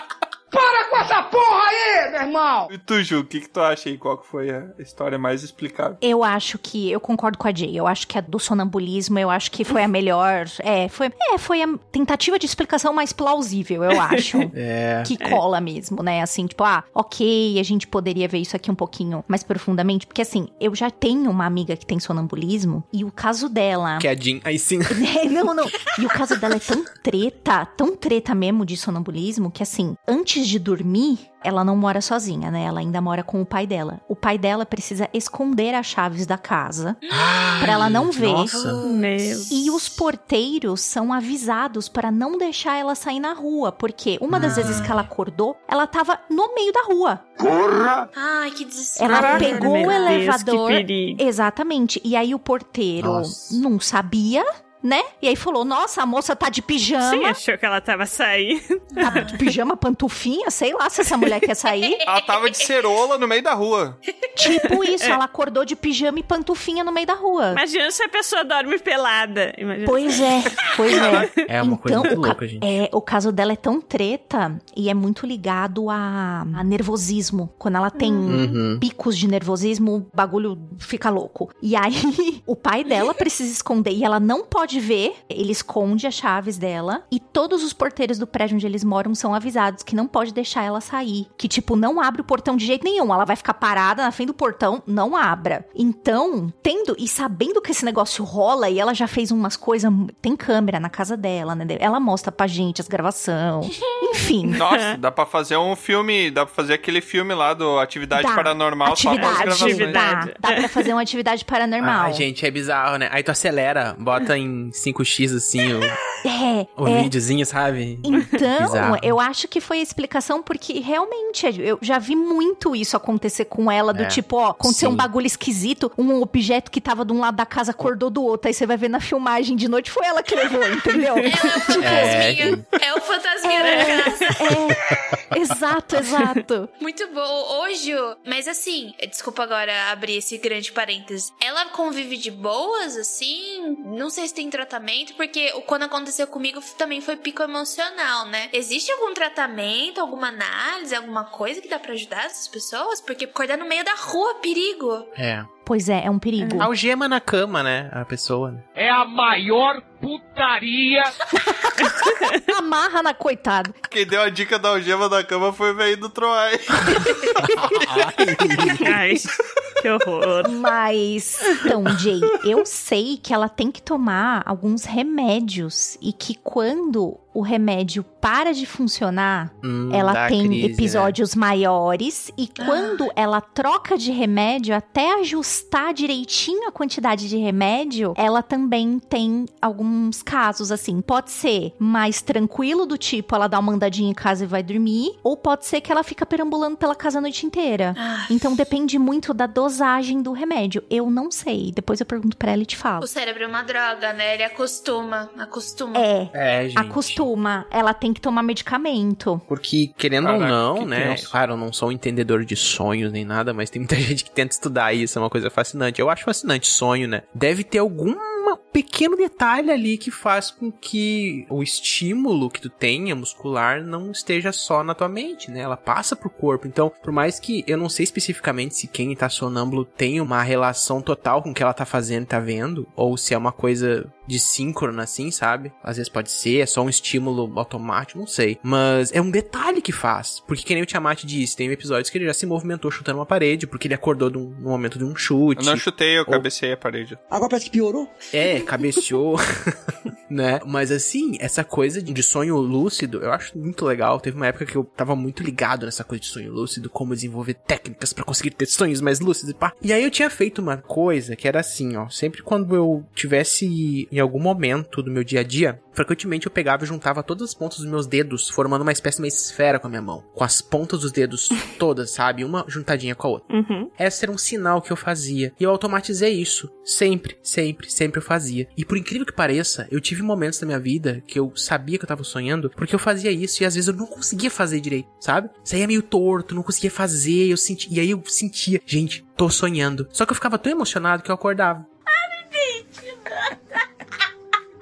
Para 0.52 0.90
com 0.90 0.98
essa 0.98 1.24
porra 1.24 1.62
aí, 1.68 2.12
meu 2.12 2.22
irmão! 2.22 2.68
E 2.72 2.78
tu, 2.78 3.02
Ju, 3.04 3.20
o 3.20 3.24
que, 3.24 3.42
que 3.42 3.50
tu 3.50 3.60
acha 3.62 3.90
aí? 3.90 3.98
Qual 3.98 4.18
que 4.18 4.28
foi 4.28 4.50
a 4.50 4.68
história 4.80 5.18
mais 5.18 5.44
explicável? 5.44 5.98
Eu 6.02 6.24
acho 6.24 6.58
que, 6.58 6.92
eu 6.92 7.00
concordo 7.00 7.38
com 7.38 7.48
a 7.48 7.54
Jay, 7.54 7.78
eu 7.78 7.88
acho 7.88 8.08
que 8.08 8.18
a 8.18 8.22
do 8.22 8.40
sonambulismo, 8.40 9.20
eu 9.20 9.30
acho 9.30 9.52
que 9.52 9.64
foi 9.64 9.84
a 9.84 9.88
melhor, 9.88 10.46
é, 10.60 10.88
foi, 10.90 11.12
é, 11.22 11.38
foi 11.38 11.62
a 11.62 11.68
tentativa 11.92 12.40
de 12.40 12.46
explicação 12.46 12.94
mais 12.94 13.14
plausível, 13.14 13.84
eu 13.84 14.00
acho. 14.02 14.40
É. 14.62 15.04
que 15.06 15.18
cola 15.18 15.62
mesmo, 15.62 16.04
né? 16.04 16.22
Assim, 16.22 16.46
tipo, 16.46 16.64
ah, 16.64 16.84
ok, 16.94 17.60
a 17.60 17.64
gente 17.64 17.88
poderia 17.88 18.28
ver 18.28 18.40
isso 18.40 18.56
aqui 18.56 18.70
um 18.70 18.76
pouquinho 18.76 19.24
mais 19.28 19.44
profundamente, 19.44 20.06
porque 20.06 20.22
assim, 20.22 20.48
eu 20.60 20.74
já 20.76 20.90
tenho 20.90 21.30
uma 21.30 21.46
amiga 21.46 21.78
que 21.78 21.86
tem 21.86 22.00
sonambulismo, 22.00 22.84
e 22.92 23.06
o 23.06 23.12
caso 23.12 23.48
dela... 23.48 24.00
Que 24.00 24.08
é 24.08 24.12
a 24.12 24.16
Jean, 24.16 24.40
aí 24.44 24.60
sim. 24.60 24.80
não, 25.32 25.54
não. 25.54 25.66
E 25.98 26.06
o 26.06 26.10
caso 26.10 26.38
dela 26.40 26.56
é 26.56 26.60
tão 26.60 26.84
treta, 27.04 27.66
tão 27.66 27.96
treta 27.96 28.36
mesmo 28.36 28.66
de 28.66 28.76
sonambulismo, 28.76 29.52
que 29.52 29.64
assim, 29.64 29.96
antes 30.08 30.39
de 30.48 30.60
dormir, 30.60 31.20
ela 31.44 31.64
não 31.64 31.76
mora 31.76 32.02
sozinha, 32.02 32.52
né? 32.52 32.64
Ela 32.64 32.80
ainda 32.82 33.00
mora 33.02 33.24
com 33.24 33.42
o 33.42 33.46
pai 33.46 33.66
dela. 33.66 34.02
O 34.08 34.16
pai 34.16 34.38
dela 34.38 34.66
precisa 34.66 35.10
esconder 35.14 35.74
as 35.74 35.86
chaves 35.86 36.26
da 36.26 36.38
casa 36.38 36.98
para 37.60 37.72
ela 37.74 37.90
não 37.90 38.12
ver. 38.12 38.34
Nossa. 38.34 38.74
Meu. 38.88 39.40
E 39.52 39.70
os 39.72 39.88
porteiros 39.90 40.82
são 40.82 41.14
avisados 41.14 41.88
para 41.88 42.12
não 42.12 42.38
deixar 42.38 42.78
ela 42.78 42.96
sair 42.96 43.20
na 43.20 43.34
rua, 43.34 43.72
porque 43.72 44.18
uma 44.22 44.40
das 44.40 44.56
vezes 44.56 44.80
que 44.82 44.92
ela 44.92 45.02
acordou, 45.02 45.56
ela 45.68 45.88
tava 45.88 46.20
no 46.30 46.54
meio 46.54 46.72
da 46.74 46.84
rua. 46.84 47.22
Porra! 47.38 48.10
Ai, 48.16 48.52
que 48.52 48.66
desespero. 48.66 49.14
Ela 49.14 49.38
pegou 49.38 49.74
meu 49.74 49.88
o 49.88 49.92
Deus, 49.92 50.12
elevador. 50.12 50.68
que 50.70 50.76
perigo. 50.76 51.24
Exatamente. 51.24 52.02
E 52.04 52.16
aí 52.16 52.36
o 52.36 52.40
porteiro 52.40 53.08
Nossa. 53.08 53.56
não 53.58 53.80
sabia, 53.80 54.46
né? 54.82 55.02
E 55.22 55.28
aí 55.28 55.36
falou: 55.36 55.64
"Nossa, 55.66 56.02
a 56.02 56.06
moça 56.06 56.36
tá 56.36 56.50
de 56.50 56.62
pijama, 56.62 57.10
Sim, 57.12 57.26
achou 57.26 57.58
que 57.58 57.66
ela 57.66 57.82
tava 57.82 58.06
saindo. 58.06 58.80
tá 58.94 59.10
de 59.22 59.38
pijama 59.38 59.76
pantufinha, 59.78 60.50
sei 60.50 60.74
lá 60.74 60.90
se 60.90 61.02
essa 61.02 61.18
mulher 61.18 61.40
quer 61.40 61.56
sair". 61.56 61.98
Ela 62.10 62.22
tava 62.22 62.50
de 62.50 62.58
cerola 62.58 63.18
no 63.18 63.28
meio 63.28 63.44
da 63.44 63.54
rua. 63.54 63.98
Tipo 64.36 64.84
isso, 64.84 65.06
ela 65.06 65.26
acordou 65.26 65.64
de 65.66 65.76
pijama 65.76 66.20
e 66.20 66.24
pantufinha 66.24 66.84
no 66.84 66.92
meio 66.92 67.06
da 67.06 67.14
rua. 67.14 67.52
Imagina 67.52 67.92
se 67.92 68.02
a 68.04 68.10
pessoa 68.10 68.44
dorme 68.44 68.80
pelada. 68.80 69.54
Imagina. 69.58 69.86
Pois 69.86 70.20
é, 70.20 70.44
pois 70.76 70.94
é. 70.96 71.30
É 71.60 71.62
uma 71.62 71.78
coisa 71.78 72.00
muito 72.00 72.16
louca, 72.20 72.48
gente. 72.48 72.66
É, 72.66 72.90
o 72.94 73.02
caso 73.02 73.32
dela 73.32 73.54
é 73.54 73.56
tão 73.56 73.80
treta 73.82 74.60
e 74.76 74.90
é 74.90 74.94
muito 74.94 75.26
ligado 75.26 75.90
a, 75.90 76.42
a 76.56 76.64
nervosismo. 76.64 77.54
Quando 77.58 77.76
ela 77.76 77.92
tem 77.92 78.12
Uhum. 78.14 78.78
picos 78.80 79.18
de 79.18 79.28
nervosismo, 79.28 79.96
o 79.98 80.16
bagulho 80.16 80.58
fica 80.78 81.10
louco. 81.10 81.50
E 81.62 81.76
aí, 81.76 81.94
o 82.46 82.56
pai 82.56 82.84
dela 82.84 83.14
precisa 83.14 83.52
esconder 83.52 83.92
e 83.92 84.04
ela 84.04 84.20
não 84.20 84.46
pode 84.46 84.69
ver. 84.78 85.16
Ele 85.30 85.54
esconde 85.54 86.06
as 86.06 86.14
chaves 86.14 86.58
dela 86.58 87.04
e 87.10 87.18
todos 87.18 87.64
os 87.64 87.72
porteiros 87.72 88.20
do 88.20 88.28
prédio 88.28 88.56
onde 88.56 88.66
eles 88.66 88.84
moram 88.84 89.16
são 89.16 89.34
avisados 89.34 89.84
que 89.84 89.96
não 89.96 90.06
pode 90.06 90.34
deixar 90.34 90.64
ela 90.64 90.82
sair. 90.82 91.28
Que, 91.38 91.48
tipo, 91.48 91.78
não 91.78 92.02
abre 92.02 92.20
o 92.20 92.26
portão 92.26 92.58
de 92.58 92.66
jeito 92.66 92.84
nenhum. 92.84 93.14
Ela 93.14 93.24
vai 93.24 93.38
ficar 93.38 93.54
parada 93.54 94.04
na 94.04 94.12
frente 94.12 94.28
do 94.28 94.34
portão, 94.34 94.84
não 94.86 95.16
abra. 95.16 95.66
Então, 95.74 96.52
tendo 96.62 96.94
e 97.00 97.08
sabendo 97.08 97.62
que 97.62 97.72
esse 97.72 97.86
negócio 97.86 98.26
rola 98.26 98.70
e 98.70 98.80
ela 98.80 98.94
já 98.94 99.08
fez 99.08 99.32
umas 99.32 99.56
coisas. 99.56 99.90
Tem 100.22 100.36
câmera 100.36 100.80
na 100.80 100.90
casa 100.90 101.16
dela, 101.16 101.56
né? 101.56 101.66
Ela 101.80 102.00
mostra 102.00 102.32
pra 102.32 102.48
gente 102.48 102.82
as 102.82 102.88
gravações. 102.88 103.80
Enfim. 104.12 104.48
Nossa, 104.48 104.98
dá 104.98 105.10
pra 105.10 105.26
fazer 105.26 105.56
um 105.56 105.76
filme, 105.76 106.30
dá 106.32 106.46
pra 106.46 106.54
fazer 106.54 106.74
aquele 106.74 107.00
filme 107.00 107.34
lá 107.34 107.54
do 107.54 107.80
Atividade 107.80 108.24
Dá. 108.24 108.36
Paranormal 108.36 108.96
só 108.96 109.16
com 109.16 109.26
as 109.26 109.26
atividade, 109.26 109.44
gravações. 109.44 109.74
Atividade. 109.74 110.34
Dá, 110.40 110.50
dá 110.50 110.56
pra 110.56 110.70
fazer 110.70 110.94
uma 110.94 111.02
atividade 111.02 111.46
paranormal. 111.46 112.08
Ah, 112.08 112.12
gente, 112.12 112.46
é 112.46 112.52
bizarro, 112.52 112.98
né? 112.98 113.08
Aí 113.12 113.24
tu 113.24 113.32
acelera, 113.32 113.96
bota 114.00 114.38
em 114.38 114.59
5x 114.72 115.36
assim 115.36 115.74
o, 115.74 115.80
É, 116.26 116.68
o 116.76 116.88
é. 116.88 117.04
videozinho, 117.04 117.46
sabe? 117.46 118.00
Então, 118.04 118.98
eu 119.02 119.20
acho 119.20 119.48
que 119.48 119.62
foi 119.62 119.80
a 119.80 119.82
explicação, 119.82 120.44
porque 120.44 120.80
realmente 120.80 121.46
eu 121.60 121.80
já 121.82 121.98
vi 121.98 122.16
muito 122.16 122.76
isso 122.76 122.98
acontecer 122.98 123.46
com 123.46 123.72
ela, 123.72 123.94
do 123.94 124.04
É, 124.04 124.08
tipo, 124.08 124.36
ó, 124.36 124.48
aconteceu 124.50 124.90
sim. 124.90 124.94
um 124.94 124.98
bagulho 124.98 125.28
esquisito, 125.28 125.92
um 125.98 126.22
objeto 126.22 126.70
que 126.72 126.82
tava 126.82 127.06
de 127.06 127.14
um 127.14 127.20
lado 127.20 127.36
da 127.36 127.46
casa 127.46 127.72
acordou 127.72 128.10
do 128.10 128.24
outro, 128.24 128.48
aí 128.48 128.54
você 128.54 128.66
vai 128.66 128.76
ver 128.76 128.90
na 128.90 129.00
filmagem 129.00 129.56
de 129.56 129.70
noite, 129.70 129.90
foi 129.92 130.06
ela 130.06 130.22
que 130.22 130.36
levou, 130.36 130.62
entendeu? 130.68 131.16
É 131.18 131.30
o 131.30 131.62
fantasminha. 131.62 132.66
É, 132.82 132.94
o 132.94 133.02
fantasminha 133.02 133.64
da 133.64 133.86
casa. 133.86 134.26
É, 135.32 135.40
exato, 135.40 135.96
exato. 135.96 136.70
Muito 136.82 137.08
bom. 137.14 137.70
Ju, 137.70 138.18
mas 138.26 138.48
assim, 138.48 138.94
desculpa 139.08 139.44
agora 139.44 139.92
abrir 139.92 140.18
esse 140.18 140.38
grande 140.38 140.72
parênteses. 140.72 141.32
Ela 141.40 141.66
convive 141.68 142.18
de 142.18 142.32
boas, 142.32 142.98
assim? 142.98 143.78
Não 143.86 144.10
sei 144.10 144.28
se 144.28 144.34
tem 144.34 144.49
tratamento, 144.50 145.14
porque 145.16 145.52
o- 145.56 145.62
quando 145.62 145.84
aconteceu 145.84 146.28
comigo 146.28 146.60
também 146.78 147.02
foi 147.02 147.16
pico 147.16 147.42
emocional, 147.44 148.26
né? 148.28 148.50
Existe 148.54 148.92
algum 148.92 149.14
tratamento, 149.14 150.00
alguma 150.02 150.28
análise, 150.30 150.96
alguma 150.96 151.24
coisa 151.26 151.62
que 151.62 151.68
dá 151.68 151.80
pra 151.80 151.94
ajudar 151.94 152.26
essas 152.26 152.48
pessoas? 152.48 153.02
Porque 153.02 153.26
acordar 153.26 153.58
no 153.58 153.66
meio 153.68 153.84
da 153.84 153.94
rua, 153.96 154.36
perigo. 154.36 155.08
É. 155.18 155.44
Pois 155.66 155.88
é, 155.88 156.04
é 156.06 156.10
um 156.10 156.18
perigo. 156.18 156.60
Algema 156.62 157.08
na 157.08 157.20
cama, 157.22 157.62
né? 157.62 157.90
A 157.94 158.04
pessoa. 158.04 158.50
né? 158.52 158.64
É 158.74 158.90
a 158.90 159.06
maior 159.06 159.80
putaria. 160.02 161.04
Amarra 162.58 163.04
na 163.04 163.14
coitada. 163.14 163.72
Quem 163.90 164.04
deu 164.06 164.20
a 164.22 164.30
dica 164.30 164.58
da 164.58 164.70
algema 164.70 165.08
da 165.08 165.24
cama 165.24 165.54
foi 165.54 165.72
o 165.72 165.76
velho 165.76 165.98
do 165.98 166.10
Troy. 166.10 166.60
Ai, 168.96 169.16
que 169.82 169.90
horror. 169.90 170.50
Mas, 170.50 171.40
então, 171.42 171.84
Jay, 171.98 172.22
eu 172.44 172.66
sei 172.66 173.18
que 173.18 173.34
ela 173.34 173.50
tem 173.50 173.72
que 173.72 173.82
tomar 173.82 174.44
alguns 174.46 174.84
remédios 174.86 175.98
e 176.02 176.14
que 176.14 176.36
quando 176.36 177.18
o 177.34 177.42
remédio 177.42 178.04
para 178.04 178.52
de 178.54 178.66
funcionar, 178.66 179.52
Hum, 179.64 179.90
ela 179.94 180.28
tem 180.28 180.48
crise, 180.48 180.68
né? 180.68 180.74
episódios 180.74 181.36
maiores 181.36 182.32
e 182.38 182.48
quando 182.66 183.10
ela 183.16 183.40
troca 183.40 183.98
de 183.98 184.12
remédio, 184.12 184.76
até 184.76 185.20
ajustar 185.22 185.94
direitinho 185.94 186.68
a 186.68 186.72
quantidade 186.72 187.30
de 187.30 187.38
remédio, 187.38 188.14
ela 188.18 188.42
também 188.42 189.00
tem 189.00 189.46
alguns 189.62 190.22
casos 190.22 190.72
assim. 190.72 191.02
Pode 191.02 191.32
ser 191.32 191.74
mais 191.80 192.22
tranquilo 192.22 192.86
do 192.86 192.98
tipo 192.98 193.36
ela 193.36 193.48
dá 193.48 193.60
uma 193.60 193.74
andadinha 193.74 194.10
em 194.10 194.14
casa 194.14 194.44
e 194.44 194.48
vai 194.48 194.64
dormir, 194.64 195.12
ou 195.24 195.38
pode 195.38 195.66
ser 195.66 195.82
que 195.82 195.92
ela 195.92 196.04
fica 196.04 196.26
perambulando 196.26 196.78
pela 196.78 196.96
casa 196.96 197.20
a 197.20 197.22
noite 197.22 197.46
inteira. 197.46 197.94
Ah, 197.98 198.26
Então 198.30 198.56
depende 198.56 198.98
muito 199.00 199.34
da 199.34 199.46
dosagem 199.46 200.22
do 200.22 200.32
remédio. 200.34 200.84
Eu 200.90 201.10
não 201.10 201.32
sei. 201.32 201.72
Depois 201.74 202.00
eu 202.00 202.06
pergunto 202.06 202.36
pra 202.38 202.52
ela 202.52 202.64
e 202.64 202.66
te 202.66 202.76
falo. 202.76 203.04
o 203.04 203.08
cérebro 203.08 203.44
é 203.44 203.48
uma 203.48 203.62
droga, 203.64 204.14
né? 204.14 204.34
Ele 204.34 204.44
acostuma, 204.44 205.30
acostuma. 205.38 205.98
É. 205.98 206.30
É, 206.34 206.68
gente. 206.70 206.78
Acostuma. 206.80 207.19
Ela 207.72 207.94
tem 207.94 208.14
que 208.14 208.22
tomar 208.22 208.44
medicamento. 208.44 209.42
Porque, 209.48 209.92
querendo 209.98 210.26
Caraca, 210.26 210.44
ou 210.44 210.50
não, 210.50 210.76
que 210.80 210.86
né? 210.86 211.10
tenso. 211.10 211.30
Claro, 211.30 211.54
eu 211.54 211.58
não 211.58 211.74
sou 211.74 211.90
um 211.90 211.92
entendedor 211.92 212.46
de 212.46 212.56
sonhos 212.56 213.12
nem 213.12 213.26
nada, 213.26 213.54
mas 213.54 213.70
tem 213.70 213.82
muita 213.82 213.96
gente 214.00 214.24
que 214.24 214.32
tenta 214.32 214.54
estudar 214.54 214.94
isso, 214.94 215.18
é 215.18 215.22
uma 215.22 215.30
coisa 215.30 215.50
fascinante. 215.50 216.02
Eu 216.02 216.10
acho 216.10 216.24
fascinante 216.24 216.68
sonho, 216.68 217.08
né? 217.08 217.24
Deve 217.34 217.64
ter 217.64 217.80
algum 217.80 218.16
pequeno 218.72 219.16
detalhe 219.16 219.72
ali 219.72 219.98
que 219.98 220.12
faz 220.12 220.52
com 220.52 220.72
que 220.72 221.46
o 221.50 221.62
estímulo 221.62 222.50
que 222.50 222.62
tu 222.62 222.70
tenha 222.70 223.16
muscular 223.16 223.84
não 223.84 224.12
esteja 224.12 224.52
só 224.52 224.84
na 224.84 224.94
tua 224.94 225.10
mente, 225.10 225.52
né? 225.52 225.62
Ela 225.62 225.78
passa 225.78 226.16
pro 226.16 226.30
corpo. 226.30 226.68
Então, 226.68 226.92
por 227.04 227.12
mais 227.12 227.40
que 227.40 227.64
eu 227.68 227.78
não 227.78 227.90
sei 227.90 228.04
especificamente 228.04 228.76
se 228.76 228.88
quem 228.88 229.16
tá 229.16 229.30
sonâmbulo 229.30 229.86
tem 229.86 230.22
uma 230.22 230.42
relação 230.42 231.02
total 231.02 231.42
com 231.42 231.52
o 231.52 231.54
que 231.54 231.64
ela 231.64 231.74
tá 231.74 231.86
fazendo 231.86 232.24
e 232.24 232.28
tá 232.28 232.40
vendo, 232.40 232.88
ou 232.96 233.18
se 233.18 233.34
é 233.34 233.38
uma 233.38 233.52
coisa 233.52 234.12
de 234.30 234.40
síncrona, 234.40 235.04
assim, 235.04 235.32
sabe? 235.32 235.72
Às 235.84 235.98
vezes 235.98 236.10
pode 236.10 236.30
ser, 236.32 236.60
é 236.60 236.66
só 236.66 236.84
um 236.84 236.90
estímulo 236.90 237.52
automático, 237.60 238.20
não 238.20 238.28
sei. 238.28 238.60
Mas 238.62 239.12
é 239.12 239.20
um 239.22 239.32
detalhe 239.32 239.82
que 239.82 239.92
faz. 239.92 240.42
Porque, 240.48 240.64
que 240.64 240.74
nem 240.74 240.84
o 240.84 240.86
Tiamat 240.86 241.24
disse, 241.26 241.58
tem 241.58 241.70
episódios 241.72 242.10
que 242.10 242.18
ele 242.18 242.26
já 242.26 242.34
se 242.34 242.46
movimentou 242.46 242.92
chutando 242.92 243.18
uma 243.18 243.26
parede, 243.26 243.66
porque 243.66 243.88
ele 243.88 243.96
acordou 243.96 244.30
num- 244.30 244.50
no 244.60 244.70
momento 244.70 244.98
de 245.00 245.04
um 245.04 245.16
chute. 245.16 245.66
Eu 245.66 245.72
não 245.72 245.78
chutei, 245.78 246.18
eu 246.18 246.26
cabecei 246.26 246.72
a 246.74 246.78
parede. 246.78 247.18
Agora 247.30 247.50
parece 247.50 247.66
que 247.66 247.72
piorou. 247.72 248.08
É, 248.32 248.60
cabeceou, 248.62 249.38
né? 250.30 250.60
Mas 250.66 250.92
assim, 250.92 251.38
essa 251.40 251.64
coisa 251.64 252.02
de 252.02 252.24
sonho 252.24 252.58
lúcido, 252.58 253.20
eu 253.24 253.32
acho 253.32 253.58
muito 253.58 253.86
legal. 253.86 254.20
Teve 254.20 254.38
uma 254.38 254.48
época 254.48 254.66
que 254.66 254.76
eu 254.76 254.84
tava 254.84 255.16
muito 255.16 255.44
ligado 255.44 255.86
nessa 255.86 256.04
coisa 256.04 256.22
de 256.22 256.28
sonho 256.28 256.52
lúcido, 256.52 256.90
como 256.90 257.16
desenvolver 257.16 257.54
técnicas 257.56 258.14
pra 258.14 258.24
conseguir 258.24 258.52
ter 258.52 258.66
sonhos 258.68 259.02
mais 259.02 259.20
lúcidos 259.20 259.52
e 259.52 259.54
pá. 259.54 259.74
E 259.82 259.92
aí 259.92 260.04
eu 260.04 260.12
tinha 260.12 260.30
feito 260.30 260.62
uma 260.62 260.78
coisa 260.78 261.36
que 261.36 261.48
era 261.48 261.60
assim, 261.60 261.96
ó, 261.98 262.08
sempre 262.10 262.42
quando 262.42 262.76
eu 262.76 263.06
tivesse 263.16 263.66
em 264.12 264.19
em 264.20 264.22
algum 264.22 264.40
momento 264.40 265.02
do 265.02 265.12
meu 265.12 265.24
dia 265.24 265.40
a 265.40 265.44
dia, 265.44 265.82
frequentemente 265.94 266.46
eu 266.46 266.52
pegava 266.52 266.84
e 266.84 266.88
juntava 266.88 267.24
todas 267.24 267.50
as 267.50 267.54
pontas 267.54 267.80
dos 267.80 267.88
meus 267.88 268.06
dedos, 268.06 268.50
formando 268.50 268.82
uma 268.82 268.92
espécie 268.92 269.18
de 269.18 269.24
uma 269.24 269.28
esfera 269.28 269.80
com 269.80 269.88
a 269.88 269.90
minha 269.90 270.02
mão. 270.02 270.24
Com 270.34 270.44
as 270.44 270.62
pontas 270.62 271.02
dos 271.02 271.12
dedos 271.12 271.50
todas, 271.80 272.12
sabe? 272.12 272.44
Uma 272.44 272.66
juntadinha 272.68 273.16
com 273.16 273.28
a 273.28 273.30
outra. 273.32 273.56
Uhum. 273.56 273.90
Esse 273.98 274.26
era 274.26 274.32
um 274.32 274.38
sinal 274.38 274.82
que 274.82 274.92
eu 274.92 274.98
fazia. 274.98 275.54
E 275.60 275.64
eu 275.64 275.70
automatizei 275.70 276.34
isso. 276.34 276.70
Sempre, 276.84 277.38
sempre, 277.42 277.90
sempre 277.90 278.20
eu 278.20 278.24
fazia. 278.24 278.68
E 278.78 278.84
por 278.84 278.98
incrível 278.98 279.26
que 279.26 279.34
pareça, 279.34 279.88
eu 279.90 280.02
tive 280.02 280.22
momentos 280.22 280.60
na 280.62 280.68
minha 280.68 280.80
vida 280.80 281.24
que 281.26 281.40
eu 281.40 281.54
sabia 281.56 281.98
que 281.98 282.04
eu 282.04 282.08
tava 282.08 282.24
sonhando, 282.24 282.70
porque 282.72 282.94
eu 282.94 283.00
fazia 283.00 283.32
isso 283.32 283.64
e 283.64 283.66
às 283.66 283.76
vezes 283.76 283.88
eu 283.88 283.94
não 283.94 284.06
conseguia 284.06 284.52
fazer 284.52 284.80
direito, 284.80 285.10
sabe? 285.20 285.50
Saía 285.64 285.88
meio 285.88 286.02
torto, 286.02 286.56
não 286.56 286.64
conseguia 286.64 286.92
fazer, 286.92 287.48
eu 287.48 287.58
senti, 287.58 287.88
e 287.94 288.00
aí 288.00 288.12
eu 288.12 288.22
sentia, 288.26 288.82
gente, 288.86 289.26
tô 289.38 289.50
sonhando. 289.50 290.08
Só 290.12 290.26
que 290.26 290.32
eu 290.32 290.36
ficava 290.36 290.58
tão 290.58 290.72
emocionado 290.72 291.24
que 291.24 291.32
eu 291.32 291.36
acordava. 291.36 291.86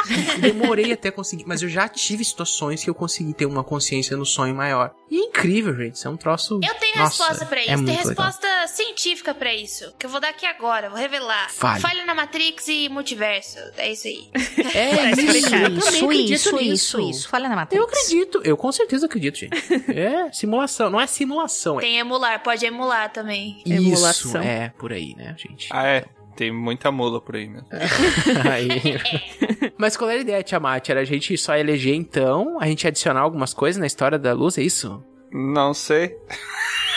Demorei 0.40 0.92
até 0.92 1.12
conseguir, 1.12 1.46
mas 1.48 1.62
eu 1.62 1.70
já 1.70 1.88
tive 1.88 2.24
situações 2.24 2.84
que 2.84 2.90
eu 2.90 2.96
consegui 2.96 3.34
ter 3.34 3.46
uma 3.46 3.64
consciência 3.64 4.16
no 4.18 4.26
sonho 4.26 4.56
maior. 4.56 4.94
E 5.10 5.18
é 5.20 5.24
incrível, 5.26 5.76
gente. 5.76 5.96
Isso 5.96 6.08
é 6.08 6.12
um 6.12 6.18
troço. 6.18 6.60
Eu 6.64 6.74
tenho 6.76 6.98
Nossa, 6.98 7.24
resposta 7.24 7.46
pra 7.46 7.62
isso. 7.62 7.70
é 7.72 7.76
Tem 7.76 7.84
muito 7.84 8.08
legal. 8.08 8.26
resposta 8.26 8.68
científica 8.68 9.34
pra 9.34 9.54
isso. 9.54 9.94
Que 9.98 10.06
eu 10.06 10.10
vou 10.10 10.20
dar 10.20 10.30
aqui 10.30 10.46
agora, 10.46 10.90
vou 10.90 10.98
revelar. 11.00 11.50
Fale. 11.52 11.82
Falha 11.82 12.06
na 12.06 12.14
Matrix 12.14 12.68
e 12.68 12.90
multiverso. 12.90 13.58
É 13.78 13.92
isso 13.92 14.08
aí. 14.08 14.30
É 14.74 15.12
isso, 15.18 16.12
Isso, 16.12 16.12
isso, 16.12 16.60
isso, 16.60 17.00
isso. 17.00 17.30
Falha 17.30 17.48
na 17.50 17.56
Matrix. 17.56 17.82
Eu 17.82 17.88
acredito, 17.88 18.42
eu 18.44 18.58
com 18.58 18.72
certeza 18.72 19.06
acredito, 19.06 19.38
gente. 19.38 19.58
É, 19.98 20.32
simulação, 20.32 20.90
não 20.90 21.00
é 21.00 21.08
simulação, 21.08 21.78
é 21.80 21.82
Tem 21.82 21.98
emular, 21.98 22.42
pode 22.44 22.66
emular 22.66 23.12
também. 23.12 23.62
isso. 23.66 23.74
Emulação. 23.74 24.42
É, 24.42 24.70
por 24.78 24.92
aí, 24.92 25.16
né, 25.16 25.36
gente? 25.38 25.70
Ah, 25.72 25.88
é. 25.88 26.06
Tem 26.38 26.52
muita 26.52 26.92
mula 26.92 27.20
por 27.20 27.36
aí 27.36 27.50
mesmo. 27.50 27.68
Aí. 28.48 29.74
Mas 29.76 29.98
qual 29.98 30.08
era 30.08 30.20
a 30.20 30.22
ideia, 30.22 30.44
Tiamat? 30.44 30.88
Era 30.88 31.02
a 31.02 31.04
gente 31.04 31.36
só 31.36 31.58
eleger 31.58 31.96
então, 31.96 32.60
a 32.62 32.68
gente 32.68 32.86
adicionar 32.88 33.22
algumas 33.22 33.56
coisas 33.56 33.80
na 33.80 33.88
história 33.88 34.20
da 34.20 34.34
luz, 34.34 34.56
é 34.56 34.62
isso? 34.62 35.04
Não 35.32 35.74
sei. 35.74 36.16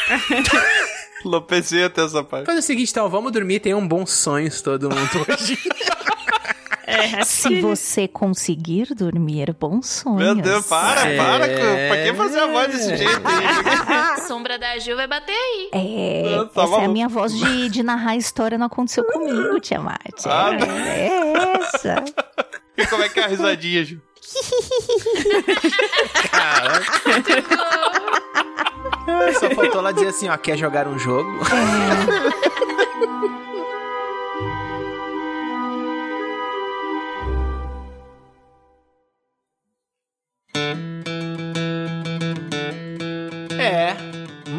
Lopezei 1.25 1.85
até 1.85 2.05
essa 2.05 2.23
parte. 2.23 2.45
Faz 2.45 2.59
o 2.59 2.63
seguinte, 2.63 2.91
então, 2.91 3.09
vamos 3.09 3.33
dormir, 3.33 3.61
tenham 3.61 3.87
bons 3.89 4.11
sonhos 4.11 4.61
todo 4.61 4.91
mundo 4.91 5.27
hoje. 5.27 5.59
É, 6.91 7.23
Se 7.25 7.61
você 7.61 8.09
conseguir 8.09 8.95
dormir, 8.95 9.55
bons 9.59 9.87
sonhos. 9.89 10.19
Meu 10.21 10.35
Deus, 10.35 10.67
para, 10.67 11.09
É. 11.09 11.17
para. 11.17 11.47
Pra 11.49 12.03
que 12.05 12.15
fazer 12.15 12.39
a 12.41 12.47
voz 12.47 12.69
desse 12.69 12.97
jeito 12.97 13.21
aí? 13.25 14.21
Sombra 14.27 14.59
da 14.59 14.79
Ju 14.79 14.97
vai 14.97 15.07
bater 15.07 15.33
aí. 15.33 15.71
É, 15.73 16.37
Não, 16.37 16.47
tá 16.49 16.63
essa 16.63 16.71
é 16.73 16.75
a 16.75 16.79
maluco. 16.79 16.93
minha 16.93 17.09
voz 17.09 17.33
de, 17.33 17.69
de 17.69 17.83
narrar 17.83 18.11
a 18.13 18.17
história 18.17 18.57
não 18.59 18.67
aconteceu 18.67 19.05
comigo, 19.05 19.61
Tiamat. 19.61 19.99
Ah, 20.27 20.51
É, 20.55 21.07
é 21.09 21.53
essa. 21.61 22.05
E 22.77 22.87
como 22.87 23.03
é 23.03 23.09
que 23.09 23.21
é 23.21 23.25
a 23.25 23.27
risadinha, 23.29 23.85
Ju? 23.85 24.01
Só 29.39 29.51
faltou 29.51 29.81
lá 29.81 29.93
dizer 29.93 30.09
assim, 30.09 30.29
ó, 30.29 30.37
quer 30.37 30.57
jogar 30.57 30.87
um 30.87 30.99
jogo? 30.99 31.31
É, 31.51 32.70